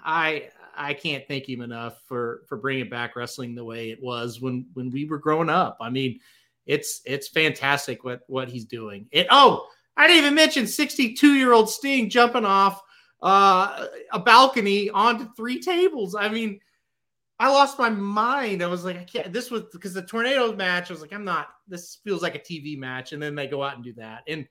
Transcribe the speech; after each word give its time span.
I 0.05 0.51
I 0.77 0.94
can't 0.94 1.27
thank 1.27 1.48
him 1.48 1.61
enough 1.61 2.02
for 2.06 2.43
for 2.48 2.56
bringing 2.56 2.89
back 2.89 3.16
wrestling 3.16 3.55
the 3.55 3.65
way 3.65 3.90
it 3.90 4.02
was 4.02 4.40
when 4.40 4.66
when 4.74 4.90
we 4.90 5.05
were 5.05 5.19
growing 5.19 5.51
up. 5.51 5.77
I 5.81 5.90
mean, 5.90 6.20
it's 6.66 7.01
it's 7.05 7.28
fantastic 7.28 8.05
what 8.05 8.23
what 8.27 8.48
he's 8.48 8.65
doing. 8.65 9.06
It 9.11 9.27
oh, 9.31 9.66
I 9.97 10.06
didn't 10.06 10.24
even 10.24 10.35
mention 10.35 10.66
62 10.66 11.35
year 11.35 11.52
old 11.52 11.70
Sting 11.70 12.11
jumping 12.11 12.44
off 12.44 12.82
uh, 13.23 13.86
a 14.12 14.19
balcony 14.19 14.90
onto 14.90 15.32
three 15.35 15.61
tables. 15.61 16.15
I 16.15 16.28
mean, 16.28 16.61
I 17.39 17.51
lost 17.51 17.78
my 17.78 17.90
mind. 17.90 18.62
I 18.62 18.66
was 18.66 18.85
like, 18.85 18.97
I 18.97 19.05
can't. 19.05 19.32
This 19.32 19.51
was 19.51 19.65
because 19.73 19.94
the 19.94 20.02
tornado 20.02 20.55
match. 20.55 20.90
I 20.90 20.93
was 20.93 21.02
like, 21.02 21.12
I'm 21.12 21.24
not. 21.24 21.48
This 21.66 21.98
feels 22.05 22.23
like 22.23 22.35
a 22.35 22.39
TV 22.39 22.78
match, 22.78 23.12
and 23.12 23.23
then 23.23 23.35
they 23.35 23.47
go 23.47 23.62
out 23.62 23.74
and 23.74 23.85
do 23.85 23.93
that. 23.94 24.23
And 24.28 24.47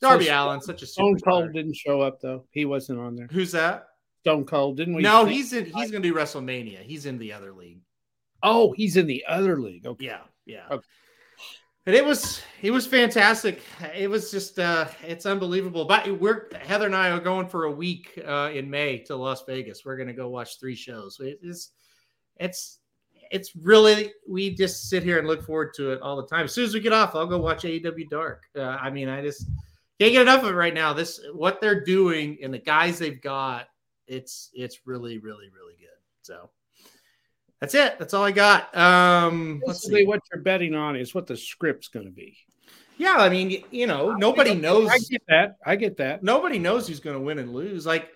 Darby 0.00 0.26
So 0.26 0.34
Allin, 0.34 0.60
such 0.60 0.82
a 0.82 0.86
Stone. 0.86 1.18
Cold 1.20 1.52
didn't 1.52 1.76
show 1.76 2.00
up 2.00 2.20
though. 2.20 2.44
He 2.50 2.64
wasn't 2.64 3.00
on 3.00 3.16
there. 3.16 3.28
Who's 3.30 3.52
that? 3.52 3.88
Stone 4.20 4.44
Cold 4.46 4.76
didn't 4.76 4.94
we? 4.94 5.02
no, 5.02 5.24
he's 5.24 5.52
in. 5.52 5.64
He's 5.64 5.90
going 5.90 6.02
to 6.02 6.08
do 6.08 6.14
WrestleMania. 6.14 6.80
He's 6.82 7.06
in 7.06 7.18
the 7.18 7.32
other 7.32 7.52
league. 7.52 7.80
Oh, 8.42 8.72
he's 8.72 8.96
in 8.96 9.06
the 9.06 9.24
other 9.28 9.60
league. 9.60 9.86
Okay. 9.86 10.06
Yeah, 10.06 10.20
yeah. 10.46 10.66
Okay. 10.70 10.86
And 11.86 11.96
it 11.96 12.04
was 12.04 12.42
it 12.62 12.70
was 12.70 12.86
fantastic. 12.86 13.62
It 13.96 14.08
was 14.08 14.30
just 14.30 14.58
uh 14.58 14.86
it's 15.02 15.24
unbelievable. 15.24 15.86
But 15.86 16.20
we're 16.20 16.48
Heather 16.62 16.86
and 16.86 16.94
I 16.94 17.10
are 17.10 17.20
going 17.20 17.48
for 17.48 17.64
a 17.64 17.70
week 17.70 18.20
uh 18.26 18.50
in 18.52 18.68
May 18.70 18.98
to 19.04 19.16
Las 19.16 19.44
Vegas. 19.46 19.84
We're 19.84 19.96
gonna 19.96 20.12
go 20.12 20.28
watch 20.28 20.60
three 20.60 20.76
shows. 20.76 21.18
It's 21.20 21.70
it's 22.36 22.78
it's 23.30 23.56
really 23.56 24.12
we 24.28 24.54
just 24.54 24.90
sit 24.90 25.02
here 25.02 25.18
and 25.18 25.26
look 25.26 25.42
forward 25.42 25.72
to 25.74 25.92
it 25.92 26.02
all 26.02 26.16
the 26.16 26.26
time. 26.26 26.44
As 26.44 26.52
soon 26.52 26.64
as 26.64 26.74
we 26.74 26.80
get 26.80 26.92
off, 26.92 27.14
I'll 27.14 27.26
go 27.26 27.38
watch 27.38 27.62
AEW 27.62 28.10
Dark. 28.10 28.44
Uh, 28.54 28.62
I 28.62 28.90
mean, 28.90 29.08
I 29.08 29.22
just 29.22 29.48
can't 30.00 30.12
get 30.12 30.22
enough 30.22 30.42
of 30.42 30.48
it 30.48 30.54
right 30.54 30.72
now. 30.72 30.94
This 30.94 31.20
what 31.34 31.60
they're 31.60 31.84
doing 31.84 32.38
and 32.42 32.54
the 32.54 32.58
guys 32.58 32.98
they've 32.98 33.20
got, 33.20 33.68
it's 34.06 34.50
it's 34.54 34.86
really, 34.86 35.18
really, 35.18 35.50
really 35.54 35.74
good. 35.78 35.88
So 36.22 36.48
that's 37.60 37.74
it. 37.74 37.98
That's 37.98 38.14
all 38.14 38.24
I 38.24 38.32
got. 38.32 38.74
Um 38.74 39.60
let's 39.66 39.80
Basically, 39.80 40.00
see. 40.00 40.06
what 40.06 40.20
you're 40.32 40.42
betting 40.42 40.74
on 40.74 40.96
is 40.96 41.14
what 41.14 41.26
the 41.26 41.36
script's 41.36 41.88
going 41.88 42.06
to 42.06 42.12
be. 42.12 42.34
Yeah, 42.96 43.16
I 43.18 43.28
mean, 43.28 43.62
you 43.70 43.86
know, 43.86 44.12
nobody 44.14 44.54
knows. 44.54 44.88
I 44.88 44.98
get 44.98 45.22
that. 45.28 45.56
I 45.66 45.76
get 45.76 45.98
that. 45.98 46.22
Nobody 46.22 46.58
knows 46.58 46.88
who's 46.88 47.00
going 47.00 47.16
to 47.16 47.20
win 47.20 47.38
and 47.38 47.52
lose. 47.52 47.84
Like 47.84 48.10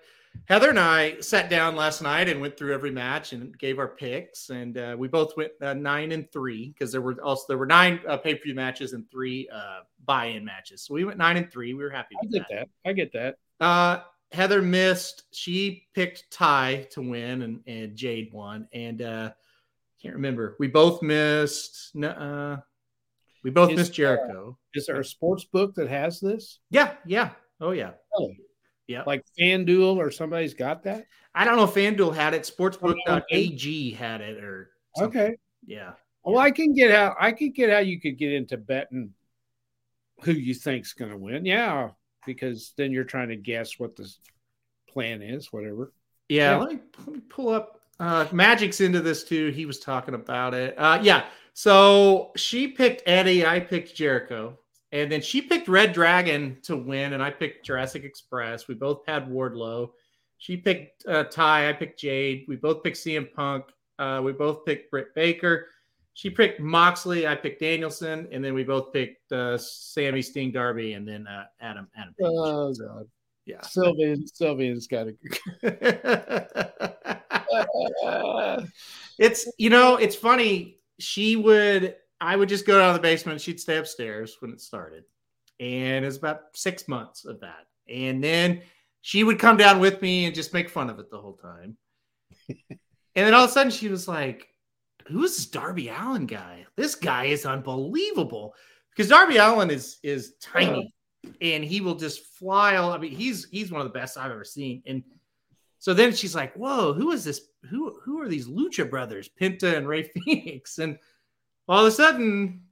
Heather 0.47 0.71
and 0.71 0.79
I 0.79 1.21
sat 1.21 1.49
down 1.49 1.75
last 1.75 2.03
night 2.03 2.29
and 2.29 2.41
went 2.41 2.57
through 2.57 2.75
every 2.75 2.91
match 2.91 3.33
and 3.33 3.57
gave 3.59 3.79
our 3.79 3.89
picks, 3.89 4.51
and 4.51 4.77
uh, 4.77 4.95
we 4.99 5.09
both 5.09 5.37
went 5.37 5.53
uh, 5.63 5.73
nine 5.73 6.13
and 6.13 6.31
three 6.31 6.69
because 6.69 6.93
there 6.93 7.01
were 7.01 7.15
also 7.23 7.45
there 7.49 7.59
were 7.59 7.67
nine 7.67 8.01
uh, 8.07 8.19
pay 8.19 8.35
per 8.35 8.43
view 8.43 8.55
matches 8.55 8.93
and 8.93 9.11
three 9.11 9.49
uh, 9.53 9.81
buy 10.05 10.27
in 10.27 10.45
matches. 10.45 10.83
So 10.83 10.95
we 10.95 11.05
went 11.05 11.17
nine 11.17 11.39
and 11.39 11.51
three. 11.51 11.73
We 11.73 11.83
were 11.83 11.91
happy 11.91 12.15
I 12.23 12.27
get 12.27 12.49
that. 12.49 12.69
that. 12.85 12.91
I 12.91 12.93
get 12.93 13.13
that. 13.15 13.37
Uh, 13.59 14.01
Heather 14.33 14.61
missed. 14.61 15.25
She 15.33 15.87
picked 15.95 16.31
Ty 16.31 16.89
to 16.91 17.01
win, 17.01 17.43
and, 17.43 17.61
and 17.67 17.97
Jade 17.97 18.31
won. 18.33 18.69
And 18.73 19.01
uh, 19.01 19.31
can't 20.03 20.15
remember. 20.15 20.57
We 20.59 20.69
both 20.69 21.01
missed. 21.01 21.97
Uh, 21.97 22.59
we 23.43 23.51
both 23.51 23.71
Is, 23.71 23.77
missed 23.77 23.93
uh, 23.93 23.95
Jericho. 23.95 24.59
Is 24.75 24.87
there 24.87 25.01
a 25.01 25.05
sports 25.05 25.45
book 25.45 25.75
that 25.77 25.89
has 25.89 26.21
this? 26.21 26.59
Yeah, 26.71 26.95
yeah. 27.07 27.31
Oh 27.61 27.71
yeah. 27.71 27.93
Really? 28.19 28.41
Yeah. 28.87 29.03
Like 29.07 29.25
FanDuel 29.39 29.97
or 29.97 30.11
somebody's 30.11 30.55
got 30.55 30.83
that? 30.85 31.07
I 31.35 31.45
don't 31.45 31.57
know 31.57 31.65
if 31.65 31.75
FanDuel 31.75 32.15
had 32.15 32.35
it. 32.35 32.43
Sportsbook.ag 32.43 33.93
had 33.93 34.21
it 34.21 34.45
or 34.45 34.71
something. 34.97 35.21
Okay. 35.21 35.37
Yeah. 35.67 35.93
Well, 36.23 36.39
I 36.39 36.51
can 36.51 36.73
get 36.73 36.91
how 36.91 37.15
I 37.19 37.33
can 37.33 37.51
get 37.51 37.71
how 37.71 37.79
you 37.79 38.01
could 38.01 38.19
get 38.19 38.33
into 38.33 38.57
betting 38.57 39.13
who 40.23 40.33
you 40.33 40.55
think's 40.55 40.93
going 40.93 41.11
to 41.11 41.19
win. 41.19 41.45
Yeah, 41.45 41.91
because 42.27 42.73
then 42.77 42.93
you're 42.93 43.05
trying 43.05 43.29
to 43.29 43.37
guess 43.37 43.79
what 43.79 43.97
the 43.97 44.11
plan 44.89 45.23
is, 45.23 45.53
whatever. 45.53 45.93
Yeah. 46.29 46.53
Yeah. 46.53 46.57
Let, 46.57 46.73
me, 46.73 46.79
let 47.07 47.15
me 47.17 47.21
pull 47.29 47.51
up. 47.51 47.81
Uh, 48.01 48.27
Magic's 48.33 48.81
into 48.81 49.01
this 49.01 49.25
too. 49.25 49.51
He 49.51 49.67
was 49.67 49.79
talking 49.79 50.15
about 50.15 50.55
it. 50.55 50.75
Uh, 50.79 50.99
yeah. 51.03 51.25
So 51.53 52.33
she 52.37 52.69
picked 52.69 53.03
Eddie. 53.07 53.47
I 53.47 53.61
picked 53.61 53.95
Jericho. 53.95 54.59
And 54.95 55.11
then 55.11 55.21
she 55.21 55.43
picked 55.43 55.67
Red 55.67 55.93
Dragon 55.93 56.57
to 56.63 56.77
win, 56.77 57.15
and 57.15 57.23
I 57.23 57.29
picked 57.29 57.67
Jurassic 57.67 58.05
Express. 58.05 58.69
We 58.69 58.77
both 58.77 59.03
had 59.09 59.29
Wardlow. 59.29 59.91
She 60.39 60.57
picked 60.57 61.05
uh, 61.07 61.25
Ty. 61.25 61.69
I 61.69 61.73
picked 61.73 61.99
Jade. 61.99 62.45
We 62.47 62.55
both 62.55 62.85
picked 62.85 62.99
CM 62.99 63.27
Punk. 63.35 63.65
Uh, 63.99 64.23
we 64.25 64.31
both 64.31 64.65
picked 64.65 64.93
Britt 64.93 65.13
Baker. 65.17 65.67
She 66.13 66.31
picked 66.31 66.61
Moxley. 66.61 67.27
I 67.27 67.35
picked 67.35 67.59
Danielson, 67.59 68.29
and 68.31 68.45
then 68.45 68.55
we 68.55 68.63
both 68.63 68.93
picked 68.93 69.33
uh, 69.33 69.59
Sammy 69.59 70.23
Sting 70.23 70.53
Darby, 70.53 70.93
and 70.93 71.09
then 71.09 71.27
uh, 71.27 71.47
Adam 71.61 71.89
Adam. 71.99 72.15
Oh 72.23 72.73
So, 72.73 72.87
God, 72.87 73.09
yeah. 73.47 73.63
Sylvian, 73.63 74.31
Sylvian's 74.31 74.87
got 74.87 75.09
to. 75.09 75.17
it's 79.19 79.51
you 79.59 79.71
know 79.71 79.97
it's 79.97 80.15
funny 80.15 80.79
she 81.01 81.35
would 81.35 81.97
i 82.21 82.37
would 82.37 82.49
just 82.49 82.67
go 82.67 82.79
down 82.79 82.93
to 82.93 82.99
the 82.99 83.03
basement 83.03 83.41
she'd 83.41 83.61
stay 83.61 83.77
upstairs 83.77 84.37
when 84.41 84.53
it 84.53 84.61
started 84.61 85.05
and 85.61 86.05
it 86.05 86.09
was 86.09 86.17
about 86.17 86.41
six 86.55 86.89
months 86.89 87.25
of 87.25 87.41
that 87.41 87.67
and 87.89 88.23
then 88.23 88.63
she 89.03 89.23
would 89.23 89.39
come 89.39 89.57
down 89.57 89.81
with 89.81 90.01
me 90.01 90.25
and 90.25 90.35
just 90.35 90.55
make 90.55 90.69
fun 90.69 90.91
of 90.91 90.99
it 90.99 91.11
the 91.11 91.21
whole 91.21 91.37
time 91.37 91.77
and 92.49 92.79
then 93.15 93.35
all 93.35 93.45
of 93.45 93.51
a 93.51 93.53
sudden 93.53 93.71
she 93.71 93.89
was 93.89 94.09
like 94.09 94.49
who's 95.07 95.37
this 95.37 95.47
darby 95.47 95.89
allin 95.89 96.27
guy 96.27 96.65
this 96.77 96.95
guy 96.95 97.25
is 97.25 97.47
unbelievable 97.47 98.55
because 98.95 99.09
Darby 99.09 99.37
Allin 99.37 99.71
is 99.71 99.99
is 100.03 100.35
tiny, 100.41 100.95
and 101.41 101.65
he 101.65 101.81
will 101.81 101.97
just 101.97 102.25
fly 102.37 102.77
all. 102.77 102.93
I 102.93 102.99
mean, 102.99 103.13
he's 103.13 103.49
he's 103.51 103.71
one 103.71 103.81
of 103.81 103.87
the 103.87 103.99
best 103.99 104.17
I've 104.17 104.31
ever 104.31 104.45
seen. 104.45 104.83
And 104.87 105.03
so 105.79 105.95
then 105.95 106.13
she's 106.13 106.35
like, 106.35 106.55
"Whoa, 106.55 106.93
who 106.93 107.11
is 107.11 107.25
this? 107.25 107.41
Who 107.71 107.99
who 108.05 108.21
are 108.21 108.29
these 108.29 108.49
Lucha 108.49 108.89
brothers, 108.89 109.29
Penta 109.41 109.77
and 109.77 109.89
Rey 109.89 110.03
Fenix?" 110.25 110.79
And 110.79 110.99
all 111.69 111.81
of 111.81 111.87
a 111.87 111.91
sudden, 111.91 112.63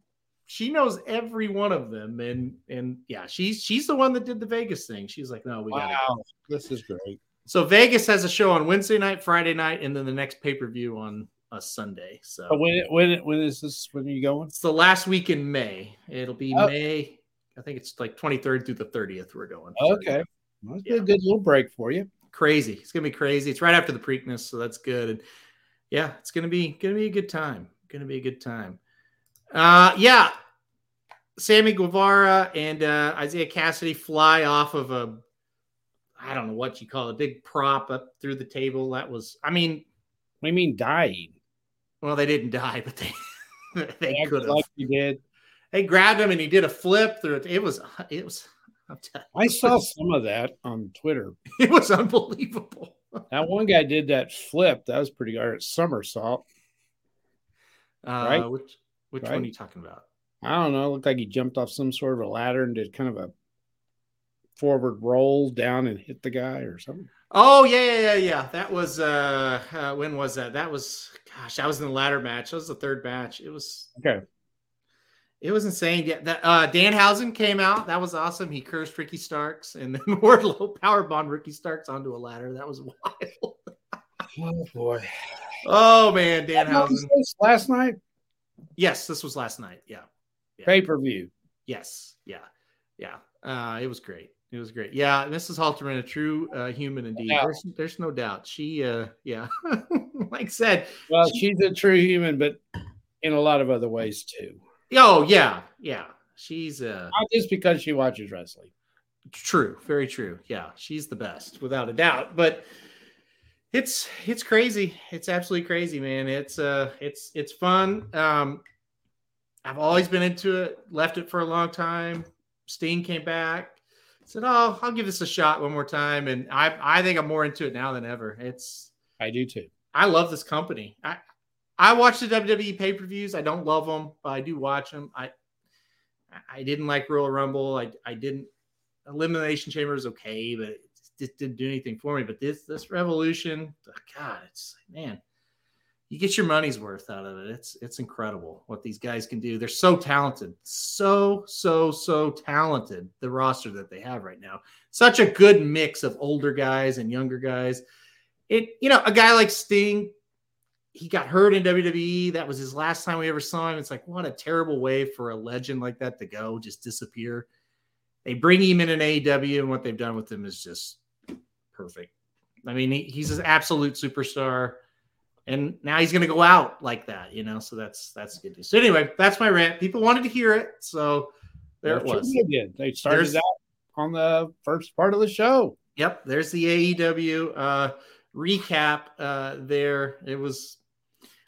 she 0.47 0.71
knows 0.71 0.99
every 1.07 1.49
one 1.49 1.73
of 1.73 1.91
them. 1.91 2.21
And 2.21 2.55
and 2.69 2.99
yeah, 3.09 3.27
she's 3.27 3.63
she's 3.63 3.87
the 3.87 3.97
one 3.97 4.13
that 4.15 4.25
did 4.25 4.41
the 4.41 4.47
Vegas 4.47 4.87
thing. 4.87 5.07
She's 5.07 5.31
like, 5.31 5.47
"No, 5.47 5.63
we 5.63 5.73
got 5.73 5.91
Wow, 5.91 6.23
this 6.49 6.71
is 6.71 6.83
great. 6.83 7.21
So 7.47 7.65
Vegas 7.65 8.07
has 8.07 8.25
a 8.25 8.29
show 8.29 8.53
on 8.53 8.67
Wednesday 8.67 8.99
night, 8.99 9.23
Friday 9.23 9.55
night, 9.55 9.83
and 9.83 9.97
then 9.97 10.07
the 10.07 10.13
next 10.13 10.41
pay 10.43 10.55
per 10.55 10.69
view 10.69 10.99
on 10.99 11.27
a 11.53 11.61
Sunday. 11.61 12.21
So 12.23 12.47
But 12.49 12.59
when 12.59 12.85
when 12.91 13.19
when 13.25 13.41
is 13.41 13.61
this? 13.61 13.89
When 13.93 14.05
are 14.07 14.11
you 14.11 14.23
going? 14.23 14.49
it's 14.49 14.61
the 14.61 14.73
last 14.73 15.07
week 15.07 15.31
in 15.31 15.51
May. 15.51 15.97
It'll 16.09 16.35
be 16.35 16.55
Oh. 16.57 16.67
May. 16.67 17.19
I 17.59 17.61
think 17.63 17.77
it's 17.77 17.99
like 18.01 18.17
23rd 18.17 18.65
through 18.65 18.77
the 18.77 18.87
30th. 18.87 19.35
We're 19.35 19.47
going. 19.47 19.75
So, 19.79 19.93
Okay, 19.97 20.23
that's 20.63 20.83
Yeah. 20.87 20.95
a 20.97 21.01
good 21.01 21.21
little 21.23 21.41
break 21.41 21.71
for 21.73 21.91
you. 21.91 22.11
crazy. 22.31 22.73
It's 22.75 22.93
gonna 22.93 23.03
be 23.03 23.11
crazy. 23.11 23.51
It's 23.51 23.61
right 23.61 23.75
after 23.75 23.93
the 23.93 23.99
Preakness, 23.99 24.41
so 24.49 24.57
that's 24.57 24.79
good. 24.79 25.11
And 25.11 25.23
yeah, 25.91 26.15
it's 26.19 26.31
gonna 26.31 26.49
be 26.49 26.69
gonna 26.81 26.95
be 26.95 27.07
a 27.07 27.11
good 27.11 27.29
time. 27.29 27.69
Gonna 27.89 28.07
be 28.07 28.17
a 28.17 28.21
good 28.23 28.41
time. 28.41 28.79
Uh, 29.53 29.95
yeah. 29.97 30.31
Sammy 31.39 31.73
Guevara 31.73 32.51
and 32.55 32.83
uh, 32.83 33.17
Isiah 33.23 33.47
Kassidy 33.51 33.97
fly 33.97 34.45
off 34.45 34.75
of 34.75 34.91
a, 34.91 35.17
I 36.21 36.35
don't 36.35 36.49
know 36.49 36.53
what 36.55 36.81
you 36.81 36.87
call 36.89 37.09
it, 37.09 37.13
a 37.13 37.17
big 37.17 37.43
prop 37.43 37.91
up 37.91 38.09
through 38.21 38.37
the 38.37 38.45
table. 38.45 38.91
That 38.91 39.11
was, 39.11 39.39
I 39.43 39.51
mean, 39.51 39.85
you 40.43 40.53
mean 40.53 40.77
dying? 40.77 41.33
well, 42.01 42.17
they 42.17 42.27
didn't 42.27 42.51
die, 42.51 42.83
but 42.85 42.97
they 42.97 43.13
they 44.01 44.17
Yeah, 44.19 44.27
could 44.27 44.43
have. 44.43 44.51
like 44.51 44.65
you 44.77 44.89
did. 44.89 45.21
they 45.71 45.85
grabbed 45.85 46.21
him 46.21 46.31
and 46.33 46.41
he 46.41 46.49
did 46.49 46.65
a 46.65 46.69
flip 46.69 47.23
through 47.23 47.37
it. 47.37 47.47
It 47.47 47.63
was 47.63 47.81
it 48.11 48.25
was 48.25 48.47
you, 48.91 49.21
I 49.37 49.47
saw 49.49 49.79
some 49.79 50.13
of 50.13 50.25
that 50.25 50.53
on 50.65 50.91
Twitter. 51.01 51.33
it 51.61 51.71
was 51.71 51.91
unbelievable. 51.91 52.97
That 53.31 53.49
one 53.49 53.67
guy 53.67 53.85
did 53.85 54.09
that 54.09 54.33
flip. 54.33 54.87
That 54.87 54.99
was 54.99 55.11
pretty 55.11 55.39
or 55.39 55.61
somersault. 55.61 56.45
Uh, 58.07 58.11
Right? 58.29 58.47
Which 58.51 58.77
which 59.13 59.23
Right. 59.23 59.33
one 59.33 59.43
are 59.43 59.47
you 59.47 59.53
talking 59.53 59.83
about? 59.83 60.03
I 60.43 60.57
don't 60.57 60.73
know. 60.73 60.87
It 60.87 60.89
looked 60.89 61.07
like 61.07 61.19
he 61.19 61.27
jumped 61.27 61.57
off 61.57 61.71
some 61.71 61.93
sort 61.93 62.15
of 62.15 62.27
a 62.27 62.29
ladder 62.29 62.65
and 62.65 62.75
did 62.75 62.93
kind 62.93 63.09
of 63.09 63.17
a 63.17 63.31
forward 64.57 64.99
roll 65.01 65.51
down 65.51 65.87
and 65.87 65.99
hit 65.99 66.23
the 66.23 66.31
guy 66.31 66.59
or 66.61 66.79
something. 66.79 67.09
Oh 67.31 67.65
yeah 67.65 67.83
yeah 67.85 68.01
yeah 68.01 68.15
yeah. 68.15 68.49
That 68.53 68.73
was 68.73 68.99
uh, 69.01 69.63
uh 69.73 69.95
when 69.95 70.17
was 70.17 70.35
that? 70.35 70.53
That 70.55 70.71
was 70.71 71.11
gosh, 71.35 71.59
I 71.59 71.67
was 71.67 71.81
in 71.81 71.87
the 71.87 71.93
ladder 71.93 72.21
match. 72.21 72.51
That 72.51 72.57
was 72.57 72.69
the 72.69 72.75
third 72.75 73.05
match. 73.05 73.41
It 73.41 73.51
was 73.51 73.89
Okay. 74.05 74.25
it 75.41 75.53
was 75.53 75.65
insane. 75.65 76.05
Yeah, 76.07 76.21
that 76.23 76.41
uh 76.43 76.67
Danhausen 76.71 77.35
came 77.35 77.61
out. 77.61 77.87
That 77.87 78.01
was 78.01 78.15
awesome. 78.15 78.51
He 78.51 78.61
cursed 78.61 78.99
Ricky 78.99 79.17
Starks 79.17 79.75
and 79.77 79.95
then 79.95 80.03
Wardlow 80.21 80.79
power 80.81 81.03
bomb 81.05 81.29
Ricky 81.29 81.53
Starks 81.53 81.89
onto 81.89 82.15
a 82.15 82.19
ladder. 82.19 82.53
That 82.55 82.67
was 82.69 82.81
wild. 82.83 83.55
Oh 84.39 84.65
boy. 84.75 85.05
Oh 85.67 86.13
man, 86.13 86.47
Danhausen. 86.47 87.09
Last 87.41 87.69
night, 87.69 87.95
Yes, 88.77 89.07
this 89.07 89.23
was 89.23 89.37
last 89.37 89.61
night. 89.61 89.81
Yeah. 89.87 90.03
pay 90.65 90.81
per 90.81 90.99
view. 90.99 91.31
Yes. 91.67 92.15
Yeah. 92.27 92.39
Yeah. 92.99 93.17
Uh, 93.43 93.79
it 93.81 93.87
was 93.87 94.01
great. 94.01 94.31
It 94.51 94.59
was 94.59 94.71
great. 94.71 94.93
Yeah. 94.93 95.27
Mrs. 95.27 95.59
Halterman, 95.59 95.99
a 95.99 96.03
true 96.03 96.49
uh, 96.55 96.67
human 96.67 97.07
indeed. 97.07 97.29
Yeah. 97.31 97.43
There's, 97.43 97.63
there's 97.77 97.99
no 97.99 98.11
doubt. 98.11 98.47
She, 98.47 98.85
uh, 98.85 99.07
yeah, 99.25 99.49
like 100.31 100.43
I 100.43 100.47
said, 100.47 100.87
Well, 101.11 101.31
she's 101.35 101.59
a 101.61 101.73
true 101.73 101.97
human, 101.99 102.39
but 102.39 102.61
in 103.23 103.33
a 103.33 103.41
lot 103.41 103.61
of 103.61 103.71
other 103.71 103.89
ways 103.89 104.25
too. 104.25 104.61
oh, 104.95 105.23
yeah. 105.23 105.63
Yeah. 105.81 106.05
She's, 106.37 106.83
uh, 106.83 107.09
Not 107.19 107.29
just 107.33 107.49
because 107.51 107.83
she 107.83 107.93
watches 107.93 108.31
wrestling. 108.31 108.69
true. 109.33 109.79
Very 109.87 110.07
true. 110.07 110.39
Yeah. 110.47 110.71
She's 110.77 111.07
the 111.09 111.17
best 111.17 111.63
without 111.63 111.89
a 111.89 111.93
doubt. 111.93 112.37
But, 112.37 112.65
it's 113.73 114.09
it's 114.27 114.43
crazy. 114.43 114.95
It's 115.11 115.29
absolutely 115.29 115.67
crazy, 115.67 115.99
man. 115.99 116.29
It's 116.29 116.59
uh 116.59 116.93
it's 117.01 117.31
it's 117.35 117.53
fun. 117.53 118.07
Um 118.13 118.61
I've 119.65 119.79
always 119.79 120.09
been 120.09 120.23
into 120.23 120.63
it, 120.63 120.79
left 120.91 121.19
it 121.19 121.31
for 121.31 121.41
a 121.41 121.45
long 121.45 121.71
time. 121.71 122.25
Steen 122.67 123.05
came 123.05 123.25
back, 123.25 123.77
said, 124.25 124.43
Oh, 124.45 124.79
I'll 124.83 124.93
give 124.93 125.07
this 125.07 125.21
a 125.21 125.27
shot 125.27 125.63
one 125.63 125.73
more 125.73 125.85
time. 125.85 126.29
And 126.29 126.49
I 126.51 126.77
I 126.81 127.03
think 127.03 127.19
I'm 127.19 127.27
more 127.27 127.45
into 127.45 127.67
it 127.67 127.73
now 127.73 127.93
than 127.93 128.05
ever. 128.05 128.37
It's 128.39 128.91
I 129.21 129.31
do 129.31 129.47
too. 129.47 129.69
I 129.95 130.07
love 130.07 130.31
this 130.31 130.43
company. 130.43 130.97
I 131.03 131.17
I 131.79 131.95
watch 131.95 132.21
the 132.21 132.27
WWE 132.27 132.79
pay-per-views. 132.79 133.35
I 133.35 133.43
don't 133.43 133.65
love 133.65 133.87
them, 133.87 134.13
but 134.23 134.31
I 134.31 134.41
do 134.41 134.59
watch 134.59 134.91
them. 134.91 135.11
I 135.17 135.31
I 136.51 136.63
didn't 136.63 136.87
like 136.87 137.09
Royal 137.09 137.31
Rumble. 137.31 137.77
I 137.77 137.91
I 138.05 138.15
didn't 138.15 138.47
Elimination 139.09 139.73
Chamber 139.73 139.95
is 139.95 140.07
okay, 140.07 140.55
but 140.57 140.77
just 141.23 141.39
didn't 141.39 141.57
do 141.57 141.69
anything 141.69 141.99
for 141.99 142.17
me. 142.17 142.25
But 142.25 142.41
this 142.41 142.63
this 142.65 142.91
Revolution, 142.91 143.75
oh, 143.89 143.93
God, 144.17 144.39
it's 144.51 144.75
man, 144.93 145.21
you 146.09 146.19
get 146.19 146.37
your 146.37 146.47
money's 146.47 146.79
worth 146.79 147.09
out 147.11 147.25
of 147.25 147.39
it. 147.39 147.51
It's 147.51 147.77
it's 147.81 147.99
incredible 147.99 148.65
what 148.67 148.83
these 148.83 148.99
guys 148.99 149.27
can 149.27 149.41
do. 149.41 149.57
They're 149.57 149.69
so 149.69 149.97
talented, 149.97 150.55
so 150.63 151.45
so 151.47 151.91
so 151.91 152.31
talented. 152.31 153.09
The 153.21 153.31
roster 153.31 153.71
that 153.71 153.89
they 153.89 154.01
have 154.01 154.25
right 154.25 154.41
now, 154.41 154.61
such 154.91 155.21
a 155.21 155.31
good 155.31 155.65
mix 155.65 156.03
of 156.03 156.17
older 156.19 156.53
guys 156.53 156.99
and 156.99 157.11
younger 157.11 157.39
guys. 157.39 157.83
It 158.49 158.71
you 158.81 158.89
know 158.89 159.03
a 159.07 159.13
guy 159.13 159.33
like 159.33 159.51
Sting, 159.51 160.11
he 160.93 161.09
got 161.09 161.29
hurt 161.29 161.55
in 161.55 161.63
WWE. 161.63 162.33
That 162.33 162.49
was 162.49 162.59
his 162.59 162.75
last 162.75 163.05
time 163.05 163.19
we 163.19 163.29
ever 163.29 163.41
saw 163.41 163.73
him. 163.73 163.79
It's 163.79 163.91
like 163.91 164.07
what 164.07 164.27
a 164.27 164.33
terrible 164.33 164.81
way 164.81 165.05
for 165.05 165.31
a 165.31 165.37
legend 165.37 165.81
like 165.81 165.99
that 166.01 166.19
to 166.19 166.27
go, 166.27 166.59
just 166.59 166.83
disappear. 166.83 167.47
They 168.25 168.35
bring 168.35 168.61
him 168.63 168.81
in 168.81 168.89
an 168.89 169.01
AEW, 169.01 169.61
and 169.61 169.71
what 169.71 169.83
they've 169.83 169.97
done 169.97 170.15
with 170.15 170.31
him 170.31 170.45
is 170.45 170.63
just 170.63 170.99
perfect. 171.83 172.13
I 172.67 172.75
mean, 172.75 172.91
he, 172.93 173.03
he's 173.03 173.31
an 173.37 173.45
absolute 173.45 173.95
superstar, 173.95 174.75
and 175.47 175.75
now 175.83 175.99
he's 175.99 176.13
going 176.13 176.23
to 176.23 176.29
go 176.29 176.43
out 176.43 176.83
like 176.83 177.07
that, 177.07 177.33
you 177.33 177.43
know. 177.43 177.59
So 177.59 177.77
that's 177.77 178.13
that's 178.13 178.39
good 178.39 178.57
news. 178.57 178.69
So 178.69 178.79
anyway, 178.79 179.11
that's 179.19 179.41
my 179.41 179.49
rant. 179.49 179.81
People 179.81 180.01
wanted 180.01 180.23
to 180.23 180.29
hear 180.29 180.55
it, 180.55 180.69
so 180.81 181.33
there 181.83 181.97
it 181.97 182.07
That's 182.07 182.15
was. 182.15 182.33
They 182.33 182.43
did. 182.45 182.77
They 182.77 182.93
started 182.93 183.27
There's- 183.27 183.37
out 183.37 183.43
on 183.97 184.13
the 184.13 184.53
first 184.63 184.97
part 184.97 185.13
of 185.15 185.21
the 185.21 185.29
show. 185.29 185.77
Yep, 185.97 186.25
there's 186.25 186.51
the 186.51 186.95
AEW 186.95 187.53
uh, 187.55 187.93
recap 188.35 189.03
uh, 189.19 189.57
there. 189.59 190.21
It 190.27 190.37
was 190.37 190.79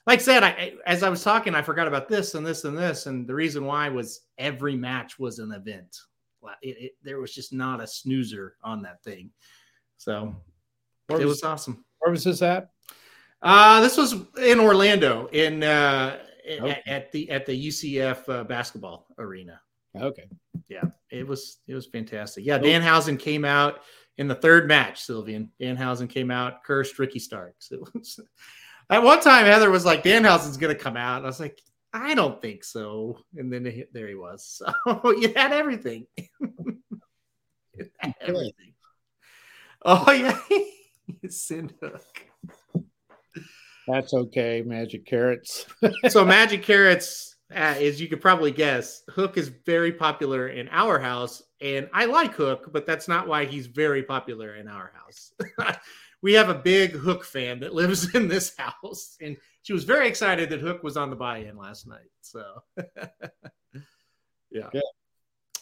like 0.07 0.19
I 0.19 0.23
said, 0.23 0.43
I 0.43 0.75
as 0.87 1.03
I 1.03 1.09
was 1.09 1.23
talking, 1.23 1.55
I 1.55 1.63
forgot 1.63 1.89
about 1.89 2.09
this 2.09 2.35
and 2.35 2.45
this 2.47 2.65
and 2.65 2.77
this, 2.77 3.07
and 3.07 3.27
the 3.27 3.35
reason 3.35 3.65
why 3.65 3.89
was 3.89 4.23
every 4.37 4.77
match 4.77 5.19
was 5.19 5.39
an 5.39 5.53
event. 5.53 5.97
It, 6.61 6.77
it, 6.79 6.93
there 7.03 7.21
was 7.21 7.35
just 7.35 7.55
not 7.55 7.81
a 7.81 7.87
snoozer 7.87 8.57
on 8.63 8.83
that 8.83 9.03
thing, 9.03 9.31
so 9.97 10.35
Where 11.09 11.21
it 11.21 11.25
was, 11.25 11.37
was 11.37 11.43
awesome. 11.45 11.85
where 11.99 12.11
was 12.13 12.25
this 12.25 12.43
at? 12.43 12.71
Uh, 13.43 13.81
this 13.81 13.97
was 13.97 14.15
in 14.43 14.59
Orlando, 14.61 15.27
in 15.29 15.63
uh, 15.63 16.19
Okay. 16.47 16.71
at, 16.71 16.89
at 16.89 17.13
the 17.13 17.31
at 17.31 17.47
the 17.47 17.69
UCF 17.69 18.29
uh, 18.29 18.45
basketball 18.45 19.07
arena. 19.19 19.61
Okay. 19.99 20.25
yeah, 20.69 20.83
it 21.11 21.27
was 21.27 21.59
it 21.67 21.75
was 21.75 21.87
fantastic. 21.87 22.45
Yeah, 22.45 22.59
Danhausen 22.59 23.19
came 23.19 23.45
out 23.47 23.81
in 24.19 24.29
the 24.29 24.35
third 24.35 24.69
match. 24.69 25.01
Sylvian 25.07 25.49
Danhausen 25.61 26.09
came 26.09 26.31
out, 26.31 26.63
cursed 26.65 26.99
Ricky 26.99 27.19
Starks. 27.19 27.71
It 27.73 27.81
was 27.95 28.21
at 28.91 29.03
one 29.03 29.21
time 29.21 29.47
Heather 29.47 29.71
was 29.71 29.87
like, 29.87 30.03
Danhausen's 30.05 30.59
going 30.59 30.77
to 30.77 30.83
come 30.83 30.97
out, 30.99 31.17
and 31.19 31.25
I 31.27 31.29
was 31.29 31.41
like, 31.41 31.59
I 31.95 32.15
don't 32.15 32.43
think 32.43 32.63
so. 32.65 33.19
And 33.37 33.51
then 33.51 33.85
there 33.93 34.09
he 34.09 34.15
was. 34.15 34.61
So 34.85 35.11
you 35.19 35.33
had 35.35 35.53
everything. 35.53 36.07
You 36.19 37.89
had 37.99 38.15
everything. 38.21 38.74
Oh 39.85 40.11
yeah, 40.13 40.39
Sin 41.29 41.71
Hook. 41.83 42.27
That's 43.87 44.15
okay. 44.15 44.63
Magic 44.63 45.05
carrots. 45.05 45.67
so 46.09 46.25
magic 46.25 46.63
carrots 46.63 47.35
uh, 47.53 47.77
as 47.79 48.01
you 48.01 48.09
could 48.09 48.21
probably 48.21 48.51
guess 48.51 49.03
hook 49.11 49.37
is 49.37 49.49
very 49.67 49.93
popular 49.93 50.49
in 50.49 50.69
our 50.71 50.99
house 50.99 51.43
and 51.61 51.89
i 51.93 52.07
like 52.07 52.35
hook 52.35 52.71
but 52.73 52.87
that's 52.87 53.07
not 53.07 53.29
why 53.29 53.45
he's 53.45 53.67
very 53.67 54.03
popular 54.03 54.57
in 54.57 54.67
our 54.67 54.93
house 54.95 55.33
we 56.23 56.33
have 56.33 56.49
a 56.49 56.55
big 56.55 56.93
hook 56.93 57.23
fan 57.23 57.61
that 57.61 57.75
lives 57.75 58.15
in 58.15 58.27
this 58.27 58.57
house 58.57 59.17
and 59.21 59.37
she 59.63 59.75
was 59.75 59.85
very 59.85 60.09
excited 60.09 60.49
that 60.49 60.61
hook 60.61 60.83
was 60.83 60.97
on 60.97 61.11
the 61.11 61.17
buy-in 61.17 61.57
last 61.57 61.87
night 61.87 62.11
so 62.23 62.63
yeah 64.51 64.71
Yeah. 64.73 64.81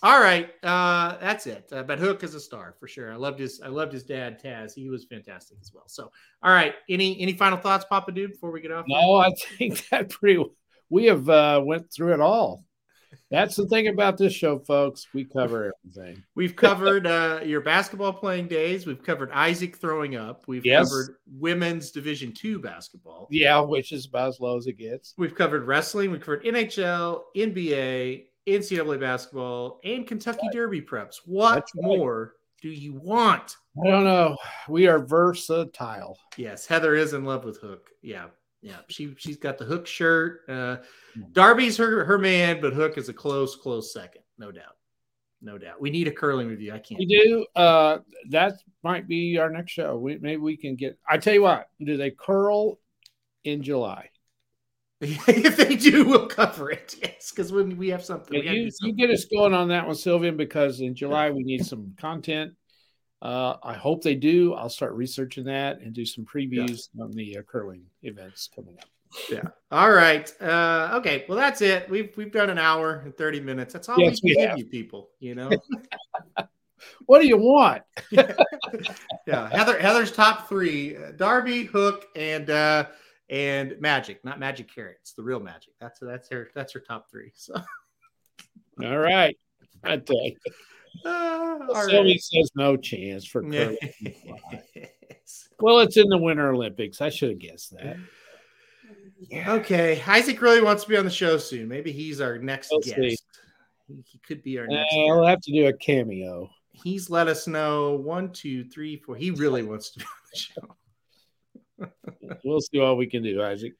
All 0.02 0.20
right 0.20 0.50
uh 0.64 1.16
that's 1.18 1.46
it 1.46 1.68
uh, 1.72 1.82
but 1.82 1.98
hook 1.98 2.22
is 2.24 2.34
a 2.34 2.40
star 2.40 2.74
for 2.80 2.88
sure 2.88 3.12
i 3.12 3.16
loved 3.16 3.38
his 3.38 3.60
i 3.62 3.68
loved 3.68 3.92
his 3.92 4.02
dad 4.04 4.42
taz 4.42 4.74
he 4.74 4.88
was 4.88 5.04
fantastic 5.04 5.56
as 5.60 5.72
well 5.72 5.86
so 5.86 6.10
all 6.42 6.52
right 6.52 6.74
any 6.88 7.20
any 7.20 7.32
final 7.34 7.58
thoughts 7.58 7.84
papa 7.88 8.10
dude 8.12 8.32
before 8.32 8.50
we 8.50 8.60
get 8.60 8.72
off 8.72 8.84
no, 8.88 9.14
I 9.16 9.30
think 9.58 9.88
that 9.90 10.10
pretty. 10.10 10.42
We 10.90 11.06
have 11.06 11.26
uh, 11.28 11.62
went 11.64 11.90
through 11.90 12.12
it 12.12 12.20
all. 12.20 12.64
That's 13.30 13.56
the 13.56 13.66
thing 13.66 13.88
about 13.88 14.18
this 14.18 14.34
show, 14.34 14.58
folks. 14.58 15.06
We 15.14 15.24
cover 15.24 15.72
everything. 15.94 16.22
We've 16.34 16.54
covered 16.54 17.06
uh, 17.06 17.40
your 17.44 17.62
basketball 17.62 18.12
playing 18.12 18.48
days. 18.48 18.86
We've 18.86 19.02
covered 19.02 19.30
Isaac 19.32 19.76
throwing 19.76 20.16
up. 20.16 20.44
We've 20.48 20.66
Yes. 20.66 20.90
covered 20.90 21.16
women's 21.30 21.92
Division 21.92 22.32
two 22.32 22.58
basketball. 22.58 23.28
Yeah, 23.30 23.60
which 23.60 23.92
is 23.92 24.04
about 24.06 24.28
as 24.28 24.40
low 24.40 24.58
as 24.58 24.66
it 24.66 24.76
gets. 24.76 25.14
We've 25.16 25.34
covered 25.34 25.64
wrestling. 25.66 26.10
We've 26.10 26.20
covered 26.20 26.44
NHL, 26.44 27.22
NBA, 27.34 28.24
NCAA 28.46 29.00
basketball, 29.00 29.80
and 29.84 30.06
Kentucky 30.06 30.48
Derby 30.52 30.82
preps. 30.82 31.16
What 31.24 31.54
right. 31.54 31.64
more 31.74 32.34
do 32.60 32.68
you 32.68 32.94
want? 32.94 33.56
I 33.84 33.88
don't 33.88 34.04
know. 34.04 34.36
We 34.68 34.86
are 34.86 34.98
versatile. 34.98 36.18
Yes, 36.36 36.66
Heather 36.66 36.94
is 36.94 37.12
in 37.12 37.24
love 37.24 37.44
with 37.44 37.60
Hook. 37.60 37.90
Yeah, 38.02 38.26
yeah. 38.60 38.78
She 38.88 39.14
she's 39.18 39.36
got 39.36 39.58
the 39.58 39.64
Hook 39.64 39.86
shirt. 39.86 40.40
Uh, 40.48 40.78
Darby's 41.32 41.76
her 41.76 42.04
her 42.04 42.18
man, 42.18 42.60
but 42.60 42.72
Hook 42.72 42.98
is 42.98 43.08
a 43.08 43.12
close 43.12 43.56
close 43.56 43.92
second, 43.92 44.22
no 44.38 44.52
doubt, 44.52 44.76
no 45.40 45.58
doubt. 45.58 45.80
We 45.80 45.90
need 45.90 46.08
a 46.08 46.12
curling 46.12 46.48
review. 46.48 46.72
I 46.72 46.78
can't. 46.78 46.98
We 46.98 47.06
do. 47.06 47.46
Uh, 47.54 47.98
that 48.30 48.54
might 48.82 49.08
be 49.08 49.38
our 49.38 49.50
next 49.50 49.72
show. 49.72 49.96
We 49.96 50.18
maybe 50.18 50.40
we 50.40 50.56
can 50.56 50.76
get. 50.76 50.98
I 51.08 51.18
tell 51.18 51.34
you 51.34 51.42
what. 51.42 51.68
Do 51.84 51.96
they 51.96 52.10
curl 52.10 52.78
in 53.44 53.62
July? 53.62 54.08
if 55.28 55.56
they 55.56 55.74
do, 55.76 56.04
we'll 56.06 56.26
cover 56.28 56.70
it. 56.70 56.96
Yes, 57.02 57.30
because 57.32 57.50
when 57.52 57.76
we 57.76 57.88
have 57.88 58.04
something, 58.04 58.38
we 58.38 58.44
gotta 58.44 58.56
do 58.56 58.62
You, 58.62 58.70
you 58.82 58.92
get 58.92 59.10
us 59.10 59.24
going 59.24 59.52
on 59.54 59.68
that 59.68 59.86
one, 59.86 59.96
Sylvian, 59.96 60.36
because 60.36 60.80
in 60.80 60.94
July 60.94 61.30
we 61.30 61.42
need 61.42 61.64
some 61.66 61.94
content. 62.00 62.52
Uh, 63.20 63.56
I 63.62 63.74
hope 63.74 64.02
they 64.02 64.14
do. 64.16 64.54
I'll 64.54 64.68
start 64.68 64.92
researching 64.94 65.44
that 65.44 65.80
and 65.80 65.92
do 65.92 66.04
some 66.04 66.24
previews 66.24 66.88
on 67.00 67.12
the 67.12 67.38
uh, 67.38 67.42
curling 67.42 67.82
events 68.02 68.48
coming 68.54 68.76
up. 68.78 68.88
Yeah. 69.30 69.42
All 69.70 69.90
right. 69.92 70.32
Uh, 70.40 70.90
okay. 70.94 71.24
Well, 71.28 71.38
that's 71.38 71.60
it. 71.60 71.88
We've 71.90 72.16
we've 72.16 72.32
done 72.32 72.50
an 72.50 72.58
hour 72.58 73.02
and 73.04 73.16
thirty 73.16 73.40
minutes. 73.40 73.72
That's 73.72 73.88
all 73.88 73.98
Yes, 74.00 74.20
we 74.22 74.34
can 74.34 74.40
give 74.42 74.50
have. 74.50 74.58
you 74.58 74.66
people. 74.66 75.10
You 75.20 75.34
know. 75.34 75.50
What 77.06 77.20
do 77.20 77.28
you 77.28 77.36
want? 77.36 77.82
yeah. 78.10 79.48
Heather 79.50 79.78
Heather's 79.78 80.10
top 80.12 80.48
three: 80.48 80.96
uh, 80.96 81.12
Darby, 81.12 81.64
Hook, 81.64 82.06
and 82.16 82.50
uh, 82.50 82.86
and 83.32 83.74
Magic. 83.80 84.24
Not 84.24 84.38
Magic 84.38 84.72
Carrots, 84.72 85.14
the 85.14 85.22
real 85.24 85.40
Magic. 85.40 85.72
That's 85.80 85.98
that's 86.00 86.28
her 86.28 86.50
that's 86.54 86.72
her 86.74 86.80
top 86.80 87.10
three. 87.10 87.32
So. 87.34 87.54
All 88.84 88.98
right. 88.98 89.36
I 89.82 89.96
tell 89.96 90.24
you. 90.24 90.36
Uh, 91.04 91.58
all 91.74 91.84
Sylvie 91.88 92.10
right. 92.12 92.20
says 92.22 92.50
no 92.54 92.76
chance 92.76 93.26
for 93.26 93.42
curling. 93.42 93.76
Yes. 94.04 95.48
well, 95.60 95.80
it's 95.80 95.96
in 95.96 96.08
the 96.08 96.18
Winter 96.18 96.50
Olympics. 96.52 97.00
I 97.00 97.08
should 97.08 97.30
have 97.30 97.38
guessed 97.38 97.74
that. 97.76 97.96
Okay, 99.46 100.02
Isaac 100.06 100.40
really 100.42 100.60
wants 100.62 100.82
to 100.84 100.88
be 100.88 100.96
on 100.96 101.04
the 101.04 101.10
show 101.10 101.38
soon. 101.38 101.68
Maybe 101.68 101.92
he's 101.92 102.20
our 102.20 102.38
next 102.38 102.70
We'll 102.70 102.80
guest. 102.80 102.96
see. 102.96 103.16
He, 103.88 104.02
he 104.04 104.18
could 104.18 104.42
be 104.42 104.58
our 104.58 104.64
Uh, 104.64 104.68
next. 104.68 104.94
I'll 104.94 105.20
guest. 105.22 105.28
have 105.30 105.40
to 105.42 105.52
do 105.52 105.66
a 105.68 105.72
cameo. 105.72 106.50
He's 106.72 107.08
let 107.08 107.28
us 107.28 107.46
know 107.46 107.94
one, 107.96 108.32
two, 108.32 108.64
three, 108.64 108.96
four. 108.96 109.14
He 109.16 109.30
really 109.30 109.62
wants 109.62 109.90
to 109.92 109.98
be 110.00 110.04
on 110.04 110.10
the 110.32 110.38
show. 110.38 110.76
We'll 112.44 112.60
see 112.60 112.78
what 112.78 112.96
we 112.96 113.06
can 113.06 113.22
do, 113.22 113.42
Isaac. 113.42 113.74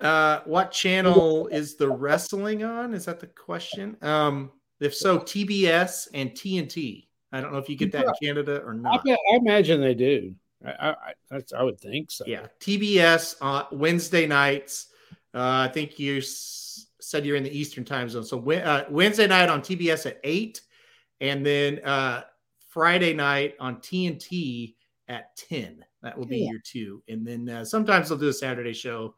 Uh, 0.00 0.40
what 0.44 0.72
channel 0.72 1.46
is 1.48 1.76
the 1.76 1.88
wrestling 1.88 2.62
on? 2.64 2.92
Is 2.94 3.06
that 3.06 3.18
the 3.20 3.26
question? 3.26 3.96
Um, 4.02 4.52
if 4.80 4.94
so, 4.94 5.18
TBS 5.18 6.08
and 6.12 6.30
TNT. 6.32 7.06
I 7.32 7.40
don't 7.40 7.52
know 7.52 7.58
if 7.58 7.68
you 7.68 7.76
get 7.76 7.92
that 7.92 8.04
in 8.04 8.12
Canada 8.22 8.62
or 8.64 8.74
not. 8.74 9.04
bet, 9.04 9.18
I 9.32 9.36
imagine 9.36 9.80
they 9.80 9.94
do. 9.94 10.34
I, 10.64 10.70
I, 10.70 10.88
I, 10.90 11.12
that's, 11.30 11.52
I 11.52 11.62
would 11.62 11.80
think 11.80 12.10
so. 12.10 12.24
Yeah, 12.26 12.46
TBS 12.60 13.36
on 13.40 13.66
Wednesday 13.72 14.26
nights. 14.26 14.88
Uh, 15.34 15.66
I 15.68 15.70
think 15.72 15.98
you 15.98 16.18
s- 16.18 16.86
said 17.00 17.26
you're 17.26 17.36
in 17.36 17.42
the 17.42 17.58
Eastern 17.58 17.84
time 17.84 18.08
zone. 18.08 18.24
So 18.24 18.38
uh, 18.50 18.84
Wednesday 18.90 19.26
night 19.26 19.48
on 19.48 19.60
TBS 19.60 20.06
at 20.06 20.20
eight, 20.24 20.60
and 21.20 21.44
then 21.44 21.80
uh, 21.84 22.22
Friday 22.68 23.12
night 23.12 23.54
on 23.60 23.76
TNT 23.76 24.74
at 25.08 25.36
ten. 25.36 25.84
That 26.06 26.16
will 26.16 26.24
be 26.26 26.38
Yeah. 26.38 26.52
your 26.52 26.60
two, 26.60 27.02
and 27.08 27.26
then 27.26 27.48
uh, 27.48 27.64
sometimes 27.64 28.08
they'll 28.08 28.18
do 28.18 28.28
a 28.28 28.32
Saturday 28.32 28.72
show 28.72 29.16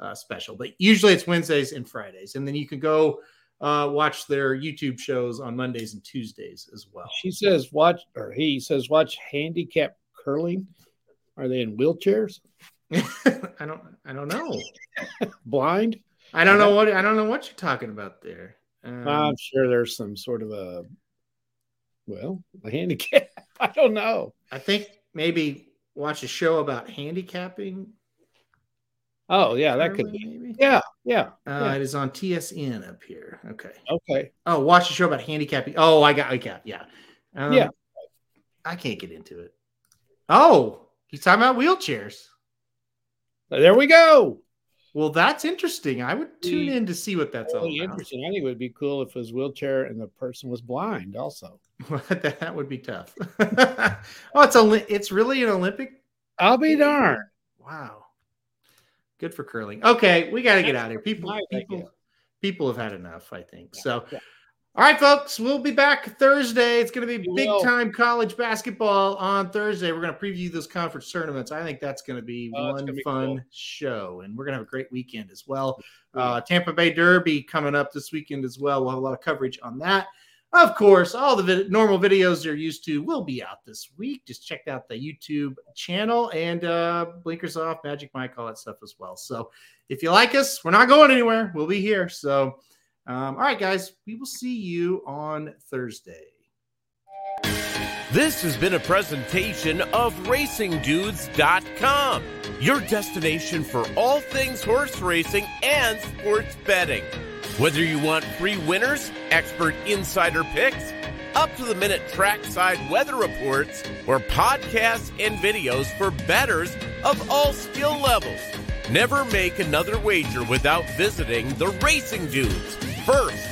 uh, 0.00 0.14
special, 0.14 0.56
but 0.56 0.70
usually 0.78 1.12
it's 1.12 1.26
Wednesdays 1.26 1.72
and 1.72 1.86
Fridays, 1.86 2.34
and 2.34 2.48
then 2.48 2.54
you 2.54 2.66
can 2.66 2.80
go 2.80 3.20
uh, 3.60 3.90
watch 3.92 4.26
their 4.26 4.56
YouTube 4.56 4.98
shows 4.98 5.38
on 5.38 5.54
Mondays 5.54 5.92
and 5.92 6.02
Tuesdays 6.02 6.70
as 6.72 6.86
well. 6.90 7.10
She 7.20 7.30
says, 7.30 7.70
watch, 7.72 8.00
or 8.16 8.32
he 8.32 8.58
says, 8.58 8.88
watch 8.88 9.18
handicap 9.18 9.98
curling. 10.24 10.66
Are 11.36 11.46
they 11.46 11.60
in 11.60 11.76
wheelchairs? 11.76 12.40
I 12.90 13.66
don't, 13.66 13.82
I 14.06 14.14
don't 14.14 14.28
know. 14.28 14.58
Blind? 15.44 16.00
I 16.32 16.44
don't 16.44 16.58
know 16.58 16.74
what 16.74 16.90
I 16.90 17.02
don't 17.02 17.16
know 17.16 17.24
what 17.24 17.46
you're 17.48 17.56
talking 17.56 17.90
about 17.90 18.22
there. 18.22 18.56
Um, 18.82 19.06
I'm 19.06 19.36
sure 19.38 19.68
there's 19.68 19.94
some 19.94 20.16
sort 20.16 20.42
of 20.42 20.52
a, 20.52 20.84
well, 22.06 22.42
a 22.64 22.70
handicap. 22.70 23.28
I 23.60 23.66
don't 23.66 23.92
know. 23.92 24.32
I 24.50 24.58
think 24.58 24.86
maybe 25.12 25.69
watch 25.94 26.22
a 26.22 26.28
show 26.28 26.58
about 26.58 26.88
handicapping. 26.88 27.88
Oh, 29.28 29.54
yeah, 29.54 29.76
that 29.76 29.94
could 29.94 30.10
be. 30.10 30.24
maybe. 30.24 30.56
Yeah, 30.58 30.80
yeah. 31.04 31.28
Uh, 31.46 31.60
yeah. 31.64 31.74
It 31.74 31.82
is 31.82 31.94
on 31.94 32.10
TSN 32.10 32.88
up 32.88 33.02
here. 33.04 33.38
Okay. 33.50 33.70
Okay. 33.88 34.32
Oh, 34.44 34.58
watch 34.60 34.90
a 34.90 34.92
show 34.92 35.06
about 35.06 35.20
handicapping. 35.22 35.74
Oh, 35.76 36.02
I 36.02 36.12
got. 36.12 36.30
I 36.32 36.36
got. 36.36 36.62
Yeah. 36.66 36.84
Um, 37.36 37.52
Yeah. 37.52 37.68
I 38.64 38.76
can't 38.76 38.98
get 38.98 39.12
into 39.12 39.38
it. 39.40 39.54
Oh, 40.28 40.88
he's 41.06 41.20
talking 41.22 41.42
about 41.42 41.56
wheelchairs. 41.56 42.24
There 43.48 43.74
we 43.74 43.86
go. 43.86 44.42
Well, 44.92 45.10
that's 45.10 45.44
interesting. 45.44 46.02
I 46.02 46.14
would 46.14 46.42
tune 46.42 46.68
in 46.68 46.86
to 46.86 46.94
see 46.94 47.14
what 47.16 47.30
that's 47.32 47.54
all 47.54 47.60
about. 47.60 47.70
interesting. 47.72 48.24
I 48.24 48.30
think 48.30 48.42
it 48.42 48.44
would 48.44 48.58
be 48.58 48.68
cool 48.70 49.02
if 49.02 49.10
it 49.10 49.16
was 49.16 49.32
wheelchair 49.32 49.84
and 49.84 50.00
the 50.00 50.08
person 50.08 50.50
was 50.50 50.60
blind 50.60 51.16
also. 51.16 51.60
that 52.08 52.54
would 52.54 52.68
be 52.68 52.78
tough. 52.78 53.14
oh, 54.34 54.42
it's 54.42 54.56
a. 54.56 54.94
It's 54.94 55.10
really 55.10 55.42
an 55.42 55.50
Olympic 55.50 56.00
I'll 56.40 56.56
be 56.58 56.74
darned. 56.74 57.22
Wow. 57.58 58.06
Good 59.18 59.34
for 59.34 59.44
curling. 59.44 59.84
Okay, 59.84 60.30
we 60.32 60.40
got 60.42 60.54
to 60.54 60.62
get 60.62 60.74
out 60.74 60.86
of 60.86 60.92
here. 60.92 61.00
People, 61.00 61.38
people, 61.52 61.90
people 62.40 62.66
have 62.66 62.78
had 62.78 62.94
enough. 62.94 63.32
I 63.32 63.42
think 63.42 63.74
so. 63.74 64.04
yeah. 64.10 64.18
All 64.76 64.84
right, 64.84 64.98
folks, 64.98 65.38
we'll 65.38 65.58
be 65.58 65.72
back 65.72 66.18
Thursday. 66.18 66.80
It's 66.80 66.92
going 66.92 67.06
to 67.06 67.18
be 67.18 67.28
big 67.34 67.50
time 67.62 67.92
college 67.92 68.36
basketball 68.36 69.16
on 69.16 69.50
Thursday. 69.50 69.90
We're 69.92 70.00
going 70.00 70.14
to 70.14 70.18
preview 70.18 70.50
those 70.50 70.68
conference 70.68 71.10
tournaments. 71.10 71.50
I 71.50 71.62
think 71.64 71.80
that's 71.80 72.02
going 72.02 72.18
to 72.18 72.24
be 72.24 72.52
Oh, 72.56 72.72
one 72.72 72.86
be 72.86 73.02
fun 73.02 73.26
cool. 73.26 73.40
show, 73.50 74.20
and 74.24 74.38
we're 74.38 74.44
going 74.44 74.52
to 74.52 74.58
have 74.58 74.66
a 74.66 74.70
great 74.70 74.90
weekend 74.92 75.30
as 75.32 75.44
well. 75.46 75.78
Uh, 76.14 76.40
Tampa 76.40 76.72
Bay 76.72 76.92
Derby 76.92 77.42
coming 77.42 77.74
up 77.74 77.92
this 77.92 78.12
weekend 78.12 78.44
as 78.44 78.58
well. 78.58 78.80
We'll 78.82 78.90
have 78.90 78.98
a 78.98 79.02
lot 79.02 79.12
of 79.12 79.20
coverage 79.20 79.58
on 79.62 79.76
that. 79.80 80.06
Of 80.52 80.74
course, 80.74 81.14
all 81.14 81.36
the 81.36 81.66
normal 81.68 82.00
videos 82.00 82.44
you're 82.44 82.56
used 82.56 82.84
to 82.86 83.02
will 83.02 83.22
be 83.22 83.42
out 83.42 83.64
this 83.64 83.90
week. 83.96 84.26
Just 84.26 84.44
check 84.44 84.66
out 84.66 84.88
the 84.88 84.96
YouTube 84.96 85.54
channel 85.76 86.28
and 86.34 86.64
uh, 86.64 87.06
Blinkers 87.22 87.56
Off, 87.56 87.78
Magic 87.84 88.10
Mike, 88.14 88.32
all 88.36 88.48
that 88.48 88.58
stuff 88.58 88.78
as 88.82 88.96
well. 88.98 89.16
So 89.16 89.52
if 89.88 90.02
you 90.02 90.10
like 90.10 90.34
us, 90.34 90.64
we're 90.64 90.72
not 90.72 90.88
going 90.88 91.12
anywhere. 91.12 91.52
We'll 91.54 91.68
be 91.68 91.80
here. 91.80 92.08
So, 92.08 92.58
um, 93.06 93.36
all 93.36 93.42
right, 93.42 93.60
guys, 93.60 93.92
we 94.06 94.16
will 94.16 94.26
see 94.26 94.56
you 94.56 95.04
on 95.06 95.54
Thursday. 95.70 96.24
This 98.12 98.42
has 98.42 98.56
been 98.56 98.74
a 98.74 98.80
presentation 98.80 99.82
of 99.82 100.12
RacingDudes.com, 100.24 102.24
your 102.60 102.80
destination 102.80 103.62
for 103.62 103.86
all 103.96 104.18
things 104.18 104.64
horse 104.64 105.00
racing 105.00 105.46
and 105.62 106.00
sports 106.00 106.56
betting. 106.66 107.04
Whether 107.60 107.84
you 107.84 107.98
want 107.98 108.24
free 108.24 108.56
winners, 108.56 109.12
expert 109.28 109.74
insider 109.86 110.44
picks, 110.44 110.94
up 111.34 111.54
to 111.56 111.64
the 111.66 111.74
minute 111.74 112.00
trackside 112.10 112.78
weather 112.90 113.16
reports, 113.16 113.82
or 114.06 114.18
podcasts 114.18 115.12
and 115.20 115.36
videos 115.40 115.84
for 115.98 116.10
bettors 116.26 116.74
of 117.04 117.30
all 117.30 117.52
skill 117.52 117.98
levels. 118.00 118.40
Never 118.88 119.26
make 119.26 119.58
another 119.58 119.98
wager 119.98 120.42
without 120.42 120.88
visiting 120.96 121.50
the 121.58 121.68
Racing 121.84 122.28
Dudes. 122.28 122.76
First, 123.04 123.49